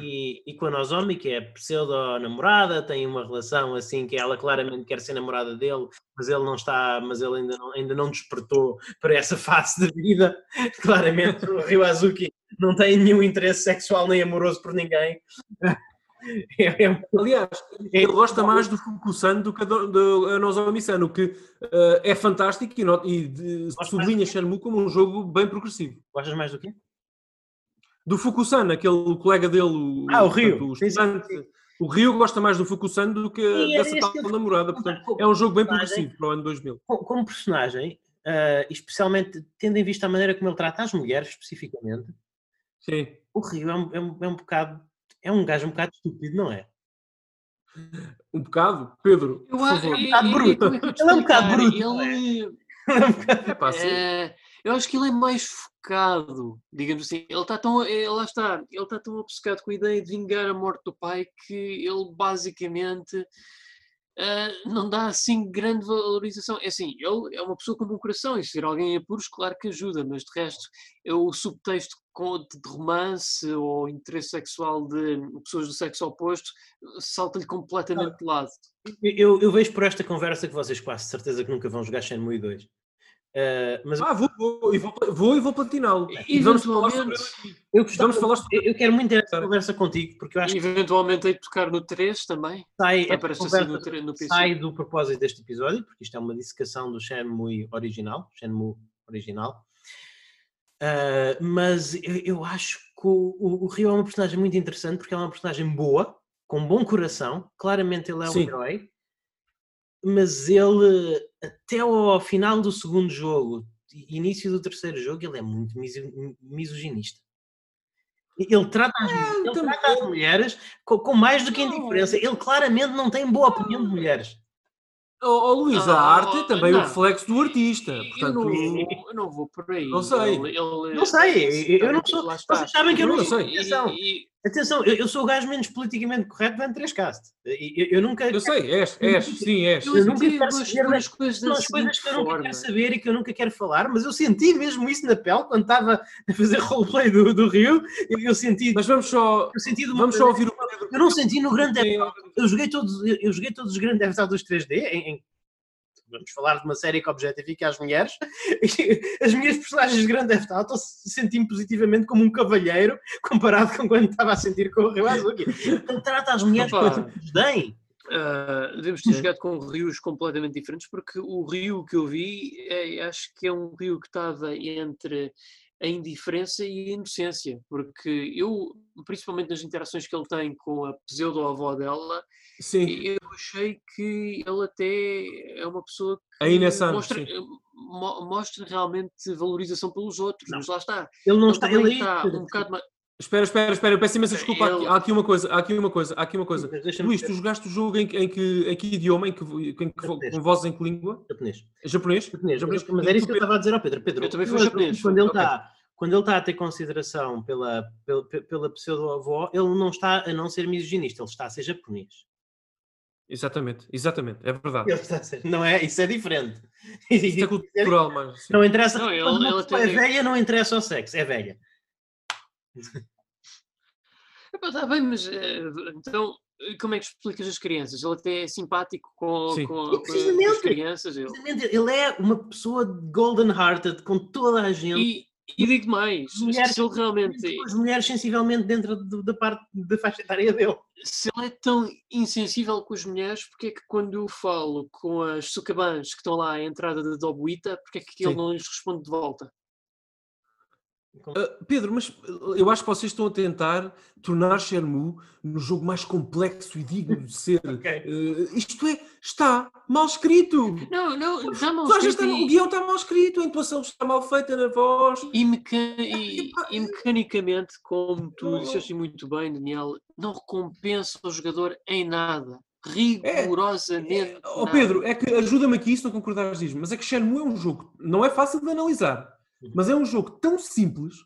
e, 0.00 0.42
e 0.46 0.54
com 0.54 0.66
a 0.66 0.70
Nozomi, 0.70 1.16
que 1.16 1.28
é 1.28 1.40
pseudo-namorada, 1.40 2.82
tem 2.82 3.06
uma 3.06 3.24
relação 3.24 3.74
assim 3.74 4.06
que 4.06 4.16
ela 4.16 4.36
claramente 4.36 4.86
quer 4.86 5.00
ser 5.00 5.12
namorada 5.12 5.54
dele, 5.54 5.88
mas 6.16 6.28
ele 6.28 6.42
não 6.44 6.54
está, 6.54 7.00
mas 7.02 7.20
ele 7.20 7.36
ainda 7.36 7.58
não, 7.58 7.72
ainda 7.74 7.94
não 7.94 8.10
despertou 8.10 8.78
para 9.00 9.14
essa 9.14 9.36
fase 9.38 9.86
da 9.86 9.92
vida. 9.94 10.36
Claramente 10.80 11.44
o 11.44 11.60
Ryo 11.60 11.84
Azuki 11.84 12.32
não 12.58 12.74
tem 12.74 12.96
nenhum 12.96 13.22
interesse 13.22 13.62
sexual 13.62 14.08
nem 14.08 14.22
amoroso 14.22 14.62
por 14.62 14.72
ninguém. 14.72 15.20
É, 16.58 16.84
é, 16.84 17.02
Aliás, 17.16 17.48
é, 17.92 18.02
ele 18.02 18.12
gosta 18.12 18.42
mais 18.42 18.66
do 18.66 18.76
Fukusan 18.76 19.40
do 19.40 19.52
que 19.52 19.64
do, 19.64 19.86
do 19.86 20.38
Nozomi-san, 20.40 20.98
o 21.04 21.08
que 21.08 21.26
uh, 21.26 22.00
é 22.02 22.12
fantástico 22.12 22.74
e, 22.76 22.82
not, 22.82 23.08
e 23.08 23.70
sublinha 23.84 24.26
Shenmue 24.26 24.58
como 24.58 24.78
um 24.78 24.88
jogo 24.88 25.22
bem 25.22 25.46
progressivo. 25.46 25.96
Gostas 26.12 26.34
mais 26.34 26.50
do 26.50 26.58
quê? 26.58 26.74
Do 28.08 28.16
Fukusan, 28.16 28.72
aquele 28.72 29.16
colega 29.18 29.50
dele. 29.50 30.06
Ah, 30.10 30.24
o 30.24 30.28
Rio. 30.28 30.58
Portanto, 30.58 30.82
o, 30.82 30.86
estudante, 30.86 31.48
o 31.78 31.86
Rio 31.86 32.16
gosta 32.16 32.40
mais 32.40 32.56
do 32.56 32.64
Fukusan 32.64 33.12
do 33.12 33.30
que 33.30 33.42
e 33.42 33.76
dessa 33.76 33.98
é 33.98 34.00
tal 34.00 34.14
namorada. 34.32 34.72
Portanto, 34.72 35.16
é 35.20 35.26
um 35.26 35.34
jogo 35.34 35.54
bem 35.54 35.66
progressivo 35.66 36.16
para 36.16 36.28
o 36.28 36.30
ano 36.30 36.42
2000. 36.42 36.80
Como 36.86 37.26
personagem, 37.26 38.00
uh, 38.26 38.64
especialmente 38.70 39.44
tendo 39.58 39.76
em 39.76 39.84
vista 39.84 40.06
a 40.06 40.08
maneira 40.08 40.34
como 40.34 40.48
ele 40.48 40.56
trata 40.56 40.82
as 40.82 40.94
mulheres, 40.94 41.28
especificamente, 41.28 42.06
Sim. 42.80 43.08
o 43.34 43.40
Rio 43.40 43.68
é 43.68 43.74
um, 43.74 43.90
é 43.94 44.00
um, 44.00 44.18
é 44.22 44.28
um 44.28 44.36
bocado. 44.36 44.80
É 45.22 45.30
um 45.30 45.44
gajo 45.44 45.66
um 45.66 45.70
bocado 45.70 45.92
estúpido, 45.92 46.34
não 46.34 46.50
é? 46.50 46.66
Um 48.32 48.40
bocado? 48.40 48.96
Pedro, 49.02 49.40
por 49.50 49.58
favor. 49.58 49.94
É 49.94 49.96
um 49.98 50.04
bocado 50.04 50.30
bruto. 50.30 50.64
Ele 50.64 51.10
é 51.10 51.14
um 51.14 51.20
bocado 51.20 51.56
bruto. 51.56 52.02
Ele... 52.02 52.58
É, 53.48 53.54
pá, 53.54 53.70
é, 53.76 54.34
eu 54.64 54.72
acho 54.72 54.88
que 54.88 54.96
ele 54.96 55.08
é 55.08 55.12
mais 55.12 55.50
focado, 55.88 56.60
digamos 56.72 57.06
assim. 57.06 57.26
Ele 57.28 57.40
está 57.40 57.56
tão, 57.56 57.82
ele, 57.82 58.08
lá 58.08 58.24
está, 58.24 58.62
ele 58.70 58.82
está 58.82 59.00
tão 59.00 59.16
obcecado 59.16 59.62
com 59.62 59.70
a 59.70 59.74
ideia 59.74 60.02
de 60.02 60.10
vingar 60.10 60.48
a 60.48 60.54
morte 60.54 60.82
do 60.84 60.94
pai 60.94 61.26
que 61.46 61.54
ele 61.54 62.12
basicamente 62.14 63.16
uh, 63.16 64.68
não 64.68 64.90
dá 64.90 65.06
assim 65.06 65.50
grande 65.50 65.86
valorização. 65.86 66.58
É 66.60 66.68
assim, 66.68 66.94
ele 66.98 67.34
é 67.34 67.42
uma 67.42 67.56
pessoa 67.56 67.76
com 67.76 67.86
bom 67.86 67.98
coração 67.98 68.38
e 68.38 68.44
ser 68.44 68.64
alguém 68.64 68.94
em 68.94 68.96
apuros, 68.98 69.28
claro 69.28 69.56
que 69.58 69.68
ajuda, 69.68 70.04
mas 70.04 70.22
de 70.22 70.40
resto, 70.40 70.68
é 71.04 71.14
o 71.14 71.32
subtexto 71.32 71.96
de 72.52 72.68
romance 72.68 73.48
ou 73.52 73.88
interesse 73.88 74.30
sexual 74.30 74.88
de 74.88 75.20
pessoas 75.44 75.68
do 75.68 75.72
sexo 75.72 76.04
oposto 76.04 76.50
salta-lhe 76.98 77.46
completamente 77.46 78.18
de 78.18 78.24
lado. 78.24 78.48
Eu, 79.00 79.40
eu, 79.40 79.52
vejo 79.52 79.72
por 79.72 79.84
esta 79.84 80.02
conversa 80.02 80.48
que 80.48 80.54
vocês 80.54 80.80
quase 80.80 81.08
certeza 81.08 81.44
que 81.44 81.50
nunca 81.50 81.68
vão 81.68 81.84
jogar 81.84 82.02
Shenmue 82.02 82.40
2. 82.40 82.68
Uh, 83.36 83.80
mas... 83.84 84.00
Ah, 84.00 84.14
vou, 84.14 84.28
vou, 84.38 84.74
e 84.74 84.78
vou, 84.78 84.94
vou, 85.12 85.36
e 85.36 85.40
vou 85.40 85.52
platiná-lo. 85.52 86.08
E 86.26 86.40
vamos 86.40 86.64
falar 86.64 86.90
sobre 86.90 87.14
eu, 87.72 87.84
gostava, 87.84 88.12
falar 88.12 88.36
sobre... 88.36 88.68
eu 88.68 88.74
quero 88.74 88.92
muito 88.92 89.10
ter 89.10 89.22
essa 89.22 89.40
conversa 89.40 89.74
contigo, 89.74 90.18
porque 90.18 90.38
eu 90.38 90.42
acho 90.42 90.54
e 90.54 90.58
eventualmente 90.58 91.26
hei 91.26 91.34
de 91.34 91.40
tocar 91.40 91.70
no 91.70 91.80
3 91.80 92.26
também. 92.26 92.64
Sai, 92.80 93.06
assim 93.10 93.64
no, 93.66 94.02
no 94.02 94.16
sai 94.16 94.54
do 94.54 94.72
propósito 94.72 95.20
deste 95.20 95.42
episódio, 95.42 95.84
porque 95.84 96.04
isto 96.04 96.16
é 96.16 96.20
uma 96.20 96.34
dissecação 96.34 96.90
do 96.90 97.00
Shenmue 97.00 97.68
original, 97.70 98.28
Shenmue 98.34 98.74
original. 99.06 99.64
Uh, 100.82 101.42
mas 101.44 101.94
eu, 101.94 102.16
eu, 102.24 102.44
acho 102.44 102.78
que 102.78 103.06
o, 103.06 103.36
o, 103.38 103.64
o 103.64 103.66
Rio 103.66 103.90
é 103.90 103.92
uma 103.92 104.04
personagem 104.04 104.38
muito 104.38 104.56
interessante 104.56 104.98
porque 104.98 105.12
ela 105.12 105.24
é 105.24 105.26
uma 105.26 105.30
personagem 105.30 105.68
boa, 105.68 106.16
com 106.46 106.66
bom 106.66 106.84
coração. 106.84 107.50
Claramente 107.58 108.10
ele 108.10 108.24
é 108.24 108.28
um 108.28 108.32
Sim. 108.32 108.42
herói 108.46 108.88
mas 110.02 110.48
ele, 110.48 111.20
até 111.42 111.80
ao 111.80 112.20
final 112.20 112.60
do 112.60 112.72
segundo 112.72 113.08
jogo, 113.08 113.66
início 113.92 114.50
do 114.50 114.60
terceiro 114.60 114.98
jogo, 114.98 115.24
ele 115.24 115.38
é 115.38 115.42
muito 115.42 115.74
misoginista. 116.40 117.20
Ele 118.38 118.66
trata 118.66 118.92
as, 119.00 119.10
é, 119.10 119.40
ele 119.40 119.52
trata 119.52 119.92
as 119.92 120.00
mulheres 120.00 120.58
com, 120.84 120.98
com, 120.98 121.14
mais 121.14 121.44
do 121.44 121.52
que 121.52 121.62
indiferença. 121.62 122.16
Ele 122.16 122.36
claramente 122.36 122.92
não 122.92 123.10
tem 123.10 123.30
boa 123.30 123.48
opinião 123.48 123.82
de 123.82 123.88
mulheres. 123.88 124.38
Oh, 125.20 125.50
oh, 125.50 125.52
Luís, 125.54 125.86
Ah, 125.88 125.94
a 125.94 126.14
arte 126.14 126.36
é 126.38 126.42
também 126.44 126.70
não. 126.70 126.78
o 126.78 126.82
reflexo 126.84 127.26
do 127.26 127.40
artista. 127.40 127.90
eu, 127.92 128.04
Portanto, 128.10 128.34
não 128.34 128.42
vou, 128.44 128.88
eu 129.08 129.14
não 129.14 129.30
vou 129.30 129.48
por 129.48 129.68
aí. 129.74 129.88
Não 129.90 130.02
sei. 130.02 130.34
Ele- 130.36 130.48
ele- 130.56 130.94
Não 130.94 131.04
sei, 131.06 131.74
eu- 131.76 131.86
eu 131.88 131.92
não 131.92 132.02
sou-. 132.06 132.22
Vocês 132.24 132.70
sabem 132.70 132.94
que 132.94 133.02
eu 133.02 133.06
Eu 133.06 133.08
não 133.10 133.16
não 133.16 133.24
sou. 133.24 133.38
sei. 133.40 133.48
Atenção, 133.58 133.88
E- 133.90 133.94
e- 134.22 134.28
atenção 134.46 134.84
eu, 134.84 134.94
eu 134.94 135.08
sou 135.08 135.24
o 135.24 135.26
gajo 135.26 135.48
menos 135.48 135.66
politicamente 135.66 136.28
correto 136.28 136.58
da 136.58 136.68
N3Cast. 136.68 137.20
Eu, 137.44 137.52
eu, 137.76 137.86
eu 137.92 138.02
nunca. 138.02 138.30
eu 138.30 138.40
sei, 138.40 138.70
és, 138.70 138.96
és, 139.00 139.24
sim, 139.24 139.64
és. 139.66 139.84
Eu 139.86 139.96
Eu 139.96 140.04
nunca 140.06 140.20
quero 140.30 140.52
saber 140.52 140.82
pôr 140.84 140.90
das- 140.92 140.98
as 140.98 141.08
coisas 141.08 141.40
São 141.40 141.48
da 141.48 141.54
as 141.58 141.66
coisas 141.66 141.98
que 141.98 142.08
eu 142.08 142.12
nunca 142.12 142.24
forma. 142.30 142.42
quero 142.42 142.54
saber 142.54 142.92
e 142.92 142.98
que 143.00 143.08
eu 143.08 143.12
nunca 143.12 143.32
quero 143.32 143.50
falar, 143.50 143.88
mas 143.88 144.04
eu 144.04 144.12
senti 144.12 144.54
mesmo 144.54 144.88
isso 144.88 145.04
na 145.04 145.16
pele 145.16 145.42
quando 145.48 145.62
estava 145.62 146.00
a 146.28 146.32
fazer 146.32 146.58
roleplay 147.02 147.10
do, 147.10 147.34
do 147.34 147.48
Rio. 147.48 147.82
Eu, 148.08 148.20
eu 148.20 148.34
senti. 148.36 148.72
Mas 148.72 148.86
vamos 148.86 149.06
só, 149.06 149.50
eu 149.52 149.96
vamos 149.96 150.16
só 150.16 150.28
ouvir 150.28 150.46
o. 150.46 150.52
Eu 150.92 150.98
não 150.98 151.10
senti 151.10 151.40
no 151.40 151.52
grande 151.52 151.80
eu 152.36 152.48
joguei 152.48 152.68
todos, 152.68 153.04
eu 153.20 153.32
joguei 153.32 153.52
todos 153.52 153.72
os 153.72 153.78
grandes 153.78 153.98
Theft 154.00 154.18
Autos 154.18 154.42
3D 154.44 154.72
em, 154.72 155.10
em- 155.10 155.22
vamos 156.10 156.30
falar 156.30 156.56
de 156.56 156.64
uma 156.64 156.74
série 156.74 157.02
que 157.02 157.10
objetifica 157.10 157.68
as 157.68 157.78
mulheres 157.78 158.12
as 159.22 159.34
minhas 159.34 159.58
personagens 159.58 160.00
de 160.00 160.06
Grande 160.06 160.28
Theft 160.28 160.50
Auto 160.50 160.74
senti-me 160.76 161.46
positivamente 161.46 162.06
como 162.06 162.24
um 162.24 162.32
cavalheiro 162.32 162.98
comparado 163.22 163.76
com 163.76 163.86
quando 163.86 164.10
estava 164.10 164.32
a 164.32 164.36
sentir 164.36 164.70
com 164.70 164.82
o 164.82 164.92
Rio 164.92 165.06
Azuki. 165.06 165.44
Então 165.66 166.00
trata 166.00 166.32
as 166.32 166.42
mulheres 166.42 166.72
Opa. 166.72 167.02
com 167.02 167.18
desdém. 167.18 167.76
Ah, 168.10 168.72
devemos 168.76 169.02
ter 169.02 169.12
jogado 169.12 169.36
com 169.36 169.58
rios 169.58 170.00
completamente 170.00 170.54
diferentes, 170.54 170.88
porque 170.88 171.18
o 171.18 171.44
rio 171.44 171.84
que 171.84 171.94
eu 171.96 172.06
vi, 172.06 172.52
é, 172.68 173.02
acho 173.02 173.30
que 173.36 173.46
é 173.46 173.52
um 173.52 173.74
rio 173.78 174.00
que 174.00 174.06
estava 174.06 174.56
entre 174.56 175.32
a 175.80 175.86
indiferença 175.86 176.64
e 176.64 176.90
a 176.90 176.94
inocência, 176.94 177.60
porque 177.68 178.32
eu, 178.36 178.74
principalmente 179.04 179.50
nas 179.50 179.62
interações 179.62 180.06
que 180.06 180.14
ele 180.16 180.26
tem 180.28 180.54
com 180.56 180.84
a 180.84 180.92
pseudo-avó 181.06 181.74
dela, 181.74 182.22
Sim, 182.60 182.86
eu 182.88 183.18
achei 183.32 183.80
que 183.94 184.42
ele 184.44 184.64
até 184.64 185.60
é 185.60 185.66
uma 185.66 185.82
pessoa 185.84 186.20
que 186.40 186.70
Santos, 186.72 187.08
mostra, 187.08 187.26
mostra 188.26 188.66
realmente 188.66 189.12
valorização 189.36 189.92
pelos 189.92 190.18
outros, 190.18 190.50
Não. 190.50 190.58
mas 190.58 190.66
lá 190.66 190.78
está. 190.78 191.08
Ele 191.24 191.38
não 191.38 191.48
Ele 191.48 191.54
está. 191.54 191.70
Ele 191.70 191.94
está 191.94 192.24
um 192.26 192.40
bocado 192.40 192.70
mais. 192.70 192.84
Espera, 193.20 193.44
espera, 193.44 193.72
espera, 193.72 193.94
eu 193.94 193.98
peço 193.98 194.16
imensa 194.16 194.34
desculpa. 194.36 194.64
Há 194.64 194.68
aqui, 194.68 194.76
Ele- 194.76 194.86
há 194.88 194.96
aqui 194.96 195.12
uma 195.12 195.24
coisa, 195.24 195.48
há 195.52 195.58
aqui 195.58 195.74
uma 195.74 195.90
coisa, 195.90 196.14
há 196.16 196.22
aqui 196.22 196.36
uma 196.36 196.46
coisa. 196.46 196.70
Luís, 197.02 197.22
tu 197.22 197.32
jogaste 197.34 197.66
o 197.66 197.70
jogo 197.70 197.96
em, 197.96 198.06
que- 198.06 198.16
em 198.18 198.28
que, 198.28 198.64
em 198.68 198.76
que 198.76 198.86
idioma, 198.94 199.28
em 199.28 199.32
que, 199.32 199.42
em 199.44 199.74
que, 199.90 200.02
Japonês. 200.02 200.34
com 200.34 200.40
vozes 200.42 200.64
em 200.64 200.72
que 200.72 200.82
língua? 200.84 201.24
Japonês. 201.30 201.64
Japonês? 201.84 202.24
Japonês, 202.26 202.60
Japonês. 202.60 202.82
Mas, 202.84 202.96
mas 202.96 203.06
era 203.06 203.16
isso 203.18 203.26
que 203.26 203.32
eu 203.32 203.36
estava 203.36 203.54
a 203.54 203.58
dizer 203.58 203.74
ao 203.74 203.80
Pedro. 203.80 204.00
Pedro, 204.02 204.24
Eu 204.24 204.28
também 204.30 204.46
fui 204.46 204.58
japonês. 204.58 205.00
Quando 205.02 205.18
ele 205.18 205.26
está. 205.28 205.70
Quando 205.96 206.12
ele 206.12 206.20
está 206.20 206.36
a 206.36 206.40
ter 206.40 206.54
consideração 206.54 207.42
pela, 207.42 207.84
pela, 208.06 208.24
pela 208.24 208.70
pseudo-avó, 208.72 209.50
ele 209.52 209.64
não 209.64 209.88
está 209.88 210.22
a 210.24 210.32
não 210.32 210.48
ser 210.48 210.68
misoginista, 210.68 211.22
ele 211.22 211.28
está 211.28 211.46
a 211.46 211.50
ser 211.50 211.62
japonês. 211.64 212.06
Exatamente, 213.28 213.86
exatamente, 213.92 214.38
é 214.42 214.52
verdade. 214.52 214.90
Ele 214.90 215.00
está 215.00 215.16
a 215.16 215.22
ser, 215.22 215.40
não 215.44 215.62
é? 215.62 215.84
Isso 215.84 216.00
é 216.00 216.06
diferente. 216.06 216.62
Isto 217.10 217.44
é 217.44 217.46
cultural, 217.48 218.10
mas. 218.10 218.46
sim. 218.46 218.52
Não 218.52 218.64
interessa. 218.64 218.98
Não, 218.98 219.10
ele- 219.12 219.20
ele 219.48 219.60
até- 219.60 219.82
é 219.82 219.86
velha, 219.88 220.22
não 220.22 220.34
interessa 220.36 220.76
o 220.76 220.80
sexo, 220.80 221.16
é 221.16 221.24
velha. 221.24 221.58
Está 224.62 224.86
bem, 224.86 225.02
mas 225.02 225.28
eh, 225.28 225.60
então 225.96 226.34
eh, 226.60 226.76
como 226.80 226.94
é 226.94 226.98
que 226.98 227.04
explicas 227.04 227.46
as 227.46 227.58
crianças? 227.58 228.02
Ele 228.02 228.14
até 228.14 228.42
é 228.44 228.48
simpático 228.48 229.10
com, 229.14 229.50
Sim. 229.50 229.66
com, 229.66 229.74
com- 229.90 230.14
E 230.14 230.44
com 230.46 230.50
as 230.50 230.60
crianças. 230.60 231.16
Ele. 231.16 231.28
Ele 231.46 231.92
é 231.92 232.10
uma 232.18 232.48
pessoa 232.48 232.84
golden-hearted 232.84 234.02
com 234.02 234.18
toda 234.18 234.62
a 234.62 234.72
gente. 234.72 234.98
E, 235.00 235.26
e 235.56 235.66
digo 235.66 235.90
mais, 235.90 236.32
Mulheres- 236.40 236.72
se 236.72 236.80
ele 236.80 236.94
realmente 236.94 237.56
com 237.56 237.64
as 237.64 237.74
mulheres 237.74 238.06
sensivelmente 238.06 238.64
dentro 238.64 238.96
do- 238.96 239.22
da 239.22 239.34
parte 239.34 239.64
da 239.74 239.98
faixa 239.98 240.22
etária 240.22 240.52
dele. 240.52 240.76
se 241.04 241.28
ele 241.36 241.46
é 241.46 241.50
tão 241.50 241.88
insensível 242.10 242.82
com 242.82 242.94
as 242.94 243.04
mulheres, 243.04 243.44
porque 243.50 243.66
é 243.68 243.70
que 243.70 243.82
quando 243.86 244.14
eu 244.14 244.28
falo 244.28 244.88
com 244.90 245.22
as 245.22 245.50
sucabãs 245.52 246.08
que 246.10 246.16
estão 246.20 246.34
lá 246.36 246.52
à 246.52 246.62
entrada 246.62 247.02
da 247.02 247.16
Dobuita, 247.16 247.78
porque 247.84 247.98
é 247.98 248.00
que 248.00 248.24
ele 248.24 248.32
Sim. 248.32 248.36
não 248.36 248.52
lhes 248.52 248.66
responde 248.66 249.04
de 249.04 249.10
volta? 249.10 249.52
Ah, 251.36 251.64
Pedro, 251.66 251.92
mas 251.92 252.08
uh, 252.10 252.54
eu 252.56 252.70
acho 252.70 252.82
que 252.82 252.88
vocês 252.88 253.10
estão 253.12 253.26
a 253.26 253.30
tentar 253.30 253.94
tornar 254.22 254.58
Shenmue 254.60 255.14
no 255.42 255.58
jogo 255.58 255.84
mais 255.84 256.04
complexo 256.04 256.78
e 256.78 256.82
digno 256.84 257.16
de 257.26 257.32
ser. 257.34 257.60
Ok. 257.66 258.02
Uh, 258.06 258.56
isto 258.56 258.86
é, 258.86 259.00
está 259.20 259.70
mal 259.88 260.06
escrito. 260.06 260.76
Não, 260.90 261.16
não, 261.16 261.50
está 261.52 261.72
mal 261.72 261.86
escrito 261.88 262.22
está- 262.22 262.26
o 262.26 262.46
guião 262.46 262.64
está 262.66 262.80
mal 262.86 262.96
escrito, 262.96 263.40
a 263.40 263.44
intuação 263.44 263.80
está 263.80 264.04
mal 264.04 264.22
feita 264.22 264.56
na 264.56 264.68
voz. 264.68 265.20
e, 265.32 265.44
meca- 265.44 265.76
e- 265.76 266.50
e 266.70 266.80
mecanicamente, 266.80 267.74
como 267.82 268.30
tu 268.36 268.60
disseste 268.60 268.94
muito 268.94 269.26
bem, 269.28 269.52
Daniel, 269.52 269.94
não 270.16 270.32
recompensa 270.32 271.18
o 271.22 271.30
jogador 271.30 271.76
em 271.86 272.08
nada. 272.08 272.58
É, 272.86 272.90
Rigorosamente. 273.42 274.38
Ó 274.44 274.60
nada. 274.64 274.70
Pedro, 274.70 275.04
é 275.04 275.14
que 275.14 275.32
ajuda-me 275.34 275.76
aqui 275.76 275.96
se 275.96 276.04
não 276.04 276.10
concordares 276.12 276.60
disso, 276.60 276.76
mas 276.78 276.92
é 276.92 276.96
que 276.96 277.04
Shenmue 277.04 277.38
é 277.40 277.42
um 277.42 277.56
jogo, 277.56 277.92
não 277.98 278.24
é 278.24 278.30
fácil 278.30 278.60
de 278.60 278.70
analisar, 278.70 279.36
mas 279.74 279.88
é 279.88 279.94
um 279.94 280.04
jogo 280.04 280.30
tão 280.30 280.58
simples 280.58 281.16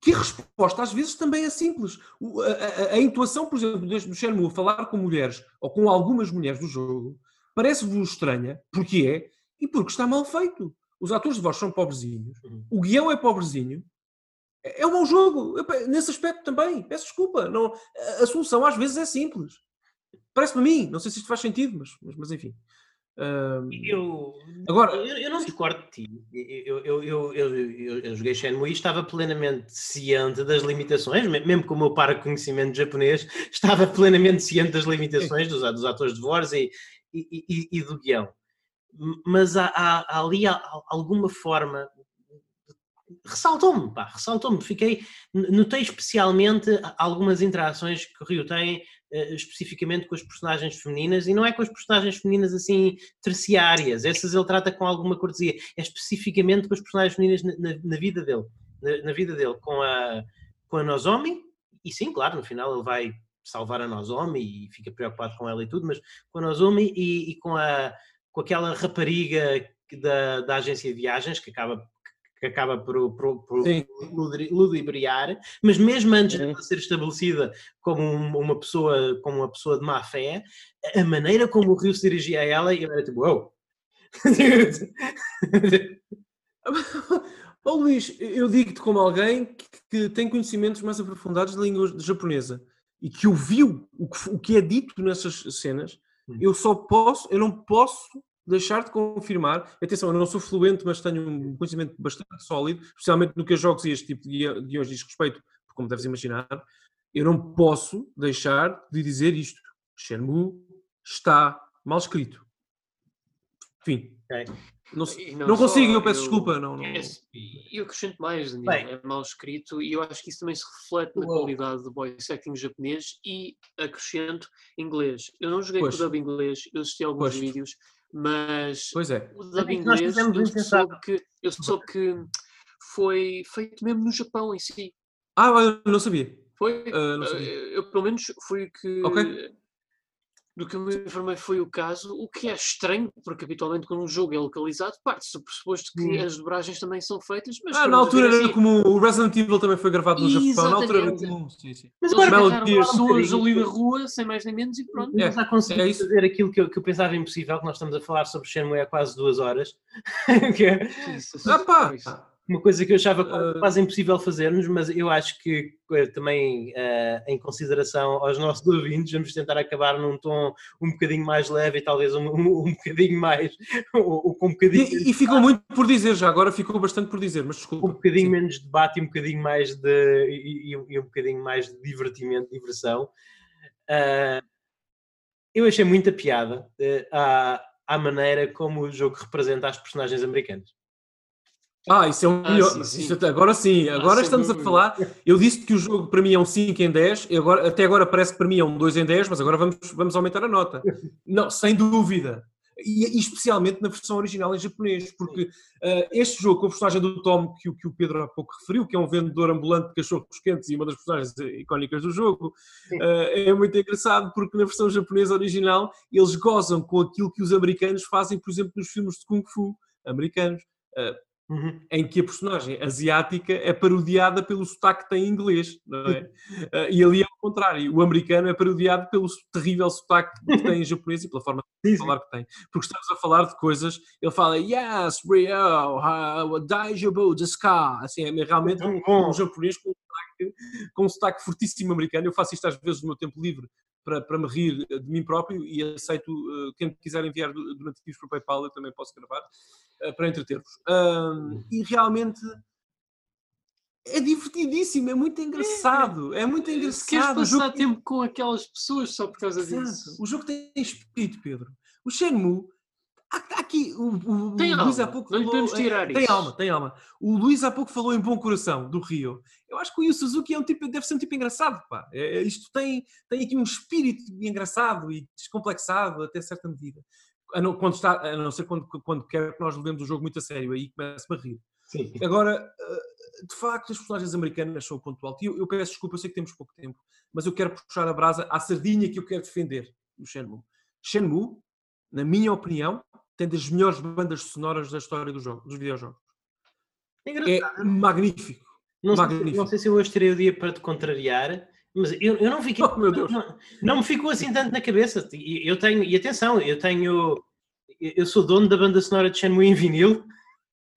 que 0.00 0.12
a 0.12 0.18
resposta 0.18 0.82
às 0.82 0.92
vezes 0.92 1.14
também 1.14 1.44
é 1.44 1.50
simples. 1.50 1.98
O- 2.20 2.40
a, 2.42 2.46
a- 2.52 2.92
a 2.94 2.98
intuação, 3.00 3.46
por 3.46 3.56
exemplo, 3.56 3.80
do 3.86 4.14
Shenmue 4.14 4.50
falar 4.50 4.86
com 4.86 4.96
mulheres 4.96 5.44
ou 5.60 5.70
com 5.70 5.88
algumas 5.88 6.30
mulheres 6.30 6.60
do 6.60 6.66
jogo 6.66 7.18
parece-vos 7.54 8.10
estranha, 8.10 8.60
porque 8.70 9.06
é, 9.06 9.30
e 9.58 9.66
porque 9.66 9.90
está 9.90 10.06
mal 10.06 10.24
feito. 10.24 10.74
Os 11.00 11.10
atores 11.12 11.36
de 11.36 11.42
voz 11.42 11.56
são 11.56 11.70
pobrezinhos, 11.70 12.38
Uhum. 12.44 12.64
o 12.70 12.80
guião 12.80 13.10
é 13.10 13.16
pobrezinho. 13.16 13.82
É 14.64 14.82
é 14.82 14.86
um 14.86 14.92
mau 14.92 15.06
jogo, 15.06 15.54
nesse 15.88 16.10
aspecto 16.10 16.42
também. 16.44 16.82
Peço 16.82 17.04
desculpa. 17.04 17.48
Não, 17.48 17.72
a, 17.74 18.22
a 18.22 18.26
solução 18.26 18.64
às 18.64 18.76
vezes 18.76 18.96
é 18.96 19.04
simples. 19.06 19.54
Parece-me 20.34 20.60
a 20.60 20.64
mim, 20.64 20.90
não 20.90 21.00
sei 21.00 21.10
se 21.10 21.18
isto 21.18 21.28
faz 21.28 21.40
sentido, 21.40 21.78
mas, 21.78 21.90
mas, 22.02 22.14
mas 22.16 22.30
enfim. 22.30 22.54
Eu, 23.84 24.34
agora, 24.68 24.94
eu, 24.94 25.16
eu 25.16 25.30
não 25.30 25.42
discordo 25.44 25.82
de 25.84 25.90
ti. 25.90 26.22
Eu, 26.66 26.78
eu, 26.80 27.02
eu, 27.02 27.34
eu, 27.34 27.54
eu, 28.04 28.14
joguei 28.16 28.34
Shenmue 28.34 28.68
e 28.68 28.72
estava 28.72 29.02
plenamente 29.02 29.66
ciente 29.72 30.44
das 30.44 30.62
limitações, 30.62 31.26
me- 31.26 31.40
mesmo 31.40 31.64
com 31.64 31.74
o 31.74 31.78
meu 31.78 31.94
para 31.94 32.14
conhecimento 32.16 32.76
japonês, 32.76 33.26
estava 33.50 33.86
plenamente 33.86 34.42
ciente 34.42 34.72
das 34.72 34.84
limitações 34.84 35.48
dos, 35.48 35.62
dos 35.62 35.84
atores 35.84 36.14
de 36.14 36.20
voz 36.20 36.52
e, 36.52 36.70
e, 37.14 37.44
e- 37.48 37.68
e 37.72 37.82
do 37.82 37.98
guião. 37.98 38.28
Mas 39.24 39.56
há, 39.56 39.66
há- 39.74 40.06
há 40.08 40.20
ali 40.20 40.46
há- 40.46 40.62
alguma 40.88 41.28
forma. 41.30 41.88
Ressaltou-me, 43.24 43.92
pá, 43.94 44.04
ressaltou-me. 44.12 44.60
Fiquei, 44.62 45.04
notei 45.32 45.80
especialmente 45.80 46.70
algumas 46.98 47.40
interações 47.40 48.04
que 48.04 48.22
o 48.22 48.26
Rio 48.26 48.44
tem 48.44 48.82
especificamente 49.34 50.06
com 50.06 50.14
as 50.14 50.22
personagens 50.22 50.80
femininas, 50.80 51.26
e 51.28 51.34
não 51.34 51.44
é 51.46 51.52
com 51.52 51.62
as 51.62 51.68
personagens 51.68 52.16
femininas 52.18 52.52
assim 52.52 52.96
terciárias, 53.22 54.04
essas 54.04 54.34
ele 54.34 54.44
trata 54.44 54.72
com 54.72 54.86
alguma 54.86 55.16
cortesia, 55.18 55.54
é 55.76 55.82
especificamente 55.82 56.68
com 56.68 56.74
as 56.74 56.80
personagens 56.80 57.14
femininas 57.14 57.42
na, 57.42 57.56
na- 57.58 57.80
na 57.82 57.96
vida 57.96 58.24
dele, 58.24 58.44
na, 58.82 59.02
na 59.04 59.12
vida 59.12 59.34
dele, 59.34 59.54
com 59.60 59.80
a, 59.82 60.24
com 60.68 60.76
a 60.78 60.82
Nozomi, 60.82 61.40
e 61.84 61.92
sim, 61.92 62.12
claro, 62.12 62.36
no 62.36 62.42
final 62.42 62.74
ele 62.74 62.82
vai 62.82 63.12
salvar 63.44 63.80
a 63.80 63.86
Nozomi 63.86 64.40
e 64.66 64.68
fica 64.72 64.90
preocupado 64.90 65.36
com 65.36 65.48
ela 65.48 65.62
e 65.62 65.68
tudo, 65.68 65.86
mas 65.86 66.00
com 66.32 66.40
a 66.40 66.42
Nozomi 66.42 66.92
e, 66.96 67.30
e 67.30 67.36
com, 67.36 67.56
a, 67.56 67.94
com 68.32 68.40
aquela 68.40 68.74
rapariga 68.74 69.64
da, 70.00 70.40
da 70.40 70.56
agência 70.56 70.92
de 70.92 71.00
viagens 71.00 71.38
que 71.38 71.50
acaba 71.50 71.88
que 72.38 72.46
acaba 72.46 72.76
por, 72.78 73.16
por, 73.16 73.42
por 73.46 73.62
Sim. 73.62 73.84
ludibriar, 74.50 75.38
mas 75.62 75.78
mesmo 75.78 76.14
antes 76.14 76.38
Uhum. 76.38 76.52
de 76.52 76.66
ser 76.66 76.78
estabelecida 76.78 77.52
como 77.80 78.02
um- 78.02 78.36
uma 78.38 78.58
pessoa 78.58 79.18
como 79.22 79.38
uma 79.38 79.50
pessoa 79.50 79.78
de 79.78 79.84
má 79.86 80.02
fé, 80.02 80.42
a 80.94 81.04
maneira 81.04 81.48
como 81.48 81.70
o 81.72 81.76
Rio 81.76 81.94
se 81.94 82.02
dirigia 82.02 82.40
a 82.40 82.44
ela, 82.44 82.74
eu 82.74 82.92
era 82.92 83.02
tipo, 83.02 83.20
wow. 83.24 83.52
Ó 87.64 87.74
Luís, 87.74 88.14
eu 88.20 88.48
digo-te 88.48 88.80
como 88.80 88.98
alguém 89.00 89.44
que, 89.44 89.66
que 89.90 90.08
tem 90.08 90.28
conhecimentos 90.28 90.82
mais 90.82 91.00
aprofundados 91.00 91.54
de 91.56 91.60
língua 91.62 91.92
japonesa 91.98 92.62
e 93.02 93.10
que 93.10 93.26
ouviu 93.26 93.88
o 93.98 94.08
que, 94.08 94.30
o 94.30 94.38
que 94.38 94.56
é 94.56 94.60
dito 94.60 95.02
nessas 95.02 95.42
cenas, 95.60 95.98
Hum. 96.28 96.38
eu 96.40 96.52
só 96.52 96.74
posso, 96.74 97.28
eu 97.30 97.38
não 97.38 97.52
posso 97.52 98.08
deixar 98.46 98.84
de 98.84 98.90
confirmar. 98.90 99.76
Atenção, 99.82 100.10
eu 100.10 100.18
não 100.18 100.26
sou 100.26 100.40
fluente, 100.40 100.84
mas 100.84 101.00
tenho 101.00 101.28
um 101.28 101.56
conhecimento 101.56 101.94
bastante 101.98 102.42
sólido, 102.44 102.80
especialmente 102.82 103.32
no 103.36 103.44
que 103.44 103.54
a 103.54 103.56
jogos 103.56 103.84
e 103.84 103.90
este 103.90 104.06
tipo 104.06 104.22
de 104.22 104.28
guia- 104.28 104.60
guiões 104.60 104.88
diz 104.88 105.02
respeito, 105.02 105.42
como 105.74 105.88
deves 105.88 106.04
imaginar. 106.04 106.46
Eu 107.14 107.24
não 107.24 107.54
posso 107.54 108.10
deixar 108.16 108.80
de 108.92 109.02
dizer 109.02 109.34
isto. 109.34 109.60
Shenmue 109.96 110.52
está 111.04 111.58
mal 111.84 111.98
escrito. 111.98 112.44
Enfim. 113.82 114.16
Ok. 114.30 114.44
Não, 114.94 115.04
não 115.38 115.48
não 115.48 115.56
consigo, 115.56 115.92
eu 115.92 116.02
peço 116.02 116.20
eu- 116.20 116.22
desculpa. 116.24 116.60
Não, 116.60 116.76
não- 116.76 116.84
eu 117.72 117.82
acrescento 117.84 118.16
mais, 118.20 118.52
Daniel, 118.52 118.66
Bem. 118.72 118.94
é 118.94 119.00
mal 119.04 119.20
escrito 119.20 119.82
e 119.82 119.92
eu 119.92 120.00
acho 120.02 120.22
que 120.22 120.30
isso 120.30 120.40
também 120.40 120.54
se 120.54 120.62
reflete 120.64 121.16
na 121.16 121.26
Uou. 121.26 121.40
qualidade 121.40 121.82
do 121.82 121.92
voice 121.92 122.32
acting 122.32 122.54
japonês 122.54 123.18
e 123.24 123.56
acrescento 123.78 124.48
inglês. 124.78 125.32
Eu 125.40 125.50
não 125.50 125.60
joguei 125.60 125.80
Pois. 125.80 125.96
com 125.96 126.02
o 126.02 126.06
dub 126.06 126.16
inglês, 126.16 126.60
eu 126.72 126.82
assisti 126.82 127.02
a 127.02 127.08
alguns 127.08 127.30
Pois. 127.30 127.36
vídeos, 127.36 127.76
mas 128.16 128.90
Pois 128.92 129.10
é. 129.10 129.30
o 129.34 129.44
dub 129.44 129.70
inglês 129.70 130.00
eu 130.00 130.64
soube, 130.64 131.00
que, 131.00 131.22
eu 131.42 131.52
soube 131.52 131.84
que 131.86 132.14
foi 132.94 133.42
feito 133.52 133.84
mesmo 133.84 134.04
no 134.04 134.10
Japão 134.12 134.54
em 134.54 134.58
si. 134.58 134.94
Ah, 135.36 135.48
eu 135.84 135.92
não 135.92 136.00
sabia. 136.00 136.34
Foi, 136.58 136.84
Ah, 136.92 137.16
não 137.18 137.24
eh, 137.24 137.26
sabia. 137.26 137.50
eu 137.50 137.90
pelo 137.90 138.04
menos 138.04 138.22
foi 138.48 138.70
que 138.70 139.02
Ok. 139.02 139.54
Do 140.56 140.66
que 140.66 140.74
eu 140.74 140.80
me 140.80 140.94
informei 140.96 141.36
foi 141.36 141.60
o 141.60 141.66
caso, 141.70 142.14
o 142.14 142.26
que 142.28 142.48
é 142.48 142.54
estranho, 142.54 143.12
porque 143.22 143.44
habitualmente 143.44 143.86
quando 143.86 144.02
um 144.02 144.08
jogo 144.08 144.34
é 144.34 144.38
localizado, 144.38 144.94
parte-se 145.04 145.36
do 145.38 145.44
pressuposto 145.44 145.92
que 145.92 146.02
Hum. 146.02 146.24
as 146.24 146.38
dobragens 146.38 146.78
também 146.80 147.00
são 147.00 147.20
feitas, 147.20 147.56
mas 147.62 147.76
Ah, 147.76 147.86
na 147.86 147.98
altura 147.98 148.28
era 148.28 148.36
assim, 148.44 148.52
como 148.52 148.80
o 148.88 148.98
Resident 148.98 149.36
Evil 149.36 149.58
também 149.58 149.76
foi 149.76 149.90
gravado 149.90 150.22
no 150.22 150.30
Japão. 150.30 150.70
Na 150.70 150.76
altura 150.76 150.98
era 150.98 151.06
Exatamente. 151.12 151.26
comum. 151.28 151.50
Sim, 151.50 151.74
sim. 151.74 151.90
Mas 152.00 152.12
agora 152.12 152.64
pessoas 152.64 153.32
ali 153.34 153.54
na 153.54 153.64
rua, 153.66 154.08
sem 154.08 154.24
mais 154.24 154.44
nem 154.46 154.54
menos, 154.54 154.78
e 154.78 154.84
pronto. 154.86 155.18
É. 155.20 155.30
já 155.30 155.44
consegui 155.44 155.80
é 155.82 155.88
isso. 155.88 156.04
fazer 156.04 156.24
aquilo 156.24 156.50
que 156.50 156.60
eu, 156.60 156.70
que 156.70 156.78
eu 156.78 156.82
pensava 156.82 157.14
impossível, 157.14 157.58
que 157.58 157.64
nós 157.66 157.76
estamos 157.76 157.94
a 157.94 158.00
falar 158.00 158.24
sobre 158.24 158.48
Shenmue 158.48 158.80
há 158.80 158.86
quase 158.86 159.14
duas 159.14 159.38
horas, 159.38 159.74
que 160.56 160.64
é 160.64 160.88
Isso, 161.14 161.38
Ah, 161.50 161.58
pá! 161.58 161.92
Uma 162.48 162.60
coisa 162.60 162.86
que 162.86 162.92
eu 162.92 162.96
achava 162.96 163.24
quase- 163.24 163.58
quase 163.58 163.80
impossível 163.80 164.18
fazermos, 164.18 164.68
mas 164.68 164.88
eu 164.88 165.10
acho 165.10 165.38
que 165.42 165.72
eh, 165.92 166.06
também 166.06 166.72
eh, 166.76 167.24
em 167.26 167.38
consideração 167.38 168.24
aos 168.24 168.38
nossos 168.38 168.64
ouvintes, 168.68 169.12
vamos 169.12 169.32
tentar 169.32 169.58
acabar 169.58 169.98
num 169.98 170.16
tom 170.16 170.54
um 170.80 170.90
bocadinho 170.92 171.24
mais 171.26 171.48
leve 171.50 171.78
e 171.78 171.82
talvez 171.82 172.14
um, 172.14 172.28
um, 172.28 172.66
um 172.68 172.74
bocadinho 172.74 173.20
mais, 173.20 173.52
ou, 173.94 174.34
com 174.36 174.46
um 174.46 174.52
bocadinho, 174.52 174.84
E, 174.86 175.10
e 175.10 175.14
ficou 175.14 175.40
muito 175.40 175.60
por 175.74 175.86
dizer 175.86 176.14
já, 176.14 176.28
agora 176.28 176.52
ficou 176.52 176.78
bastante 176.78 177.10
por 177.10 177.18
dizer, 177.18 177.42
mas 177.44 177.56
desculpa. 177.56 177.86
um 177.86 177.92
bocadinho 177.92 178.26
Sim. 178.26 178.30
menos 178.32 178.54
de 178.60 178.64
debate 178.66 178.98
e 178.98 179.02
um 179.02 179.06
bocadinho 179.06 179.42
mais 179.42 179.74
de, 179.74 180.26
e, 180.30 180.70
e- 180.72 180.98
um 180.98 181.02
bocadinho 181.02 181.42
mais 181.42 181.66
de 181.66 181.80
divertimento, 181.82 182.50
diversão. 182.50 183.08
Ah, 183.90 184.42
eu 185.54 185.64
achei 185.66 185.84
muita 185.84 186.12
piada 186.12 186.66
eh, 186.78 187.08
à, 187.10 187.62
à 187.86 187.98
maneira 187.98 188.46
como 188.52 188.82
o 188.82 188.90
jogo 188.92 189.16
representa 189.16 189.68
as 189.68 189.78
personagens 189.78 190.22
americanas. 190.22 190.75
Ah, 191.88 192.08
isso 192.08 192.24
é 192.26 192.28
um 192.28 192.42
Ah, 192.44 192.50
melhor. 192.52 192.84
sim, 192.84 193.02
sim. 193.02 193.26
Agora 193.26 193.54
sim, 193.54 193.88
agora 193.88 194.16
sem 194.16 194.24
estamos 194.24 194.50
a 194.50 194.54
falar. 194.56 194.96
Eu 195.24 195.38
disse 195.38 195.60
que 195.64 195.72
o 195.74 195.78
jogo 195.78 196.08
para 196.08 196.20
mim 196.20 196.32
é 196.34 196.38
um 196.38 196.44
5 196.44 196.82
em 196.82 196.90
10, 196.90 197.28
e 197.30 197.36
agora, 197.36 197.68
até 197.68 197.84
agora 197.84 198.04
parece 198.04 198.32
que 198.32 198.38
para 198.38 198.48
mim 198.48 198.58
é 198.58 198.64
um 198.64 198.76
2 198.76 198.96
em 198.96 199.04
10, 199.04 199.28
mas 199.28 199.40
agora 199.40 199.56
vamos, 199.56 199.78
vamos 199.94 200.16
aumentar 200.16 200.42
a 200.42 200.48
nota. 200.48 200.82
Não, 201.24 201.48
sem 201.48 201.74
dúvida. 201.74 202.42
E, 202.78 203.16
e 203.16 203.18
especialmente 203.20 203.80
na 203.80 203.88
versão 203.88 204.18
original 204.18 204.54
em 204.54 204.58
japonês, 204.58 205.10
porque 205.16 205.48
ah, 205.82 206.08
este 206.12 206.42
jogo 206.42 206.60
com 206.60 206.66
a 206.66 206.70
personagem 206.70 207.00
do 207.00 207.22
Tom, 207.22 207.54
que, 207.62 207.70
o- 207.70 207.74
que 207.74 207.86
o 207.88 207.92
Pedro 207.94 208.22
há 208.22 208.28
pouco 208.28 208.52
referiu, 208.60 208.84
que 208.86 208.94
é 208.96 208.98
um 208.98 209.08
vendedor 209.08 209.48
ambulante 209.50 209.88
de 209.88 209.94
cachorros 209.94 210.26
quentes 210.42 210.68
e 210.68 210.76
uma 210.76 210.84
das 210.84 210.96
personagens 210.96 211.32
icónicas 211.60 212.02
do 212.02 212.10
jogo, 212.10 212.52
ah, 213.00 213.04
é 213.32 213.54
muito 213.54 213.78
engraçado 213.78 214.30
porque 214.34 214.58
na 214.58 214.64
versão 214.64 214.90
japonesa 214.90 215.32
original 215.34 215.90
eles 216.12 216.34
gozam 216.36 216.82
com 216.82 217.00
aquilo 217.00 217.32
que 217.32 217.42
os 217.42 217.52
americanos 217.52 218.02
fazem, 218.04 218.38
por 218.40 218.50
exemplo, 218.50 218.72
nos 218.76 218.88
filmes 218.88 219.14
de 219.20 219.24
Kung 219.24 219.42
Fu 219.46 219.74
americanos 220.04 220.62
Uhum. 221.48 221.80
em 221.92 222.08
que 222.08 222.18
a 222.18 222.24
personagem 222.24 222.82
asiática 222.82 223.52
é 223.52 223.72
parodiada 223.72 224.42
pelo 224.42 224.66
sotaque 224.66 225.04
que 225.04 225.10
tem 225.10 225.24
em 225.24 225.28
inglês, 225.28 225.78
não 225.86 226.06
é? 226.06 226.28
Ah, 226.72 226.88
e 226.90 227.04
ali 227.04 227.22
é 227.22 227.24
o 227.24 227.40
contrário, 227.40 227.94
o 227.94 228.02
americano 228.02 228.48
é 228.48 228.54
parodiado 228.54 229.08
pelo 229.10 229.28
terrível 229.52 229.88
sotaque 229.88 230.40
que 230.44 230.58
tem 230.60 230.80
em 230.80 230.84
japonês 230.84 231.22
e 231.22 231.30
pela 231.30 231.40
forma 231.40 231.62
de 231.84 231.96
falar 231.96 232.18
que 232.18 232.30
tem. 232.30 232.46
Porque 232.72 232.86
estamos 232.86 233.08
a 233.12 233.16
falar 233.16 233.44
de 233.44 233.56
coisas, 233.58 234.00
ele 234.20 234.32
fala 234.32 234.58
Yes, 234.58 235.20
Rio, 235.24 235.98
uh, 235.98 236.60
Daijobu, 236.66 237.34
Deska, 237.36 238.00
assim, 238.00 238.24
é 238.24 238.44
realmente 238.44 238.82
um, 238.84 239.00
um 239.06 239.32
japonês 239.32 239.78
com 239.78 239.92
sotaque, 240.16 240.54
com 240.94 241.04
um 241.04 241.08
sotaque 241.08 241.44
fortíssimo 241.44 241.92
americano. 241.92 242.26
Eu 242.26 242.32
faço 242.32 242.54
isto 242.54 242.66
às 242.66 242.76
vezes 242.76 243.02
no 243.02 243.08
meu 243.08 243.16
tempo 243.16 243.40
livre 243.40 243.68
para, 244.04 244.20
para 244.20 244.38
me 244.38 244.46
rir 244.46 244.86
de 244.86 245.10
mim 245.10 245.22
próprio 245.24 245.64
e 245.64 245.82
aceito, 245.82 246.30
uh, 246.30 246.72
quem 246.76 246.94
quiser 246.94 247.24
enviar 247.24 247.52
do- 247.52 247.74
donativos 247.74 248.16
para 248.18 248.26
o 248.26 248.30
PayPal, 248.30 248.64
eu 248.64 248.70
também 248.70 248.92
posso 248.92 249.12
gravar 249.14 249.40
uh, 249.40 250.16
para 250.16 250.28
entreter-vos. 250.28 250.70
Um, 250.88 251.64
e 251.70 251.82
realmente 251.82 252.40
é 254.06 254.20
divertidíssimo, 254.20 255.10
é 255.10 255.14
muito 255.14 255.40
engraçado, 255.40 256.32
é 256.32 256.46
muito 256.46 256.66
Queres 256.66 257.02
engraçado. 257.12 257.44
Jogo 257.44 257.62
passar 257.64 257.72
tempo 257.74 258.00
com 258.04 258.22
aquelas 258.22 258.66
pessoas 258.68 259.14
só 259.16 259.26
por 259.26 259.38
causa 259.38 259.60
Exato. 259.60 259.82
disso? 259.82 260.22
O 260.22 260.26
jogo 260.26 260.44
tem 260.44 260.70
espírito, 260.76 261.40
Pedro. 261.42 261.72
O 262.04 262.10
Shenmue. 262.10 262.68
Aqui. 263.56 263.92
O, 263.94 264.02
o- 264.16 264.52
o 264.52 264.56
Tem 264.56 264.74
Luís 264.74 265.00
há 265.00 265.06
pouco 265.06 265.30
não 265.32 265.38
falou. 265.38 265.50
podemos 265.52 265.72
tirar 265.72 266.10
é, 266.10 266.14
Tem 266.14 266.22
isso. 266.24 266.32
alma, 266.32 266.52
tem 266.56 266.70
alma. 266.70 266.94
O 267.20 267.36
Luís 267.36 267.64
há 267.64 267.70
pouco 267.70 267.90
falou 267.90 268.12
em 268.14 268.20
Bom 268.20 268.38
Coração, 268.38 268.88
do 268.90 269.00
Rio. 269.00 269.42
Eu 269.68 269.78
acho 269.78 269.94
que 269.94 270.00
o 270.00 270.04
Yu 270.04 270.12
Suzuki 270.14 270.54
é 270.54 270.58
um 270.58 270.62
tipo, 270.62 270.86
deve 270.88 271.06
ser 271.06 271.14
um 271.14 271.18
tipo 271.18 271.34
engraçado, 271.34 271.82
pá. 271.88 272.08
É, 272.12 272.38
é- 272.38 272.42
isto 272.42 272.70
tem, 272.72 273.04
tem 273.28 273.44
aqui 273.44 273.56
um 273.56 273.62
espírito 273.62 274.22
engraçado 274.40 275.10
e 275.10 275.28
descomplexado 275.36 276.22
até 276.22 276.40
certa 276.40 276.68
medida. 276.68 277.02
A 277.54 277.60
não, 277.60 277.74
quando 277.76 277.94
está, 277.94 278.20
a 278.20 278.36
não 278.36 278.50
ser 278.50 278.64
quando, 278.64 278.86
quando 278.86 279.26
quer 279.26 279.54
que 279.54 279.60
nós 279.60 279.76
levemos 279.76 280.02
o 280.02 280.06
jogo 280.06 280.22
muito 280.22 280.38
a 280.38 280.42
sério, 280.42 280.72
aí 280.72 280.90
começa-me 280.90 281.38
a 281.38 281.42
rir. 281.42 281.60
Sim. 281.84 282.12
Agora, 282.22 282.72
eh, 282.80 283.46
de 283.48 283.54
facto, 283.54 283.92
as 283.92 283.98
personagens 283.98 284.34
americanas 284.34 284.84
são 284.84 284.96
o 284.96 285.00
ponto 285.00 285.24
alto. 285.26 285.42
E 285.44 285.46
eu, 285.46 285.56
eu 285.56 285.66
peço 285.66 285.92
desculpa, 285.92 286.14
eu 286.16 286.18
sei 286.18 286.28
que 286.30 286.34
temos 286.34 286.52
pouco 286.52 286.72
tempo, 286.74 286.98
mas 287.32 287.46
eu 287.46 287.52
quero 287.52 287.70
puxar 287.74 288.08
a 288.08 288.12
brasa 288.12 288.46
à 288.50 288.58
sardinha 288.58 289.08
que 289.10 289.18
eu 289.18 289.24
quero 289.24 289.42
defender 289.42 289.94
no 290.18 290.26
Shenmue. 290.26 290.60
Shenmue, 291.00 291.56
na 292.10 292.24
minha 292.24 292.52
opinião, 292.52 293.00
tem 293.36 293.48
das 293.48 293.68
melhores 293.68 294.00
bandas 294.00 294.42
sonoras 294.42 294.90
da 294.90 294.98
história 294.98 295.32
do 295.32 295.40
jogo, 295.40 295.62
dos 295.66 295.78
videojogos. 295.78 296.16
É. 297.26 297.58
É 297.58 297.84
magnífico. 297.84 298.64
Não 299.02 299.16
sei, 299.16 299.24
magnífico. 299.24 299.56
não 299.56 299.66
sei 299.66 299.78
se 299.78 299.88
eu 299.88 299.94
hoje 299.94 300.10
terei 300.10 300.30
o 300.30 300.36
dia 300.36 300.56
para 300.56 300.72
te 300.72 300.80
contrariar, 300.80 301.68
mas 301.94 302.12
eu, 302.20 302.36
eu 302.36 302.50
não 302.50 302.62
fiquei. 302.62 302.84
Oh. 302.86 303.10
Não, 303.28 303.58
não 303.82 303.96
me 303.98 304.02
ficou 304.02 304.30
assim 304.30 304.52
tanto 304.52 304.72
na 304.72 304.80
cabeça. 304.80 305.28
E 305.32 305.68
Eu 305.68 305.78
tenho, 305.78 306.02
e 306.02 306.16
atenção, 306.16 306.60
eu 306.60 306.78
tenho. 306.78 307.42
Eu 308.00 308.26
sou 308.26 308.46
dono 308.46 308.68
da 308.68 308.76
banda 308.76 309.00
sonora 309.00 309.30
de 309.30 309.38
Shenmue 309.38 309.66
em 309.66 309.74
vinil, 309.74 310.24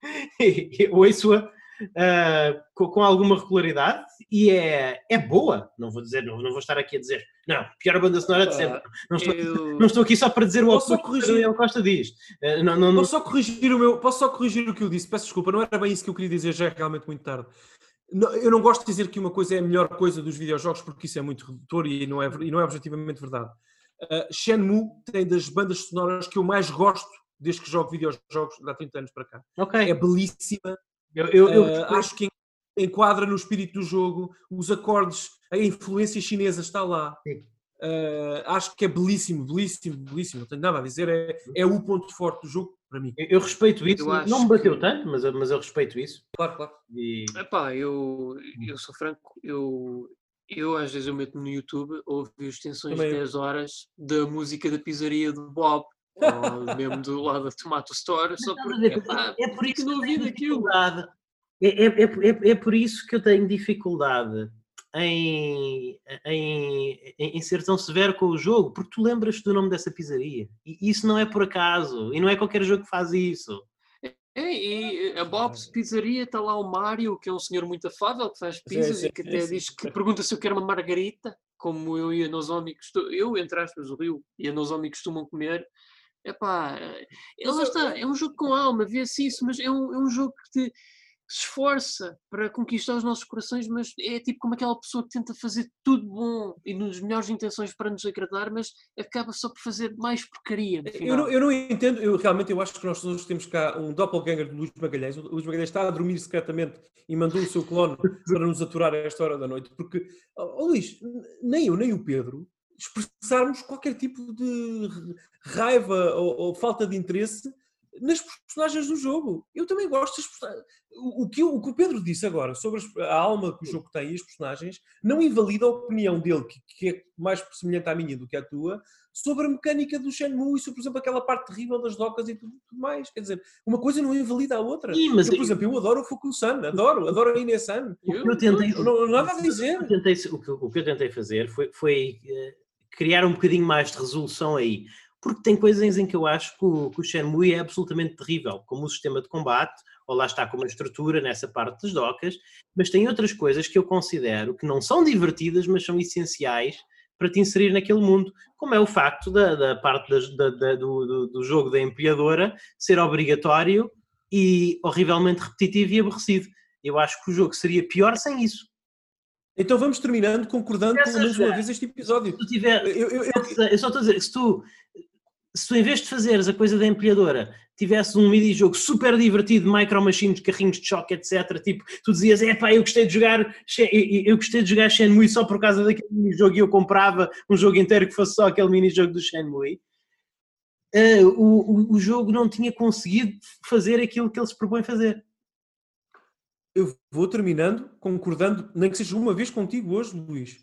eu 0.40 0.95
ouço-a 0.95 1.52
ah, 1.97 2.61
com, 2.73 2.88
com 2.88 3.03
alguma 3.03 3.38
regularidade 3.38 4.03
e 4.31 4.51
é, 4.51 5.01
é 5.10 5.18
boa. 5.18 5.69
Não 5.77 5.91
vou 5.91 6.01
dizer, 6.01 6.23
não, 6.23 6.41
não 6.41 6.51
vou 6.51 6.60
estar 6.60 6.77
aqui 6.77 6.97
a 6.97 6.99
dizer, 6.99 7.23
não, 7.47 7.65
pior 7.80 7.99
banda 7.99 8.19
sonora 8.22 8.47
de 8.47 8.56
sempre. 8.56 8.81
Não 9.10 9.18
estou, 9.18 9.34
Eu... 9.34 9.80
não 9.80 9.85
estou 9.85 10.03
aqui 10.03 10.15
só 10.15 10.30
para 10.30 10.45
dizer 10.45 10.64
o 10.64 10.69
oposto 10.69 10.97
que 10.97 11.10
o? 11.11 11.19
Daniel 11.19 11.53
Costa 11.53 11.81
diz. 11.81 12.10
Ah, 12.43 12.64
não, 12.64 12.77
não, 12.77 12.95
Posso 12.95 13.11
só 13.11 13.22
corrigir 13.22 13.73
o 13.73 13.80
meu, 13.80 13.97
posso 13.97 14.19
só 14.19 14.30
corrigir 14.30 14.68
o 14.69 14.73
que 14.73 14.84
eu 14.84 14.89
disse? 14.89 15.07
Peço 15.07 15.26
desculpa, 15.26 15.51
não 15.51 15.61
era 15.61 15.77
bem 15.77 15.91
isso 15.91 16.03
que 16.03 16.10
eu 16.10 16.15
queria 16.15 16.30
dizer, 16.30 16.53
já 16.53 16.65
é 16.65 16.73
realmente 16.76 17.07
muito 17.07 17.23
tarde. 17.23 17.47
Eu 18.41 18.49
não 18.49 18.61
gosto 18.61 18.81
de 18.81 18.88
dizer 18.88 19.10
que 19.10 19.19
uma 19.19 19.30
coisa 19.30 19.56
é 19.56 19.60
a 19.60 19.61
melhor 19.61 19.88
coisa 19.89 20.22
dos 20.22 20.35
videojogos 20.35 20.81
porque 20.81 21.06
isso 21.06 21.19
é 21.19 21.22
muito 21.22 21.45
redutor 21.45 21.85
e 21.85 22.07
não 22.07 22.22
é, 22.22 22.27
e 22.41 22.49
não 22.49 22.60
é 22.60 22.64
objetivamente 22.64 23.22
verdade. 23.22 23.51
Uh, 24.01 24.34
Shenmue 24.34 24.89
tem 25.11 25.27
das 25.27 25.47
bandas 25.49 25.88
sonoras 25.88 26.27
que 26.27 26.38
eu 26.38 26.43
mais 26.43 26.72
gosto 26.72 27.10
desde 27.39 27.61
que 27.61 27.69
jogo 27.69 27.91
videojogos 27.91 28.57
de 28.60 28.69
há 28.69 28.73
30 28.73 28.99
anos 28.99 29.11
para 29.11 29.26
cá. 29.26 29.41
ok. 29.57 29.89
É 29.89 29.93
belíssima, 29.93 30.77
Eu, 31.15 31.26
eu, 31.27 31.49
eu- 31.49 31.64
uh, 31.64 31.86
acho 31.95 32.15
que 32.15 32.27
enquadra 32.77 33.26
no 33.26 33.36
espírito 33.36 33.73
do 33.80 33.81
jogo, 33.84 34.34
os 34.49 34.72
acordes, 34.72 35.30
a 35.52 35.57
influência 35.57 36.22
chinesa 36.22 36.61
está 36.61 36.84
lá. 36.84 37.18
Uh, 37.81 38.44
acho 38.45 38.76
que 38.76 38.86
é 38.86 38.88
belíssimo, 38.88 39.45
belíssimo, 39.45 39.95
belíssimo. 39.98 40.41
Não 40.41 40.48
tenho 40.48 40.61
nada 40.61 40.80
a 40.80 40.81
dizer, 40.81 41.07
é, 41.07 41.38
é 41.56 41.65
o 41.65 41.81
ponto 41.81 42.14
forte 42.14 42.41
do 42.44 42.48
jogo 42.49 42.77
para 42.90 42.99
mim. 42.99 43.14
eu- 43.18 43.27
eu 43.30 43.40
respeito 43.40 43.88
isso. 43.88 44.03
Eu 44.10 44.27
não 44.27 44.41
me 44.44 44.49
bateu 44.49 44.73
que- 44.73 44.80
tanto, 44.81 45.07
mas, 45.07 45.23
eu- 45.23 45.34
mas 45.34 45.49
eu 45.52 45.57
respeito 45.57 45.98
isso. 45.99 46.23
Claro, 46.36 46.57
claro. 46.57 46.72
E... 46.94 47.26
Epá, 47.38 47.73
eu, 47.76 48.36
eu 48.68 48.77
sou 48.77 48.94
franco, 48.95 49.34
eu, 49.44 50.10
eu 50.49 50.76
às 50.76 50.91
vezes 50.91 51.07
eu 51.07 51.14
meto 51.15 51.38
no 51.40 51.48
YouTube 51.48 52.02
ouvi 52.06 52.31
extensões 52.48 52.95
Também 52.95 53.10
de 53.11 53.15
eu. 53.15 53.19
10 53.22 53.36
horas 53.36 53.88
da 53.98 54.26
música 54.26 54.69
da 54.72 54.80
pizzaria 54.80 55.31
do 55.31 55.49
Bob, 55.49 55.86
mesmo 56.75 57.01
do 57.01 57.21
lado 57.21 57.45
da 57.45 57.51
Tomato 57.51 57.93
Store, 57.93 58.35
só 58.37 58.55
porque 58.55 58.81
ver, 58.81 58.97
epá, 58.97 59.35
é 59.39 59.47
por 59.49 59.65
isso 59.65 59.75
que 59.75 59.83
não 59.83 59.93
eu 59.93 59.97
ouvi 59.99 60.07
tenho 60.15 60.25
daquilo. 60.25 60.55
dificuldade. 60.57 61.07
É, 61.61 61.67
é, 61.67 61.85
é, 61.85 62.03
é- 62.03 62.49
é 62.51 62.55
por 62.55 62.73
isso 62.73 63.05
que 63.05 63.15
eu 63.15 63.21
tenho 63.21 63.47
dificuldade 63.47 64.49
em, 64.95 65.99
em, 66.25 67.13
em, 67.17 67.37
em 67.37 67.41
ser 67.41 67.63
tão 67.63 67.77
severo 67.77 68.13
com 68.15 68.27
o 68.27 68.37
jogo, 68.37 68.71
porque 68.71 68.91
tu 68.93 69.01
lembras 69.01 69.41
do 69.41 69.53
nome 69.53 69.69
dessa 69.69 69.91
pizzaria. 69.91 70.47
E 70.65 70.89
isso 70.89 71.05
não 71.05 71.17
é 71.17 71.25
por 71.25 71.43
acaso. 71.43 72.13
E 72.13 72.19
não 72.19 72.29
é 72.29 72.35
qualquer 72.35 72.63
jogo 72.63 72.83
que 72.83 72.89
faz 72.89 73.11
isso. 73.13 73.61
É, 74.35 74.53
e 74.53 75.19
a 75.19 75.25
Bob's 75.25 75.65
Pizzaria 75.65 76.23
está 76.23 76.39
lá 76.39 76.57
o 76.57 76.71
Mário, 76.71 77.19
que 77.19 77.29
é 77.29 77.33
um 77.33 77.39
senhor 77.39 77.65
muito 77.65 77.87
afável, 77.87 78.29
que 78.29 78.39
faz 78.39 78.63
pizzas 78.63 78.99
sim, 78.99 79.07
e 79.07 79.11
que 79.11 79.21
sim, 79.21 79.27
até 79.27 79.41
sim. 79.41 79.53
diz 79.55 79.69
que 79.69 79.91
pergunta 79.91 80.23
se 80.23 80.33
eu 80.33 80.37
quero 80.37 80.55
uma 80.55 80.65
margarita, 80.65 81.35
como 81.57 81.97
eu 81.97 82.13
e 82.13 82.23
a 82.23 82.29
Nozomi 82.29 82.73
costumam, 82.73 83.11
eu, 83.11 83.37
entre 83.37 83.59
aspas, 83.59 83.89
o 83.89 83.95
Rio 83.95 84.23
e 84.37 84.47
a 84.47 84.53
Nozomi 84.53 84.89
costumam 84.89 85.25
comer. 85.25 85.67
Epá, 86.25 86.77
é, 87.39 87.49
lá 87.49 87.63
está, 87.63 87.97
é 87.97 88.05
um 88.05 88.13
jogo 88.13 88.35
com 88.35 88.53
alma, 88.53 88.85
vê-se 88.85 89.27
isso, 89.27 89.45
mas 89.45 89.59
é 89.59 89.69
um, 89.69 89.93
é 89.93 89.97
um 89.97 90.09
jogo 90.09 90.33
que 90.33 90.67
te 90.67 90.73
se 91.29 91.41
esforça 91.41 92.17
para 92.27 92.49
conquistar 92.49 92.95
os 92.95 93.03
nossos 93.03 93.23
corações, 93.23 93.67
mas 93.67 93.93
é 93.99 94.19
tipo 94.19 94.39
como 94.39 94.55
aquela 94.55 94.77
pessoa 94.79 95.03
que 95.03 95.11
tenta 95.11 95.31
fazer 95.35 95.69
tudo 95.83 96.07
bom 96.07 96.55
e 96.65 96.73
nas 96.73 96.99
melhores 96.99 97.29
intenções 97.29 97.71
para 97.75 97.91
nos 97.91 98.03
agradar, 98.03 98.49
mas 98.51 98.71
acaba 98.99 99.31
só 99.31 99.47
por 99.47 99.59
fazer 99.59 99.95
mais 99.95 100.27
porcaria. 100.27 100.81
Eu 100.99 101.15
não, 101.15 101.29
eu 101.29 101.39
não 101.39 101.51
entendo, 101.51 102.01
eu 102.01 102.17
realmente 102.17 102.51
eu 102.51 102.59
acho 102.59 102.73
que 102.73 102.85
nós 102.85 102.99
todos 102.99 103.25
temos 103.25 103.45
cá 103.45 103.77
um 103.77 103.93
doppelganger 103.93 104.49
de 104.49 104.55
Luís 104.55 104.71
Magalhães. 104.75 105.17
O 105.17 105.21
Luís 105.21 105.45
Magalhães 105.45 105.69
está 105.69 105.87
a 105.87 105.91
dormir 105.91 106.17
secretamente 106.17 106.81
e 107.07 107.15
mandou 107.15 107.39
o 107.39 107.45
seu 107.45 107.63
clone 107.63 107.95
para 108.25 108.39
nos 108.39 108.59
aturar 108.59 108.91
a 108.95 108.97
esta 108.97 109.23
hora 109.23 109.37
da 109.37 109.47
noite, 109.47 109.69
porque, 109.77 110.07
oh, 110.35 110.65
Luís, 110.65 110.99
nem 111.43 111.67
eu 111.67 111.77
nem 111.77 111.93
o 111.93 112.03
Pedro 112.03 112.47
expressarmos 112.80 113.61
qualquer 113.61 113.95
tipo 113.95 114.34
de 114.34 114.89
raiva 115.43 116.15
ou, 116.15 116.38
ou 116.38 116.56
falta 116.56 116.88
de 116.88 116.95
interesse 116.95 117.53
nas 118.01 118.22
personagens 118.22 118.88
do 118.88 118.95
jogo. 118.95 119.45
Eu 119.53 119.65
também 119.65 119.89
gosto 119.89 120.15
personagens. 120.15 120.65
O, 120.91 121.30
que, 121.30 121.43
o 121.43 121.61
que 121.61 121.69
o 121.69 121.76
Pedro 121.76 122.03
disse 122.03 122.26
agora 122.26 122.56
sobre 122.56 122.81
a 123.03 123.15
alma 123.15 123.56
que 123.57 123.68
o 123.68 123.72
jogo 123.72 123.89
tem 123.91 124.11
e 124.11 124.15
as 124.15 124.23
personagens 124.23 124.81
não 125.03 125.22
invalida 125.22 125.65
a 125.65 125.69
opinião 125.69 126.19
dele, 126.19 126.43
que, 126.45 126.60
que 126.68 126.89
é 126.89 127.03
mais 127.18 127.45
semelhante 127.53 127.89
à 127.89 127.95
minha 127.95 128.18
do 128.18 128.27
que 128.27 128.35
à 128.35 128.41
tua, 128.41 128.81
sobre 129.14 129.45
a 129.45 129.49
mecânica 129.49 129.99
do 129.99 130.11
Shenmue 130.11 130.57
e 130.57 130.60
sobre, 130.60 130.76
por 130.76 130.81
exemplo, 130.81 130.99
aquela 130.99 131.22
parte 131.22 131.47
terrível 131.47 131.81
das 131.81 131.95
docas 131.95 132.27
e 132.27 132.35
tudo, 132.35 132.53
tudo 132.68 132.80
mais. 132.80 133.10
Quer 133.10 133.22
dizer, 133.22 133.41
uma 133.65 133.80
coisa 133.80 134.01
não 134.01 134.15
invalida 134.15 134.56
a 134.56 134.60
outra. 134.60 134.93
Sim, 134.93 135.10
mas 135.14 135.27
eu, 135.27 135.35
por 135.35 135.43
exemplo, 135.43 135.64
eu 135.64 135.77
adoro 135.77 136.01
o 136.01 136.03
Fuku-san, 136.06 136.65
adoro, 136.65 137.07
adoro 137.07 137.38
a 137.38 137.39
Ine-san. 137.39 137.95
Eu, 138.03 138.38
tentei, 138.38 138.73
não, 138.73 139.07
nada 139.07 139.34
a 139.34 139.41
dizer. 139.41 139.80
O 139.81 139.88
que 139.88 139.93
eu 139.93 140.03
tentei, 140.03 140.31
o 140.31 140.39
que, 140.39 140.51
o 140.51 140.69
que 140.69 140.80
eu 140.80 140.85
tentei 140.85 141.11
fazer 141.11 141.49
foi, 141.49 141.72
foi 141.73 142.19
uh, 142.23 142.68
criar 142.91 143.26
um 143.26 143.34
bocadinho 143.34 143.66
mais 143.66 143.91
de 143.91 143.98
resolução 143.98 144.56
aí 144.56 144.86
porque 145.22 145.41
tem 145.44 145.56
coisas 145.56 145.98
em 145.98 146.06
que 146.06 146.16
eu 146.16 146.26
acho 146.26 146.57
que 146.57 146.66
o, 146.66 146.90
que 146.90 147.02
o 147.02 147.03
Shenmue 147.03 147.53
é 147.53 147.60
absolutamente 147.60 148.16
terrível, 148.16 148.60
como 148.66 148.86
o 148.86 148.90
sistema 148.90 149.22
de 149.22 149.28
combate, 149.28 149.82
ou 150.07 150.16
lá 150.16 150.26
está 150.26 150.48
como 150.48 150.64
a 150.64 150.68
estrutura 150.68 151.22
nessa 151.22 151.48
parte 151.48 151.84
das 151.84 151.94
docas, 151.94 152.38
mas 152.76 152.90
tem 152.90 153.07
outras 153.07 153.34
coisas 153.34 153.68
que 153.68 153.78
eu 153.78 153.84
considero 153.84 154.56
que 154.56 154.66
não 154.66 154.82
são 154.82 155.03
divertidas, 155.03 155.68
mas 155.68 155.86
são 155.86 155.99
essenciais 155.99 156.78
para 157.18 157.30
te 157.30 157.40
inserir 157.40 157.74
naquele 157.74 157.99
mundo, 157.99 158.32
como 158.56 158.74
é 158.74 158.80
o 158.80 158.86
facto 158.86 159.30
da, 159.30 159.56
da 159.56 159.76
parte 159.76 160.10
das, 160.10 160.36
da, 160.38 160.49
da, 160.52 160.76
do, 160.76 161.28
do, 161.28 161.44
jogo 161.44 161.70
da 161.70 161.80
empilhadora 161.80 162.56
ser 162.78 162.98
obrigatório 162.98 163.91
e 164.32 164.80
horrivelmente 164.84 165.41
repetitivo 165.41 165.94
e 165.94 165.99
aborrecido. 165.99 166.48
Eu 166.82 166.98
acho 166.98 167.22
que 167.24 167.32
o 167.32 167.34
jogo 167.34 167.53
seria 167.53 167.86
pior 167.86 168.16
sem 168.16 168.41
isso. 168.41 168.70
Então 169.60 169.77
vamos 169.77 169.99
terminando 169.99 170.48
concordando 170.48 170.95
pelo 171.03 171.19
menos 171.19 171.38
uma 171.38 171.53
vez 171.53 171.68
este 171.68 171.84
episódio. 171.84 172.36
Se 172.40 172.48
tiver, 172.48 172.81
eu, 172.88 173.10
eu, 173.10 173.23
eu, 173.23 173.64
eu, 173.69 173.77
só 173.77 173.88
estou 173.88 173.98
a 173.98 173.99
dizer, 173.99 174.22
se 174.22 174.31
tu 174.31 174.64
se 175.56 175.68
tu 175.68 175.76
em 175.76 175.84
vez 175.84 175.99
de 175.99 176.07
fazeres 176.07 176.48
a 176.48 176.53
coisa 176.53 176.77
da 176.77 176.86
empilhadora, 176.86 177.53
tivesse 177.76 178.18
um 178.18 178.30
mini-jogo 178.30 178.76
super 178.76 179.18
divertido, 179.18 179.72
micro 179.72 180.02
machines, 180.02 180.40
carrinhos 180.40 180.80
de 180.80 180.88
choque, 180.88 181.14
etc. 181.14 181.61
Tipo, 181.61 181.84
tu 182.03 182.11
dizias, 182.11 182.41
é 182.41 182.53
pá, 182.53 182.73
eu 182.73 182.81
gostei 182.81 183.06
de 183.06 183.14
jogar, 183.14 183.56
eu 184.26 184.36
gostei 184.38 184.61
de 184.61 184.69
jogar 184.69 184.90
Shenmue 184.90 185.27
só 185.27 185.44
por 185.44 185.60
causa 185.60 185.84
daquele 185.84 186.07
mini-jogo 186.10 186.56
e 186.56 186.60
eu 186.60 186.69
comprava 186.69 187.30
um 187.49 187.57
jogo 187.57 187.77
inteiro 187.77 188.07
que 188.07 188.14
fosse 188.14 188.36
só 188.36 188.48
aquele 188.48 188.69
mini-jogo 188.69 189.11
do 189.11 189.19
Shenmue. 189.19 189.81
Uh, 190.95 191.27
o, 191.38 191.72
o, 191.72 191.94
o 191.95 191.99
jogo 191.99 192.31
não 192.31 192.49
tinha 192.49 192.72
conseguido 192.72 193.38
fazer 193.68 194.02
aquilo 194.02 194.30
que 194.30 194.40
ele 194.40 194.48
se 194.48 194.57
propõe 194.57 194.84
fazer. 194.84 195.23
Eu 196.75 196.95
vou 197.11 197.27
terminando, 197.27 197.89
concordando, 197.99 198.71
nem 198.75 198.89
que 198.89 198.97
seja 198.97 199.17
uma 199.17 199.33
vez 199.33 199.49
contigo 199.49 199.95
hoje, 199.95 200.15
Luís. 200.15 200.59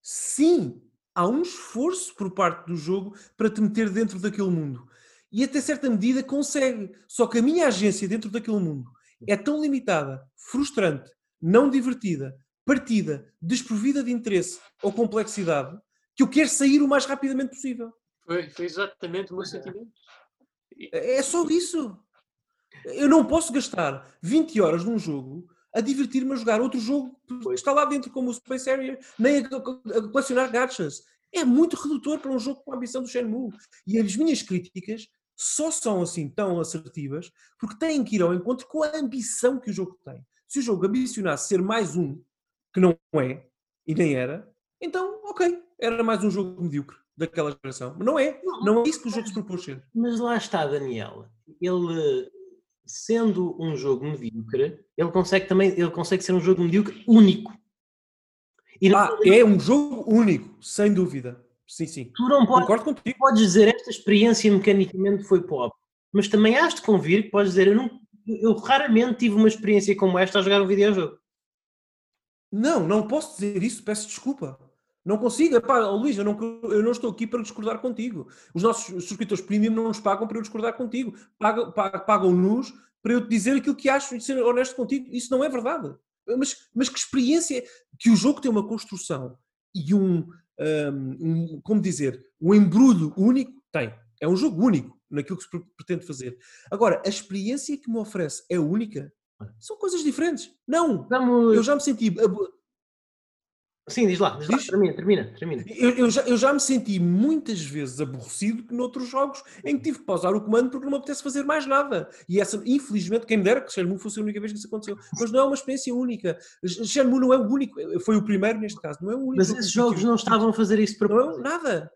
Sim, 0.00 0.82
há 1.14 1.26
um 1.28 1.42
esforço 1.42 2.14
por 2.14 2.32
parte 2.32 2.66
do 2.66 2.76
jogo 2.76 3.16
para 3.36 3.50
te 3.50 3.60
meter 3.60 3.90
dentro 3.90 4.18
daquele 4.18 4.50
mundo. 4.50 4.86
E 5.30 5.44
até 5.44 5.60
certa 5.60 5.88
medida 5.88 6.22
consegue. 6.22 6.92
Só 7.06 7.26
que 7.26 7.38
a 7.38 7.42
minha 7.42 7.66
agência 7.66 8.08
dentro 8.08 8.30
daquele 8.30 8.58
mundo 8.58 8.90
é 9.26 9.36
tão 9.36 9.60
limitada, 9.60 10.22
frustrante, 10.36 11.10
não 11.40 11.70
divertida, 11.70 12.36
partida, 12.64 13.32
desprovida 13.40 14.02
de 14.02 14.10
interesse 14.10 14.60
ou 14.82 14.92
complexidade, 14.92 15.78
que 16.14 16.22
eu 16.22 16.28
quero 16.28 16.48
sair 16.48 16.82
o 16.82 16.88
mais 16.88 17.04
rapidamente 17.04 17.50
possível. 17.50 17.92
Foi, 18.24 18.48
foi 18.50 18.64
exatamente 18.64 19.32
o 19.32 19.36
meu 19.36 19.44
sentimento. 19.44 19.90
É, 20.92 21.16
é 21.16 21.22
só 21.22 21.44
isso. 21.48 21.98
Eu 22.84 23.08
não 23.08 23.24
posso 23.24 23.52
gastar 23.52 24.10
20 24.22 24.60
horas 24.60 24.84
num 24.84 24.98
jogo 24.98 25.46
a 25.74 25.80
divertir-me 25.80 26.32
a 26.32 26.36
jogar 26.36 26.60
outro 26.60 26.78
jogo 26.78 27.18
que 27.26 27.54
está 27.54 27.72
lá 27.72 27.84
dentro, 27.84 28.10
como 28.10 28.30
o 28.30 28.34
Space 28.34 28.68
Area, 28.68 28.98
nem 29.18 29.44
a, 29.44 29.56
a 29.56 30.08
colecionar 30.10 30.50
gachas. 30.50 31.02
É 31.32 31.44
muito 31.44 31.76
redutor 31.76 32.18
para 32.18 32.30
um 32.30 32.38
jogo 32.38 32.62
com 32.62 32.72
a 32.72 32.76
ambição 32.76 33.02
do 33.02 33.08
Shenmue. 33.08 33.52
E 33.86 33.98
as 33.98 34.14
minhas 34.16 34.42
críticas 34.42 35.08
só 35.34 35.70
são 35.70 36.02
assim 36.02 36.28
tão 36.28 36.60
assertivas 36.60 37.30
porque 37.58 37.78
têm 37.78 38.04
que 38.04 38.16
ir 38.16 38.22
ao 38.22 38.34
encontro 38.34 38.66
com 38.68 38.82
a 38.82 38.96
ambição 38.96 39.58
que 39.58 39.70
o 39.70 39.72
jogo 39.72 39.98
tem. 40.04 40.24
Se 40.46 40.58
o 40.58 40.62
jogo 40.62 40.86
ambicionasse 40.86 41.48
ser 41.48 41.62
mais 41.62 41.96
um, 41.96 42.20
que 42.74 42.80
não 42.80 42.96
é, 43.14 43.46
e 43.86 43.94
nem 43.94 44.14
era, 44.14 44.46
então, 44.80 45.20
ok, 45.24 45.62
era 45.80 46.02
mais 46.02 46.22
um 46.22 46.30
jogo 46.30 46.62
medíocre 46.62 46.96
daquela 47.16 47.56
geração. 47.62 47.94
Mas 47.96 48.06
não 48.06 48.18
é, 48.18 48.40
não 48.62 48.82
é 48.82 48.88
isso 48.88 49.00
que 49.00 49.08
o 49.08 49.10
jogo 49.10 49.26
se 49.26 49.32
propôs 49.32 49.64
ser. 49.64 49.82
Mas 49.94 50.20
lá 50.20 50.36
está, 50.36 50.66
Daniel. 50.66 51.26
Ele 51.60 52.30
sendo 52.84 53.56
um 53.60 53.76
jogo 53.76 54.04
medíocre, 54.04 54.84
ele 54.96 55.10
consegue 55.10 55.46
também, 55.46 55.70
ele 55.70 55.90
consegue 55.90 56.22
ser 56.22 56.32
um 56.32 56.40
jogo 56.40 56.62
medíocre 56.62 57.02
único. 57.06 57.52
Não, 58.82 58.98
ah, 58.98 59.16
é 59.24 59.44
um 59.44 59.58
jogo 59.58 60.04
único, 60.12 60.62
sem 60.62 60.92
dúvida. 60.92 61.44
Sim, 61.66 61.86
sim. 61.86 62.12
Tu 62.14 62.28
não 62.28 62.44
podes, 62.44 62.66
Concordo 62.66 62.84
contigo. 62.84 63.18
podes 63.18 63.40
dizer 63.40 63.68
esta 63.68 63.90
experiência 63.90 64.52
mecanicamente 64.52 65.22
foi 65.22 65.42
pobre, 65.42 65.76
mas 66.12 66.28
também 66.28 66.56
has 66.56 66.74
de 66.74 66.82
convir 66.82 67.24
que 67.24 67.30
podes 67.30 67.52
dizer 67.52 67.68
eu, 67.68 67.76
não, 67.76 68.00
eu 68.26 68.54
raramente 68.56 69.20
tive 69.20 69.36
uma 69.36 69.48
experiência 69.48 69.96
como 69.96 70.18
esta 70.18 70.38
a 70.38 70.42
jogar 70.42 70.60
um 70.60 70.66
videojogo. 70.66 71.16
Não, 72.50 72.86
não 72.86 73.06
posso 73.06 73.40
dizer 73.40 73.62
isso, 73.62 73.82
peço 73.82 74.08
desculpa. 74.08 74.58
Não 75.04 75.18
consigo. 75.18 75.56
Epá, 75.56 75.78
Luís, 75.90 76.16
eu 76.16 76.24
não, 76.24 76.38
eu 76.64 76.82
não 76.82 76.92
estou 76.92 77.10
aqui 77.10 77.26
para 77.26 77.42
discordar 77.42 77.80
contigo. 77.80 78.28
Os 78.54 78.62
nossos 78.62 78.84
subscritores 79.04 79.44
premium 79.44 79.72
não 79.72 79.88
nos 79.88 80.00
pagam 80.00 80.26
para 80.26 80.38
eu 80.38 80.42
discordar 80.42 80.74
contigo. 80.74 81.14
Pagam-nos 81.38 81.74
pagam 81.74 82.62
para 83.02 83.12
eu 83.12 83.20
te 83.20 83.28
dizer 83.28 83.56
aquilo 83.56 83.74
que 83.74 83.88
acho 83.88 84.14
e 84.14 84.20
ser 84.20 84.40
honesto 84.42 84.76
contigo. 84.76 85.08
Isso 85.10 85.30
não 85.30 85.42
é 85.42 85.48
verdade. 85.48 85.94
Mas, 86.26 86.68
mas 86.74 86.88
que 86.88 86.98
experiência 86.98 87.64
que 87.98 88.10
o 88.10 88.16
jogo 88.16 88.40
tem 88.40 88.50
uma 88.50 88.66
construção 88.66 89.36
e 89.74 89.92
um, 89.92 90.28
um, 90.60 91.16
um, 91.20 91.60
como 91.62 91.80
dizer, 91.80 92.24
um 92.40 92.54
embrulho 92.54 93.12
único, 93.16 93.52
tem. 93.72 93.92
É 94.20 94.28
um 94.28 94.36
jogo 94.36 94.64
único 94.64 94.96
naquilo 95.10 95.36
que 95.36 95.44
se 95.44 95.50
pretende 95.76 96.06
fazer. 96.06 96.38
Agora, 96.70 97.02
a 97.04 97.08
experiência 97.08 97.76
que 97.76 97.90
me 97.90 97.98
oferece 97.98 98.44
é 98.48 98.58
única? 98.58 99.12
São 99.58 99.76
coisas 99.76 100.04
diferentes. 100.04 100.54
Não! 100.66 101.08
Vamos... 101.08 101.56
Eu 101.56 101.62
já 101.62 101.74
me 101.74 101.80
senti 101.80 102.14
Sim, 103.88 104.06
diz 104.06 104.20
lá, 104.20 104.36
diz 104.36 104.48
lá. 104.48 104.58
termina, 104.58 104.94
termina, 104.94 105.34
termina. 105.36 105.64
Eu, 105.66 105.90
eu, 105.90 106.10
já, 106.10 106.22
eu 106.22 106.36
já 106.36 106.52
me 106.52 106.60
senti 106.60 107.00
muitas 107.00 107.60
vezes 107.60 108.00
aborrecido 108.00 108.62
que 108.62 108.72
noutros 108.72 109.08
jogos 109.08 109.42
em 109.64 109.76
que 109.76 109.82
tive 109.82 109.98
que 109.98 110.04
pausar 110.04 110.32
o 110.34 110.40
comando 110.40 110.70
porque 110.70 110.84
não 110.84 110.92
me 110.92 110.98
apetece 110.98 111.20
fazer 111.20 111.42
mais 111.42 111.66
nada. 111.66 112.08
E 112.28 112.40
essa, 112.40 112.62
infelizmente, 112.64 113.26
quem 113.26 113.38
me 113.38 113.42
dera 113.42 113.60
que 113.60 113.72
Shenmue 113.72 113.98
fosse 113.98 114.20
a 114.20 114.22
única 114.22 114.38
vez 114.38 114.52
que 114.52 114.58
isso 114.58 114.68
aconteceu. 114.68 114.96
Mas 115.18 115.32
não 115.32 115.40
é 115.40 115.44
uma 115.44 115.54
experiência 115.54 115.92
única. 115.92 116.38
Shenmue 116.64 117.18
não 117.18 117.34
é 117.34 117.38
o 117.38 117.42
único, 117.42 117.76
foi 118.00 118.16
o 118.16 118.24
primeiro 118.24 118.60
neste 118.60 118.80
caso, 118.80 119.00
não 119.02 119.10
é 119.10 119.16
o 119.16 119.18
único. 119.18 119.36
Mas 119.36 119.50
esses 119.50 119.72
jogos 119.72 120.04
não 120.04 120.14
estavam 120.14 120.50
a 120.50 120.54
fazer 120.54 120.78
isso 120.78 120.96
para 120.96 121.08
Não 121.08 121.40
é 121.40 121.42
nada. 121.42 121.92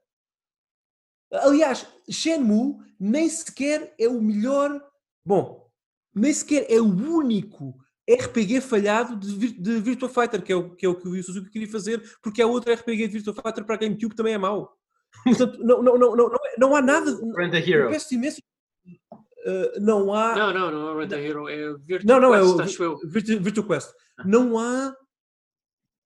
Aliás, 1.32 1.86
Shenmue 2.10 2.78
nem 2.98 3.28
sequer 3.28 3.94
é 3.96 4.08
o 4.08 4.20
melhor. 4.20 4.82
Bom, 5.24 5.70
nem 6.12 6.32
sequer 6.32 6.66
é 6.68 6.80
o 6.80 6.86
único 6.86 7.78
RPG 8.08 8.60
falhado 8.60 9.16
de, 9.16 9.52
de 9.52 9.80
Virtua 9.80 10.08
Fighter, 10.08 10.42
que 10.42 10.52
é, 10.52 10.56
o, 10.56 10.70
que 10.70 10.86
é 10.86 10.88
o 10.88 10.94
que 10.94 11.08
o 11.08 11.22
Suzuki 11.22 11.50
queria 11.50 11.68
fazer, 11.68 12.02
porque 12.22 12.40
há 12.40 12.46
outro 12.46 12.72
RPG 12.72 13.08
de 13.08 13.12
Virtua 13.14 13.34
Fighter 13.34 13.64
para 13.64 13.74
a 13.74 13.78
GameCube 13.78 14.10
que 14.10 14.16
também 14.16 14.34
é 14.34 14.38
mau. 14.38 14.76
Portanto, 15.24 15.58
não, 15.58 15.82
não, 15.82 15.98
não, 15.98 16.16
não, 16.16 16.30
não 16.58 16.76
há 16.76 16.82
nada. 16.82 17.10
Rent 17.36 17.54
a 17.54 17.58
Hero. 17.58 17.90
Peço 17.90 18.14
imenso. 18.14 18.40
Uh, 18.86 19.80
não 19.80 20.14
há. 20.14 20.36
Não, 20.36 20.54
não, 20.54 20.70
não 20.70 21.00
é 21.00 21.02
Rent 21.02 21.12
a 21.12 21.20
Hero, 21.20 21.48
é 21.48 21.74
Virtua 21.78 22.20
não, 22.20 22.20
não, 22.20 22.30
Quest, 22.30 22.44
é 22.44 22.54
o, 22.54 22.62
acho 22.62 22.82
eu. 22.84 22.98
Virtua, 23.08 23.36
Virtua 23.38 23.66
Quest. 23.66 23.92
Não 24.24 24.58
há. 24.58 24.94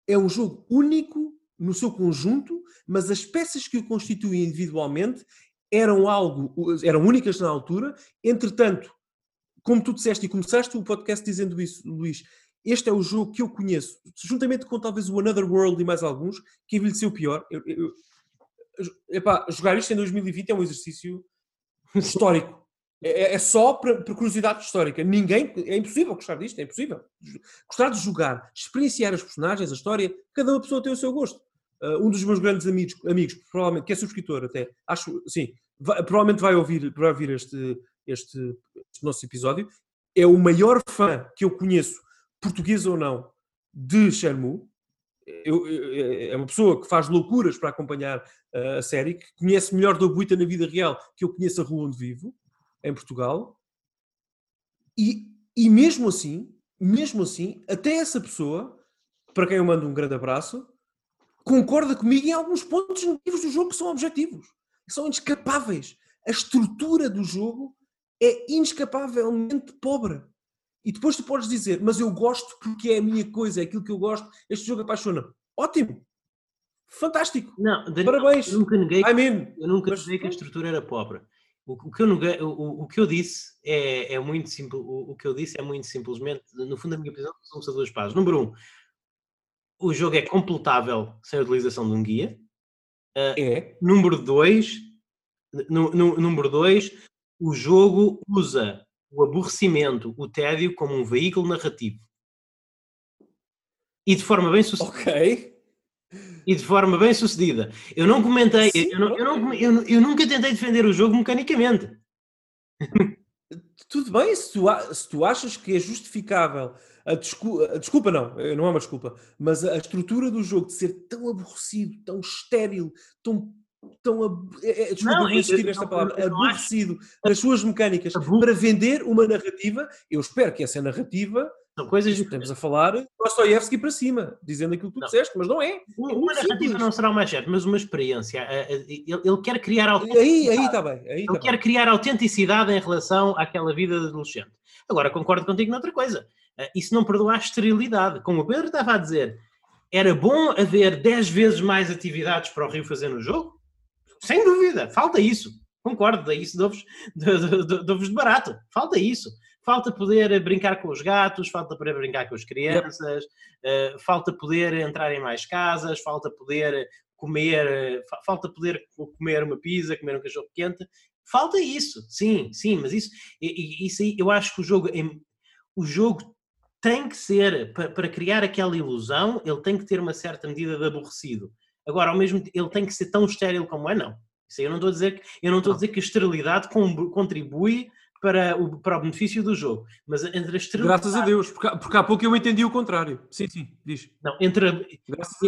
É 0.08 0.16
um 0.16 0.28
jogo 0.28 0.66
único 0.70 1.34
no 1.58 1.74
seu 1.74 1.92
conjunto, 1.92 2.62
mas 2.86 3.10
as 3.10 3.24
peças 3.24 3.68
que 3.68 3.76
o 3.76 3.86
constituem 3.86 4.44
individualmente 4.44 5.24
eram 5.70 6.08
algo, 6.08 6.54
eram 6.82 7.02
únicas 7.02 7.38
na 7.38 7.48
altura, 7.48 7.94
entretanto, 8.24 8.92
como 9.62 9.82
tu 9.82 9.92
disseste 9.92 10.26
e 10.26 10.28
começaste 10.28 10.76
o 10.76 10.82
podcast 10.82 11.24
dizendo 11.24 11.60
isso, 11.60 11.82
Luís, 11.86 12.22
este 12.64 12.88
é 12.88 12.92
o 12.92 13.02
jogo 13.02 13.32
que 13.32 13.42
eu 13.42 13.48
conheço, 13.48 13.98
juntamente 14.22 14.66
com 14.66 14.78
talvez 14.78 15.08
o 15.08 15.18
Another 15.18 15.50
World 15.50 15.80
e 15.80 15.84
mais 15.84 16.02
alguns, 16.02 16.36
que 16.68 16.76
envelheceu 16.76 17.10
pior. 17.10 17.44
Eu, 17.50 17.62
eu, 17.66 17.92
epá, 19.10 19.46
jogar 19.48 19.78
isto 19.78 19.92
em 19.92 19.96
2020 19.96 20.50
é 20.50 20.54
um 20.54 20.62
exercício 20.62 21.24
histórico. 21.94 22.60
É, 23.02 23.08
é, 23.08 23.34
é 23.34 23.38
só 23.38 23.74
para, 23.74 24.02
curiosidade 24.14 24.62
histórica. 24.62 25.02
Ninguém. 25.02 25.52
É 25.66 25.76
impossível 25.76 26.14
gostar 26.14 26.36
disto, 26.36 26.58
é 26.58 26.62
impossível. 26.62 27.00
Gostar 27.68 27.88
de 27.90 27.98
jogar, 27.98 28.50
experienciar 28.54 29.14
as 29.14 29.22
personagens, 29.22 29.70
a 29.70 29.74
história, 29.74 30.14
cada 30.34 30.52
uma 30.52 30.60
pessoa 30.60 30.82
tem 30.82 30.92
o 30.92 30.96
seu 30.96 31.12
gosto. 31.12 31.40
Uh, 31.82 32.06
um 32.06 32.10
dos 32.10 32.22
meus 32.24 32.38
grandes 32.38 32.66
amigos, 32.66 32.94
amigos, 33.06 33.34
provavelmente, 33.50 33.86
que 33.86 33.92
é 33.94 33.96
subscritor 33.96 34.44
até, 34.44 34.68
acho, 34.86 35.22
sim, 35.26 35.54
vai, 35.78 36.04
provavelmente 36.04 36.42
vai 36.42 36.54
ouvir, 36.54 36.92
vai 36.92 37.08
ouvir 37.08 37.30
este, 37.30 37.74
este, 38.12 38.38
este 38.92 39.04
nosso 39.04 39.24
episódio, 39.24 39.68
é 40.14 40.26
o 40.26 40.38
maior 40.38 40.80
fã 40.88 41.28
que 41.36 41.44
eu 41.44 41.56
conheço, 41.56 42.00
português 42.40 42.86
ou 42.86 42.96
não, 42.96 43.30
de 43.72 44.10
Shenmue. 44.10 44.68
Eu, 45.44 45.66
eu, 45.66 46.32
é 46.32 46.36
uma 46.36 46.46
pessoa 46.46 46.80
que 46.80 46.88
faz 46.88 47.08
loucuras 47.08 47.56
para 47.56 47.68
acompanhar 47.68 48.18
uh, 48.54 48.78
a 48.78 48.82
série, 48.82 49.14
que 49.14 49.26
conhece 49.38 49.74
melhor 49.74 49.96
da 49.96 50.08
Buita 50.08 50.34
na 50.34 50.44
vida 50.44 50.66
real 50.66 50.98
que 51.16 51.24
eu 51.24 51.32
conheço 51.32 51.60
a 51.60 51.64
rua 51.64 51.86
onde 51.86 51.96
vivo, 51.96 52.34
em 52.82 52.92
Portugal. 52.92 53.58
E, 54.98 55.26
e 55.56 55.70
mesmo 55.70 56.08
assim, 56.08 56.52
mesmo 56.80 57.22
assim, 57.22 57.62
até 57.68 57.94
essa 57.96 58.20
pessoa, 58.20 58.78
para 59.32 59.46
quem 59.46 59.58
eu 59.58 59.64
mando 59.64 59.86
um 59.86 59.94
grande 59.94 60.14
abraço, 60.14 60.66
concorda 61.44 61.94
comigo 61.94 62.26
em 62.26 62.32
alguns 62.32 62.64
pontos 62.64 63.04
negativos 63.04 63.42
do 63.42 63.50
jogo 63.50 63.70
que 63.70 63.76
são 63.76 63.88
objetivos, 63.88 64.48
que 64.86 64.94
são 64.94 65.06
inescapáveis. 65.06 65.96
A 66.26 66.30
estrutura 66.30 67.08
do 67.08 67.22
jogo 67.22 67.76
é 68.22 68.52
inescapavelmente 68.52 69.72
pobre. 69.80 70.22
E 70.84 70.92
depois 70.92 71.16
tu 71.16 71.22
podes 71.24 71.48
dizer, 71.48 71.80
mas 71.82 72.00
eu 72.00 72.10
gosto 72.10 72.58
porque 72.58 72.90
é 72.90 72.98
a 72.98 73.02
minha 73.02 73.30
coisa, 73.30 73.60
é 73.60 73.64
aquilo 73.64 73.84
que 73.84 73.92
eu 73.92 73.98
gosto, 73.98 74.28
este 74.48 74.66
jogo 74.66 74.82
apaixona. 74.82 75.24
Ótimo! 75.56 76.04
Fantástico! 76.88 77.52
Não, 77.58 77.84
Daniel, 77.84 78.06
Parabéns! 78.06 78.48
Eu 78.52 78.60
nunca 78.60 78.76
neguei, 78.76 79.00
I 79.02 79.14
mean, 79.14 79.54
eu 79.58 79.68
nunca 79.68 79.90
mas- 79.90 80.00
neguei 80.06 80.18
que 80.18 80.26
a 80.26 80.30
estrutura 80.30 80.68
era 80.68 80.82
pobre. 80.82 81.20
O, 81.66 81.74
o 81.74 81.90
que 81.90 82.02
eu 82.02 82.06
neguei- 82.06 82.40
o, 82.40 82.82
o- 82.82 82.88
que 82.88 82.98
eu 82.98 83.06
disse 83.06 83.52
é, 83.64 84.14
é 84.14 84.18
muito 84.18 84.48
simples. 84.50 84.80
O, 84.82 85.12
o 85.12 85.16
que 85.16 85.28
eu 85.28 85.34
disse 85.34 85.58
é 85.60 85.62
muito 85.62 85.86
simplesmente, 85.86 86.42
no 86.54 86.76
fundo, 86.76 86.94
a 86.94 86.98
minha 86.98 87.12
opinião 87.12 87.32
são 87.42 87.74
duas 87.74 87.90
fases. 87.90 88.14
Número 88.14 88.40
um, 88.42 88.52
o 89.78 89.92
jogo 89.94 90.16
é 90.16 90.22
completável 90.22 91.14
sem 91.22 91.38
a 91.38 91.42
utilização 91.42 91.86
de 91.88 91.94
um 91.94 92.02
guia. 92.02 92.40
é. 93.14 93.76
Número 93.80 94.16
dois, 94.20 94.78
número 95.70 96.48
dois, 96.48 96.90
o 97.40 97.54
jogo 97.54 98.20
usa 98.28 98.84
o 99.10 99.24
aborrecimento, 99.24 100.14
o 100.16 100.28
tédio, 100.28 100.74
como 100.74 100.94
um 100.94 101.04
veículo 101.04 101.48
narrativo. 101.48 101.98
E 104.06 104.14
de 104.14 104.22
forma 104.22 104.50
bem 104.50 104.62
sucedida. 104.62 104.96
Ok. 104.96 105.56
E 106.46 106.54
de 106.54 106.64
forma 106.64 106.98
bem 106.98 107.14
sucedida. 107.14 107.72
Eu 107.94 108.06
não 108.06 108.22
comentei, 108.22 108.70
Sim, 108.70 108.88
eu, 108.92 108.98
não- 109.00 109.16
eu 109.18 109.24
não- 109.24 109.54
eu- 109.54 109.82
eu 109.84 110.00
nunca 110.00 110.26
tentei 110.28 110.50
defender 110.52 110.84
o 110.84 110.92
jogo 110.92 111.16
mecanicamente. 111.16 111.90
Tudo 113.88 114.10
bem, 114.12 114.34
se 114.36 114.52
tu, 114.52 114.66
se 114.94 115.08
tu 115.08 115.24
achas 115.24 115.56
que 115.56 115.74
é 115.74 115.80
justificável 115.80 116.74
a, 117.04 117.14
descu- 117.14 117.62
a 117.64 117.76
desculpa, 117.78 118.10
não, 118.10 118.38
eh, 118.38 118.54
não 118.54 118.66
é 118.66 118.70
uma 118.70 118.78
desculpa, 118.78 119.16
mas 119.38 119.64
a, 119.64 119.72
a 119.72 119.78
estrutura 119.78 120.30
do 120.30 120.42
jogo 120.44 120.66
de 120.68 120.74
ser 120.74 121.06
tão 121.08 121.28
aborrecido, 121.28 121.96
tão 122.04 122.20
estéril, 122.20 122.92
tão. 123.22 123.52
Tão 124.02 124.48
é- 124.62 124.90
é- 124.90 124.94
desculpa, 124.94 125.18
Não, 125.20 125.30
insistir 125.30 125.64
nesta 125.64 125.86
palavra, 125.86 126.26
aborrecido 126.26 126.98
nas 127.24 127.38
suas 127.38 127.62
mecânicas 127.64 128.12
para 128.12 128.52
vender 128.52 129.02
uma 129.02 129.26
narrativa. 129.26 129.88
Eu 130.10 130.20
espero 130.20 130.52
que 130.52 130.62
essa 130.62 130.80
narrativa 130.82 131.50
São 131.78 131.86
coisas 131.86 132.14
diferentes. 132.16 132.48
estamos 132.48 132.50
a 132.50 132.54
falar 132.54 133.06
Dostoiévski 133.18 133.78
para 133.78 133.90
cima, 133.90 134.38
dizendo 134.42 134.74
aquilo 134.74 134.90
que 134.90 134.96
tu 134.96 135.00
Não. 135.00 135.06
disseste, 135.06 135.36
mas 135.36 135.48
não 135.48 135.62
é. 135.62 135.80
Uma 135.96 136.08
muito 136.12 136.26
narrativa 136.26 136.58
simples. 136.58 136.80
não 136.80 136.92
será 136.92 137.10
mais 137.12 137.30
certo, 137.30 137.50
mas 137.50 137.64
uma 137.64 137.76
experiência. 137.76 138.46
Ele, 138.68 139.04
ele 139.06 139.42
quer 139.42 139.58
criar 139.60 139.84
Aí, 139.86 139.90
autenticidade. 139.92 140.58
aí 140.58 140.64
está 140.66 140.82
bem. 140.82 140.92
Aí 141.10 141.18
Ele 141.20 141.26
tá 141.26 141.38
quer 141.38 141.52
bem. 141.52 141.60
criar 141.60 141.88
autenticidade 141.88 142.72
em 142.72 142.80
relação 142.80 143.34
àquela 143.38 143.74
vida 143.74 143.98
de 143.98 144.06
adolescente. 144.08 144.50
Agora, 144.88 145.08
concordo 145.10 145.46
contigo 145.46 145.70
noutra 145.70 145.92
coisa. 145.92 146.26
Eh, 146.58 146.70
Isso 146.76 146.92
não 146.94 147.04
perdoa 147.04 147.34
a 147.34 147.38
esterilidade. 147.38 148.20
Como 148.22 148.40
o 148.42 148.46
Pedro 148.46 148.66
estava 148.66 148.94
a 148.94 148.98
dizer, 148.98 149.38
era 149.92 150.14
bom 150.14 150.50
haver 150.50 151.00
10 151.00 151.28
vezes 151.28 151.60
mais 151.60 151.90
atividades 151.90 152.50
para 152.50 152.66
o 152.66 152.70
Rio 152.70 152.84
fazer 152.84 153.08
no 153.08 153.20
jogo? 153.20 153.59
Sem 154.22 154.44
dúvida, 154.44 154.90
falta 154.90 155.20
isso. 155.20 155.50
Concordo, 155.82 156.24
daí 156.24 156.42
isso 156.42 156.56
dou-vos 156.58 156.84
dou- 157.16 157.66
dou- 157.66 157.84
dou-vos 157.84 158.08
de 158.08 158.14
barato. 158.14 158.54
Falta 158.72 158.98
isso. 158.98 159.30
Falta 159.64 159.92
poder 159.92 160.38
brincar 160.42 160.80
com 160.80 160.88
os 160.88 161.02
gatos, 161.02 161.48
falta 161.48 161.76
poder 161.76 161.94
brincar 161.94 162.28
com 162.28 162.34
as 162.34 162.44
crianças, 162.44 163.24
eh, 163.62 163.94
falta 163.98 164.32
poder 164.32 164.72
entrar 164.74 165.12
em 165.14 165.20
mais 165.20 165.44
casas, 165.46 166.00
falta 166.00 166.30
poder 166.30 166.88
comer, 167.16 168.02
fa- 168.08 168.20
falta 168.24 168.48
poder 168.50 168.82
co- 168.96 169.08
comer 169.18 169.42
uma 169.42 169.58
pizza, 169.60 169.96
comer 169.96 170.16
um 170.16 170.22
cachorro 170.22 170.48
quente. 170.54 170.86
Falta 171.30 171.60
isso, 171.60 172.00
sim, 172.08 172.50
sim, 172.52 172.76
mas 172.76 172.92
isso, 172.92 173.10
isso 173.40 174.02
aí, 174.02 174.16
eu 174.18 174.30
acho 174.30 174.54
que 174.54 174.62
o 174.62 174.64
jogo, 174.64 174.88
em- 174.92 175.20
o 175.76 175.84
jogo 175.84 176.34
tem 176.80 177.06
que 177.08 177.16
ser, 177.16 177.72
pa- 177.74 177.90
para 177.90 178.08
criar 178.08 178.42
aquela 178.42 178.74
ilusão, 178.76 179.42
ele 179.44 179.60
tem 179.62 179.76
que 179.78 179.84
ter 179.86 180.00
uma 180.00 180.14
certa 180.14 180.48
medida 180.48 180.78
de 180.78 180.84
aborrecido. 180.86 181.52
Agora, 181.88 182.10
ao 182.10 182.16
mesmo 182.18 182.38
tempo, 182.40 182.50
ele 182.54 182.68
tem 182.70 182.84
que 182.86 182.92
ser 182.94 183.10
tão 183.10 183.24
estéril 183.24 183.66
como 183.66 183.88
é, 183.88 183.94
não. 183.94 184.16
Isso 184.48 184.60
aí 184.60 184.64
eu 184.66 184.70
não 184.70 184.76
estou 184.78 184.88
a 184.90 184.92
dizer 184.92 185.20
que, 185.20 185.22
eu 185.42 185.50
não 185.50 185.58
estou 185.58 185.72
a 185.72 185.74
dizer 185.76 185.88
que 185.88 186.00
a 186.00 186.02
esterilidade 186.02 186.68
contribui 186.68 187.90
para 188.20 188.54
o, 188.60 188.78
para 188.78 188.98
o 188.98 189.00
benefício 189.00 189.42
do 189.42 189.54
jogo, 189.54 189.86
mas 190.06 190.22
entre 190.24 190.52
a 190.52 190.56
esterilidade, 190.58 191.02
Graças 191.02 191.18
a 191.18 191.24
Deus, 191.24 191.50
porque, 191.50 191.66
há- 191.68 191.76
porque 191.76 191.96
há 191.96 192.02
pouco 192.04 192.22
eu 192.22 192.36
entendi 192.36 192.62
o 192.64 192.70
contrário. 192.70 193.18
Sim, 193.30 193.48
sim, 193.48 193.78
diz. 193.82 194.10
não, 194.22 194.36
entre 194.38 194.68
a, 194.68 194.72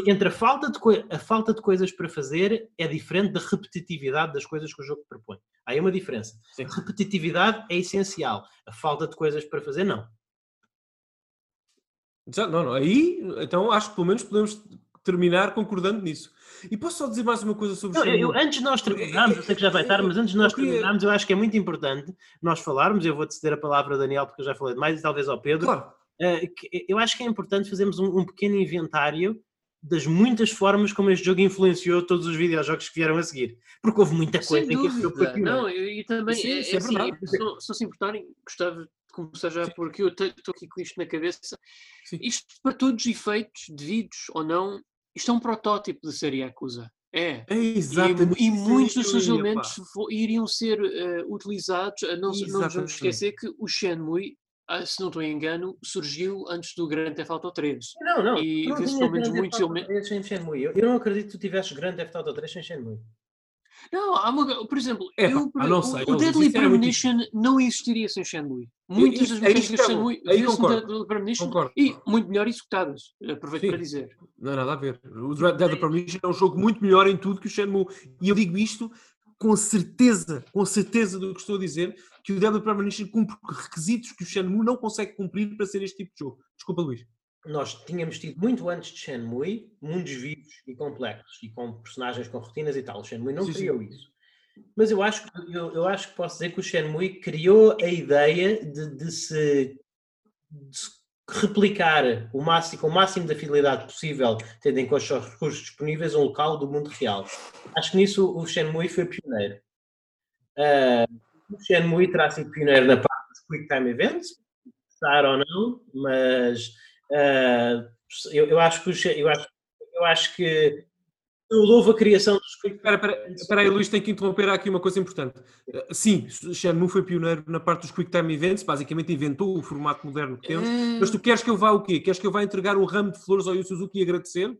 entre 0.06 0.28
a 0.28 0.30
falta, 0.30 0.70
de 0.70 0.78
a 1.10 1.18
falta 1.18 1.52
de 1.52 1.60
coisas 1.60 1.92
para 1.92 2.08
fazer 2.08 2.70
é 2.78 2.88
diferente 2.88 3.32
da 3.32 3.40
repetitividade 3.40 4.32
das 4.32 4.46
coisas 4.46 4.72
que 4.72 4.80
o 4.80 4.86
jogo 4.86 5.02
propõe. 5.06 5.36
Há 5.66 5.72
aí 5.72 5.80
uma 5.80 5.92
diferença. 5.92 6.34
Sim. 6.52 6.64
A 6.64 6.74
repetitividade 6.74 7.66
é 7.70 7.76
essencial. 7.76 8.42
A 8.66 8.72
falta 8.72 9.06
de 9.06 9.16
coisas 9.16 9.44
para 9.44 9.60
fazer, 9.60 9.84
não. 9.84 10.06
Já- 12.34 12.46
Não, 12.46 12.62
não, 12.64 12.72
aí, 12.72 13.20
então 13.38 13.70
acho 13.70 13.90
que 13.90 13.96
pelo 13.96 14.06
menos 14.06 14.22
podemos 14.22 14.62
terminar 15.02 15.54
concordando 15.54 16.02
nisso. 16.02 16.30
E 16.70 16.76
posso 16.76 16.98
só 16.98 17.08
dizer 17.08 17.24
mais 17.24 17.42
uma 17.42 17.54
coisa 17.54 17.74
sobre 17.74 17.98
Não, 17.98 18.06
eu- 18.06 18.32
antes 18.36 18.58
de 18.58 18.64
nós 18.64 18.80
terminarmos, 18.82 19.36
eu 19.36 19.42
sei 19.42 19.54
que 19.54 19.60
já 19.60 19.70
vai 19.70 19.84
tarde, 19.84 20.06
mas 20.06 20.16
antes 20.16 20.30
de 20.32 20.36
nós 20.38 20.52
Eu 20.52 20.56
queria- 20.56 20.70
terminarmos, 20.72 21.02
eu 21.02 21.10
acho 21.10 21.26
que 21.26 21.32
é 21.32 21.36
muito 21.36 21.56
importante 21.56 22.14
nós 22.40 22.60
falarmos. 22.60 23.04
Eu 23.04 23.16
vou-te 23.16 23.34
ceder 23.34 23.54
a 23.54 23.56
palavra 23.60 23.94
ao 23.94 23.98
Daniel, 23.98 24.26
porque 24.26 24.42
eu 24.42 24.46
já 24.46 24.54
falei 24.54 24.74
demais, 24.74 24.98
e 24.98 25.02
talvez 25.02 25.28
ao 25.28 25.40
Pedro. 25.40 25.66
Claro, 25.66 25.92
eh, 26.20 26.48
eu 26.88 26.98
acho 26.98 27.16
que 27.16 27.22
é 27.22 27.26
importante 27.26 27.68
fazermos 27.68 27.98
um, 27.98 28.18
um 28.20 28.24
pequeno 28.24 28.54
inventário 28.56 29.40
das 29.84 30.06
muitas 30.06 30.50
formas 30.50 30.92
como 30.92 31.10
este 31.10 31.26
jogo 31.26 31.40
influenciou 31.40 32.06
todos 32.06 32.24
os 32.28 32.36
videojogos 32.36 32.88
que 32.88 32.94
vieram 32.94 33.16
a 33.16 33.22
seguir. 33.24 33.58
Porque 33.82 33.98
houve 33.98 34.14
muita 34.14 34.38
coisa 34.38 34.64
Sem 34.64 34.76
em 34.76 34.80
que 34.80 34.88
pioneiro. 35.10 35.40
Não, 35.42 35.68
e, 35.68 36.04
também, 36.04 36.36
Sim, 36.36 36.48
é, 36.48 36.52
é 36.52 36.74
é 36.74 36.76
assim, 36.76 36.94
verdade. 36.96 37.18
só, 37.36 37.58
só 37.58 37.74
se 37.74 37.84
importarem, 37.84 38.24
gostava 38.46 38.82
de 38.82 38.88
começar 39.12 39.50
já, 39.50 39.68
porque 39.72 40.00
eu 40.04 40.06
estou 40.08 40.54
aqui 40.56 40.68
com 40.68 40.80
isto 40.80 40.94
na 40.96 41.04
cabeça. 41.06 41.58
Sim. 42.04 42.16
Isto, 42.22 42.46
para 42.62 42.72
todos 42.74 43.04
os 43.04 43.10
efeitos, 43.10 43.64
devidos 43.70 44.18
ou 44.32 44.44
não, 44.44 44.80
isto 45.14 45.30
é 45.30 45.34
um 45.34 45.40
protótipo 45.40 46.06
de 46.08 46.12
série 46.16 46.38
Yakuza. 46.38 46.90
É. 47.14 47.44
é 47.48 47.54
E, 47.54 47.76
exatamente. 47.76 48.42
e 48.42 48.46
isso 48.48 48.56
muitos 48.68 48.94
dos 48.94 49.10
seus 49.10 49.28
elementos 49.28 49.74
iriam 50.10 50.46
ser 50.46 50.80
eh, 50.82 51.22
utilizados. 51.28 52.02
a 52.04 52.16
Não, 52.16 52.30
não 52.30 52.30
nos 52.30 52.74
vamos 52.74 52.92
esquecer 52.92 53.32
que 53.32 53.48
o 53.58 53.68
Shenmue, 53.68 54.36
ah, 54.66 54.86
se 54.86 54.98
não 55.00 55.08
estou 55.08 55.20
em 55.22 55.30
engano, 55.32 55.76
surgiu 55.84 56.44
antes 56.48 56.74
do 56.74 56.88
Grand 56.88 57.12
Theft 57.12 57.30
Auto 57.30 57.50
3. 57.52 57.84
Não, 58.00 58.22
não. 58.22 58.38
E 58.38 58.64
Grand 58.64 58.78
muitos 58.78 59.60
elementos- 59.60 59.86
3 59.86 60.08
sem 60.08 60.22
Shenmue. 60.22 60.62
Eu, 60.62 60.72
eu 60.72 60.88
não 60.88 60.96
acredito 60.96 61.26
que 61.26 61.32
tu 61.32 61.38
tivesses 61.38 61.72
Grand 61.72 61.94
Theft 61.96 62.14
Auto 62.16 62.32
3 62.32 62.50
sem 62.50 62.62
Shenmue. 62.62 62.98
Não, 63.90 64.14
há 64.16 64.28
uma, 64.30 64.66
por 64.66 64.76
exemplo, 64.78 65.06
É, 65.16 65.28
pá, 65.28 65.32
eu, 65.34 65.50
ah, 65.56 65.66
não 65.66 65.78
o- 65.78 65.82
sei, 65.82 66.02
o 66.02 66.16
Deadly 66.16 66.26
era 66.26 66.36
muito 66.38 66.52
Premonition 66.52 67.18
não 67.32 67.58
existiria 67.60 68.08
sem 68.08 68.24
Shenmue. 68.24 68.68
Muitas 68.88 69.28
das 69.30 69.42
é 69.42 69.50
isso 69.52 69.74
de 69.74 69.82
Shenmue 69.82 70.20
concordo. 70.46 70.86
Deadly 70.86 71.06
Premonition 71.06 71.46
Concordo. 71.46 71.72
e 71.76 71.96
muito 72.06 72.28
melhor 72.28 72.46
executadas. 72.46 73.14
Aproveito 73.30 73.62
Sim. 73.62 73.68
para 73.68 73.78
dizer. 73.78 74.16
Não, 74.38 74.54
nada 74.56 74.72
a 74.72 74.76
ver. 74.76 75.00
O 75.04 75.34
Dread 75.34 75.56
Dead 75.56 75.78
Premonition 75.78 76.18
é 76.22 76.26
um 76.28 76.32
jogo 76.32 76.58
muito 76.58 76.82
melhor 76.82 77.06
em 77.08 77.16
tudo 77.16 77.40
que 77.40 77.46
o 77.46 77.50
Shenmue. 77.50 77.86
E 78.20 78.28
eu 78.28 78.34
digo 78.34 78.56
isto 78.58 78.90
com 79.38 79.56
certeza, 79.56 80.44
com 80.52 80.64
certeza 80.64 81.18
do 81.18 81.34
que 81.34 81.40
estou 81.40 81.56
a 81.56 81.58
dizer, 81.58 81.96
que 82.22 82.32
o 82.32 82.38
Dead 82.38 82.60
Premonition 82.60 83.08
cumpre 83.08 83.34
requisitos 83.42 84.12
que 84.12 84.22
o 84.22 84.26
Shenmue 84.26 84.64
não 84.64 84.76
consegue 84.76 85.14
cumprir 85.16 85.56
para 85.56 85.66
ser 85.66 85.82
este 85.82 85.96
tipo 85.96 86.12
de 86.14 86.18
jogo. 86.24 86.38
Desculpa, 86.56 86.82
Luís. 86.82 87.04
Nós 87.44 87.74
tínhamos 87.84 88.18
tido 88.18 88.40
muito 88.40 88.68
antes 88.68 88.92
de 88.92 88.98
Shenmue 88.98 89.72
mundos 89.80 90.12
vivos 90.12 90.48
e 90.66 90.74
complexos 90.76 91.38
e 91.42 91.48
com 91.50 91.80
personagens 91.82 92.28
com 92.28 92.38
rotinas 92.38 92.76
e 92.76 92.82
tal. 92.82 93.00
O 93.00 93.04
Shenmue 93.04 93.32
não 93.32 93.44
Sim, 93.44 93.52
sim. 93.52 93.58
criou 93.58 93.82
isso. 93.82 94.12
Mas 94.76 94.90
eu 94.90 95.02
acho, 95.02 95.24
que- 95.30 95.56
eu, 95.56 95.72
eu 95.74 95.86
acho 95.88 96.08
que 96.10 96.14
posso 96.14 96.34
dizer 96.38 96.52
que 96.52 96.60
o 96.60 96.62
Shenmue 96.62 97.20
criou 97.20 97.76
a 97.82 97.86
ideia 97.88 98.64
de, 98.64 98.96
de 98.96 99.10
se, 99.10 99.80
de 100.50 100.76
se 100.78 100.90
replicar 101.28 102.04
o 102.32 102.42
máximo, 102.42 102.82
com 102.82 102.88
o 102.88 102.92
máximo 102.94 103.26
de 103.26 103.34
fidelidade 103.34 103.86
possível, 103.86 104.36
tendo 104.60 104.78
em 104.78 104.86
conta 104.86 105.02
os 105.18 105.30
recursos 105.30 105.60
disponíveis, 105.60 106.14
um 106.14 106.22
local 106.24 106.58
do 106.58 106.68
mundo 106.70 106.90
real. 106.90 107.24
Acho 107.76 107.90
que 107.90 107.96
nisso 107.96 108.36
o 108.36 108.46
Shenmue 108.46 108.88
foi 108.88 109.06
pioneiro. 109.06 109.60
Ah, 110.58 111.06
o 111.50 111.58
Shenmue 111.64 112.10
terá 112.10 112.30
sido 112.30 112.50
pioneiro 112.50 112.86
na 112.86 112.96
parte 112.96 113.28
dos 113.30 113.40
Quick 113.50 113.66
Time 113.74 113.90
Events, 113.90 114.28
gostar 114.90 115.24
ou 115.24 115.38
não, 115.38 115.80
mas 115.94 116.70
ah, 117.12 117.84
eu, 118.32 118.46
eu 118.46 118.58
acho 118.58 118.82
que 118.82 118.90
o 118.90 119.08
eu 119.10 119.28
acho, 119.28 119.48
eu 119.94 120.04
acho 120.04 120.36
que 120.36 120.84
eu 121.52 121.58
louvo 121.58 121.90
a 121.90 121.94
criação 121.94 122.38
dos 122.38 122.54
Quick 122.56 122.76
Espera, 122.76 122.94
espera, 122.94 123.32
espera 123.34 123.60
aí, 123.60 123.68
Luís, 123.68 123.88
tenho 123.88 124.02
que 124.02 124.10
interromper 124.10 124.48
aqui 124.48 124.70
uma 124.70 124.80
coisa 124.80 124.98
importante. 124.98 125.38
Uh, 125.68 125.94
Sim, 125.94 126.26
Shenmue 126.28 126.88
foi 126.88 127.02
pioneiro 127.02 127.44
na 127.46 127.60
parte 127.60 127.82
dos 127.82 127.90
Quick 127.90 128.10
Time 128.10 128.32
Events, 128.32 128.62
basicamente 128.62 129.12
inventou 129.12 129.58
o 129.58 129.62
formato 129.62 130.06
moderno 130.06 130.38
que 130.38 130.48
temos. 130.48 130.66
Mas 130.98 131.10
tu 131.10 131.18
queres 131.18 131.42
que 131.42 131.50
eu 131.50 131.56
vá 131.56 131.70
o 131.70 131.82
quê? 131.82 132.00
Queres 132.00 132.18
que 132.18 132.26
eu 132.26 132.32
vá 132.32 132.42
entregar 132.42 132.78
um 132.78 132.84
ramo 132.86 133.12
de 133.12 133.22
flores 133.22 133.46
ao 133.46 133.54
Yu 133.54 133.64
Suzuki 133.64 133.98
e 133.98 134.02
agradecer? 134.02 134.58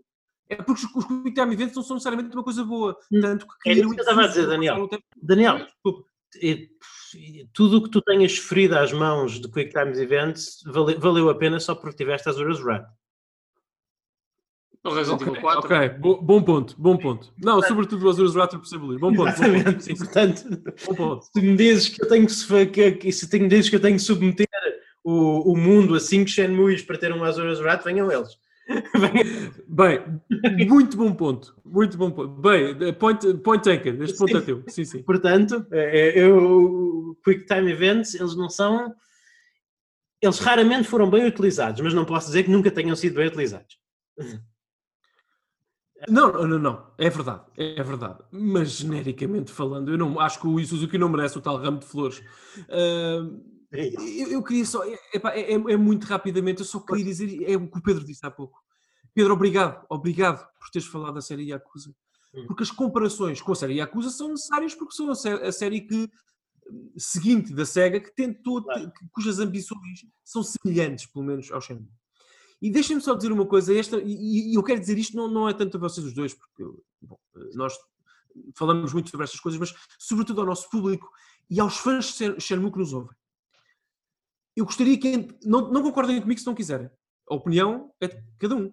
É 0.50 0.56
porque 0.56 0.84
os, 0.84 0.94
os 0.94 1.04
Quick 1.06 1.32
Time 1.32 1.54
Events 1.54 1.74
não 1.74 1.82
são 1.82 1.96
necessariamente 1.96 2.36
uma 2.36 2.44
coisa 2.44 2.62
boa. 2.62 2.94
Tanto 3.10 3.46
que 3.62 3.70
É 3.70 3.72
isso 3.72 3.88
que 3.88 4.00
eu 4.00 4.00
estava 4.00 4.24
a 4.24 4.26
dizer, 4.26 4.46
Daniel. 4.46 4.84
o 4.84 4.88
Daniel, 5.16 5.58
Desculpa. 5.64 6.11
Tudo 7.52 7.78
o 7.78 7.82
que 7.82 7.90
tu 7.90 8.00
tenhas 8.02 8.32
sofrido 8.32 8.74
às 8.78 8.92
mãos 8.92 9.38
de 9.40 9.48
Quick 9.50 9.70
Times 9.72 9.98
Events 9.98 10.62
vale- 10.66 10.96
valeu 10.96 11.28
a 11.28 11.34
pena 11.34 11.60
só 11.60 11.74
porque 11.74 11.96
tiveste 11.96 12.28
as 12.28 12.38
horas 12.38 12.60
Rat. 12.60 12.86
O 14.84 14.90
Resident 14.90 15.20
Ok, 15.22 15.28
Evil 15.28 15.40
4. 15.42 15.60
ok, 15.60 15.88
bo- 16.00 16.20
bom 16.20 16.42
ponto, 16.42 16.74
bom 16.76 16.96
ponto. 16.96 17.32
Não, 17.38 17.62
sobretudo 17.62 18.04
o 18.04 18.10
Azures 18.10 18.34
Raptor 18.34 18.58
percebo, 18.58 18.86
Luís. 18.86 18.98
Bom 19.00 19.14
ponto, 19.14 19.40
bom 19.40 19.62
ponto. 19.62 19.80
Sim, 19.80 19.94
Portanto, 19.94 20.42
bom 20.86 20.94
ponto. 20.94 21.24
se 21.26 21.40
me 21.40 21.56
dizes 21.56 21.88
que 21.88 22.02
eu 22.02 22.08
tenho 22.08 22.26
que, 22.26 22.32
se- 22.32 22.66
que, 22.66 22.92
que 22.92 23.12
se 23.12 23.38
me 23.38 23.48
dizes 23.48 23.70
que 23.70 23.76
eu 23.76 23.80
tenho 23.80 23.96
que 23.96 24.02
submeter 24.02 24.48
o, 25.04 25.52
o 25.52 25.56
mundo 25.56 25.94
a 25.94 26.00
5 26.00 26.28
Shenmues 26.28 26.82
para 26.82 26.98
ter 26.98 27.12
um 27.12 27.22
Azura's 27.22 27.60
Rat, 27.60 27.84
venham 27.84 28.10
eles. 28.10 28.36
Bem, 29.68 30.00
muito 30.68 30.96
bom 30.96 31.12
ponto. 31.12 31.54
Muito 31.64 31.96
bom 31.96 32.10
ponto. 32.10 32.40
Bem, 32.40 32.92
point, 32.94 33.34
point 33.38 33.64
taken. 33.64 34.02
Este 34.02 34.18
ponto 34.18 34.36
é 34.36 34.40
teu. 34.40 34.62
Sim, 34.68 34.84
sim. 34.84 35.02
Portanto, 35.02 35.66
é, 35.70 36.10
é, 36.10 36.18
eu, 36.18 37.18
Quick 37.24 37.46
Time 37.46 37.70
Events, 37.70 38.14
eles 38.14 38.36
não 38.36 38.48
são. 38.48 38.94
Eles 40.20 40.38
raramente 40.38 40.86
foram 40.86 41.10
bem 41.10 41.26
utilizados, 41.26 41.80
mas 41.80 41.94
não 41.94 42.04
posso 42.04 42.28
dizer 42.28 42.44
que 42.44 42.50
nunca 42.50 42.70
tenham 42.70 42.94
sido 42.94 43.16
bem 43.16 43.26
utilizados. 43.26 43.78
Não, 46.08 46.32
não, 46.32 46.58
não, 46.58 46.86
é 46.98 47.08
verdade, 47.08 47.42
é 47.56 47.80
verdade. 47.80 48.18
Mas 48.32 48.72
genericamente 48.72 49.52
falando, 49.52 49.92
eu 49.92 49.96
não 49.96 50.18
acho 50.18 50.40
que 50.40 50.48
o 50.48 50.58
Suzuki 50.64 50.98
não 50.98 51.08
merece 51.08 51.38
o 51.38 51.40
tal 51.40 51.56
ramo 51.56 51.78
de 51.78 51.86
flores. 51.86 52.20
Uh, 52.62 53.40
eu, 53.72 54.28
eu, 54.30 54.42
queria 54.42 54.64
só, 54.66 54.84
é, 54.84 54.98
é, 55.14 55.52
é, 55.54 55.76
muito 55.76 56.04
rapidamente, 56.04 56.60
eu 56.60 56.66
só 56.66 56.80
queria 56.80 57.04
dizer, 57.04 57.42
é 57.50 57.56
o 57.56 57.70
que 57.70 57.78
o 57.78 57.82
Pedro 57.82 58.04
disse 58.04 58.24
há 58.24 58.30
pouco. 58.30 58.60
Pedro, 59.14 59.32
obrigado, 59.32 59.84
obrigado 59.88 60.46
por 60.58 60.70
teres 60.70 60.88
falado 60.88 61.14
da 61.14 61.20
série 61.22 61.50
Yakuza. 61.50 61.94
Hum. 62.34 62.46
Porque 62.46 62.62
as 62.62 62.70
comparações 62.70 63.40
com 63.40 63.52
a 63.52 63.54
série 63.54 63.74
Yakuza 63.74 64.10
são 64.10 64.28
necessárias 64.28 64.74
porque 64.74 64.94
são 64.94 65.10
a, 65.10 65.14
sé 65.14 65.32
a 65.32 65.52
série 65.52 65.82
que 65.82 66.10
seguinte 66.96 67.52
da 67.52 67.66
SEGA 67.66 68.00
que 68.00 68.14
tentou, 68.14 68.62
claro. 68.62 68.92
cujas 69.12 69.38
ambições 69.38 70.06
são 70.24 70.42
semelhantes, 70.42 71.06
pelo 71.06 71.24
menos, 71.24 71.50
ao 71.50 71.60
Shenmue. 71.60 71.88
E 72.60 72.70
deixem-me 72.70 73.02
só 73.02 73.14
dizer 73.14 73.32
uma 73.32 73.46
coisa, 73.46 73.76
esta, 73.76 74.00
e, 74.00 74.52
e, 74.52 74.54
eu 74.54 74.62
quero 74.62 74.80
dizer 74.80 74.96
isto 74.96 75.16
não, 75.16 75.28
não 75.28 75.48
é 75.48 75.52
tanto 75.52 75.76
a 75.76 75.80
vocês 75.80 76.06
os 76.06 76.14
dois, 76.14 76.32
porque 76.32 76.64
bom, 77.00 77.18
nós 77.54 77.74
falamos 78.54 78.92
muito 78.92 79.10
sobre 79.10 79.24
estas 79.24 79.40
coisas, 79.40 79.58
mas 79.58 79.74
sobretudo 79.98 80.40
ao 80.40 80.46
nosso 80.46 80.70
público 80.70 81.10
e 81.50 81.58
aos 81.60 81.76
fãs 81.76 82.16
de 82.16 82.40
Shenmue 82.40 82.70
que 82.70 82.78
nos 82.78 82.92
ouvem. 82.92 83.14
Eu 84.56 84.64
gostaria 84.64 84.98
que. 84.98 85.28
Não, 85.44 85.70
não 85.70 85.82
concordem 85.82 86.20
comigo 86.20 86.40
se 86.40 86.46
não 86.46 86.54
quiserem. 86.54 86.90
A 87.28 87.34
opinião 87.34 87.92
é 88.00 88.08
de 88.08 88.22
cada 88.38 88.56
um. 88.56 88.72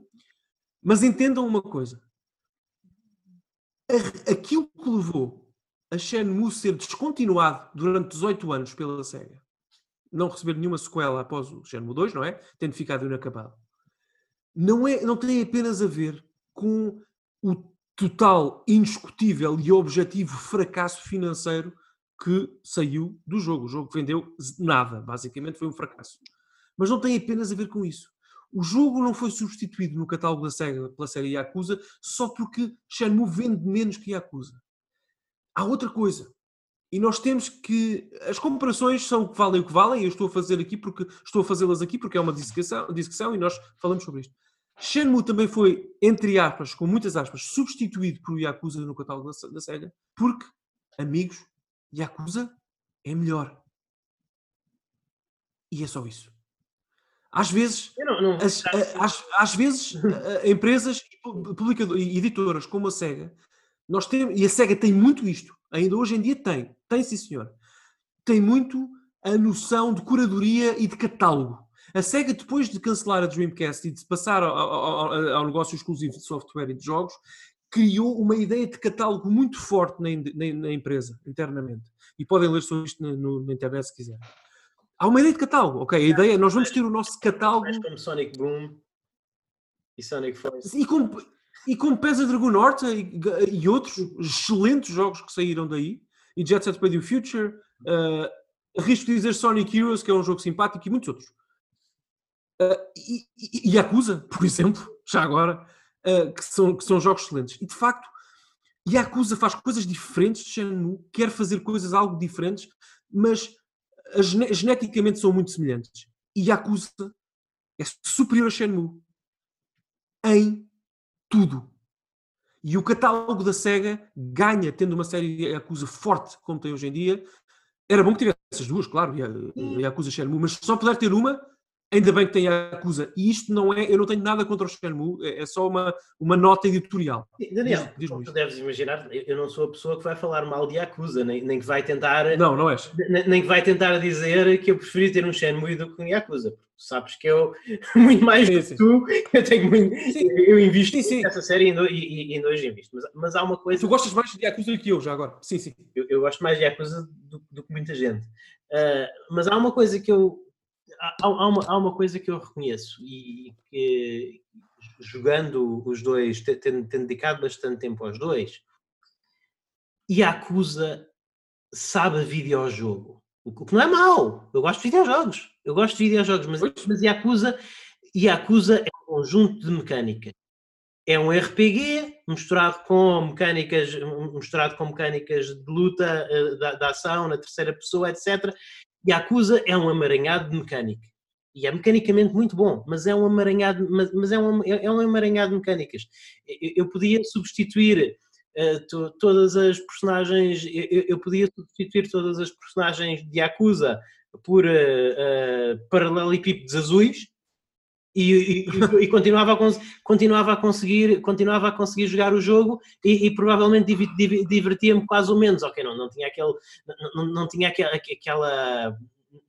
Mas 0.81 1.03
entendam 1.03 1.45
uma 1.45 1.61
coisa. 1.61 2.01
Aquilo 4.29 4.67
que 4.67 4.89
levou 4.89 5.49
a 5.91 5.97
Shenmue 5.97 6.51
ser 6.51 6.75
descontinuado 6.75 7.69
durante 7.73 8.11
18 8.11 8.51
anos 8.51 8.73
pela 8.75 9.03
SEGA, 9.03 9.41
não 10.11 10.29
receber 10.29 10.55
nenhuma 10.55 10.77
sequela 10.77 11.21
após 11.21 11.51
o 11.51 11.63
Shenmue 11.63 11.95
2, 11.95 12.13
não 12.13 12.23
é? 12.23 12.33
Tendo 12.59 12.73
ficado 12.73 13.05
inacabado 13.07 13.55
não, 14.55 14.87
é, 14.87 15.01
não 15.01 15.15
tem 15.15 15.41
apenas 15.41 15.81
a 15.81 15.87
ver 15.87 16.23
com 16.53 17.01
o 17.41 17.55
total, 17.95 18.63
indiscutível 18.67 19.59
e 19.59 19.71
objetivo 19.71 20.37
fracasso 20.37 21.07
financeiro 21.07 21.73
que 22.23 22.49
saiu 22.63 23.19
do 23.25 23.39
jogo. 23.39 23.65
O 23.65 23.69
jogo 23.69 23.89
vendeu 23.93 24.35
nada, 24.57 24.99
basicamente 25.01 25.57
foi 25.57 25.67
um 25.67 25.73
fracasso. 25.73 26.19
Mas 26.77 26.89
não 26.89 26.99
tem 26.99 27.15
apenas 27.15 27.51
a 27.51 27.55
ver 27.55 27.67
com 27.67 27.85
isso. 27.85 28.09
O 28.51 28.63
jogo 28.63 29.01
não 29.01 29.13
foi 29.13 29.29
substituído 29.29 29.97
no 29.97 30.07
catálogo 30.07 30.43
da 30.43 30.49
SEGA 30.49 30.89
pela 30.89 31.07
série 31.07 31.33
Yakuza 31.33 31.79
só 32.01 32.29
porque 32.29 32.75
Shenmue 32.87 33.29
vende 33.29 33.65
menos 33.65 33.97
que 33.97 34.11
Yakuza. 34.11 34.59
Há 35.55 35.63
outra 35.63 35.89
coisa. 35.89 36.33
E 36.91 36.99
nós 36.99 37.19
temos 37.19 37.47
que. 37.49 38.09
As 38.27 38.39
comparações 38.39 39.05
são 39.05 39.23
o 39.23 39.29
que 39.29 39.37
valem 39.37 39.61
o 39.61 39.65
que 39.65 39.71
valem, 39.71 40.03
eu 40.03 40.09
estou 40.09 40.27
a 40.27 40.31
fazer 40.31 40.59
aqui 40.59 40.75
porque 40.75 41.05
estou 41.23 41.41
a 41.41 41.45
fazê-las 41.45 41.81
aqui 41.81 41.99
porque 41.99 42.17
é 42.17 42.21
uma 42.21 42.33
discussão, 42.33 42.91
discussão 42.91 43.35
e 43.35 43.37
nós 43.37 43.53
falamos 43.79 44.03
sobre 44.03 44.21
isto. 44.21 44.33
Shenmue 44.79 45.23
também 45.23 45.47
foi, 45.47 45.85
entre 46.01 46.39
aspas, 46.39 46.73
com 46.73 46.87
muitas 46.87 47.15
aspas, 47.15 47.43
substituído 47.43 48.21
por 48.21 48.39
Yakuza 48.39 48.81
no 48.81 48.95
catálogo 48.95 49.29
da, 49.29 49.49
da 49.49 49.61
SEGA, 49.61 49.93
porque, 50.15 50.45
amigos, 50.97 51.37
Yakuza 51.93 52.55
é 53.03 53.15
melhor. 53.15 53.61
E 55.71 55.83
é 55.83 55.87
só 55.87 56.05
isso. 56.05 56.31
Às 57.31 57.51
vezes, 57.51 57.91
não, 57.97 58.21
não, 58.21 58.35
as, 58.37 58.63
às, 58.99 59.23
às, 59.37 59.55
vezes, 59.55 59.93
empresas 60.43 61.03
e 61.95 62.17
editoras 62.17 62.65
como 62.65 62.87
a 62.87 62.91
SEGA, 62.91 63.31
nós 63.87 64.07
temos, 64.07 64.39
e 64.39 64.45
a 64.45 64.49
SEGA 64.49 64.75
tem 64.75 64.91
muito 64.91 65.27
isto, 65.27 65.55
ainda 65.71 65.95
hoje 65.95 66.15
em 66.15 66.21
dia 66.21 66.35
tem, 66.35 66.75
tem 66.87 67.03
sim 67.03 67.17
senhor, 67.17 67.51
tem 68.25 68.41
muito 68.41 68.89
a 69.23 69.37
noção 69.37 69.93
de 69.93 70.01
curadoria 70.01 70.79
e 70.79 70.87
de 70.87 70.97
catálogo. 70.97 71.59
A 71.93 72.01
SEGA, 72.01 72.33
depois 72.33 72.69
de 72.69 72.79
cancelar 72.79 73.23
a 73.23 73.27
Dreamcast 73.27 73.87
e 73.87 73.91
de 73.91 74.05
passar 74.05 74.43
ao, 74.43 74.55
ao, 74.55 75.13
ao 75.13 75.45
negócio 75.45 75.75
exclusivo 75.75 76.13
de 76.13 76.23
software 76.23 76.69
e 76.69 76.73
de 76.73 76.83
jogos, 76.83 77.13
criou 77.69 78.19
uma 78.19 78.35
ideia 78.35 78.65
de 78.65 78.77
catálogo 78.77 79.29
muito 79.29 79.59
forte 79.59 80.01
na, 80.01 80.09
na, 80.09 80.53
na 80.53 80.71
empresa, 80.71 81.19
internamente. 81.25 81.91
E 82.17 82.25
podem 82.25 82.49
ler 82.49 82.61
sobre 82.61 82.87
isto 82.87 83.01
na, 83.01 83.13
no, 83.13 83.45
na 83.45 83.53
internet 83.53 83.87
se 83.87 83.95
quiserem. 83.95 84.19
Há 84.97 85.07
uma 85.07 85.19
ideia 85.19 85.33
de 85.33 85.39
catálogo, 85.39 85.79
ok? 85.79 85.97
A 85.97 86.09
ideia 86.09 86.33
é 86.33 86.37
nós 86.37 86.53
vamos 86.53 86.71
ter 86.71 86.81
o 86.81 86.89
nosso 86.89 87.19
catálogo. 87.19 87.61
Mais 87.61 87.77
como 87.77 87.97
Sonic 87.97 88.37
Boom 88.37 88.77
e 89.97 90.03
Sonic 90.03 90.37
Force. 90.37 90.77
E 90.77 90.85
como, 90.85 91.21
e 91.67 91.75
como 91.75 91.97
Pesa 91.97 92.25
Dragon 92.25 92.53
Horta 92.57 92.91
e, 92.91 93.19
e, 93.51 93.69
outros 93.69 93.97
excelentes 94.19 94.93
jogos 94.93 95.21
que 95.21 95.31
saíram 95.31 95.67
daí, 95.67 96.01
e 96.35 96.45
Jet 96.45 96.63
Set 96.63 96.79
Radio 96.79 97.01
Future, 97.01 97.53
uh, 97.85 98.79
arrisco 98.79 99.05
de 99.07 99.15
dizer 99.15 99.33
Sonic 99.33 99.77
Heroes, 99.77 100.03
que 100.03 100.11
é 100.11 100.13
um 100.13 100.23
jogo 100.23 100.39
simpático, 100.39 100.85
e 100.87 100.91
muitos 100.91 101.09
outros. 101.09 101.29
Uh, 102.61 102.75
e, 102.97 103.69
e, 103.69 103.75
Yakuza, 103.75 104.25
por 104.29 104.45
exemplo, 104.45 104.85
já 105.09 105.21
agora, 105.21 105.65
uh, 106.05 106.33
que, 106.33 106.43
são, 106.43 106.75
que 106.75 106.83
são 106.83 106.99
jogos 106.99 107.23
excelentes. 107.23 107.57
E 107.61 107.65
de 107.65 107.73
facto, 107.73 108.07
Yakuza 108.87 109.35
faz 109.35 109.55
coisas 109.55 109.85
diferentes 109.85 110.43
de 110.43 110.49
Shenmue, 110.51 110.99
quer 111.11 111.29
fazer 111.29 111.59
coisas 111.61 111.93
algo 111.93 112.17
diferentes, 112.17 112.67
mas 113.11 113.55
geneticamente 114.51 115.19
são 115.19 115.31
muito 115.31 115.51
semelhantes. 115.51 116.07
E 116.35 116.49
Yakuza 116.49 116.89
é 117.79 117.83
superior 118.03 118.47
a 118.47 118.51
Shenmue 118.51 119.01
em 120.25 120.67
tudo. 121.29 121.69
E 122.63 122.77
o 122.77 122.83
catálogo 122.83 123.43
da 123.43 123.53
SEGA 123.53 124.11
ganha 124.15 124.71
tendo 124.71 124.93
uma 124.93 125.03
série 125.03 125.47
Yakuza 125.47 125.87
forte 125.87 126.37
como 126.41 126.59
tem 126.59 126.73
hoje 126.73 126.87
em 126.87 126.91
dia. 126.91 127.23
Era 127.87 128.03
bom 128.03 128.11
que 128.11 128.19
tivesse 128.19 128.37
as 128.53 128.67
duas, 128.67 128.85
claro, 128.85 129.15
Yakuza 129.79 130.11
Shenmue, 130.11 130.39
mas 130.39 130.59
só 130.61 130.75
puder 130.75 130.97
ter 130.97 131.13
uma 131.13 131.39
Ainda 131.91 132.11
bem 132.11 132.27
que 132.27 132.33
tem 132.33 132.47
a 132.47 132.69
acusa. 132.69 133.11
E 133.17 133.31
isto 133.31 133.51
não 133.51 133.73
é, 133.73 133.91
eu 133.91 133.97
não 133.97 134.05
tenho 134.05 134.21
nada 134.21 134.45
contra 134.45 134.67
o 134.67 134.69
Shenmue, 134.69 135.25
é, 135.25 135.41
é 135.41 135.45
só 135.45 135.67
uma, 135.67 135.93
uma 136.19 136.37
nota 136.37 136.67
editorial. 136.67 137.27
Daniel, 137.51 137.89
diz, 137.97 138.09
diz 138.09 138.25
tu 138.25 138.31
deves 138.31 138.59
imaginar, 138.59 139.07
eu 139.11 139.35
não 139.35 139.49
sou 139.49 139.65
a 139.65 139.71
pessoa 139.71 139.97
que 139.97 140.03
vai 140.03 140.15
falar 140.15 140.45
mal 140.45 140.67
de 140.67 140.75
Yakuza, 140.75 141.23
nem, 141.23 141.43
nem 141.43 141.59
que 141.59 141.65
vai 141.65 141.81
tentar. 141.81 142.37
Não, 142.37 142.55
não 142.55 142.69
és. 142.69 142.91
Nem, 143.09 143.27
nem 143.27 143.41
que 143.41 143.47
vai 143.47 143.63
tentar 143.63 143.97
dizer 143.97 144.61
que 144.61 144.69
eu 144.69 144.77
preferi 144.77 145.11
ter 145.11 145.25
um 145.25 145.33
Shenmue 145.33 145.75
do 145.75 145.95
que 145.95 146.01
um 146.01 146.05
Yakuza. 146.05 146.55
Sabes 146.77 147.15
que 147.17 147.27
eu, 147.27 147.53
muito 147.95 148.23
mais 148.23 148.47
sim, 148.47 148.61
sim. 148.61 148.69
que 148.69 148.75
tu, 148.75 149.05
eu 149.33 149.43
tenho 149.43 149.69
muito. 149.69 149.95
Sim. 150.13 150.29
Eu 150.31 150.59
invisto 150.59 150.95
nessa 151.21 151.41
série 151.41 151.73
e 151.73 152.35
ainda 152.35 152.47
hoje 152.47 152.67
invisto. 152.67 152.95
Mas, 152.95 153.05
mas 153.13 153.35
há 153.35 153.43
uma 153.43 153.57
coisa. 153.57 153.81
Tu 153.81 153.87
gostas 153.87 154.13
mais 154.13 154.31
de 154.31 154.45
Yakuza 154.45 154.71
do 154.71 154.77
que 154.77 154.89
eu, 154.89 155.01
já 155.01 155.11
agora? 155.11 155.35
Sim, 155.41 155.57
sim. 155.57 155.75
Eu, 155.95 156.05
eu 156.07 156.21
gosto 156.21 156.41
mais 156.41 156.57
de 156.57 156.63
Yakuza 156.63 157.09
do, 157.29 157.41
do 157.51 157.63
que 157.63 157.71
muita 157.71 157.95
gente. 157.95 158.25
Uh, 158.71 159.07
mas 159.31 159.47
há 159.47 159.57
uma 159.57 159.71
coisa 159.71 159.99
que 159.99 160.11
eu 160.11 160.39
há, 160.99 161.15
há, 161.21 161.47
uma, 161.47 161.65
há 161.65 161.77
uma 161.77 161.95
coisa 161.95 162.19
que 162.19 162.29
eu 162.29 162.39
reconheço 162.39 163.01
e 163.03 163.55
que 163.69 164.41
jogando 164.99 165.81
os 165.87 166.01
dois, 166.01 166.41
tendo, 166.41 166.87
tendo 166.87 167.07
dedicado 167.07 167.41
bastante 167.41 167.79
tempo 167.79 168.05
aos 168.05 168.19
dois, 168.19 168.61
e 170.07 170.23
acusa 170.23 171.07
sabe 171.73 172.23
videojogo. 172.23 173.21
O 173.45 173.65
que 173.65 173.73
não 173.73 173.81
é 173.81 173.87
mau. 173.87 174.49
Eu 174.53 174.61
gosto 174.61 174.81
de 174.81 174.89
videojogos. 174.89 175.49
Eu 175.63 175.73
gosto 175.73 175.97
de 175.97 176.03
videojogos, 176.03 176.47
mas, 176.47 176.61
mas 176.87 177.01
Yakuza, 177.01 177.57
Yakuza 178.15 178.79
é 178.79 178.89
um 179.03 179.15
conjunto 179.15 179.59
de 179.65 179.71
mecânicas. 179.71 180.33
É 181.07 181.17
um 181.17 181.31
RPG 181.31 182.21
misturado 182.27 182.83
com 182.85 183.27
mecânicas, 183.27 183.95
misturado 184.33 184.75
com 184.77 184.85
mecânicas 184.85 185.47
de 185.47 185.63
luta, 185.67 186.27
eh, 186.29 186.55
da, 186.57 186.73
da 186.75 186.89
ação, 186.89 187.27
na 187.27 187.37
terceira 187.37 187.73
pessoa, 187.73 188.11
etc. 188.11 188.53
Yakuza 189.07 189.63
é 189.65 189.77
um 189.77 189.89
amaranhado 189.89 190.49
de 190.49 190.57
mecânica. 190.57 191.07
E 191.55 191.65
é 191.65 191.71
mecanicamente 191.71 192.33
muito 192.33 192.55
bom, 192.55 192.83
mas 192.87 193.07
é 193.07 193.15
um 193.15 193.25
amaranhado, 193.25 193.87
mas, 193.89 194.13
mas 194.13 194.31
é, 194.31 194.39
um, 194.39 194.63
é 194.63 194.91
um 194.91 194.99
amaranhado 194.99 195.51
de 195.51 195.57
mecânicas. 195.57 196.03
Eu, 196.47 196.71
eu 196.77 196.89
podia 196.89 197.23
substituir 197.23 198.15
uh, 198.57 198.87
to, 198.87 199.11
todas 199.19 199.55
as 199.55 199.79
personagens, 199.79 200.65
eu, 200.65 201.05
eu, 201.07 201.19
podia 201.19 201.47
substituir 201.53 202.09
todas 202.09 202.39
as 202.39 202.51
personagens 202.51 203.27
de 203.29 203.39
Yakuza 203.39 203.99
por 204.43 204.65
uh, 204.65 204.69
uh, 204.69 205.89
paralelepípedos 205.89 206.75
azuis 206.75 207.27
e, 208.19 208.65
e, 208.65 209.03
e, 209.03 209.07
continuava, 209.07 209.53
a 209.53 209.57
continuava, 210.03 210.53
a 210.53 210.57
conseguir, 210.57 211.21
continuava 211.21 211.67
a 211.69 211.71
conseguir 211.71 212.07
jogar 212.07 212.33
o 212.33 212.41
jogo 212.41 212.81
e, 213.03 213.27
e 213.27 213.33
provavelmente 213.33 213.95
divertia-me 214.45 215.05
quase 215.05 215.31
ou 215.31 215.39
menos. 215.39 215.63
Ok, 215.63 215.83
não, 215.83 215.97
não 215.97 216.09
tinha, 216.09 216.27
aquele, 216.27 216.53
não, 217.15 217.25
não 217.27 217.47
tinha 217.47 217.69
aquela, 217.69 217.91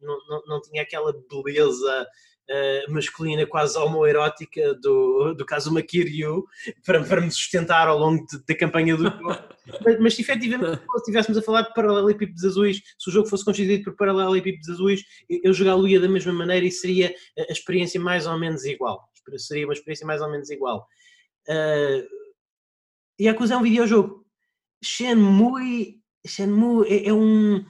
não, 0.01 0.19
não, 0.29 0.43
não 0.47 0.61
tinha 0.61 0.83
aquela 0.83 1.13
beleza 1.43 2.07
uh, 2.49 2.93
masculina 2.93 3.47
quase 3.47 3.77
homoerótica 3.79 4.75
do, 4.75 5.35
do 5.35 5.45
Kazuma 5.45 5.83
Kiryu 5.83 6.45
para, 6.85 7.03
para 7.05 7.21
me 7.21 7.31
sustentar 7.31 7.89
ao 7.89 7.99
longo 7.99 8.25
de, 8.27 8.45
da 8.47 8.55
campanha 8.55 8.97
do 8.97 9.05
jogo. 9.05 9.37
mas, 9.85 10.01
mas 10.01 10.15
se 10.15 10.23
efetivamente 10.23 10.81
se 10.81 10.97
estivéssemos 10.97 11.39
a 11.39 11.43
falar 11.43 11.63
de 11.63 11.75
paralelepípedos 11.75 12.45
azuis, 12.45 12.81
se 12.99 13.11
o 13.11 13.13
jogo 13.13 13.29
fosse 13.29 13.45
constituído 13.45 13.85
por 13.85 13.97
paralelepípedos 13.97 14.69
azuis, 14.69 15.03
eu 15.29 15.53
jogá-lo-ia 15.53 16.01
da 16.01 16.09
mesma 16.09 16.33
maneira 16.33 16.67
e 16.67 16.71
seria 16.71 17.15
a 17.39 17.53
experiência 17.53 18.01
mais 18.01 18.27
ou 18.27 18.39
menos 18.39 18.65
igual. 18.65 19.09
Seria 19.37 19.67
uma 19.67 19.75
experiência 19.75 20.07
mais 20.07 20.21
ou 20.21 20.31
menos 20.31 20.51
igual. 20.51 20.87
Uh, 21.49 22.05
Yakuza 23.21 23.55
é 23.55 23.57
um 23.57 23.63
videojogo. 23.63 24.25
Shenmue, 24.83 26.01
Shenmue 26.27 26.89
é, 26.89 27.09
é 27.09 27.13
um 27.13 27.65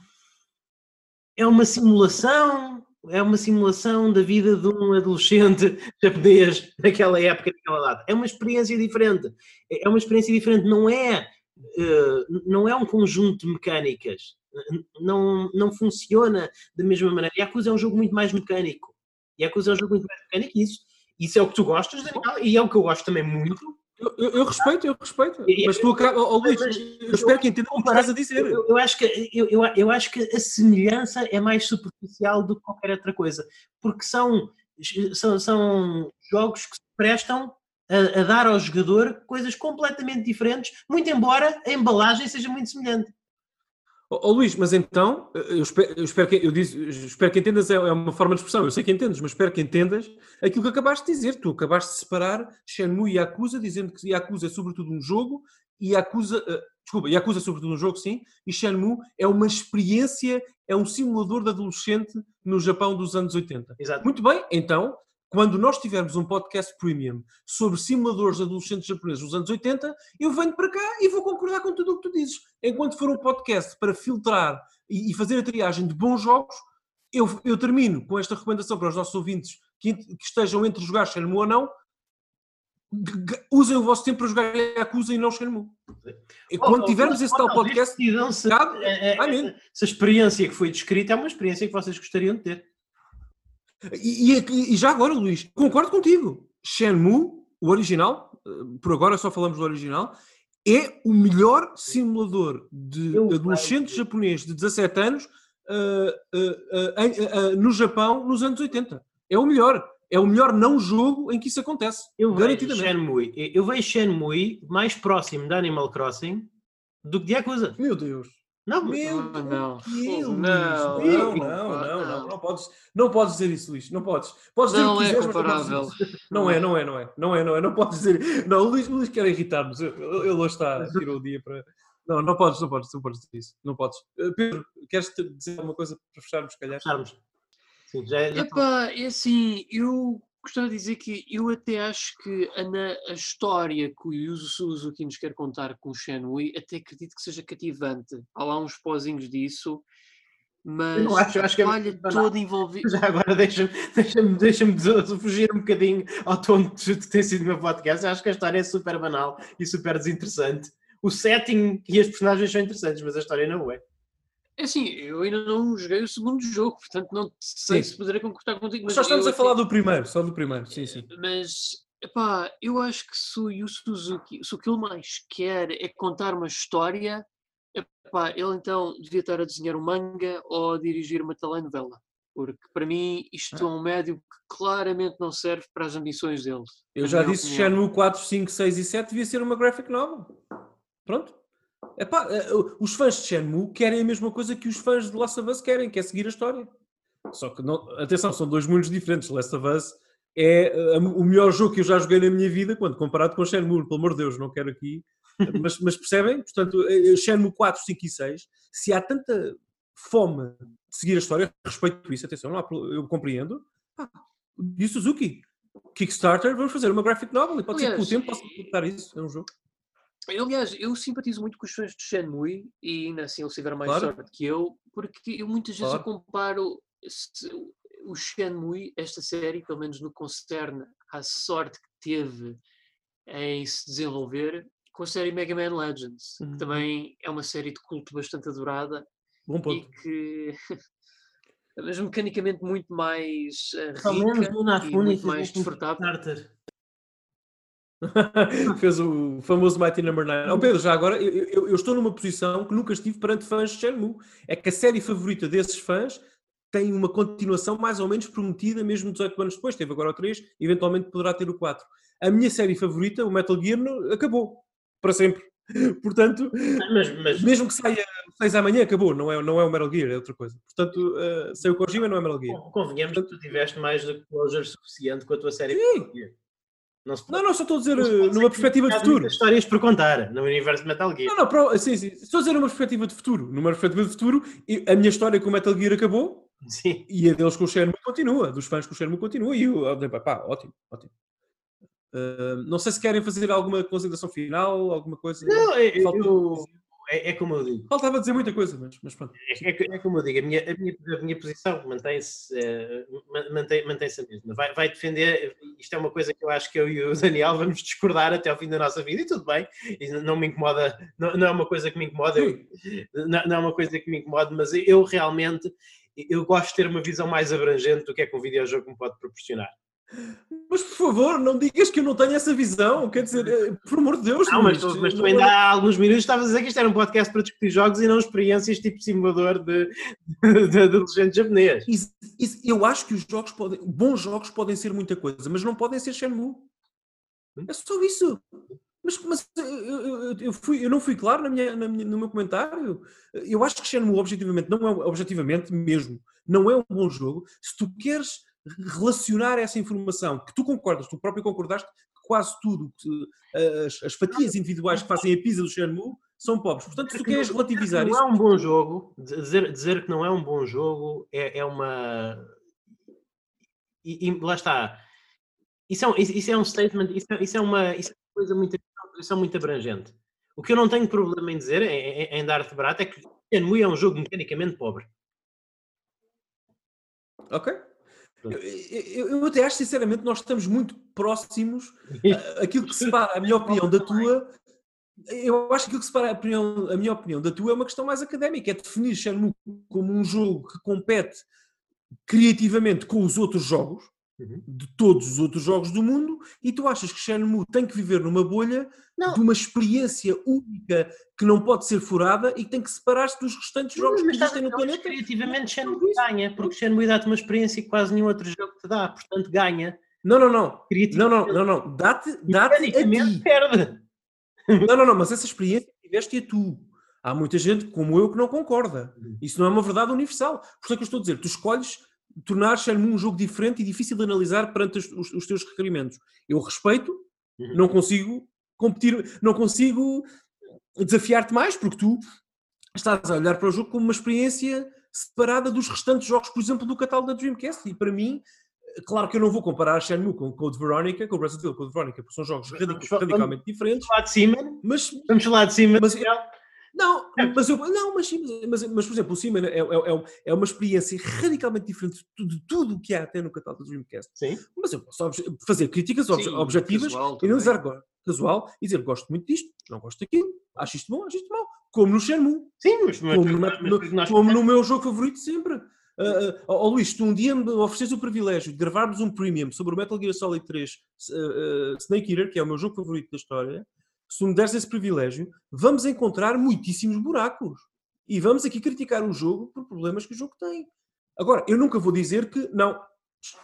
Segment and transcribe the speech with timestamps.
[1.37, 7.89] é uma simulação, é uma simulação da vida de um adolescente japonês naquela época, naquela
[7.89, 8.05] data.
[8.07, 9.33] É uma experiência diferente.
[9.71, 11.27] É uma experiência diferente, não é,
[11.77, 14.35] uh, não é um conjunto de mecânicas.
[14.99, 17.33] Não, não funciona da mesma maneira.
[17.37, 18.93] Yakuza é um jogo muito mais mecânico.
[19.39, 20.81] Yakuza é um jogo muito mais mecânico isso,
[21.19, 23.61] isso é o que tu gostas, Daniel, e é o que eu gosto também muito.
[24.17, 25.45] Eu, eu, respeito, eu respeito.
[25.65, 25.95] Mas tu.
[26.15, 28.43] Oh, Luís, eu espero que entenda o que estás a dizer.
[28.45, 32.63] Eu, acho que, eu, eu, eu acho que a semelhança é mais superficial do que
[32.63, 33.45] qualquer outra coisa.
[33.79, 34.49] Porque são,
[35.13, 37.53] são, são jogos que se prestam
[37.87, 43.13] a, a dar ao jogador coisas completamente diferentes, muito embora a embalagem seja muito semelhante.
[44.13, 47.71] Oh, Luís, mas então, eu espero, eu espero, que eu disse, eu espero que entendas,
[47.71, 50.11] é, é uma forma de expressão, eu sei que entendes, mas espero que entendas
[50.41, 51.35] aquilo que acabaste de dizer.
[51.35, 55.41] Tu acabaste de separar Shenmue e Yakuza, dizendo que Yakuza é sobretudo um jogo,
[55.79, 60.43] e Yakuza, uh, desculpa, Yakuza é sobretudo um jogo, sim, e Shenmue é uma experiência,
[60.67, 63.77] é um simulador de adolescente no Japão dos anos 80.
[63.79, 64.03] Exato.
[64.03, 64.93] Muito bem, então,
[65.31, 70.29] quando nós tivermos um podcast premium sobre simuladores de adolescentes japoneses dos anos 80, eu
[70.33, 72.41] venho para cá e vou concordar com tudo o que tu dizes.
[72.61, 76.53] Enquanto for um podcast para filtrar e, fazer a triagem de bons jogos,
[77.13, 81.05] eu, eu, termino com esta recomendação para os nossos ouvintes que, que estejam entre jogar
[81.05, 81.69] Shenmue ou não,
[83.49, 85.65] usem o vosso tempo para jogar Yakuza e não Shenmue.
[86.51, 87.95] E quando oh, tivermos oh, esse oh, tal podcast,
[88.33, 92.35] se, cabe, é, é, essa experiência que foi descrita é uma experiência que vocês gostariam
[92.35, 92.70] de ter.
[93.93, 96.47] E, e, e, já agora, Luís, concordo contigo.
[96.63, 98.49] Shenmue, o original, eh,
[98.81, 100.13] por agora só falamos do original,
[100.67, 107.71] é o melhor simulador de Eu adolescente japonês de 17 anos uh, uh, uh, no
[107.71, 109.03] Japão nos anos 80.
[109.29, 109.83] É o melhor.
[110.09, 112.03] É o melhor não jogo em que isso acontece.
[112.17, 116.47] Eu vejo Shenmue, eu vejo Shenmue mais próximo de Animal Crossing
[117.03, 117.73] do que de Yakuza.
[117.79, 118.27] Meu Deus.
[118.71, 119.77] Não, meu ah, não.
[119.79, 124.33] Deus, não, não, não, não, não, não, podes, não podes dizer isso, Luís, não podes.
[124.55, 125.89] Podes dizer não o que quiseres, é comparável.
[126.31, 128.47] Não, é, não é, não é, não é, não é, não podes dizer.
[128.47, 129.81] Não, o Luís, Luís quer irritar-nos.
[129.81, 131.65] Ele hoje está, tirou o dia para.
[132.07, 133.55] Não, não podes, não podes, não podes dizer isso.
[133.61, 133.97] Não podes.
[134.17, 136.81] Eh, Pedro, queres dizer alguma coisa para fecharmos, se calhar?
[136.81, 137.13] Fecharmos.
[137.87, 142.49] Sim, já, já Epá, é assim, eu gostava de dizer que eu até acho que
[142.55, 147.15] a, a história que o Yuzo Suzuki nos quer contar com o Shenmue, até acredito
[147.15, 148.21] que seja cativante.
[148.33, 149.83] Há lá uns pozinhos disso,
[150.63, 152.87] mas eu acho, acho que é toda envolvida.
[152.89, 157.59] Já agora deixa-me deixa deixa fugir um bocadinho ao tom que tem sido o meu
[157.59, 158.05] podcast.
[158.05, 160.71] Eu acho que a história é super banal e super desinteressante.
[161.01, 163.81] O setting e as personagens são interessantes, mas a história não é.
[164.57, 167.91] É assim, eu ainda não joguei o segundo jogo, portanto não sei sim.
[167.91, 168.89] se poderia concordar contigo.
[168.91, 171.07] Só estamos a falar do primeiro, só do primeiro, sim, sim.
[171.19, 175.89] Mas, epá, eu acho que se o Suzuki, se o que ele mais quer é
[175.95, 177.25] contar uma história,
[177.75, 181.97] epá, ele então devia estar a desenhar um manga ou a dirigir uma telenovela.
[182.33, 186.63] Porque para mim isto é um médio que claramente não serve para as ambições dele.
[186.95, 190.25] Eu já disse que Shenmue 4, 5, 6 e 7 devia ser uma graphic novel.
[191.05, 191.40] Pronto.
[191.97, 192.49] Epá, eh,
[192.79, 195.61] os fãs de Shenmue querem a mesma coisa que os fãs de Last of Us
[195.61, 196.67] querem, que é seguir a história.
[197.31, 199.29] Só que, não, atenção, são dois mundos diferentes.
[199.29, 199.93] Last of Us
[200.35, 203.45] é uh, o melhor jogo que eu já joguei na minha vida, quando comparado com
[203.45, 205.03] Shenmue, pelo amor de Deus, não quero aqui.
[205.61, 206.41] mas, mas percebem?
[206.41, 209.55] Portanto, eh, Shenmue 4, 5 e 6, se há tanta
[209.95, 213.61] fome de seguir a história, respeito isso, atenção, há, eu compreendo.
[213.97, 214.09] Ah,
[214.77, 215.41] e Suzuki,
[215.95, 219.17] Kickstarter, vamos fazer uma graphic novel e pode ser que o tempo possa completar isso,
[219.17, 219.47] é um jogo.
[220.27, 223.77] Eu, aliás, eu simpatizo muito com os fãs de Shenmue e ainda assim eles tiveram
[223.77, 224.15] mais claro.
[224.15, 225.99] sorte que eu, porque eu muitas vezes claro.
[225.99, 226.81] eu comparo
[228.05, 232.57] o Shenmue, esta série, pelo menos no que concerne à sorte que teve
[233.27, 236.51] em se desenvolver, com a série Mega Man Legends, uhum.
[236.51, 239.05] que também é uma série de culto bastante adorada
[239.47, 240.55] e que
[241.77, 245.97] mas mecanicamente muito mais uh, rica e muito mais desfrutável.
[248.79, 250.51] Fez o famoso Mighty Number 9.
[250.51, 253.71] Oh, Pedro, já agora, eu, eu, eu, estou numa posição que nunca estive perante fãs
[253.71, 254.15] de Shenmue.
[254.47, 256.19] É que a série favorita desses fãs
[256.71, 259.75] tem uma continuação mais ou menos prometida, mesmo 18 anos depois.
[259.75, 261.85] Teve agora o 3, eventualmente poderá ter o 4.
[262.21, 263.79] A minha série favorita, o Metal Gear,
[264.11, 264.57] acabou.
[265.01, 265.43] Para sempre.
[266.01, 266.51] Portanto,
[266.93, 267.41] mas, mas...
[267.43, 268.03] mesmo que saia
[268.41, 269.13] 6 amanhã, acabou.
[269.13, 270.55] Não é, não é o Metal Gear, é outra coisa.
[270.75, 272.61] Portanto, uh, saiu o Kojima, não é Metal Gear.
[272.71, 273.31] Convenhamos Portanto...
[273.31, 275.75] que tu tiveste mais de closure suficiente com a tua série.
[275.75, 276.31] Sim.
[277.03, 279.25] Não, não, não, só estou a dizer numa perspectiva de futuro.
[279.25, 281.29] Histórias por contar no universo de Metal Gear.
[281.29, 282.07] Não, não, pro, sim, sim.
[282.07, 283.51] Estou a dizer numa perspectiva de futuro.
[283.51, 284.43] Numa perspectiva de futuro,
[284.87, 287.05] a minha história com o Metal Gear acabou sim.
[287.09, 289.55] e a deles com o Shenmue continua, dos fãs com o Shenmue continua.
[289.55, 289.83] E eu,
[290.23, 291.11] pá, ótimo, ótimo.
[292.13, 295.45] Uh, não sei se querem fazer alguma consideração final, alguma coisa.
[295.45, 296.65] Não, eu, eu,
[297.11, 297.85] é, é, como eu digo.
[297.89, 299.33] Faltava dizer muita coisa, mas, mas pronto.
[299.61, 303.53] É, é, é como eu digo, a minha, a minha, a minha posição mantém-se uh,
[303.53, 304.55] mantém, mantém a mesma.
[304.55, 307.57] Vai, vai defender, isto é uma coisa que eu acho que eu e o Daniel
[307.57, 309.67] vamos discordar até ao fim da nossa vida, e tudo bem,
[310.23, 312.59] não me incomoda, não, não é uma coisa que me incomoda, eu,
[313.13, 315.69] não, não é uma coisa que me incomoda, mas eu realmente
[316.29, 318.97] eu gosto de ter uma visão mais abrangente do que é que um videojogo me
[318.97, 319.69] pode proporcionar.
[320.69, 323.09] Mas por favor, não digas que eu não tenho essa visão.
[323.09, 324.47] Quer dizer, eh, por amor de Deus.
[324.49, 326.87] Não, mas, tu, mas tu ainda há alguns minutos estavas a dizer que isto era
[326.87, 329.89] um podcast para discutir jogos e não experiências tipo simulador de,
[330.41, 331.85] de, de adolescente japonês.
[331.87, 335.63] Isso, isso, eu acho que os jogos podem, bons jogos podem ser muita coisa, mas
[335.63, 336.55] não podem ser Shenmue.
[337.67, 338.39] É só isso.
[339.03, 342.17] Mas, mas eu, eu, eu, fui, eu não fui claro na minha, na minha, no
[342.17, 343.01] meu comentário.
[343.33, 347.45] Eu acho que Shenmue, objetivamente, não é objetivamente mesmo, não é um bom jogo.
[347.61, 352.93] Se tu queres relacionar essa informação que tu concordas, tu próprio concordaste que quase tudo,
[352.97, 353.09] que,
[353.85, 356.85] as, as, fatias individuais que fazem a pizza do Shenmue são pobres.
[356.85, 358.19] Portanto, se tu queres relativizar não isso.
[358.19, 361.65] Não é um bom jogo, dizer, dizer que não é um bom jogo é, é
[361.65, 362.37] uma.
[364.05, 364.99] E, e, lá está.
[365.89, 368.33] Isso é um, isso é um statement, isso é, isso é, uma, isso é uma
[368.33, 368.77] coisa muito,
[369.19, 370.13] isso é muito abrangente.
[370.55, 373.21] O que eu não tenho problema em dizer, em, em dar-te barato, é que
[373.53, 375.05] Shenmue é um jogo mecanicamente pobre.
[377.49, 377.90] Ok.
[378.43, 381.93] Eu, eu, eu, até acho, sinceramente, nós estamos muito próximos.
[382.61, 384.49] Aquilo que separa a minha opinião da tua.
[385.27, 387.85] Eu acho que aquilo que separa a, opinião, a minha opinião da tua é uma
[387.85, 388.71] questão mais académica.
[388.71, 389.53] É definir Shenmue
[389.89, 391.37] como um jogo que compete
[392.25, 394.03] criativamente com os outros jogos
[394.41, 394.63] Uhum.
[394.67, 398.19] de todos os outros jogos do mundo e tu achas que Shenmue tem que viver
[398.21, 399.33] numa bolha não.
[399.33, 403.55] de uma experiência única que não pode ser furada e que tem que separar-se dos
[403.55, 405.03] restantes não, jogos que existem no planeta?
[405.03, 409.09] Criativamente Shenmue ganha, porque Shenmue dá-te uma experiência que quase nenhum outro jogo te dá,
[409.09, 409.97] portanto ganha.
[410.23, 410.81] Não, não, não.
[411.15, 411.95] Não, não, não, não.
[411.95, 412.91] Dá-te dá a ti.
[413.43, 414.01] perde.
[414.67, 416.79] Não, não, não, mas essa experiência tiveste a tu.
[417.23, 419.13] Há muita gente como eu que não concorda.
[419.17, 419.37] Uhum.
[419.41, 420.59] Isso não é uma verdade universal.
[420.59, 421.99] Por isso é que eu estou a dizer, tu escolhes
[422.45, 426.19] tornar Shenmue um jogo diferente e difícil de analisar perante os, os, os teus requerimentos.
[426.47, 427.11] Eu respeito,
[427.59, 427.75] uhum.
[427.75, 428.47] não consigo
[428.77, 430.23] competir, não consigo
[430.97, 432.19] desafiar-te mais, porque tu
[432.95, 436.85] estás a olhar para o jogo como uma experiência separada dos restantes jogos, por exemplo,
[436.85, 437.87] do catálogo da Dreamcast.
[437.87, 438.41] E para mim,
[439.05, 442.23] claro que eu não vou comparar Shenmue com Code Veronica, com Resident Evil Code Veronica,
[442.23, 444.07] porque são jogos radicalmente diferentes.
[444.07, 445.99] Vamos falar de cima, mas vamos falar de cima.
[446.01, 446.15] Mas,
[446.93, 447.45] não, é.
[447.53, 448.31] mas eu, não, mas,
[448.67, 452.61] mas, mas por exemplo, o Seaman é, é, é, é uma experiência radicalmente diferente de
[452.67, 454.29] tudo o que há até no catálogo do Dreamcast.
[454.33, 454.57] Sim.
[454.77, 455.31] Mas eu posso
[455.65, 457.81] fazer críticas Sim, objetivas e não dizer
[458.25, 460.47] casual e dizer gosto muito disto, não gosto daquilo,
[460.77, 461.65] acho isto bom, acho isto mau.
[461.91, 462.61] Como no Shenmue.
[462.79, 465.75] Sim, mas, como, mas, no, mas, como no meu jogo favorito sempre.
[466.19, 469.71] Uh, uh, oh, Luís, tu um dia me ofereces o privilégio de gravarmos um premium
[469.71, 472.95] sobre o Metal Gear Solid 3 uh, uh, Snake Eater, que é o meu jogo
[472.95, 473.85] favorito da história,
[474.31, 477.77] se me deres esse privilégio, vamos encontrar muitíssimos buracos.
[478.27, 480.87] E vamos aqui criticar o jogo por problemas que o jogo tem.
[481.37, 482.97] Agora, eu nunca vou dizer que, não,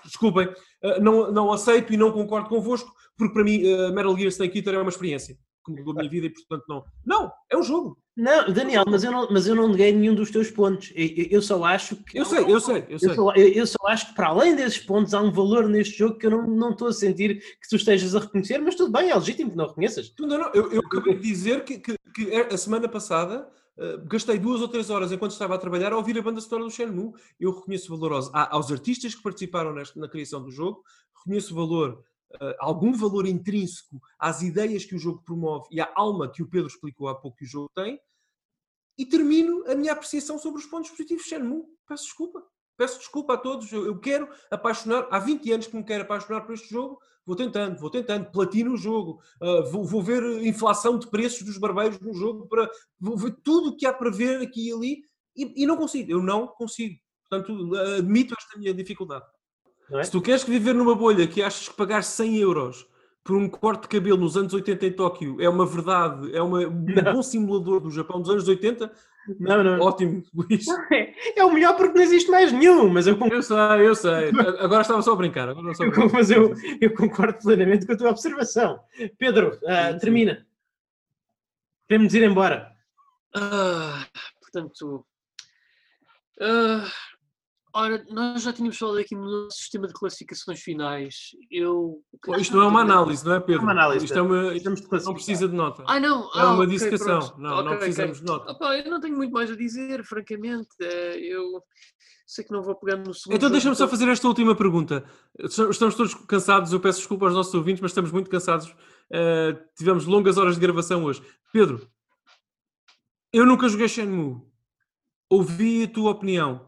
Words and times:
desculpem, 0.04 0.54
eh, 0.82 1.00
não, 1.00 1.32
não 1.32 1.54
aceito 1.54 1.94
e 1.94 1.98
não 1.98 2.12
concordo 2.12 2.50
convosco, 2.50 2.94
porque 3.16 3.34
para 3.34 3.46
mim 3.46 3.64
uh, 3.64 3.94
Metal 3.94 4.16
Gear 4.18 4.28
Snake 4.28 4.58
Eater 4.58 4.74
é 4.74 4.82
uma 4.82 4.90
experiência 4.90 5.38
que 5.68 5.80
mudou 5.80 5.94
a 5.94 5.98
minha 5.98 6.10
vida 6.10 6.28
e 6.28 6.30
portanto 6.30 6.64
não. 6.68 6.84
Não, 7.06 7.32
é 7.50 7.58
um 7.58 7.64
jogo. 7.64 7.98
Não, 8.16 8.52
Daniel, 8.52 8.84
mas 8.88 9.04
eu 9.04 9.12
não, 9.12 9.28
mas 9.30 9.48
eu 9.48 9.56
não 9.56 9.70
neguei 9.70 9.92
nenhum 9.92 10.16
dos 10.16 10.32
teus 10.32 10.50
pontos. 10.50 10.92
Eu, 10.96 11.28
eu 11.30 11.42
só 11.42 11.64
acho 11.64 11.96
que. 11.98 12.18
Eu 12.18 12.26
sei, 12.26 12.40
eu 12.40 12.60
sei, 12.60 12.86
eu 12.90 12.98
sei. 12.98 13.10
Eu 13.12 13.16
só, 13.16 13.34
eu, 13.34 13.48
eu 13.50 13.68
só, 13.68 13.78
acho 13.88 14.08
que 14.08 14.16
para 14.16 14.30
além 14.30 14.56
desses 14.56 14.80
pontos 14.80 15.14
há 15.14 15.22
um 15.22 15.32
valor 15.32 15.70
neste 15.70 15.98
jogo 15.98 16.18
que 16.18 16.26
eu 16.26 16.32
não, 16.32 16.48
não 16.48 16.72
estou 16.72 16.88
a 16.88 16.94
sentir 16.94 17.40
que 17.40 17.70
tu 17.70 17.76
estejas 17.76 18.16
a 18.16 18.20
reconhecer, 18.20 18.58
mas 18.58 18.76
tudo 18.76 18.92
bem, 18.92 19.12
é 19.12 19.16
legítimo 19.16 19.52
que 19.52 19.58
não 19.58 19.68
reconheças. 19.68 20.12
Não, 20.20 20.28
não, 20.28 20.52
eu, 20.54 20.72
eu 20.72 20.80
acabei 20.80 21.16
de 21.16 21.22
dizer 21.22 21.64
que, 21.64 21.78
que, 21.78 21.96
que 22.16 22.34
a 22.34 22.58
semana 22.58 22.88
passada 22.88 23.48
Uh, 23.78 24.04
gastei 24.08 24.40
duas 24.40 24.60
ou 24.60 24.68
três 24.68 24.90
horas 24.90 25.12
enquanto 25.12 25.34
estava 25.34 25.54
a 25.54 25.58
trabalhar 25.58 25.94
a 25.94 25.98
ouvir 25.98 26.18
a 26.18 26.22
banda 26.24 26.42
sonora 26.42 26.64
do 26.64 26.72
Shenmue. 26.72 27.14
Eu 27.40 27.52
reconheço 27.52 27.96
valor 27.96 28.14
aos, 28.14 28.32
aos 28.34 28.72
artistas 28.72 29.14
que 29.14 29.22
participaram 29.22 29.72
nesta, 29.72 30.00
na 30.00 30.10
criação 30.10 30.42
do 30.42 30.50
jogo, 30.50 30.82
reconheço 31.16 31.54
valor 31.54 32.04
algum 32.60 32.94
valor 32.94 33.26
intrínseco 33.26 34.02
às 34.20 34.42
ideias 34.42 34.86
que 34.86 34.96
o 34.96 35.00
jogo 35.00 35.24
promove 35.24 35.68
e 35.72 35.80
à 35.80 35.90
alma 35.96 36.30
que 36.30 36.44
o 36.44 36.48
Pedro 36.48 36.68
explicou 36.68 37.08
há 37.08 37.16
pouco 37.16 37.38
que 37.38 37.46
o 37.46 37.48
jogo 37.48 37.70
tem, 37.74 38.00
e 38.98 39.06
termino 39.06 39.64
a 39.70 39.76
minha 39.76 39.94
apreciação 39.94 40.40
sobre 40.40 40.60
os 40.60 40.66
pontos 40.66 40.90
positivos 40.90 41.24
de 41.24 41.30
Shenmue. 41.30 41.64
Peço 41.88 42.04
desculpa. 42.06 42.44
Peço 42.76 42.98
desculpa 42.98 43.36
a 43.36 43.38
todos. 43.38 43.72
Eu, 43.72 43.86
eu 43.86 44.00
quero 44.00 44.28
apaixonar. 44.50 45.08
Há 45.12 45.20
20 45.20 45.52
anos 45.52 45.68
que 45.68 45.76
me 45.76 45.84
quero 45.84 46.04
apaixonar 46.04 46.42
por 46.42 46.54
este 46.54 46.70
jogo. 46.70 47.00
Vou 47.26 47.36
tentando, 47.36 47.80
vou 47.80 47.92
tentando. 47.92 48.32
Platino 48.32 48.74
o 48.74 48.78
jogo. 48.78 49.22
Uh, 49.42 49.70
vou, 49.70 49.86
vou, 49.86 50.02
ver 50.02 50.24
inflação 50.46 50.98
de 50.98 51.08
preços 51.08 51.44
dos 51.44 51.58
barbeiros 51.58 52.00
no 52.00 52.14
jogo. 52.14 52.48
Para, 52.48 52.70
vou 53.00 53.18
ver 53.18 53.36
tudo 53.44 53.70
o 53.70 53.78
que 53.78 53.86
há 53.86 53.94
para 53.94 54.10
ver 54.10 54.42
aqui 54.42 54.70
e 54.70 54.74
ali. 54.74 55.04
E, 55.36 55.64
e 55.64 55.68
não 55.68 55.78
consigo. 55.78 56.12
Eu 56.12 56.22
não 56.22 56.48
consigo. 56.48 57.00
Portanto, 57.30 57.76
admito 57.98 58.34
esta 58.38 58.58
minha 58.58 58.74
dificuldade. 58.74 59.26
É? 59.94 60.04
Se 60.04 60.12
tu 60.12 60.22
queres 60.22 60.44
viver 60.44 60.74
numa 60.74 60.96
bolha 60.96 61.28
que 61.28 61.42
achas 61.42 61.70
que 61.70 61.76
pagar 61.76 62.04
100 62.04 62.38
euros 62.38 62.88
por 63.24 63.36
um 63.36 63.50
corte 63.50 63.84
de 63.84 63.88
cabelo 63.90 64.18
nos 64.18 64.38
anos 64.38 64.54
80 64.54 64.86
em 64.86 64.92
Tóquio 64.92 65.42
é 65.42 65.50
uma 65.50 65.66
verdade, 65.66 66.34
é 66.36 66.42
uma, 66.42 66.60
um 66.60 66.86
bom 67.14 67.22
simulador 67.22 67.82
do 67.82 67.92
Japão 67.92 68.22
dos 68.22 68.30
anos 68.30 68.48
80, 68.48 68.92
não, 69.40 69.64
não. 69.64 69.80
Ótimo, 69.82 70.24
Luís. 70.34 70.66
É, 70.92 71.40
é, 71.40 71.44
o 71.44 71.52
melhor 71.52 71.76
porque 71.76 71.98
não 71.98 72.04
existe 72.04 72.32
mais 72.32 72.52
nenhum, 72.52 72.88
mas 72.88 73.08
eu 73.08 73.16
concordo. 73.18 73.36
Eu 73.36 73.44
sei, 73.44 73.88
eu 73.88 73.96
sei. 73.96 74.30
Agora 74.60 74.82
estava 74.82 75.02
só 75.02 75.12
a 75.12 75.16
brincar. 75.16 75.50
Agora 75.50 75.74
só 75.74 75.84
a 75.84 75.88
brincar. 75.88 76.10
mas 76.14 76.32
eu, 76.32 76.54
eu 76.80 76.94
concordo 76.94 77.38
plenamente 77.40 77.86
com 77.86 77.92
a 77.92 77.98
tua 77.98 78.10
observação. 78.12 78.80
Pedro, 79.18 79.60
uh, 79.64 80.00
termina. 80.00 80.46
Queremos 81.88 82.14
ir 82.14 82.24
embora. 82.24 82.72
Uh, 83.36 84.06
portanto, 84.40 85.06
uh, 86.42 86.90
Ora, 87.78 88.04
nós 88.10 88.42
já 88.42 88.52
tínhamos 88.52 88.76
falado 88.76 88.98
aqui 88.98 89.14
no 89.16 89.44
nosso 89.44 89.60
sistema 89.60 89.88
de 89.88 89.94
classificações 89.94 90.60
finais. 90.60 91.30
Eu. 91.52 92.02
Isto 92.40 92.56
não 92.56 92.64
é 92.64 92.68
uma 92.68 92.82
análise, 92.82 93.24
não 93.24 93.34
é, 93.36 93.40
Pedro? 93.40 93.62
É 93.62 93.64
uma 93.66 93.72
análise. 93.72 94.06
Isto 94.06 94.18
é 94.18 94.22
uma, 94.24 94.46
isto 94.56 94.56
Estamos 94.56 94.82
de 94.82 95.06
não 95.06 95.14
precisa 95.14 95.48
de 95.48 95.54
nota. 95.54 95.84
Ah, 95.88 96.00
não. 96.00 96.24
É 96.34 96.40
ah, 96.40 96.54
uma 96.54 96.64
ok, 96.64 96.68
dissecação. 96.68 97.20
pronto. 97.20 97.40
Não, 97.40 97.50
não 97.58 97.74
Ok, 97.74 97.78
precisamos 97.78 98.18
ok. 98.18 98.26
de 98.26 98.32
nota. 98.32 98.52
Opa, 98.52 98.78
eu 98.80 98.90
não 98.90 99.00
tenho 99.00 99.16
muito 99.16 99.32
mais 99.32 99.52
a 99.52 99.56
dizer, 99.56 100.04
francamente. 100.04 100.70
Eh, 100.82 101.20
Eu 101.20 101.62
sei 102.26 102.44
que 102.44 102.52
não 102.52 102.64
vou 102.64 102.74
pegar 102.74 102.98
no 102.98 103.14
segundo. 103.14 103.38
Então 103.38 103.52
deixa-me 103.52 103.76
só 103.76 103.88
fazer 103.88 104.10
esta 104.10 104.28
última 104.28 104.56
pergunta. 104.56 105.06
Estamos 105.38 105.94
todos 105.94 106.16
cansados, 106.16 106.74
eu 106.74 106.80
peço 106.80 106.98
desculpa 106.98 107.26
aos 107.26 107.36
nossos 107.36 107.54
ouvintes, 107.54 107.80
mas 107.80 107.92
estamos 107.92 108.12
muito 108.12 108.28
cansados. 108.28 108.70
Uh, 109.12 109.56
tivemos 109.78 110.06
longas 110.06 110.40
horas 110.40 110.56
de 110.56 110.62
gravação 110.62 111.04
hoje. 111.04 111.22
Pedro, 111.54 111.88
eu 113.32 113.46
nunca 113.46 113.70
joguei 113.70 113.88
Shenmue. 113.88 114.42
Ouvi 115.30 115.84
a 115.84 115.88
tua 115.88 116.10
opinião. 116.10 116.67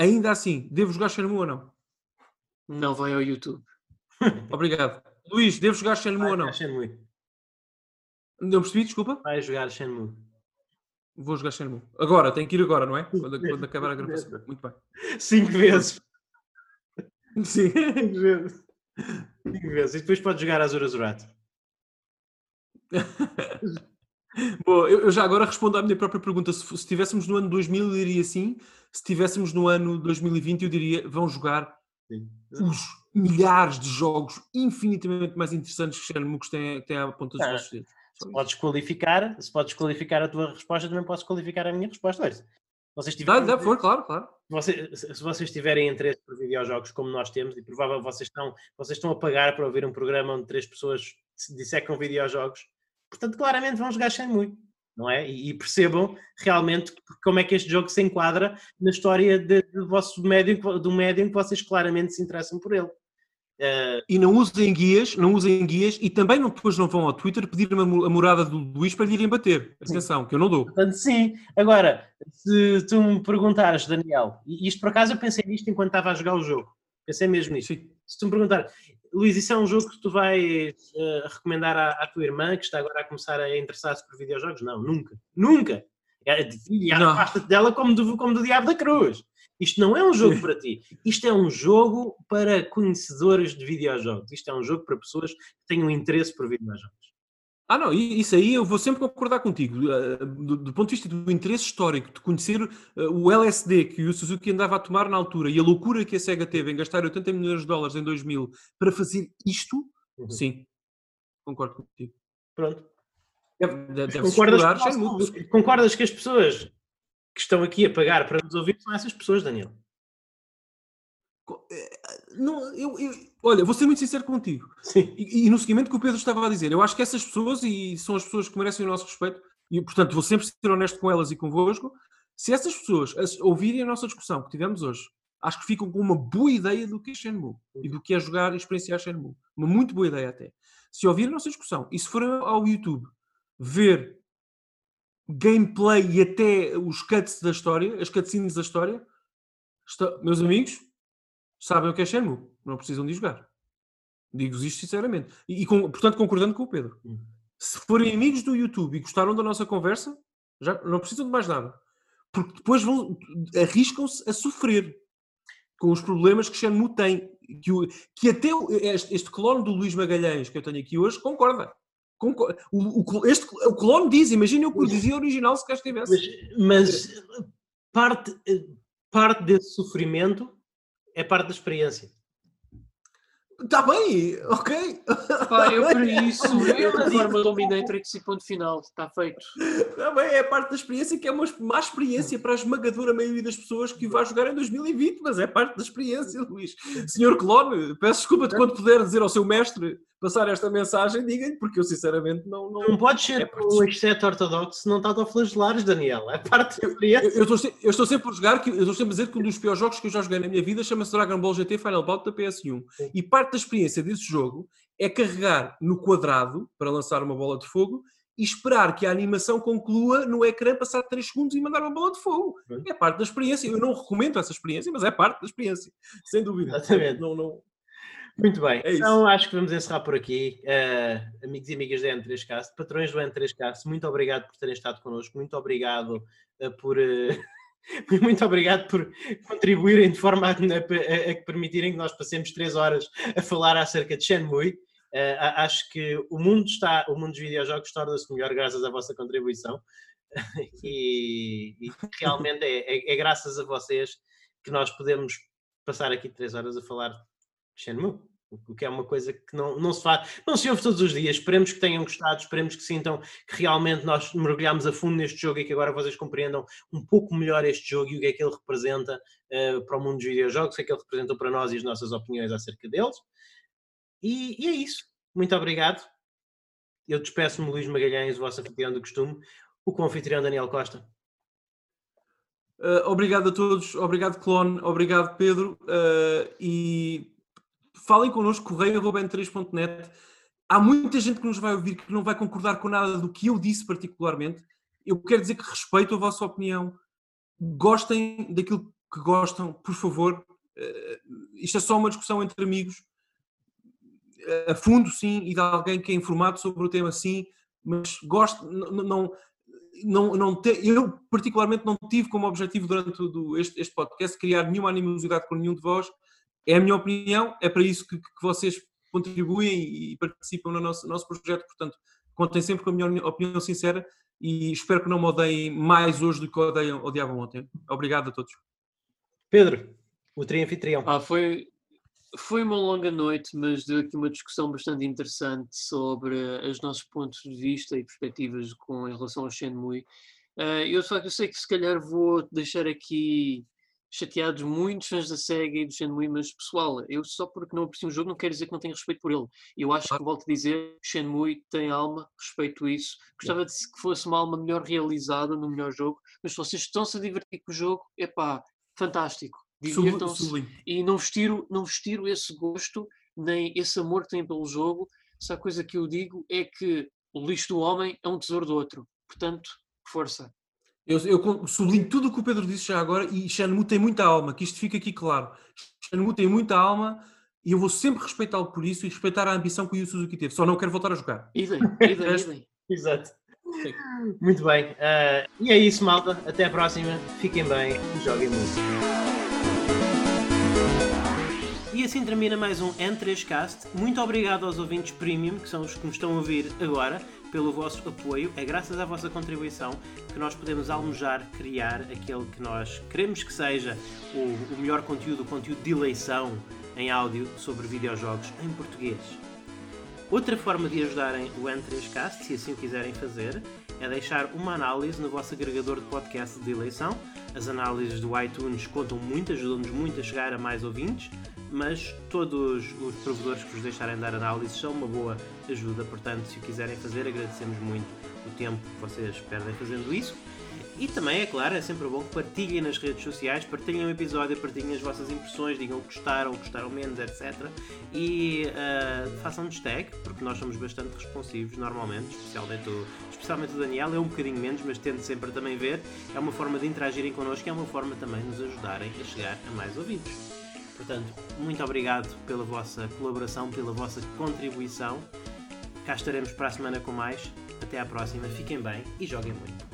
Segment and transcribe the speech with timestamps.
[0.00, 1.70] Ainda assim, devo jogar Shenmue ou não?
[2.66, 3.62] Não vai ao YouTube.
[4.50, 5.02] Obrigado.
[5.30, 6.50] Luís, devo jogar Shenmue Vai ou não?
[6.50, 6.98] Shenmue.
[8.40, 9.16] Não percebi, desculpa.
[9.16, 10.16] Vai jogar Shenmue.
[11.14, 11.82] Vou jogar Shenmue.
[11.98, 13.04] Agora, tenho que ir agora, não é?
[13.04, 14.42] Quando, quando acabar a gravação.
[14.46, 14.72] Muito bem.
[15.18, 16.00] Cinco vezes.
[17.44, 17.68] Sim.
[17.70, 18.64] Cinco vezes.
[19.42, 19.94] Cinco vezes.
[19.96, 21.28] E depois pode jogar Azura Zurato.
[24.64, 26.52] Bom, eu, eu já agora respondo à minha própria pergunta.
[26.52, 28.56] Se, estivéssemos no ano 2000, eu diria sim.
[28.92, 31.76] Se estivéssemos no ano 2020, eu diria vão jogar
[32.52, 32.78] os
[33.14, 37.52] milhares de jogos infinitamente mais interessantes que que têm, que têm à ponta dos Ah,
[37.52, 37.90] vossos dedos.
[38.14, 42.22] Se podes qualificar, se podes qualificar a tua resposta, também posso qualificar a minha resposta.
[42.22, 42.44] Olha, se
[42.94, 44.28] vocês Dá, tiverem, dá, for, claro, claro.
[44.48, 48.98] você- se vocês tiverem interesse por videojogos como nós temos, e provavelmente vocês estão, vocês
[48.98, 52.68] estão a pagar para ouvir um programa onde três pessoas se dissecam videojogos,
[53.10, 54.54] portanto, claramente vão jogar Shenmue,
[54.96, 55.28] não é?
[55.28, 56.92] E, percebam realmente
[57.22, 61.26] como é que este jogo se enquadra na história de- do vosso médium, do médium
[61.28, 62.88] que vocês claramente se interessam por ele.
[63.62, 67.12] Eh, E não usem guias, não usem guias e também não, depois não vão ao
[67.12, 69.76] Twitter pedir a morada do Luís para lhe irem bater.
[69.82, 70.64] Atenção, que eu não dou.
[70.64, 71.34] Portanto, sim.
[71.54, 76.10] Agora, se tu me perguntares, Daniel, e isto por acaso eu pensei nisto enquanto estava
[76.10, 76.68] a jogar o jogo,
[77.06, 77.68] pensei mesmo nisto.
[77.74, 77.90] Sim.
[78.10, 78.66] Se tu me perguntar,
[79.12, 82.64] Luís, isso é um jogo que tu vais eh, recomendar à, à tua irmã que
[82.64, 84.62] está agora a começar a interessar-se por videojogos?
[84.62, 85.16] Não, nunca.
[85.34, 85.84] Nunca.
[86.26, 89.22] É, e afasta-te dela como do, como do Diabo da Cruz.
[89.60, 90.80] Isto não é um jogo para ti.
[91.04, 94.32] Isto é um jogo para conhecedores de videojogos.
[94.32, 95.38] Isto é um jogo para pessoas que
[95.68, 96.99] tenham interesse por videojogos.
[97.72, 99.88] Ah, não, isso aí eu vou sempre concordar contigo.
[99.92, 104.02] eh, Do, do ponto de vista do interesse histórico, de conhecer eh, o LSD que
[104.02, 106.74] o Suzuki andava a tomar na altura e a loucura que a SEGA teve em
[106.76, 109.88] gastar 80 milhões de dólares em 2000 para fazer isto,
[110.18, 110.28] Uhum.
[110.28, 110.66] sim,
[111.44, 112.12] concordo contigo.
[112.56, 112.84] Pronto.
[113.60, 116.64] Deve, deve deve-se Concordas, explorar concordas que as pessoas
[117.32, 119.72] que estão aqui a pagar para nos ouvir são essas pessoas, Daniel?
[122.36, 124.68] Não, eu, eu- olha, vou ser muito sincero contigo.
[124.82, 125.14] Sim.
[125.16, 127.62] E, e no seguimento que o Pedro estava a dizer, eu acho que essas pessoas,
[127.62, 129.40] e são as pessoas que merecem o nosso respeito,
[129.70, 131.92] e portanto vou sempre ser honesto com elas e convosco,
[132.36, 135.02] se essas pessoas as- ouvirem a nossa discussão que tivemos hoje,
[135.42, 138.20] acho que ficam com uma boa ideia do que é Shenmue e do que é
[138.20, 139.34] jogar e experienciar Shenmue.
[139.56, 140.52] Uma muito boa ideia até.
[140.92, 143.06] Se ouvirem a nossa discussão e se forem ao YouTube
[143.58, 144.18] ver
[145.28, 149.00] gameplay e até os cuts da história, as cutscenes da história,
[149.86, 150.78] está- meus amigos,
[151.60, 153.46] sabem o que é Shenmue, não precisam de jogar.
[154.32, 155.32] Digo-vos isto sinceramente.
[155.48, 156.98] E, e com- portanto, concordando com o Pedro.
[157.04, 157.18] Hum.
[157.58, 160.16] Se forem amigos do YouTube e gostaram da nossa conversa,
[160.60, 161.74] já não precisam de mais nada.
[162.32, 163.18] Porque depois vão,
[163.56, 164.96] arriscam-se a sofrer
[165.78, 167.28] com os problemas que Shenmue tem.
[167.62, 167.86] Que, o-
[168.16, 168.48] que até
[168.82, 171.72] este, este clone do Luís Magalhães que eu tenho aqui hoje concorda.
[172.16, 175.74] Concor- o, o este, o clone diz, imaginem o que o dizia original se cá
[175.74, 176.12] estivesse.
[176.56, 177.24] Mas, mas
[177.92, 178.32] parte,
[179.10, 180.48] parte desse sofrimento
[181.20, 182.10] é parte da experiência.
[183.62, 185.00] Está bem, ok.
[185.48, 188.80] Pá, eu para isso, eu de forma dominatrix e ponto final.
[188.80, 189.38] Está feito.
[189.58, 193.42] Está bem, é parte da experiência que é uma má experiência para a esmagadora maioria
[193.42, 196.74] das pessoas que vai jogar em 2020, mas é parte da experiência, Luís.
[197.06, 201.56] Senhor Clone, peço desculpa de quando puder dizer ao seu mestre passar esta mensagem, diga-lhe,
[201.56, 202.70] porque eu sinceramente não.
[202.70, 202.88] não...
[202.88, 206.30] Não podes ser É parte o exceto ortodoxo se não está a flagelares, Daniel.
[206.30, 207.28] É parte da experiência.
[207.28, 209.38] Eu, eu estou eu estou sempre por jogar, que, eu estou sempre a dizer que
[209.38, 211.78] um dos piores jogos que eu já joguei na minha vida chama-se Dragon Ball GT
[211.78, 212.84] Final Bout da PS1.
[212.90, 213.10] Sim.
[213.14, 217.66] E parte da experiência desse jogo é carregar no quadrado para lançar uma bola de
[217.66, 218.02] fogo
[218.36, 222.12] e esperar que a animação conclua no ecrã, passar 3 segundos e mandar uma bola
[222.12, 222.54] de fogo.
[222.86, 223.68] É parte da experiência.
[223.68, 225.92] Eu não recomendo essa experiência, mas é parte da experiência.
[226.24, 226.76] Sem dúvida.
[226.76, 227.20] Exatamente.
[227.20, 227.62] Não, não...
[228.38, 228.80] Muito bem.
[228.84, 230.60] É então acho que vamos encerrar por aqui.
[230.64, 235.36] Eh, amigos e amigas da N3Cast, patrões do N3Cast, muito obrigado por terem estado connosco.
[235.36, 236.22] Muito obrigado
[236.58, 236.98] eh, por.
[236.98, 237.38] eh,
[238.22, 239.10] Muito obrigado por
[239.48, 244.16] contribuírem de forma a, a- a- permitirem que nós passemos três horas a falar acerca
[244.16, 244.78] de Shenmue.
[245.38, 249.14] A- acho que o mundo está, o mundo dos videojogos torna-se melhor graças à vossa
[249.14, 249.80] contribuição
[250.84, 252.78] e, e realmente é,
[253.10, 254.16] é- é graças a vocês
[254.62, 255.34] que nós podemos
[255.84, 257.16] passar aqui três horas a falar de
[257.74, 258.20] Shenmue.
[258.50, 261.12] O que é uma coisa que não, não se faz, não se ouve todos os
[261.12, 261.36] dias.
[261.36, 265.60] Esperemos que tenham gostado, esperemos que sintam que realmente nós mergulhamos a fundo neste jogo
[265.60, 268.42] e que agora vocês compreendam um pouco melhor este jogo e o que é que
[268.42, 269.20] ele representa
[269.52, 271.76] uh, para o mundo dos videojogos, o que é que ele representou para nós e
[271.76, 273.16] as nossas opiniões acerca deles.
[274.22, 275.04] E, e é isso.
[275.34, 276.04] Muito obrigado.
[277.06, 279.38] Eu despeço-me, Luís Magalhães, o vosso anfitrião do costume,
[279.84, 281.04] o co-anfitrião Daniel Costa.
[282.78, 287.30] Uh, obrigado a todos, obrigado Clone, obrigado Pedro uh, e
[288.06, 290.10] falem connosco, correio.n3.net.
[290.68, 293.48] Há muita gente que nos vai ouvir que não vai concordar com nada do que
[293.48, 294.62] eu disse particularmente.
[295.04, 296.94] Eu quero dizer que respeito a vossa opinião.
[297.60, 300.44] Gostem daquilo que gostam, por favor.
[300.76, 303.02] Uh, isto é só uma discussão entre amigos.
[304.68, 307.46] A fundo, sim, e de alguém que é informado sobre o tema, sim,
[307.84, 309.32] mas gosto, não, não
[310.04, 314.88] não, te, eu particularmente não tive como objetivo durante todo este, este, podcast criar nenhuma
[314.88, 316.10] animosidade com nenhum de vós.
[316.66, 318.76] É a minha opinião, é para isso que, que vocês
[319.10, 321.66] contribuem e participam no nosso, nosso projeto.
[321.66, 321.96] Portanto,
[322.34, 324.06] contem sempre com a minha opinião sincera
[324.40, 327.68] e espero que não me odeiem mais hoje do que odeiam, odiavam ontem.
[327.88, 328.52] Obrigado a todos.
[329.50, 329.94] Pedro,
[330.34, 331.02] o trianfitrião.
[331.06, 331.68] Ah, foi,
[332.38, 337.40] foi uma longa noite, mas deu aqui uma discussão bastante interessante sobre os nossos pontos
[337.42, 340.04] de vista e perspectivas com em relação ao Shenmue.
[340.56, 343.64] Uh, eu, de facto, eu sei que se calhar vou deixar aqui
[344.10, 348.08] chateados muitos fãs da SEGA e do Shenmue, mas pessoal, eu só porque não aprecio
[348.08, 349.46] um jogo não quero dizer que não tenho respeito por ele.
[349.76, 353.16] Eu acho que, volto a dizer, Shenmue tem alma, respeito isso.
[353.40, 357.16] Gostava de que fosse uma alma melhor realizada no melhor jogo, mas se vocês estão-se
[357.16, 358.62] a divertir com o jogo, é pá,
[358.98, 360.44] fantástico divirtam-se
[360.86, 365.08] e não vestiram, não vestiram esse gosto nem esse amor que têm pelo jogo.
[365.38, 368.66] Só a coisa que eu digo é que o lixo do homem é um tesouro
[368.66, 369.08] do outro.
[369.26, 369.70] Portanto,
[370.06, 370.52] força.
[371.06, 374.24] Eu, eu sublinho tudo o que o Pedro disse já agora e Shenmue tem muita
[374.24, 375.50] alma, que isto fica aqui claro.
[376.08, 377.18] Shenmue tem muita alma
[377.64, 380.36] e eu vou sempre respeitá-lo por isso e respeitar a ambição que o Yu Suzuki
[380.36, 380.54] teve.
[380.54, 381.50] Só não quero voltar a jogar.
[381.54, 382.66] Idem, idem, idem.
[382.88, 383.30] Exato.
[383.82, 383.94] Sim.
[384.40, 384.92] Muito bem.
[384.92, 386.32] Uh, e é isso, malta.
[386.46, 387.18] Até a próxima.
[387.40, 389.29] Fiquem bem e joguem muito.
[392.00, 393.88] E assim termina mais um N3Cast.
[393.92, 397.20] Muito obrigado aos ouvintes premium, que são os que nos estão a ouvir agora,
[397.52, 398.50] pelo vosso apoio.
[398.56, 399.92] É graças à vossa contribuição
[400.32, 403.98] que nós podemos almejar criar aquele que nós queremos que seja
[404.34, 406.56] o, o melhor conteúdo, o conteúdo de eleição
[406.96, 409.18] em áudio sobre videojogos em português.
[410.30, 413.62] Outra forma de ajudarem o N3Cast, se assim quiserem fazer,
[414.00, 417.14] é deixar uma análise no vosso agregador de podcast de eleição.
[417.54, 421.30] As análises do iTunes contam muito, ajudam-nos muito a chegar a mais ouvintes
[421.70, 425.36] mas todos os provedores que vos deixarem dar análises são uma boa
[425.68, 428.06] ajuda, portanto, se o quiserem fazer, agradecemos muito
[428.46, 430.34] o tempo que vocês perdem fazendo isso.
[431.00, 434.54] E também, é claro, é sempre bom que partilhem nas redes sociais, partilhem o episódio,
[434.58, 437.54] partilhem as vossas impressões, digam o que gostaram, o que gostaram menos, etc.
[438.12, 444.14] E uh, façam-nos tag, porque nós somos bastante responsivos normalmente, especialmente o, especialmente o Daniel,
[444.14, 446.02] é um bocadinho menos, mas tento sempre também ver.
[446.34, 449.24] É uma forma de interagirem connosco e é uma forma também de nos ajudarem a
[449.24, 450.59] chegar a mais ouvintes.
[451.00, 455.18] Portanto, muito obrigado pela vossa colaboração, pela vossa contribuição.
[456.04, 457.50] Cá estaremos para a semana com mais.
[457.82, 459.90] Até à próxima, fiquem bem e joguem muito.